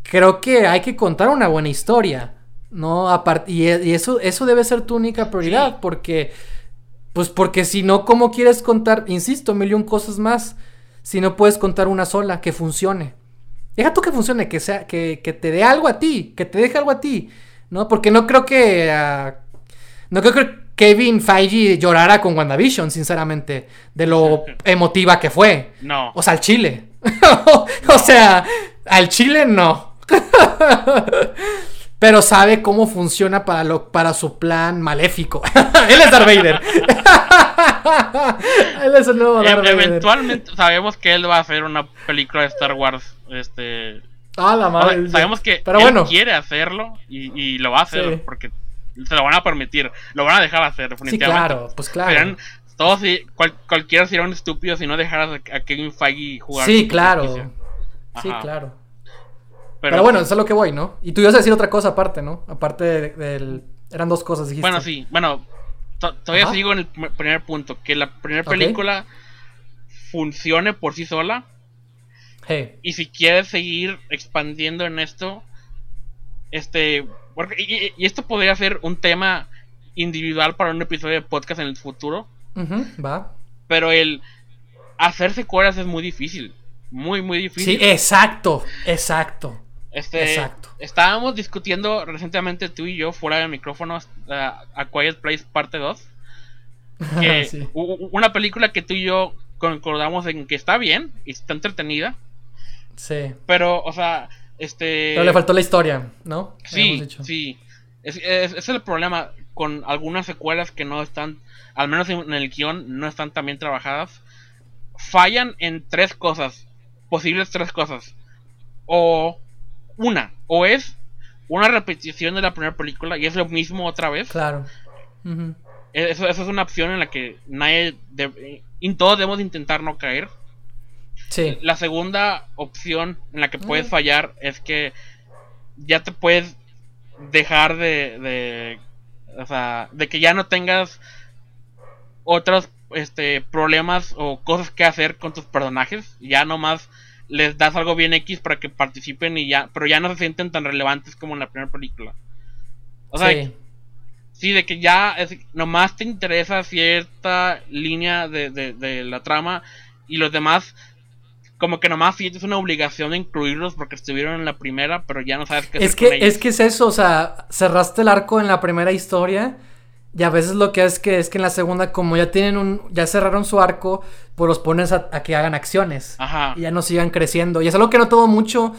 Creo 0.01 0.41
que 0.41 0.65
hay 0.65 0.81
que 0.81 0.95
contar 0.95 1.29
una 1.29 1.47
buena 1.47 1.69
historia. 1.69 2.33
No, 2.71 3.09
aparte, 3.09 3.51
y, 3.51 3.67
y 3.67 3.93
eso, 3.93 4.19
eso 4.19 4.45
debe 4.47 4.63
ser 4.63 4.81
tu 4.81 4.95
única 4.95 5.29
prioridad. 5.29 5.73
Sí. 5.73 5.77
Porque, 5.79 6.33
pues 7.13 7.29
porque 7.29 7.65
si 7.65 7.83
no, 7.83 8.03
¿cómo 8.03 8.31
quieres 8.31 8.63
contar? 8.63 9.05
Insisto, 9.07 9.53
mil 9.53 9.69
y 9.69 9.73
un 9.75 9.83
cosas 9.83 10.17
más. 10.17 10.55
Si 11.03 11.21
no 11.21 11.35
puedes 11.35 11.59
contar 11.59 11.87
una 11.87 12.05
sola 12.05 12.41
que 12.41 12.51
funcione. 12.51 13.13
Deja 13.75 13.93
tú 13.93 14.01
que 14.01 14.11
funcione, 14.11 14.47
que 14.47 14.59
sea, 14.59 14.87
que, 14.87 15.21
que 15.23 15.33
te 15.33 15.51
dé 15.51 15.63
algo 15.63 15.87
a 15.87 15.99
ti, 15.99 16.33
que 16.35 16.45
te 16.45 16.59
deje 16.59 16.77
algo 16.77 16.91
a 16.91 17.01
ti. 17.01 17.29
¿No? 17.69 17.87
Porque 17.87 18.11
no 18.11 18.25
creo 18.27 18.45
que. 18.45 18.91
ah, 18.91 19.35
no 20.09 20.21
creo 20.21 20.33
que 20.33 20.65
Kevin 20.75 21.21
Feige 21.21 21.77
llorara 21.77 22.21
con 22.21 22.37
WandaVision, 22.37 22.91
sinceramente. 22.91 23.67
De 23.93 24.05
lo 24.05 24.45
emotiva 24.63 25.19
que 25.19 25.29
fue. 25.29 25.73
No. 25.81 26.11
O 26.13 26.21
sea, 26.21 26.33
al 26.33 26.39
chile. 26.39 26.89
o 27.87 27.99
sea, 27.99 28.45
al 28.85 29.09
chile 29.09 29.45
no. 29.45 29.95
Pero 31.97 32.21
sabe 32.21 32.61
cómo 32.61 32.87
funciona 32.87 33.45
para, 33.45 33.63
lo, 33.63 33.91
para 33.91 34.13
su 34.13 34.37
plan 34.37 34.81
maléfico. 34.81 35.41
Él 35.89 36.01
es 36.01 36.11
Darth 36.11 36.25
Vader. 36.25 36.61
Él 38.83 38.95
es 38.95 39.07
el 39.07 39.17
nuevo 39.17 39.41
Darth 39.41 39.63
Vader. 39.63 39.81
eventualmente 39.81 40.55
sabemos 40.55 40.97
que 40.97 41.13
él 41.13 41.27
va 41.27 41.37
a 41.37 41.39
hacer 41.39 41.63
una 41.63 41.87
película 42.05 42.41
de 42.41 42.49
Star 42.49 42.73
Wars. 42.73 43.14
Este, 43.29 44.01
Ah, 44.37 44.55
la 44.55 44.69
madre. 44.69 45.09
sabemos 45.09 45.39
que 45.39 45.61
Pero 45.63 45.77
él 45.79 45.83
bueno. 45.83 46.05
quiere 46.05 46.33
hacerlo 46.33 46.97
y, 47.07 47.31
y 47.39 47.57
lo 47.57 47.71
va 47.71 47.79
a 47.79 47.83
hacer 47.83 48.15
Sí. 48.15 48.21
porque 48.25 48.51
se 49.07 49.15
lo 49.15 49.23
van 49.23 49.33
a 49.33 49.43
permitir, 49.43 49.91
lo 50.13 50.25
van 50.25 50.37
a 50.37 50.41
dejar 50.41 50.63
hacer 50.63 50.89
Sí, 50.89 50.95
definitivamente. 50.95 51.47
claro, 51.55 51.67
pues 51.75 51.89
claro. 51.89 52.09
Serán- 52.11 52.37
todos 52.77 52.99
cual- 53.35 53.53
cualquiera 53.69 54.05
sería 54.05 54.25
un 54.25 54.33
estúpido 54.33 54.75
si 54.75 54.85
no 54.85 54.97
dejaras 54.97 55.39
a, 55.53 55.59
Kevin 55.61 55.93
Feige 55.93 56.39
jugar. 56.41 56.65
Sí, 56.65 56.87
claro. 56.87 57.51
Sí, 58.21 58.29
claro. 58.41 58.73
Pero, 59.81 60.01
bueno, 60.03 60.19
eso 60.19 60.33
es 60.33 60.37
lo 60.37 60.45
que 60.45 60.53
voy, 60.53 60.71
¿no? 60.71 60.97
Y 61.01 61.11
tú 61.13 61.21
ibas 61.21 61.33
a 61.35 61.37
decir 61.37 61.53
otra 61.53 61.69
cosa 61.69 61.89
aparte, 61.89 62.21
¿no? 62.21 62.43
Aparte 62.47 62.83
de- 62.83 63.09
del... 63.11 63.63
Eran 63.91 64.09
dos 64.09 64.23
cosas, 64.23 64.47
dijiste. 64.49 64.61
Bueno, 64.61 64.81
sí, 64.81 65.05
bueno, 65.11 65.45
to- 65.99 66.15
todavía 66.15 66.45
Ajá. 66.45 66.53
sigo 66.53 66.73
en 66.73 66.79
el 66.79 66.91
pr- 66.91 67.11
primer 67.11 67.43
punto, 67.45 67.77
que 67.83 67.95
la 67.95 68.09
primera 68.21 68.43
película 68.43 69.05
funcione 70.11 70.73
por 70.73 70.93
sí 70.93 71.05
sola 71.05 71.45
Hey, 72.47 72.75
y 72.83 72.93
si 72.93 73.07
quieres 73.07 73.47
seguir 73.47 73.97
expandiendo 74.09 74.85
en 74.85 74.99
esto, 74.99 75.43
este, 76.51 77.05
porque, 77.33 77.91
y, 77.97 78.05
esto 78.05 78.23
podría 78.27 78.55
ser 78.55 78.79
un 78.81 78.95
tema 78.97 79.49
individual 79.95 80.55
para 80.55 80.71
un 80.71 80.81
episodio 80.81 81.15
de 81.15 81.21
podcast 81.21 81.59
en 81.61 81.67
el 81.67 81.77
futuro, 81.77 82.27
ujú, 82.55 82.85
va. 83.03 83.33
pero 83.67 83.91
el 83.91 84.21
hacer 84.97 85.33
secuelas 85.33 85.77
es 85.77 85.85
muy 85.85 86.03
difícil, 86.03 86.53
muy 86.91 87.21
muy 87.21 87.37
Sí, 87.37 87.43
difícil. 87.43 87.83
exacto, 87.83 88.63
exacto. 88.85 89.61
Este, 89.91 90.23
Exacto. 90.23 90.69
Estábamos 90.77 91.35
discutiendo 91.35 92.03
recientemente 92.03 92.67
tú 92.67 92.85
y 92.85 92.97
yo 92.97 93.13
fuera 93.13 93.37
del 93.37 93.47
micrófono 93.47 93.97
a, 94.29 94.63
a 94.75 94.85
Quiet 94.89 95.21
Place 95.21 95.45
parte 95.51 95.77
2. 95.77 96.05
Que 97.21 97.45
Sí. 97.45 97.67
una 97.73 98.33
película 98.33 98.73
que 98.73 98.81
tú 98.81 98.93
y 98.93 99.03
yo 99.03 99.33
concordamos 99.57 100.25
en 100.27 100.45
que 100.47 100.55
está 100.55 100.77
bien 100.77 101.13
y 101.23 101.31
está 101.31 101.53
entretenida, 101.53 102.15
Sí. 102.95 103.33
pero, 103.45 103.83
o 103.83 103.91
sea, 103.93 104.29
este... 104.57 105.11
Pero 105.15 105.25
le 105.25 105.33
faltó 105.33 105.53
la 105.53 105.61
historia, 105.61 106.07
¿no? 106.23 106.55
Sí, 106.65 107.05
sí. 107.23 107.59
Es, 108.03 108.17
es- 108.23 108.69
el 108.69 108.81
problema 108.81 109.31
con 109.53 109.83
algunas 109.85 110.25
secuelas 110.25 110.71
que 110.71 110.85
no 110.85 111.01
están, 111.01 111.39
al 111.75 111.87
menos 111.87 112.09
en, 112.09 112.33
el 112.33 112.49
guion, 112.49 112.99
no 112.99 113.07
están 113.07 113.31
tan 113.31 113.45
bien 113.45 113.57
trabajadas. 113.59 114.21
Fallan 114.97 115.55
en 115.59 115.83
tres 115.87 116.13
cosas, 116.13 116.67
posibles 117.09 117.49
tres 117.49 117.71
cosas. 117.71 118.15
O 118.85 119.39
una, 119.97 120.31
o 120.47 120.65
es 120.65 120.95
una 121.47 121.67
repetición 121.67 122.35
de 122.35 122.41
la 122.41 122.53
primera 122.53 122.75
película 122.75 123.17
y 123.17 123.25
es 123.25 123.35
lo 123.35 123.45
mismo 123.47 123.85
otra 123.85 124.09
vez. 124.09 124.29
Claro. 124.29 124.65
Ujú. 125.23 125.55
Eso, 125.93 126.27
eso 126.27 126.41
es 126.43 126.47
una 126.47 126.61
opción 126.63 126.91
en 126.91 126.99
la 126.99 127.07
que 127.09 127.37
nadie, 127.47 127.95
debe- 128.11 128.61
y 128.79 128.93
todos 128.95 129.17
debemos 129.17 129.39
intentar 129.39 129.81
no 129.81 129.97
caer. 129.97 130.27
Sí. 131.29 131.57
La 131.61 131.75
segunda 131.75 132.47
opción 132.55 133.17
en 133.33 133.41
la 133.41 133.49
que 133.49 133.59
puedes 133.59 133.87
Mm. 133.87 133.89
fallar 133.89 134.33
es 134.41 134.59
que 134.59 134.93
ya 135.77 136.01
te 136.03 136.11
puedes 136.11 136.55
dejar 137.31 137.77
de, 137.77 138.19
de 138.19 138.79
o 139.37 139.45
sea, 139.45 139.89
de 139.91 140.07
que 140.07 140.19
ya 140.19 140.33
no 140.33 140.45
tengas 140.47 140.99
otros 142.23 142.69
este 142.91 143.41
problemas 143.41 144.13
o 144.17 144.41
cosas 144.41 144.71
que 144.71 144.85
hacer 144.85 145.17
con 145.17 145.33
tus 145.33 145.45
personajes, 145.45 146.15
ya 146.19 146.45
nomás 146.45 146.89
les 147.27 147.57
das 147.57 147.75
algo 147.75 147.95
bien 147.95 148.13
X 148.13 148.39
para 148.39 148.59
que 148.59 148.69
participen 148.69 149.37
y 149.37 149.47
ya, 149.47 149.69
pero 149.73 149.87
ya 149.87 149.99
no 149.99 150.09
se 150.09 150.17
sienten 150.17 150.51
tan 150.51 150.63
relevantes 150.63 151.15
como 151.15 151.33
en 151.33 151.39
la 151.39 151.49
primera 151.49 151.71
película. 151.71 152.13
O 153.09 153.17
sea, 153.17 153.29
sí. 153.29 153.51
Sí, 154.33 154.51
de 154.51 154.65
que 154.65 154.79
ya 154.79 155.13
es, 155.13 155.37
nomás 155.53 155.95
te 155.95 156.03
interesa 156.03 156.61
cierta 156.63 157.61
línea 157.69 158.27
de, 158.27 158.49
de, 158.49 158.73
de 158.73 159.05
la 159.05 159.23
trama 159.23 159.63
y 160.07 160.17
los 160.17 160.29
demás 160.31 160.75
como 161.57 161.79
que 161.79 161.89
nomás 161.89 162.17
sientes 162.17 162.43
una 162.43 162.57
obligación 162.57 163.11
de 163.11 163.17
incluirlos 163.17 163.75
porque 163.75 163.95
estuvieron 163.95 164.35
en 164.35 164.45
la 164.45 164.57
primera, 164.57 165.05
pero 165.05 165.21
ya 165.21 165.37
no 165.37 165.45
sabes 165.45 165.67
qué 165.67 165.77
hacer 165.77 165.89
Es 165.89 165.95
con 165.95 166.09
que, 166.09 166.15
ellos. 166.15 166.27
es 166.27 166.37
que 166.37 166.49
es 166.49 166.59
eso, 166.59 166.87
o 166.87 166.91
sea, 166.91 167.47
cerraste 167.49 168.01
el 168.01 168.09
arco 168.09 168.39
en 168.39 168.47
la 168.47 168.59
primera 168.59 168.91
historia 168.91 169.57
y 170.17 170.23
a 170.23 170.29
veces 170.29 170.55
lo 170.55 170.71
que 170.71 170.83
es 170.83 170.99
que 170.99 171.19
es 171.19 171.29
que 171.29 171.37
en 171.37 171.41
la 171.43 171.49
segunda, 171.49 171.91
como 171.91 172.17
ya 172.17 172.31
tienen 172.31 172.57
un, 172.57 172.81
ya 172.91 173.07
cerraron 173.07 173.45
su 173.45 173.59
arco, 173.59 174.01
pues 174.35 174.47
los 174.47 174.59
pones 174.59 174.91
a, 174.91 175.09
a 175.11 175.23
que 175.23 175.35
hagan 175.35 175.55
acciones 175.55 176.15
Ajá. 176.19 176.53
y 176.57 176.61
ya 176.61 176.71
no 176.71 176.81
sigan 176.81 177.09
creciendo. 177.09 177.61
Y 177.61 177.67
es 177.67 177.75
algo 177.75 177.89
que 177.89 177.97
no 177.97 178.07
todo 178.07 178.27
mucho, 178.27 178.73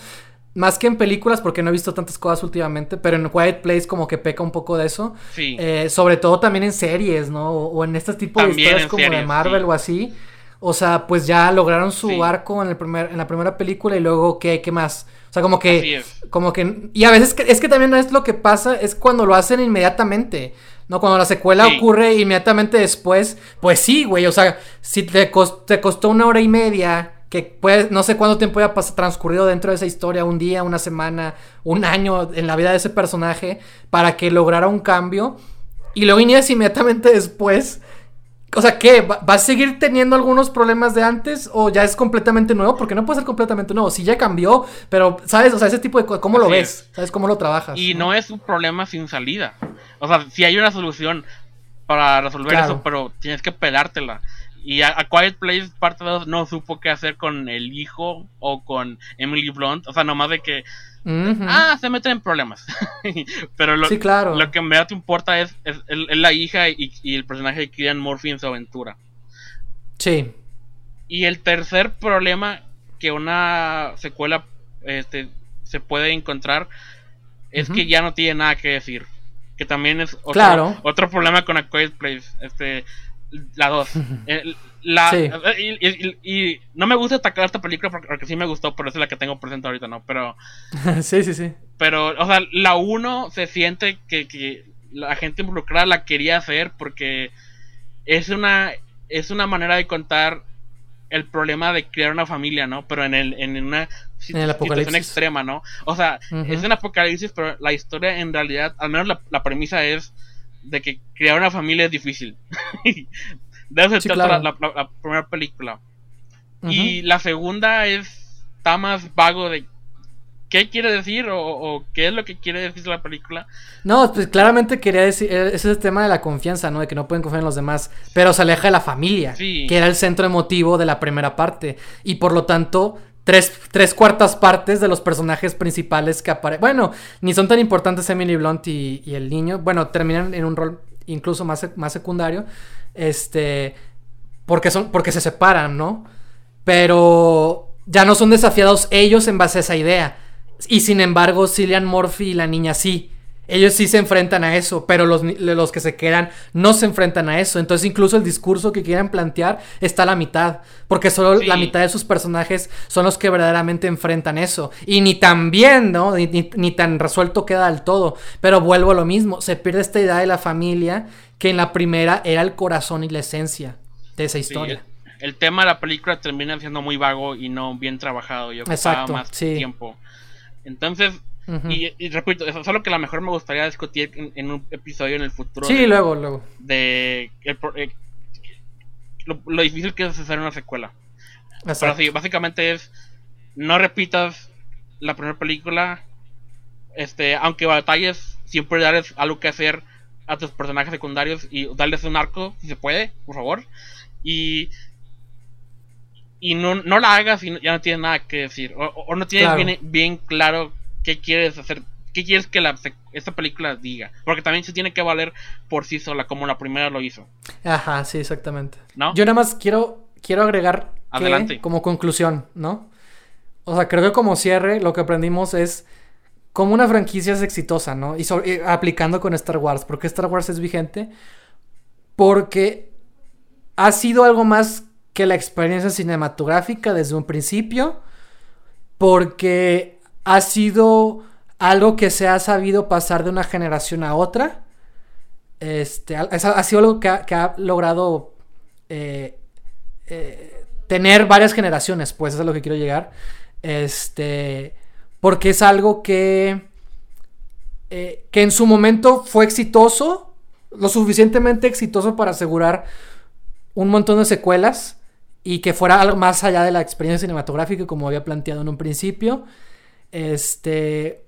más 0.54 0.78
que 0.78 0.86
en 0.86 0.96
películas, 0.96 1.42
porque 1.42 1.62
no 1.62 1.68
he 1.68 1.72
visto 1.72 1.92
tantas 1.92 2.18
cosas 2.18 2.42
últimamente, 2.42 2.96
pero 2.96 3.16
en 3.16 3.28
Quiet 3.28 3.60
Place 3.60 3.86
como 3.86 4.06
que 4.06 4.16
peca 4.16 4.42
un 4.42 4.50
poco 4.50 4.78
de 4.78 4.86
eso. 4.86 5.14
Sí. 5.34 5.56
Eh, 5.60 5.90
sobre 5.90 6.16
todo 6.16 6.40
también 6.40 6.64
en 6.64 6.72
series, 6.72 7.28
¿no? 7.30 7.50
O, 7.50 7.66
o 7.68 7.84
en 7.84 7.96
este 7.96 8.14
tipo 8.14 8.40
de 8.42 8.50
historias 8.50 8.86
como 8.86 9.04
de 9.04 9.24
Marvel 9.26 9.62
sí. 9.62 9.66
o 9.66 9.72
así. 9.72 10.14
O 10.60 10.72
sea, 10.72 11.06
pues 11.06 11.26
ya 11.26 11.50
lograron 11.52 11.92
su 11.92 12.08
Sí. 12.08 12.20
arco 12.22 12.62
en, 12.62 12.68
el 12.68 12.76
primer, 12.76 13.10
en 13.10 13.18
la 13.18 13.26
primera 13.26 13.56
película 13.58 13.96
y 13.96 14.00
luego, 14.00 14.38
¿qué, 14.38 14.60
qué 14.62 14.72
más? 14.72 15.06
O 15.30 15.32
sea, 15.32 15.42
como 15.42 15.56
Así 15.56 15.62
que... 15.68 15.96
es. 15.96 16.06
Como 16.30 16.52
que... 16.52 16.88
Y 16.94 17.04
a 17.04 17.10
veces 17.10 17.34
que- 17.34 17.44
es 17.50 17.60
que 17.60 17.68
también 17.68 17.92
es 17.94 18.10
lo 18.10 18.24
que 18.24 18.34
pasa, 18.34 18.74
es 18.74 18.94
cuando 18.94 19.26
lo 19.26 19.34
hacen 19.34 19.60
inmediatamente. 19.60 20.54
¿No? 20.88 21.00
Cuando 21.00 21.18
la 21.18 21.24
secuela 21.24 21.66
Sí. 21.66 21.76
ocurre 21.78 22.14
inmediatamente 22.14 22.78
después. 22.78 23.36
Pues 23.60 23.80
sí, 23.80 24.04
güey. 24.04 24.24
O 24.26 24.32
sea, 24.32 24.58
si 24.80 25.02
te, 25.02 25.30
cos- 25.32 25.66
te 25.66 25.80
costó 25.80 26.08
una 26.10 26.26
hora 26.26 26.40
y 26.40 26.46
media, 26.48 27.12
que 27.28 27.42
pues 27.42 27.90
no 27.90 28.04
sé 28.04 28.16
cuánto 28.16 28.38
tiempo 28.38 28.60
haya 28.60 28.72
transcurrido 28.94 29.46
dentro 29.46 29.70
de 29.72 29.74
esa 29.74 29.84
historia, 29.86 30.24
un 30.24 30.38
día, 30.38 30.62
una 30.62 30.78
semana, 30.78 31.34
un 31.64 31.84
año 31.84 32.30
en 32.32 32.46
la 32.46 32.54
vida 32.54 32.70
de 32.70 32.76
ese 32.76 32.88
personaje, 32.90 33.58
para 33.90 34.16
que 34.16 34.30
lograra 34.30 34.68
un 34.68 34.78
cambio. 34.78 35.36
Y 35.92 36.04
luego 36.04 36.20
inicias 36.20 36.48
inmediatamente 36.50 37.12
después. 37.12 37.80
O 38.56 38.62
sea, 38.62 38.78
¿qué? 38.78 39.02
¿Va- 39.02 39.20
¿Vas 39.22 39.42
a 39.42 39.46
seguir 39.46 39.78
teniendo 39.78 40.16
algunos 40.16 40.50
problemas 40.50 40.94
de 40.94 41.02
antes 41.02 41.48
o 41.52 41.68
ya 41.68 41.84
es 41.84 41.94
completamente 41.94 42.54
nuevo? 42.54 42.74
Porque 42.76 42.94
no 42.94 43.04
puede 43.04 43.18
ser 43.20 43.26
completamente 43.26 43.74
nuevo. 43.74 43.90
Sí, 43.90 44.02
ya 44.02 44.16
cambió, 44.18 44.64
pero, 44.88 45.18
¿sabes? 45.26 45.52
O 45.54 45.58
sea, 45.58 45.68
ese 45.68 45.78
tipo 45.78 45.98
de 45.98 46.06
cosas, 46.06 46.20
¿cómo 46.20 46.38
lo 46.38 46.48
ves? 46.48 46.86
es. 46.88 46.90
¿Sabes 46.92 47.10
cómo 47.10 47.28
lo 47.28 47.36
trabajas? 47.38 47.78
Y 47.78 47.94
no 47.94 48.14
es 48.14 48.30
un 48.30 48.38
problema 48.40 48.86
sin 48.86 49.06
salida. 49.08 49.54
O 49.98 50.08
sea, 50.08 50.26
si 50.30 50.42
hay 50.44 50.56
una 50.58 50.70
solución 50.72 51.24
para 51.86 52.20
resolver 52.20 52.50
Claro. 52.52 52.64
eso, 52.66 52.80
pero 52.82 53.12
tienes 53.20 53.42
que 53.42 53.52
pelártela. 53.52 54.20
Y 54.66 54.82
a, 54.82 54.96
Quiet 55.08 55.36
Place 55.36 55.70
parte 55.78 56.02
2 56.02 56.26
no 56.26 56.44
supo 56.44 56.80
qué 56.80 56.90
hacer 56.90 57.16
con 57.16 57.48
el 57.48 57.72
hijo 57.72 58.26
o 58.40 58.64
con 58.64 58.98
Emily 59.16 59.50
Blunt. 59.50 59.86
O 59.86 59.92
sea, 59.92 60.02
nomás 60.02 60.28
de 60.28 60.40
que... 60.40 60.64
Ah, 61.06 61.78
se 61.80 61.88
meten 61.88 62.10
en 62.10 62.20
problemas. 62.20 62.66
Pero 63.56 63.76
lo, 63.76 63.88
lo 63.88 64.50
que 64.50 64.58
en 64.58 64.68
verdad 64.68 64.88
te 64.88 64.94
importa 64.94 65.40
es, 65.40 65.54
es, 65.62 65.76
la 65.86 66.32
hija 66.32 66.68
y, 66.68 66.90
el 67.04 67.24
personaje 67.24 67.60
de 67.60 67.70
Killian 67.70 68.00
Murphy 68.00 68.30
en 68.30 68.40
su 68.40 68.48
aventura. 68.48 68.96
Sí. 69.98 70.32
Y 71.06 71.26
el 71.26 71.38
tercer 71.38 71.92
problema 71.92 72.62
que 72.98 73.12
una 73.12 73.92
secuela 73.98 74.46
este, 74.82 75.28
se 75.62 75.78
puede 75.78 76.10
encontrar 76.10 76.68
es 77.52 77.70
que 77.70 77.86
ya 77.86 78.02
no 78.02 78.14
tiene 78.14 78.34
nada 78.34 78.56
que 78.56 78.70
decir. 78.70 79.06
Que 79.56 79.64
también 79.64 80.00
es 80.00 80.18
otro, 80.24 80.76
otro 80.82 81.08
problema 81.08 81.44
con 81.44 81.56
A 81.56 81.70
Quiet 81.70 81.92
Place. 81.92 82.24
Este, 82.40 82.84
la 83.54 83.68
2. 83.68 83.88
la, 84.82 85.12
y, 86.22 86.60
no 86.74 86.86
me 86.86 86.94
gusta 86.94 87.16
atacar 87.16 87.44
esta 87.44 87.60
película 87.60 87.90
porque, 87.90 88.26
sí 88.26 88.36
me 88.36 88.46
gustó, 88.46 88.76
pero 88.76 88.88
es 88.88 88.94
la 88.96 89.08
que 89.08 89.16
tengo 89.16 89.40
presente 89.40 89.66
ahorita, 89.66 89.88
¿no? 89.88 90.04
Pero. 90.06 90.36
sí, 91.02 91.22
sí, 91.22 91.34
sí. 91.34 91.52
Pero, 91.78 92.08
o 92.18 92.26
sea, 92.26 92.40
la 92.52 92.76
1 92.76 93.30
se 93.30 93.46
siente 93.46 93.98
que, 94.08 94.28
que 94.28 94.64
la 94.92 95.16
gente 95.16 95.42
involucrada 95.42 95.86
la 95.86 96.04
quería 96.04 96.38
hacer 96.38 96.72
porque 96.78 97.30
es 98.06 98.28
una, 98.28 98.72
es 99.08 99.30
una 99.30 99.46
manera 99.46 99.76
de 99.76 99.86
contar 99.86 100.42
el 101.10 101.24
problema 101.24 101.72
de 101.72 101.84
crear 101.84 102.12
una 102.12 102.26
familia, 102.26 102.66
¿no? 102.66 102.86
Pero 102.88 103.04
en, 103.04 103.14
el, 103.14 103.34
en 103.38 103.64
una 103.64 103.88
situación 104.18 104.94
extrema, 104.94 105.42
¿no? 105.42 105.62
O 105.84 105.94
sea, 105.94 106.18
es 106.48 106.64
un 106.64 106.72
apocalipsis, 106.72 107.32
pero 107.32 107.56
la 107.60 107.72
historia 107.72 108.18
en 108.18 108.32
realidad, 108.32 108.74
al 108.78 108.90
menos 108.90 109.06
la, 109.06 109.20
la 109.30 109.42
premisa 109.42 109.84
es 109.84 110.12
de 110.66 110.82
que 110.82 111.00
crear 111.14 111.38
una 111.38 111.50
familia 111.50 111.86
es 111.86 111.90
difícil. 111.90 112.36
Debe 113.70 114.00
ser 114.00 114.16
la, 114.16 114.56
primera 115.02 115.26
película. 115.26 115.80
Y 116.62 117.02
la 117.02 117.18
segunda 117.18 117.86
es, 117.86 118.42
está 118.58 118.76
más 118.76 119.14
vago 119.14 119.48
de 119.48 119.66
qué 120.48 120.68
quiere 120.68 120.92
decir 120.92 121.26
o, 121.30 121.84
qué 121.92 122.08
es 122.08 122.12
lo 122.12 122.24
que 122.24 122.36
quiere 122.36 122.60
decir 122.60 122.86
la 122.86 123.02
película. 123.02 123.46
No, 123.84 124.12
pues 124.12 124.28
claramente 124.28 124.80
quería 124.80 125.02
decir, 125.02 125.30
ese 125.30 125.54
es 125.54 125.64
el 125.64 125.78
tema 125.78 126.02
de 126.02 126.08
la 126.08 126.20
confianza, 126.20 126.70
¿no? 126.70 126.80
De 126.80 126.88
que 126.88 126.94
no 126.94 127.06
pueden 127.06 127.22
confiar 127.22 127.40
en 127.40 127.46
los 127.46 127.54
demás, 127.54 127.90
pero 128.12 128.32
se 128.32 128.42
aleja 128.42 128.68
de 128.68 128.72
la 128.72 128.80
familia, 128.80 129.34
que 129.34 129.68
era 129.70 129.86
el 129.86 129.94
centro 129.94 130.26
emotivo 130.26 130.78
de 130.78 130.86
la 130.86 130.98
primera 130.98 131.36
parte. 131.36 131.76
Y 132.02 132.16
por 132.16 132.32
lo 132.32 132.44
tanto, 132.44 132.98
tres, 133.26 133.52
tres 133.72 133.92
cuartas 133.92 134.36
partes 134.36 134.80
de 134.80 134.86
los 134.86 135.00
personajes 135.00 135.56
principales 135.56 136.22
que 136.22 136.30
aparecen. 136.30 136.60
Bueno, 136.60 136.92
ni 137.20 137.34
son 137.34 137.48
tan 137.48 137.58
importantes 137.58 138.08
Emily 138.08 138.36
Blunt 138.36 138.68
y, 138.68 139.02
el 139.04 139.28
niño. 139.28 139.58
Bueno, 139.58 139.88
terminan 139.88 140.32
en 140.32 140.44
un 140.44 140.54
rol 140.54 140.80
incluso 141.06 141.44
más, 141.44 141.66
más 141.74 141.92
secundario. 141.92 142.44
Este. 142.94 143.74
Porque 144.46 144.70
son. 144.70 144.92
Porque 144.92 145.10
se 145.10 145.20
separan, 145.20 145.76
¿no? 145.76 146.04
Pero. 146.62 147.72
Ya 147.86 148.04
no 148.04 148.14
son 148.14 148.30
desafiados 148.30 148.86
ellos 148.92 149.26
en 149.26 149.38
base 149.38 149.58
a 149.58 149.60
esa 149.60 149.76
idea. 149.76 150.18
Y 150.68 150.80
sin 150.80 151.00
embargo, 151.00 151.48
Cillian 151.48 151.84
Murphy 151.84 152.30
y 152.30 152.34
la 152.34 152.46
niña 152.46 152.74
sí. 152.74 153.10
Ellos 153.48 153.74
sí 153.74 153.86
se 153.86 153.98
enfrentan 153.98 154.42
a 154.42 154.56
eso, 154.56 154.86
pero 154.86 155.06
los, 155.06 155.22
los, 155.22 155.72
que 155.72 155.80
se 155.80 155.94
quedan 155.94 156.30
no 156.52 156.72
se 156.72 156.86
enfrentan 156.86 157.28
a 157.28 157.40
eso. 157.40 157.58
Entonces 157.58 157.84
incluso 157.84 158.16
el 158.16 158.24
discurso 158.24 158.72
que 158.72 158.82
quieren 158.82 159.08
plantear 159.08 159.60
está 159.80 160.02
a 160.02 160.06
la 160.06 160.16
mitad, 160.16 160.58
porque 160.88 161.10
solo 161.10 161.40
la 161.42 161.56
mitad 161.56 161.80
de 161.80 161.88
sus 161.88 162.04
personajes 162.04 162.70
son 162.88 163.04
los 163.04 163.18
que 163.18 163.30
verdaderamente 163.30 163.86
enfrentan 163.86 164.38
eso. 164.38 164.70
Y 164.84 165.00
ni 165.00 165.14
tan 165.14 165.50
bien, 165.50 165.92
¿no? 165.92 166.14
Ni, 166.16 166.70
tan 166.72 166.98
resuelto 166.98 167.46
queda 167.46 167.70
del 167.70 167.82
todo. 167.82 168.16
Pero 168.40 168.60
vuelvo 168.60 168.90
a 168.90 168.94
lo 168.94 169.04
mismo, 169.04 169.40
se 169.40 169.56
pierde 169.56 169.80
esta 169.80 170.00
idea 170.00 170.18
de 170.18 170.26
la 170.26 170.38
familia 170.38 171.06
que 171.38 171.50
en 171.50 171.56
la 171.56 171.72
primera 171.72 172.22
era 172.24 172.42
el 172.42 172.54
corazón 172.54 173.04
y 173.04 173.08
la 173.08 173.20
esencia 173.20 173.76
de 174.16 174.24
esa 174.24 174.38
historia. 174.38 174.82
el, 175.20 175.36
tema 175.36 175.62
de 175.62 175.66
la 175.66 175.80
película 175.80 176.20
termina 176.20 176.58
siendo 176.58 176.82
muy 176.82 176.96
vago 176.96 177.36
y 177.36 177.48
no 177.48 177.76
bien 177.76 177.98
trabajado. 177.98 178.52
Yo 178.52 178.64
Exacto, 178.64 179.12
más 179.12 179.30
tiempo. 179.30 179.96
Entonces, 180.64 181.14
y, 181.68 182.08
repito, 182.08 182.46
eso 182.46 182.60
es 182.60 182.68
algo 182.68 182.82
que 182.82 182.90
a 182.90 182.94
lo 182.94 182.98
mejor 182.98 183.20
me 183.20 183.30
gustaría 183.30 183.66
discutir 183.66 184.32
en, 184.34 184.50
un 184.50 184.66
episodio 184.70 185.16
en 185.16 185.22
el 185.22 185.30
futuro. 185.30 185.66
Sí, 185.66 185.86
luego, 185.86 186.14
luego. 186.14 186.44
De 186.58 187.30
eh, 187.44 187.90
lo, 189.26 189.62
difícil 189.62 189.94
que 189.94 190.06
es 190.06 190.18
hacer 190.18 190.38
una 190.38 190.50
secuela. 190.50 190.92
Pero 191.64 191.96
sí, 191.96 192.10
básicamente 192.10 192.72
es 192.72 192.90
no 193.54 193.78
repitas 193.78 194.50
la 195.00 195.14
primera 195.14 195.38
película. 195.38 196.02
Este, 196.96 197.36
aunque 197.36 197.66
batalles, 197.66 198.38
siempre 198.44 198.82
darles 198.82 199.14
algo 199.16 199.38
que 199.38 199.48
hacer 199.48 199.82
a 200.26 200.36
tus 200.38 200.50
personajes 200.50 200.90
secundarios 200.90 201.46
y 201.50 201.72
darles 201.76 202.04
un 202.04 202.16
arco, 202.16 202.56
si 202.60 202.66
se 202.66 202.76
puede, 202.76 203.12
por 203.24 203.36
favor. 203.36 203.64
Y 204.22 204.70
y 206.40 206.54
no, 206.54 206.74
no 206.74 207.00
la 207.00 207.16
hagas 207.16 207.42
y 207.42 207.60
ya 207.60 207.72
no 207.72 207.80
tienes 207.80 208.00
nada 208.00 208.18
que 208.20 208.38
decir. 208.38 208.74
O, 208.76 209.14
no 209.16 209.26
tienes 209.26 209.54
bien, 209.56 209.78
bien 209.80 210.16
claro 210.16 210.72
qué 211.06 211.20
quieres 211.20 211.56
hacer, 211.56 211.82
qué 212.12 212.24
quieres 212.24 212.48
que 212.48 212.60
la, 212.60 212.76
esta 213.12 213.32
película 213.32 213.76
diga. 213.76 214.10
Porque 214.24 214.42
también 214.42 214.64
se 214.64 214.72
tiene 214.72 214.92
que 214.92 215.02
valer 215.02 215.32
por 215.68 215.84
sí 215.84 216.00
sola, 216.00 216.26
como 216.26 216.48
la 216.48 216.58
primera 216.58 216.90
lo 216.90 217.00
hizo. 217.00 217.28
Ajá, 217.62 218.04
sí, 218.04 218.18
exactamente. 218.18 218.78
¿No? 218.96 219.14
Yo 219.14 219.24
nada 219.24 219.34
más 219.34 219.54
quiero, 219.54 220.08
quiero 220.20 220.42
agregar 220.42 220.92
Adelante. 221.10 221.60
como 221.60 221.80
conclusión, 221.80 222.46
¿no? 222.54 222.90
O 223.62 223.76
sea, 223.76 223.86
creo 223.86 224.02
que 224.02 224.12
como 224.12 224.34
cierre 224.34 224.80
lo 224.80 224.92
que 224.92 225.00
aprendimos 225.00 225.54
es 225.54 225.86
cómo 226.52 226.74
una 226.74 226.88
franquicia 226.88 227.34
es 227.34 227.42
exitosa, 227.42 227.94
¿no? 227.94 228.16
Y, 228.16 228.26
aplicando 228.66 229.20
con 229.20 229.32
Star 229.34 229.58
Wars, 229.58 229.84
porque 229.84 230.08
Star 230.08 230.26
Wars 230.26 230.48
es 230.48 230.58
vigente, 230.58 231.08
porque 232.16 232.90
ha 233.76 233.92
sido 233.92 234.24
algo 234.24 234.42
más 234.42 234.84
que 235.12 235.26
la 235.26 235.36
experiencia 235.36 235.90
cinematográfica 235.90 236.92
desde 236.92 237.14
un 237.14 237.24
principio, 237.24 238.00
porque 238.98 239.95
ha 240.26 240.40
sido 240.40 241.22
algo 241.58 241.94
que 241.94 242.10
se 242.10 242.26
ha 242.26 242.40
sabido 242.40 242.88
pasar 242.88 243.22
de 243.22 243.30
una 243.30 243.44
generación 243.44 244.02
a 244.02 244.16
otra. 244.16 244.64
Este, 245.60 246.16
ha, 246.16 246.62
sido 246.64 246.80
algo 246.80 246.98
que 246.98 247.08
ha, 247.08 247.54
logrado 247.58 248.34
eh, 248.88 249.38
eh, 250.08 250.64
tener 250.88 251.26
varias 251.26 251.52
generaciones, 251.52 252.12
pues 252.12 252.34
es 252.34 252.40
a 252.40 252.44
lo 252.44 252.52
que 252.52 252.60
quiero 252.60 252.76
llegar. 252.76 253.12
Este, 253.62 254.74
porque 255.20 255.50
es 255.50 255.62
algo 255.62 256.02
que, 256.02 256.66
eh, 257.90 258.26
que 258.32 258.42
en 258.42 258.50
su 258.50 258.66
momento 258.66 259.22
fue 259.24 259.44
exitoso, 259.44 260.34
lo 260.76 260.88
suficientemente 260.88 261.68
exitoso 261.68 262.16
para 262.16 262.32
asegurar 262.32 262.84
un 263.74 263.90
montón 263.90 264.18
de 264.18 264.24
secuelas 264.24 264.98
y 265.44 265.60
que 265.60 265.72
fuera 265.72 266.00
algo 266.00 266.16
más 266.16 266.42
allá 266.42 266.64
de 266.64 266.72
la 266.72 266.80
experiencia 266.80 267.20
cinematográfica 267.20 267.86
como 267.86 268.08
había 268.08 268.24
planteado 268.24 268.62
en 268.62 268.68
un 268.68 268.76
principio. 268.76 269.44
Este. 270.12 271.24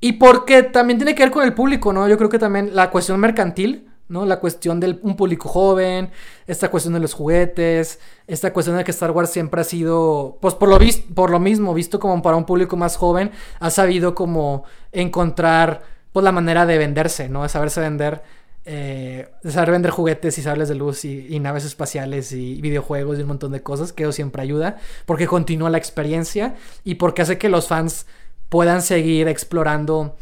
Y 0.00 0.14
porque 0.14 0.64
también 0.64 0.98
tiene 0.98 1.14
que 1.14 1.22
ver 1.22 1.30
con 1.30 1.44
el 1.44 1.54
público, 1.54 1.92
¿no? 1.92 2.08
Yo 2.08 2.18
creo 2.18 2.28
que 2.28 2.38
también 2.38 2.74
la 2.74 2.90
cuestión 2.90 3.20
mercantil, 3.20 3.88
¿no? 4.08 4.26
La 4.26 4.40
cuestión 4.40 4.80
de 4.80 4.98
un 5.02 5.16
público 5.16 5.48
joven, 5.48 6.10
esta 6.46 6.70
cuestión 6.70 6.94
de 6.94 7.00
los 7.00 7.14
juguetes, 7.14 8.00
esta 8.26 8.52
cuestión 8.52 8.76
de 8.76 8.84
que 8.84 8.90
Star 8.90 9.12
Wars 9.12 9.30
siempre 9.30 9.60
ha 9.60 9.64
sido, 9.64 10.38
pues 10.40 10.54
por 10.54 10.68
lo, 10.68 10.78
por 11.14 11.30
lo 11.30 11.38
mismo, 11.38 11.72
visto 11.72 12.00
como 12.00 12.20
para 12.20 12.36
un 12.36 12.44
público 12.44 12.76
más 12.76 12.96
joven, 12.96 13.30
ha 13.60 13.70
sabido 13.70 14.14
como 14.14 14.64
encontrar, 14.90 15.82
pues 16.12 16.24
la 16.24 16.32
manera 16.32 16.66
de 16.66 16.78
venderse, 16.78 17.28
¿no? 17.28 17.44
De 17.44 17.48
saberse 17.48 17.80
vender 17.80 18.22
eh, 18.64 19.28
saber 19.44 19.72
vender 19.72 19.90
juguetes 19.90 20.38
y 20.38 20.42
sables 20.42 20.68
de 20.68 20.76
luz 20.76 21.04
y, 21.04 21.38
naves 21.40 21.64
espaciales 21.64 22.32
y 22.32 22.60
videojuegos 22.60 23.18
y 23.18 23.22
un 23.22 23.28
montón 23.28 23.52
de 23.52 23.62
cosas, 23.62 23.92
que 23.92 24.04
eso 24.04 24.12
siempre 24.12 24.42
ayuda, 24.42 24.78
porque 25.04 25.26
continúa 25.26 25.70
la 25.70 25.78
experiencia 25.78 26.54
y 26.84 26.94
porque 26.96 27.22
hace 27.22 27.38
que 27.38 27.48
los 27.48 27.68
fans 27.68 28.06
puedan 28.48 28.82
seguir 28.82 29.28
explorando 29.28 30.16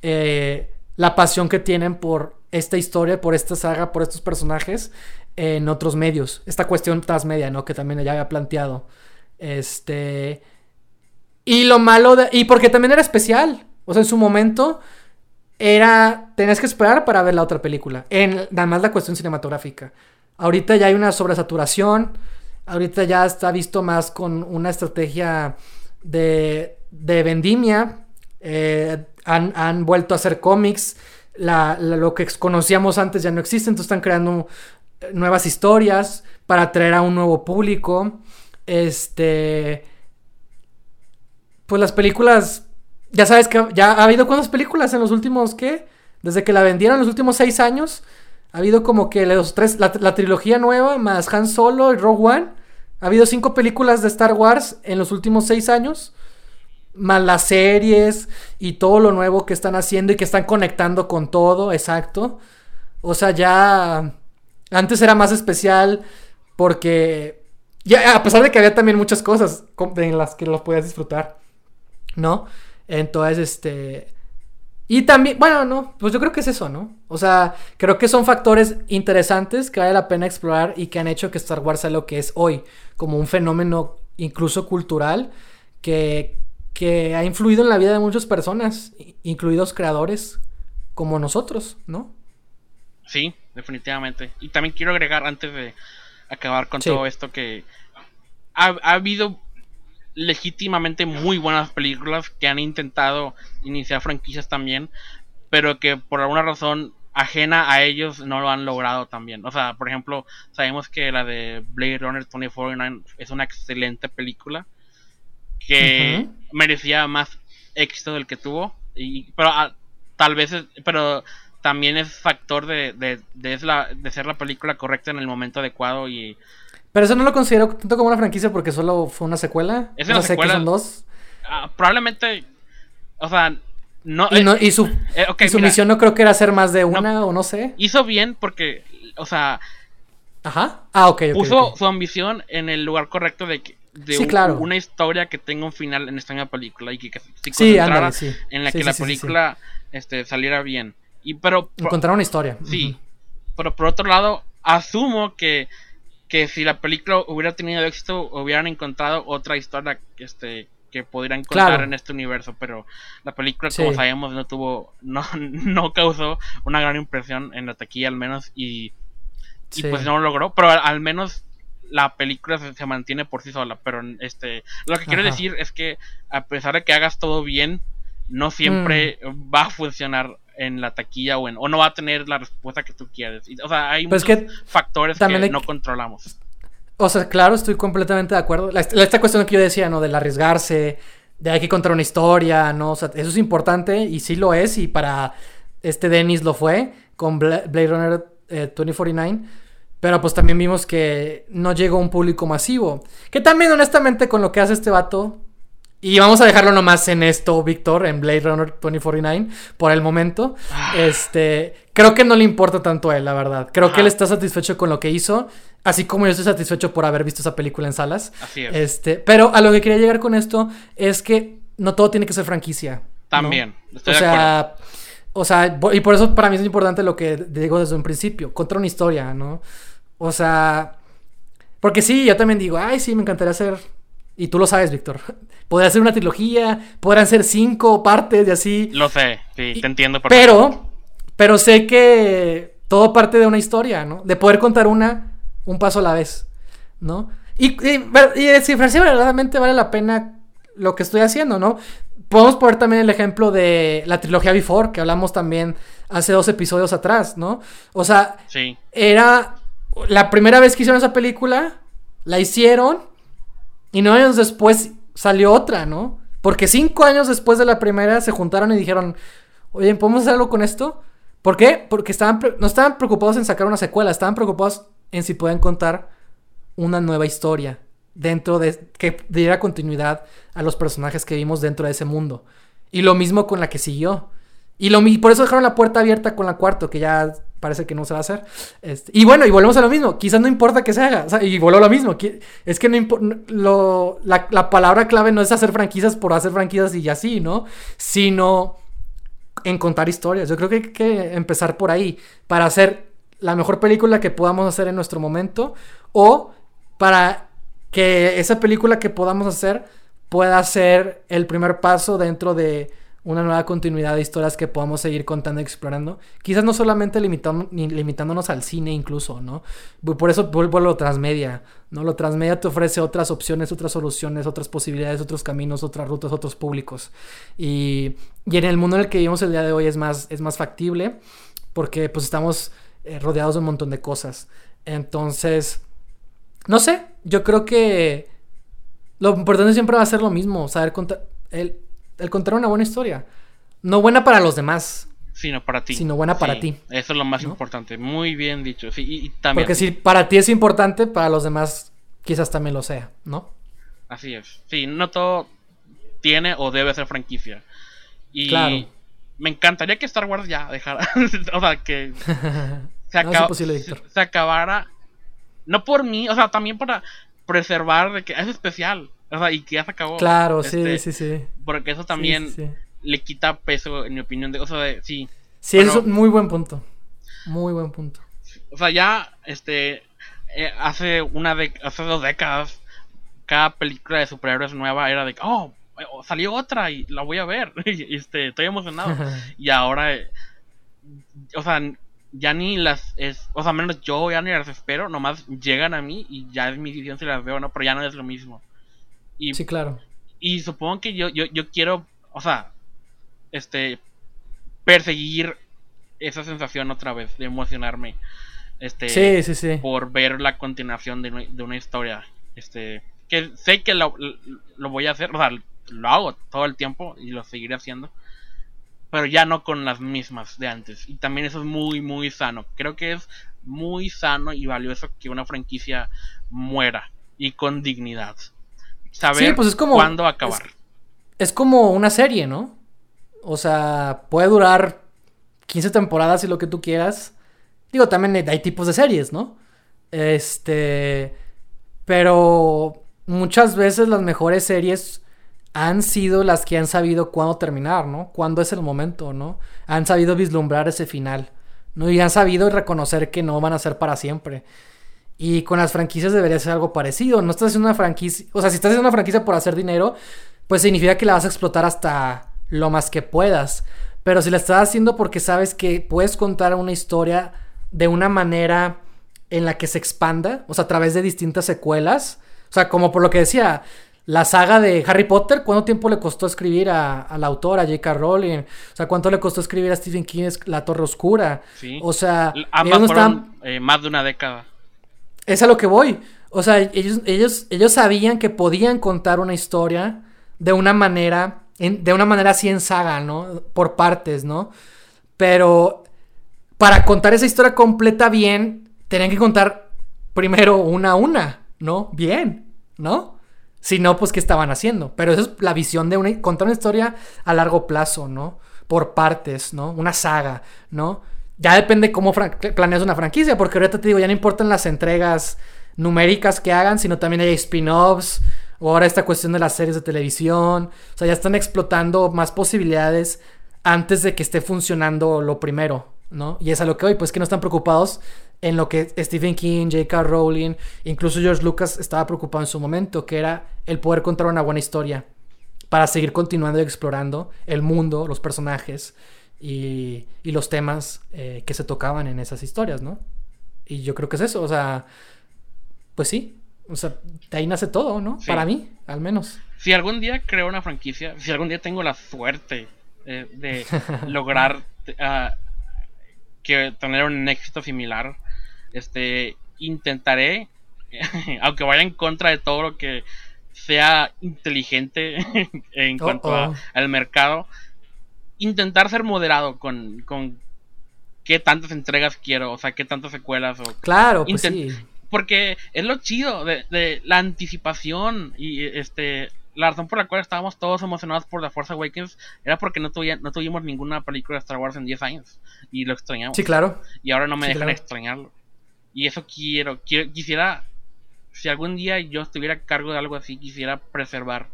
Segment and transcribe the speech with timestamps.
[0.00, 4.90] eh, la pasión que tienen por esta historia, por esta saga, por estos personajes
[5.36, 6.42] en otros medios.
[6.46, 7.64] Esta cuestión transmedia, ¿no?
[7.64, 8.86] Que también ya había planteado.
[9.38, 10.42] Este.
[11.44, 12.28] Y lo malo de.
[12.32, 13.66] Y porque también era especial.
[13.84, 14.80] O sea, en su momento
[15.64, 19.92] era, tenías que esperar para ver la otra película, en nada más la cuestión cinematográfica.
[20.36, 22.18] Ahorita ya hay una sobresaturación,
[22.66, 25.54] ahorita ya está visto más con una estrategia
[26.02, 27.98] de, de vendimia,
[28.40, 30.96] eh, han, vuelto a hacer cómics,
[31.36, 34.48] lo que conocíamos antes ya no existe, entonces están creando
[35.12, 38.18] nuevas historias para atraer a un nuevo público.
[38.66, 39.84] Este.
[41.66, 42.66] Pues las películas
[43.12, 45.86] ya sabes que ya ha habido cuántas películas en los últimos, ¿qué?
[46.22, 48.02] Desde que la vendieron, los últimos seis años,
[48.54, 52.46] Ha habido como que los tres, la, trilogía nueva, más Han Solo y Rogue One.
[53.00, 56.12] Ha habido cinco películas de Star Wars en los últimos seis años.
[56.94, 58.28] Más las series
[58.58, 62.38] y todo lo nuevo que están haciendo y que están conectando con todo, exacto.
[63.00, 64.14] O sea, ya.
[64.70, 66.02] Antes era más especial
[66.56, 67.42] porque.
[67.84, 69.64] Ya, a pesar de que había también muchas cosas
[69.96, 71.38] en las que los podías disfrutar.
[72.16, 72.46] ¿No?
[72.92, 74.08] Entonces, este.
[74.86, 76.94] Y también, bueno, no, pues yo creo que es eso, ¿no?
[77.08, 81.08] O sea, creo que son factores interesantes que vale la pena explorar y que han
[81.08, 82.62] hecho que Star Wars sea lo que es hoy,
[82.98, 85.32] como un fenómeno incluso cultural
[85.80, 86.36] que,
[86.74, 88.92] que ha influido en la vida de muchas personas,
[89.22, 90.38] incluidos creadores
[90.92, 92.14] como nosotros, ¿no?
[93.06, 94.32] Sí, definitivamente.
[94.38, 95.72] Y también quiero agregar, antes de
[96.28, 97.64] acabar con todo esto, que
[98.52, 99.40] ha, ha habido
[100.14, 103.34] legítimamente muy buenas películas que han intentado
[103.64, 104.90] iniciar franquicias también,
[105.50, 109.44] pero que por alguna razón ajena a ellos no lo han logrado también.
[109.44, 114.66] O sea, por ejemplo, sabemos que la de Blade Runner 2049 es una excelente película
[115.58, 117.38] que merecía más
[117.74, 119.74] éxito del que tuvo, y, pero ah,
[120.16, 120.52] tal vez,
[120.84, 121.22] pero
[121.62, 126.08] también es factor de, de, de, de ser la película correcta en el momento adecuado
[126.08, 126.36] y
[126.92, 129.90] pero eso no lo considero tanto como una franquicia porque solo fue una secuela.
[129.96, 130.54] Es una secuela.
[130.54, 131.04] son dos.
[131.44, 132.44] Ah, probablemente.
[133.18, 133.56] O sea,
[134.04, 134.28] no.
[134.60, 137.42] Y, su, eh, su misión no creo que era hacer más de una o no
[137.42, 137.74] sé.
[137.76, 138.84] Hizo bien porque.
[139.16, 139.60] O sea.
[140.42, 140.80] Ajá.
[140.92, 141.14] Ah, ok.
[141.14, 143.76] okay puso su ambición en el lugar correcto de que.
[143.92, 144.16] De
[144.58, 148.64] una historia que tenga un final en esta misma película y que, se sí, en
[148.64, 149.58] la que la película
[149.92, 150.94] este, saliera bien.
[151.22, 151.70] Y pero.
[151.76, 152.56] Encontrar una historia.
[152.64, 152.96] Sí.
[153.54, 155.68] Pero por otro lado, asumo que
[156.32, 161.44] que si la película hubiera tenido éxito, hubieran encontrado otra historia que este que pudieran
[161.44, 162.86] contar en este universo, pero
[163.22, 168.08] la película, como sabemos, no tuvo, no, no causó una gran impresión en la taquilla
[168.08, 168.92] al menos y,
[169.74, 171.44] y pues no lo logró, pero al, menos
[171.82, 175.98] la película se, mantiene por sí sola, pero este, lo que quiero decir es que
[176.30, 177.82] a pesar de que hagas todo bien,
[178.30, 179.54] no siempre mm.
[179.54, 182.82] va a funcionar en la taquilla o, en, o no va a tener la respuesta
[182.82, 183.48] que tú quieres.
[183.62, 186.36] o sea, hay pues muchos factores que no controlamos.
[186.96, 188.70] O sea, claro, estoy completamente de acuerdo.
[188.70, 190.00] esta cuestión que yo decía, ¿no?
[190.00, 190.98] Del arriesgarse,
[191.38, 192.92] de hay que contar una historia, ¿no?
[192.92, 195.34] O sea, eso es importante y sí lo es y para
[195.82, 199.30] este Dennis lo fue con Blade Runner 2049.
[199.30, 199.48] Eh,
[199.98, 203.02] Pero pues también vimos que no llegó a un público masivo.
[203.30, 205.40] Que también, honestamente, con lo que hace este vato,
[206.04, 209.46] y vamos a dejarlo nomás en esto, Víctor, en Blade Runner 2049,
[209.76, 210.56] por el momento.
[210.72, 210.94] Ah.
[210.96, 213.68] Este, creo que no le importa tanto a él, la verdad.
[213.72, 215.46] Creo que él está satisfecho con lo que hizo,
[215.84, 218.32] así como yo estoy satisfecho por haber visto esa película en salas.
[218.40, 218.74] Así es.
[218.74, 222.32] Este, pero a lo que quería llegar con esto es que no todo tiene que
[222.32, 223.02] ser franquicia.
[223.28, 223.72] También.
[223.94, 224.74] o sea,
[225.32, 228.52] o sea, y por eso para mí es importante lo que digo desde un principio,
[228.52, 229.62] contra una historia, ¿no?
[230.18, 230.96] O sea,
[231.78, 233.78] porque sí, yo también digo, ay, sí, me encantaría hacer
[234.36, 235.20] y tú lo sabes, Víctor.
[235.68, 238.90] Podría ser una trilogía, podrán ser cinco partes y así.
[238.92, 240.20] Lo sé, sí, te entiendo.
[240.20, 240.86] Por pero,
[241.34, 244.20] pero sé que todo parte de una historia, ¿no?
[244.22, 246.46] De poder contar una, un paso a la vez,
[247.00, 247.30] ¿no?
[247.56, 248.04] Y, y,
[248.34, 250.40] y verdaderamente vale la pena
[250.76, 251.78] lo que estoy haciendo, ¿no?
[252.28, 255.74] Podemos poner también el ejemplo de la trilogía Before, que hablamos también
[256.10, 257.60] hace dos episodios atrás, ¿no?
[257.94, 258.76] O sea, sí.
[258.90, 259.56] era
[260.08, 261.80] la primera vez que hicieron esa película,
[262.24, 263.11] la hicieron
[263.92, 266.18] y nueve años después salió otra, ¿no?
[266.40, 269.16] Porque cinco años después de la primera se juntaron y dijeron,
[269.72, 271.02] oye, ¿podemos hacer algo con esto?
[271.42, 271.86] ¿Por qué?
[271.88, 276.10] Porque estaban no estaban preocupados en sacar una secuela, estaban preocupados en si pueden contar
[276.74, 277.78] una nueva historia
[278.14, 280.24] dentro de que diera continuidad
[280.54, 282.44] a los personajes que vimos dentro de ese mundo.
[282.90, 284.28] Y lo mismo con la que siguió.
[284.78, 287.32] Y lo, por eso dejaron la puerta abierta con la cuarta, que ya
[287.62, 288.44] parece que no se va a hacer.
[288.82, 290.18] Este, y bueno, y volvemos a lo mismo.
[290.18, 291.26] Quizás no importa que se haga.
[291.40, 292.16] y vuelvo a lo mismo.
[292.66, 297.08] Es que no la, la, palabra clave no es hacer franquicias por hacer franquicias y
[297.08, 297.66] así, ¿no?
[297.96, 298.78] Sino
[299.62, 300.48] en contar historias.
[300.48, 302.18] Yo creo que hay que empezar por ahí.
[302.48, 303.06] Para hacer
[303.38, 305.74] la mejor película que podamos hacer en nuestro momento.
[306.10, 306.50] O
[306.98, 307.46] para
[307.92, 309.84] que esa película que podamos hacer
[310.28, 312.90] pueda ser el primer paso dentro de
[313.24, 316.18] una nueva continuidad de historias que podamos seguir contando y explorando.
[316.42, 319.62] Quizás no solamente limitándonos al cine incluso, ¿no?
[320.02, 322.02] Por eso vuelvo a lo transmedia, ¿no?
[322.02, 326.56] Lo transmedia te ofrece otras opciones, otras soluciones, otras posibilidades, otros caminos, otras rutas, otros
[326.56, 327.12] públicos.
[327.56, 328.16] Y,
[328.46, 330.56] en el mundo en el que vivimos el día de hoy es más, es más
[330.56, 331.20] factible
[331.72, 332.72] porque pues estamos
[333.04, 334.48] eh, rodeados de un montón de cosas.
[334.84, 335.80] Entonces,
[336.66, 338.28] no sé, yo creo que
[339.20, 341.22] lo importante siempre va a ser lo mismo, saber contar...
[342.22, 343.26] el contar una buena historia.
[343.82, 345.94] No buena para los demás, Sino para ti.
[345.94, 346.76] Sino buena para ti.
[346.90, 347.96] Eso es lo más importante.
[347.96, 348.92] Muy bien dicho.
[348.92, 349.64] Sí, y, también.
[349.64, 351.92] Porque si para ti es importante, para los demás
[352.22, 353.50] quizás también lo sea, ¿no?
[354.08, 354.62] Así es.
[354.66, 355.48] Sí, no todo
[356.20, 357.62] tiene o debe ser franquicia.
[358.32, 358.86] Y claro.
[359.38, 361.08] me encantaría que Star Wars ya dejara.
[361.52, 362.12] o sea, que
[363.08, 364.88] se, no, se, acabara.
[365.64, 367.02] No por mí, o sea, también para
[367.46, 369.10] preservar de que es especial.
[369.32, 370.18] O sea, y que ya se acabó.
[370.18, 371.44] Claro, sí, este, sí, sí.
[371.64, 372.52] Porque eso también
[373.00, 374.52] le quita peso, en mi opinión.
[374.52, 375.28] De, o sea, de, sí.
[375.58, 376.84] Sí, es un muy buen punto.
[377.46, 378.20] Muy buen punto.
[378.70, 380.02] O sea, ya, este,
[380.54, 382.82] eh, hace una de, hace dos décadas,
[383.46, 385.72] cada película de superhéroes nueva era de, oh,
[386.24, 387.72] salió otra y la voy a ver.
[387.86, 389.16] este, estoy emocionado.
[389.56, 390.30] y ahora, eh,
[391.56, 391.80] o sea,
[392.32, 396.02] ya ni las, es, o sea, menos yo ya ni las espero, nomás llegan a
[396.02, 398.14] mí y ya es mi decisión si las veo o no, pero ya no es
[398.14, 398.60] lo mismo.
[399.42, 399.98] Y, sí, claro.
[400.38, 402.70] Y supongo que yo, yo, yo quiero, o sea,
[403.50, 403.98] este,
[404.84, 405.56] perseguir
[406.20, 408.14] esa sensación otra vez, de emocionarme.
[408.78, 409.78] Este, sí, sí, sí.
[409.82, 412.24] por ver la continuación de, de una historia.
[412.54, 414.14] Este, que sé que lo,
[414.76, 415.50] lo, voy a hacer, o sea,
[415.88, 418.10] lo hago todo el tiempo y lo seguiré haciendo.
[419.10, 421.08] Pero ya no con las mismas de antes.
[421.08, 422.64] Y también eso es muy, muy sano.
[422.76, 423.28] Creo que es
[423.64, 426.10] muy sano y valioso que una franquicia
[426.48, 428.36] muera y con dignidad.
[429.12, 430.62] Saber pues es como, cuándo acabar.
[431.38, 432.74] es como una serie, ¿no?
[433.44, 435.02] O sea, puede durar
[435.66, 437.34] 15 temporadas y lo que tú quieras.
[437.92, 439.56] Digo, también hay tipos de series, ¿no?
[440.10, 441.36] Este.
[442.04, 445.22] Pero muchas veces las mejores series
[445.74, 448.30] han sido las que han sabido cuándo terminar, ¿no?
[448.32, 449.58] Cuándo es el momento, ¿no?
[449.86, 451.50] Han sabido vislumbrar ese final,
[451.94, 452.10] ¿no?
[452.10, 454.64] Y han sabido reconocer que no van a ser para siempre.
[455.44, 457.42] Y con las franquicias debería ser algo parecido.
[457.42, 458.46] No estás haciendo una franquicia.
[458.52, 460.14] O sea, si estás haciendo una franquicia por hacer dinero,
[460.68, 463.84] pues significa que la vas a explotar hasta lo más que puedas.
[464.22, 467.54] Pero si la estás haciendo porque sabes que puedes contar una historia
[467.90, 468.98] de una manera
[469.50, 472.38] en la que se expanda, o sea, a través de distintas secuelas.
[472.70, 473.82] O sea, como por lo que decía,
[474.26, 478.14] la saga de Harry Potter, ¿cuánto tiempo le costó escribir a, la autora, J.K.
[478.14, 478.58] Rowling?
[478.60, 481.62] O sea, ¿cuánto le costó escribir a Stephen King La Torre Oscura?
[481.74, 481.98] Sí.
[482.00, 484.66] O sea, fueron eh, más de una década.
[485.46, 486.20] Es a lo que voy.
[486.50, 490.22] O sea, ellos, ellos, ellos sabían que podían contar una historia
[490.58, 493.62] de una manera de una manera así en saga, ¿no?
[493.72, 494.70] Por partes, ¿no?
[495.36, 496.04] Pero
[496.78, 499.90] para contar esa historia completa bien, tenían que contar
[500.34, 502.10] primero una a una, ¿no?
[502.12, 503.38] Bien, ¿no?
[503.80, 505.14] Si no, pues, ¿qué estaban haciendo?
[505.16, 508.60] Pero esa es la visión de una, contar una historia a largo plazo, ¿no?
[508.86, 509.90] Por partes, ¿no?
[509.90, 511.22] Una saga, ¿no?
[511.58, 515.58] Ya depende cómo planeas una franquicia, porque ahorita te digo, ya no importan las entregas
[515.96, 518.42] numéricas que hagan, sino también hay spin-offs,
[518.78, 520.90] o ahora esta cuestión de las series de televisión.
[521.14, 523.40] O sea, ya están explotando más posibilidades
[523.84, 526.56] antes de que esté funcionando lo primero, ¿no?
[526.60, 528.20] Y es a lo que hoy, pues que no están preocupados
[528.60, 530.22] en lo que Stephen King, J.K.
[530.22, 530.74] Rowling,
[531.04, 534.78] incluso George Lucas estaba preocupado en su momento, que era el poder contar una buena
[534.78, 535.26] historia
[535.88, 539.14] para seguir continuando y explorando el mundo, los personajes
[539.62, 543.20] y, y los temas eh, que se tocaban en esas historias, ¿no?
[543.86, 545.06] Y yo creo que es eso, o sea,
[546.16, 546.58] pues sí,
[546.88, 547.14] o sea,
[547.48, 548.40] de ahí nace todo, ¿no?
[548.44, 549.60] Para mí, al menos.
[549.78, 552.88] Si algún día creo una franquicia, si algún día tengo la suerte
[553.24, 553.86] eh, de
[554.26, 554.82] lograr
[555.20, 555.54] ah,
[556.64, 558.36] que tener un éxito similar,
[558.92, 560.66] este, intentaré,
[561.62, 563.22] aunque vaya en contra de todo lo que
[563.72, 565.36] sea inteligente
[565.92, 567.68] en cuanto al mercado,
[568.62, 570.56] intentar ser moderado con, con
[571.44, 574.90] qué tantas entregas quiero, o sea, qué tantas secuelas o claro, pues sí.
[575.30, 580.78] Porque es lo chido de, la anticipación y este la razón por la cual estábamos
[580.78, 583.10] todos emocionados por The Force Awakens era porque no,
[583.40, 585.58] no tuvimos ninguna película de Star Wars en 10 años
[585.90, 586.56] y lo extrañamos.
[586.56, 587.00] Sí, claro.
[587.22, 588.52] Y ahora no me dejan extrañarlo.
[589.14, 590.84] Y eso quiero, quiero, quisiera,
[591.52, 594.68] si algún día yo estuviera a cargo de algo así, quisiera preservar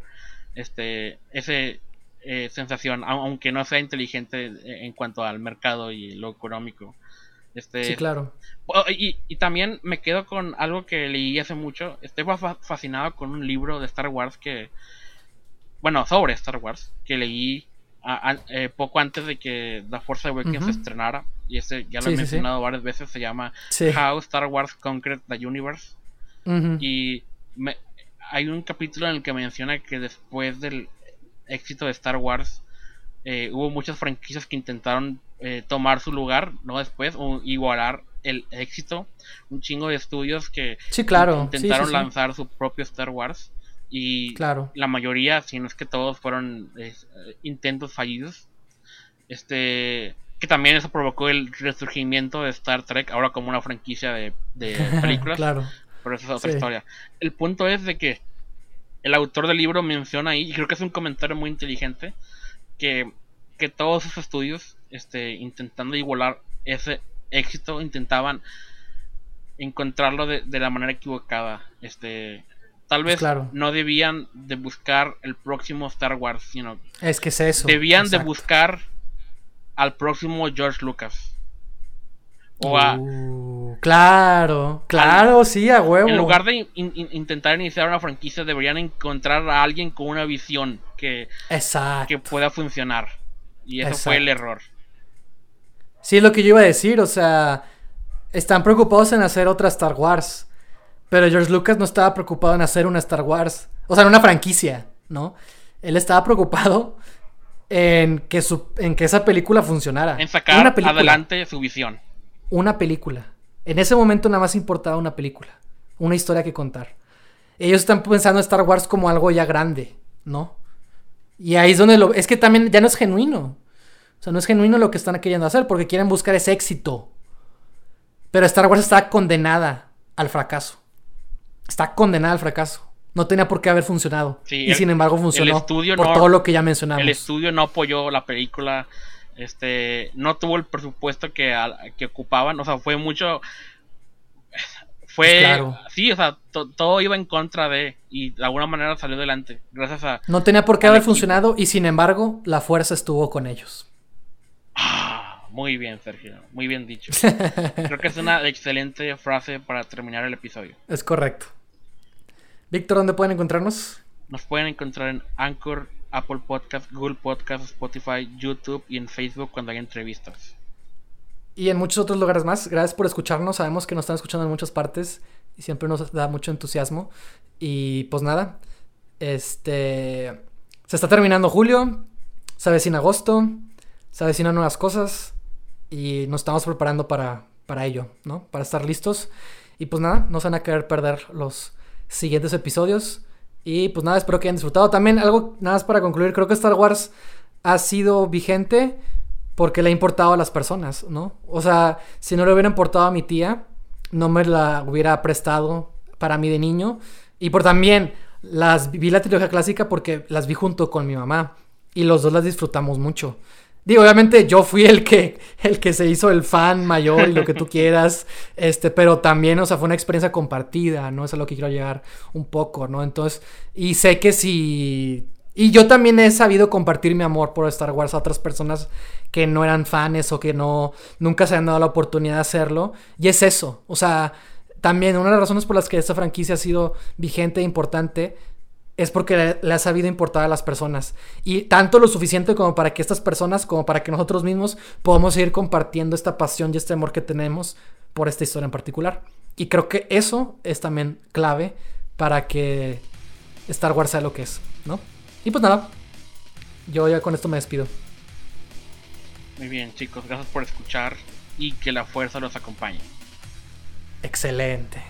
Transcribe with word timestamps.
este 0.56 1.18
ese 1.30 1.80
eh, 2.30 2.50
sensación, 2.50 3.04
aunque 3.06 3.52
no 3.52 3.64
sea 3.64 3.78
inteligente 3.78 4.52
en 4.84 4.92
cuanto 4.92 5.24
al 5.24 5.38
mercado 5.38 5.92
y 5.92 6.14
lo 6.14 6.28
económico. 6.28 6.94
Este, 7.54 7.84
sí, 7.84 7.96
claro. 7.96 8.34
Y, 8.90 9.16
y, 9.28 9.36
también 9.36 9.80
me 9.82 10.02
quedo 10.02 10.26
con 10.26 10.54
algo 10.58 10.84
que 10.84 11.08
leí 11.08 11.38
hace 11.38 11.54
mucho. 11.54 11.98
Estoy 12.02 12.26
fascinado 12.60 13.16
con 13.16 13.30
un 13.30 13.46
libro 13.46 13.80
de 13.80 13.86
Star 13.86 14.08
Wars 14.08 14.36
que. 14.36 14.68
Bueno, 15.80 16.04
sobre 16.04 16.34
Star 16.34 16.58
Wars, 16.58 16.92
que 17.06 17.16
leí 17.16 17.66
eh, 18.50 18.68
poco 18.76 19.00
antes 19.00 19.24
de 19.24 19.36
que 19.36 19.82
The 19.88 20.00
Force 20.00 20.28
Awakens 20.28 20.66
se 20.66 20.70
estrenara. 20.72 21.24
Y 21.48 21.56
ese 21.56 21.86
ya 21.88 22.02
lo 22.02 22.10
he 22.10 22.16
mencionado 22.16 22.60
varias 22.60 22.82
veces. 22.82 23.08
Se 23.08 23.20
llama 23.20 23.54
How 23.80 24.18
Star 24.18 24.44
Wars 24.44 24.74
Conquered 24.74 25.20
the 25.28 25.46
Universe. 25.46 25.94
Y 26.78 27.22
me, 27.56 27.78
hay 28.30 28.48
un 28.48 28.60
capítulo 28.60 29.08
en 29.08 29.16
el 29.16 29.22
que 29.22 29.32
menciona 29.32 29.78
que 29.78 29.98
después 29.98 30.60
del 30.60 30.90
éxito 31.48 31.86
de 31.86 31.90
Star 31.92 32.16
Wars, 32.16 32.62
eh, 33.24 33.50
hubo 33.52 33.70
muchas 33.70 33.98
franquicias 33.98 34.46
que 34.46 34.56
intentaron 34.56 35.20
eh, 35.40 35.62
tomar 35.66 36.00
su 36.00 36.12
lugar, 36.12 36.52
¿no? 36.64 36.78
Después, 36.78 37.14
o 37.16 37.40
igualar 37.44 38.02
el 38.22 38.46
éxito. 38.50 39.06
Un 39.50 39.60
chingo 39.60 39.88
de 39.88 39.96
estudios 39.96 40.50
que 40.50 40.78
sí, 40.90 41.04
claro. 41.04 41.42
intentaron 41.42 41.92
lanzar 41.92 42.34
su 42.34 42.46
propio 42.46 42.82
Star 42.84 43.10
Wars. 43.10 43.52
Y 43.90 44.34
claro. 44.34 44.70
la 44.74 44.86
mayoría, 44.86 45.40
si 45.42 45.58
no 45.58 45.66
es 45.66 45.74
que 45.74 45.86
todos, 45.86 46.18
fueron 46.18 46.70
intentos 47.42 47.92
fallidos. 47.92 48.48
Este. 49.28 50.14
Que 50.38 50.46
también 50.46 50.76
eso 50.76 50.88
provocó 50.88 51.28
el 51.28 51.52
resurgimiento 51.52 52.44
de 52.44 52.50
Star 52.50 52.84
Trek, 52.84 53.10
ahora 53.10 53.30
como 53.30 53.48
una 53.48 53.60
franquicia 53.60 54.12
de, 54.12 54.32
películas. 55.02 55.36
claro. 55.36 55.66
Pero 56.02 56.16
esa 56.16 56.24
es 56.26 56.30
otra 56.30 56.50
historia. 56.52 56.84
El 57.20 57.32
punto 57.32 57.66
es 57.66 57.84
de 57.84 57.98
que 57.98 58.20
el 59.08 59.14
autor 59.14 59.48
del 59.48 59.56
libro 59.56 59.82
menciona 59.82 60.32
ahí, 60.32 60.50
y 60.50 60.52
creo 60.52 60.68
que 60.68 60.74
es 60.74 60.80
un 60.80 60.90
comentario 60.90 61.34
muy 61.34 61.48
inteligente, 61.48 62.12
que, 62.78 63.10
que 63.56 63.68
todos 63.68 64.04
esos 64.04 64.18
estudios, 64.18 64.76
este, 64.90 65.32
intentando 65.32 65.96
igualar 65.96 66.40
ese 66.64 67.00
éxito, 67.30 67.80
intentaban 67.80 68.42
encontrarlo 69.56 70.26
de, 70.26 70.60
la 70.60 70.70
manera 70.70 70.92
equivocada. 70.92 71.62
Este, 71.80 72.44
tal 72.86 73.02
vez 73.02 73.20
no 73.52 73.72
debían 73.72 74.28
de 74.34 74.56
buscar 74.56 75.16
el 75.22 75.34
próximo 75.34 75.86
Star 75.86 76.14
Wars, 76.14 76.42
sino 76.42 76.78
es 77.00 77.18
que 77.18 77.30
es 77.30 77.40
eso. 77.40 77.66
Debían 77.66 78.10
de 78.10 78.18
buscar 78.18 78.80
al 79.74 79.94
próximo 79.94 80.46
George 80.54 80.84
Lucas. 80.84 81.34
O 82.60 82.76
a, 82.76 82.96
uh, 82.96 83.78
claro, 83.80 84.82
claro, 84.88 85.44
sí, 85.44 85.70
a 85.70 85.80
huevo. 85.80 86.08
En 86.08 86.16
lugar 86.16 86.42
de 86.44 86.68
intentar 86.74 87.60
iniciar 87.60 87.88
una 87.88 88.00
franquicia, 88.00 88.44
deberían 88.44 88.78
encontrar 88.78 89.48
a 89.48 89.62
alguien 89.62 89.90
con 89.90 90.08
una 90.08 90.24
visión 90.24 90.80
que, 90.96 91.28
que 92.08 92.18
pueda 92.18 92.50
funcionar. 92.50 93.08
Y 93.64 93.82
eso 93.82 93.94
fue 93.94 94.16
el 94.16 94.28
error. 94.28 94.60
Sí, 96.00 96.16
es 96.16 96.22
lo 96.22 96.32
que 96.32 96.42
yo 96.42 96.48
iba 96.48 96.60
a 96.60 96.64
decir, 96.64 97.00
o 97.00 97.06
sea, 97.06 97.64
están 98.32 98.62
preocupados 98.62 99.12
en 99.12 99.22
hacer 99.22 99.46
otra 99.46 99.68
Star 99.68 99.94
Wars. 99.94 100.48
Pero 101.08 101.28
George 101.30 101.50
Lucas 101.50 101.78
no 101.78 101.84
estaba 101.84 102.12
preocupado 102.12 102.54
en 102.54 102.62
hacer 102.62 102.86
una 102.86 102.98
Star 102.98 103.22
Wars. 103.22 103.68
O 103.86 103.94
sea, 103.94 104.02
en 104.02 104.08
una 104.08 104.20
franquicia, 104.20 104.86
¿no? 105.08 105.34
Él 105.80 105.96
estaba 105.96 106.24
preocupado 106.24 106.98
en 107.70 108.18
que, 108.20 108.42
su, 108.42 108.72
en 108.78 108.94
que 108.94 109.04
esa 109.04 109.24
película 109.24 109.62
funcionara. 109.62 110.16
En 110.18 110.28
sacar 110.28 110.66
adelante 110.66 111.44
su 111.46 111.60
visión. 111.60 112.00
Una 112.50 112.78
película. 112.78 113.32
En 113.64 113.78
ese 113.78 113.94
momento 113.94 114.28
nada 114.28 114.40
más 114.40 114.54
importaba 114.54 114.96
una 114.96 115.14
película. 115.14 115.58
Una 115.98 116.14
historia 116.14 116.42
que 116.42 116.52
contar. 116.52 116.96
Ellos 117.58 117.80
están 117.80 118.02
pensando 118.02 118.38
en 118.38 118.42
Star 118.42 118.62
Wars 118.62 118.86
como 118.86 119.08
algo 119.08 119.30
ya 119.30 119.44
grande, 119.44 119.96
¿no? 120.24 120.56
Y 121.38 121.56
ahí 121.56 121.72
es 121.72 121.78
donde 121.78 121.98
lo... 121.98 122.14
Es 122.14 122.26
que 122.26 122.36
también 122.36 122.70
ya 122.70 122.80
no 122.80 122.86
es 122.86 122.96
genuino. 122.96 123.56
O 124.20 124.22
sea, 124.22 124.32
no 124.32 124.38
es 124.38 124.46
genuino 124.46 124.78
lo 124.78 124.90
que 124.90 124.98
están 124.98 125.18
queriendo 125.20 125.46
hacer 125.46 125.66
porque 125.66 125.86
quieren 125.86 126.08
buscar 126.08 126.34
ese 126.34 126.52
éxito. 126.52 127.10
Pero 128.30 128.46
Star 128.46 128.66
Wars 128.66 128.82
está 128.82 129.08
condenada 129.08 129.90
al 130.16 130.28
fracaso. 130.28 130.78
Está 131.68 131.94
condenada 131.94 132.32
al 132.32 132.38
fracaso. 132.38 132.88
No 133.14 133.26
tenía 133.26 133.48
por 133.48 133.60
qué 133.60 133.70
haber 133.70 133.82
funcionado. 133.82 134.40
y 134.50 134.74
sin 134.74 134.90
embargo 134.90 135.18
funcionó 135.18 135.64
por 135.66 136.12
todo 136.12 136.28
lo 136.28 136.42
que 136.42 136.52
ya 136.52 136.62
mencionamos. 136.62 137.02
El 137.02 137.08
estudio 137.08 137.52
no 137.52 137.62
apoyó 137.62 138.10
la 138.10 138.24
película. 138.24 138.86
Este, 139.38 140.10
no 140.14 140.36
tuvo 140.36 140.56
el 140.56 140.64
presupuesto 140.64 141.32
que, 141.32 141.56
que 141.96 142.06
ocupaban. 142.06 142.58
O 142.58 142.64
sea, 142.64 142.78
fue 142.78 142.96
mucho. 142.96 143.40
Fue. 145.06 145.38
Claro. 145.38 145.78
Sí, 145.88 146.10
o 146.10 146.16
sea, 146.16 146.38
todo 146.50 147.00
iba 147.00 147.14
en 147.14 147.24
contra 147.24 147.68
de. 147.68 147.96
Y 148.10 148.30
de 148.30 148.44
alguna 148.44 148.66
manera 148.66 148.96
salió 148.96 149.16
adelante. 149.16 149.60
Gracias 149.70 150.02
a. 150.02 150.20
No 150.26 150.42
tenía 150.42 150.64
por 150.64 150.80
qué 150.80 150.88
haber 150.88 151.02
funcionado. 151.02 151.54
Y 151.56 151.66
sin 151.66 151.86
embargo, 151.86 152.42
la 152.44 152.60
fuerza 152.60 152.94
estuvo 152.94 153.30
con 153.30 153.46
ellos. 153.46 153.88
Ah, 154.74 155.46
muy 155.50 155.76
bien, 155.76 156.00
Sergio. 156.02 156.34
Muy 156.52 156.66
bien 156.66 156.88
dicho. 156.88 157.12
Creo 157.76 157.98
que 157.98 158.08
es 158.08 158.16
una 158.16 158.46
excelente 158.48 159.16
frase 159.16 159.60
para 159.60 159.84
terminar 159.84 160.24
el 160.24 160.34
episodio. 160.34 160.74
Es 160.88 161.04
correcto. 161.04 161.46
Víctor, 162.70 162.98
¿dónde 162.98 163.14
pueden 163.14 163.32
encontrarnos? 163.32 164.00
Nos 164.28 164.42
pueden 164.42 164.66
encontrar 164.66 165.08
en 165.08 165.22
Anchor, 165.36 165.88
Apple 166.10 166.40
Podcast, 166.46 166.90
Google 166.92 167.16
Podcast, 167.16 167.64
Spotify, 167.64 168.28
YouTube 168.38 168.84
y 168.88 168.96
en 168.96 169.08
Facebook 169.08 169.50
cuando 169.52 169.72
hay 169.72 169.78
entrevistas. 169.78 170.54
Y 171.54 171.70
en 171.70 171.76
muchos 171.76 171.98
otros 171.98 172.18
lugares 172.18 172.44
más. 172.44 172.68
Gracias 172.68 172.94
por 172.94 173.06
escucharnos. 173.06 173.56
Sabemos 173.56 173.86
que 173.86 173.94
nos 173.94 174.04
están 174.04 174.16
escuchando 174.16 174.44
en 174.44 174.50
muchas 174.50 174.70
partes 174.70 175.22
y 175.56 175.62
siempre 175.62 175.88
nos 175.88 176.12
da 176.12 176.28
mucho 176.28 176.50
entusiasmo. 176.50 177.10
Y 177.58 178.04
pues 178.04 178.22
nada, 178.22 178.60
este 179.18 180.40
se 180.86 180.96
está 180.96 181.08
terminando 181.08 181.50
julio, 181.50 182.04
se 182.56 182.68
avecina 182.68 182.98
agosto 182.98 183.42
se 184.10 184.24
avecinan 184.24 184.54
nuevas 184.54 184.76
cosas 184.76 185.34
y 185.90 186.26
nos 186.28 186.40
estamos 186.40 186.64
preparando 186.64 187.06
para, 187.08 187.46
para 187.66 187.86
ello, 187.86 188.08
¿no? 188.24 188.48
Para 188.50 188.62
estar 188.62 188.84
listos. 188.84 189.28
Y 189.78 189.86
pues 189.86 190.00
nada, 190.00 190.26
no 190.28 190.40
se 190.40 190.46
van 190.48 190.54
a 190.54 190.62
querer 190.64 190.88
perder 190.88 191.26
los 191.32 191.72
siguientes 192.08 192.52
episodios. 192.52 193.22
Y 193.64 193.90
pues 193.90 194.04
nada, 194.04 194.18
espero 194.18 194.40
que 194.40 194.48
hayan 194.48 194.56
disfrutado. 194.56 194.90
También 194.90 195.18
algo, 195.18 195.56
nada 195.60 195.76
más 195.76 195.84
para 195.84 196.00
concluir, 196.00 196.32
creo 196.32 196.46
que 196.46 196.54
Star 196.54 196.74
Wars 196.74 197.10
ha 197.62 197.78
sido 197.78 198.26
vigente 198.28 198.98
porque 199.54 199.82
le 199.82 199.88
ha 199.88 199.92
importado 199.92 200.32
a 200.32 200.36
las 200.36 200.50
personas, 200.50 201.04
¿no? 201.08 201.32
O 201.46 201.60
sea, 201.60 201.98
si 202.20 202.36
no 202.36 202.46
le 202.46 202.52
hubiera 202.52 202.68
importado 202.68 203.04
a 203.04 203.10
mi 203.10 203.22
tía, 203.22 203.64
no 204.10 204.28
me 204.28 204.44
la 204.44 204.84
hubiera 204.86 205.20
prestado 205.20 205.90
para 206.18 206.38
mí 206.38 206.48
de 206.48 206.58
niño. 206.58 207.00
Y 207.38 207.50
por 207.50 207.62
también 207.62 208.14
las 208.42 208.90
vi 208.90 209.10
la 209.10 209.20
trilogía 209.20 209.48
clásica 209.48 209.88
porque 209.88 210.24
las 210.28 210.46
vi 210.46 210.54
junto 210.54 210.90
con 210.90 211.06
mi 211.06 211.16
mamá. 211.16 211.56
Y 211.94 212.04
los 212.04 212.22
dos 212.22 212.32
las 212.32 212.44
disfrutamos 212.44 212.98
mucho. 212.98 213.36
Digo, 213.88 214.02
obviamente 214.02 214.46
yo 214.46 214.64
fui 214.64 214.84
el 214.84 215.02
que, 215.02 215.38
el 215.62 215.80
que 215.80 215.94
se 215.94 216.06
hizo 216.06 216.30
el 216.30 216.42
fan 216.42 216.84
mayor 216.84 217.26
y 217.26 217.32
lo 217.32 217.46
que 217.46 217.54
tú 217.54 217.66
quieras, 217.70 218.26
este, 218.54 218.90
pero 218.90 219.20
también, 219.20 219.58
o 219.60 219.64
sea, 219.64 219.78
fue 219.78 219.86
una 219.86 219.94
experiencia 219.94 220.30
compartida, 220.30 221.10
¿no? 221.10 221.24
Eso 221.24 221.36
es 221.36 221.38
lo 221.38 221.46
que 221.46 221.54
quiero 221.54 221.70
llegar 221.70 222.02
un 222.34 222.44
poco, 222.44 222.86
¿no? 222.86 223.02
Entonces, 223.02 223.40
y 223.74 223.94
sé 223.94 224.20
que 224.20 224.34
si... 224.34 225.26
Y 225.54 225.70
yo 225.70 225.86
también 225.86 226.18
he 226.18 226.30
sabido 226.30 226.68
compartir 226.68 227.14
mi 227.14 227.24
amor 227.24 227.54
por 227.54 227.66
Star 227.68 227.92
Wars 227.92 228.12
a 228.12 228.18
otras 228.18 228.38
personas 228.38 228.90
que 229.30 229.46
no 229.46 229.64
eran 229.64 229.86
fans 229.86 230.32
o 230.32 230.38
que 230.38 230.52
no, 230.52 230.92
nunca 231.18 231.46
se 231.46 231.56
han 231.56 231.64
dado 231.64 231.78
la 231.78 231.86
oportunidad 231.86 232.34
de 232.34 232.40
hacerlo. 232.42 232.92
Y 233.18 233.28
es 233.28 233.42
eso, 233.42 233.84
o 233.86 233.96
sea, 233.96 234.34
también 234.82 235.16
una 235.16 235.30
de 235.30 235.30
las 235.30 235.40
razones 235.40 235.64
por 235.64 235.76
las 235.76 235.88
que 235.88 235.96
esta 235.96 236.14
franquicia 236.14 236.56
ha 236.56 236.58
sido 236.58 236.92
vigente 237.16 237.62
e 237.62 237.64
importante 237.64 238.36
es 238.98 239.12
porque 239.12 239.56
le, 239.62 239.72
ha 239.72 239.78
sabido 239.78 240.08
importar 240.08 240.44
a 240.44 240.48
las 240.48 240.62
personas. 240.62 241.14
Y 241.44 241.62
tanto 241.62 242.00
lo 242.00 242.08
suficiente 242.08 242.56
como 242.56 242.74
para 242.74 242.92
que 242.92 243.00
estas 243.00 243.20
personas, 243.20 243.64
como 243.64 243.86
para 243.86 244.02
que 244.02 244.10
nosotros 244.10 244.42
mismos 244.42 244.76
podamos 245.02 245.34
seguir 245.34 245.52
compartiendo 245.52 246.16
esta 246.16 246.36
pasión 246.36 246.74
y 246.74 246.76
este 246.76 246.94
amor 246.94 247.12
que 247.12 247.20
tenemos 247.20 247.76
por 248.12 248.28
esta 248.28 248.42
historia 248.42 248.64
en 248.64 248.72
particular. 248.72 249.22
Y 249.56 249.68
creo 249.68 249.88
que 249.88 250.08
eso 250.10 250.56
es 250.64 250.80
también 250.80 251.20
clave 251.30 251.74
para 252.16 252.48
que 252.48 252.98
Star 253.68 253.92
Wars 253.92 254.10
sea 254.10 254.20
lo 254.20 254.32
que 254.32 254.42
es, 254.42 254.60
¿no? 254.84 254.98
Y 255.44 255.52
pues 255.52 255.62
nada, 255.62 255.88
yo 256.88 257.08
ya 257.08 257.20
con 257.20 257.34
esto 257.34 257.46
me 257.46 257.56
despido. 257.56 257.86
Muy 259.58 259.68
bien, 259.68 259.94
chicos, 259.94 260.24
gracias 260.26 260.48
por 260.48 260.64
escuchar 260.64 261.16
y 261.56 261.72
que 261.72 261.92
la 261.92 262.04
fuerza 262.04 262.40
los 262.40 262.56
acompañe. 262.56 263.00
Excelente. 264.24 265.00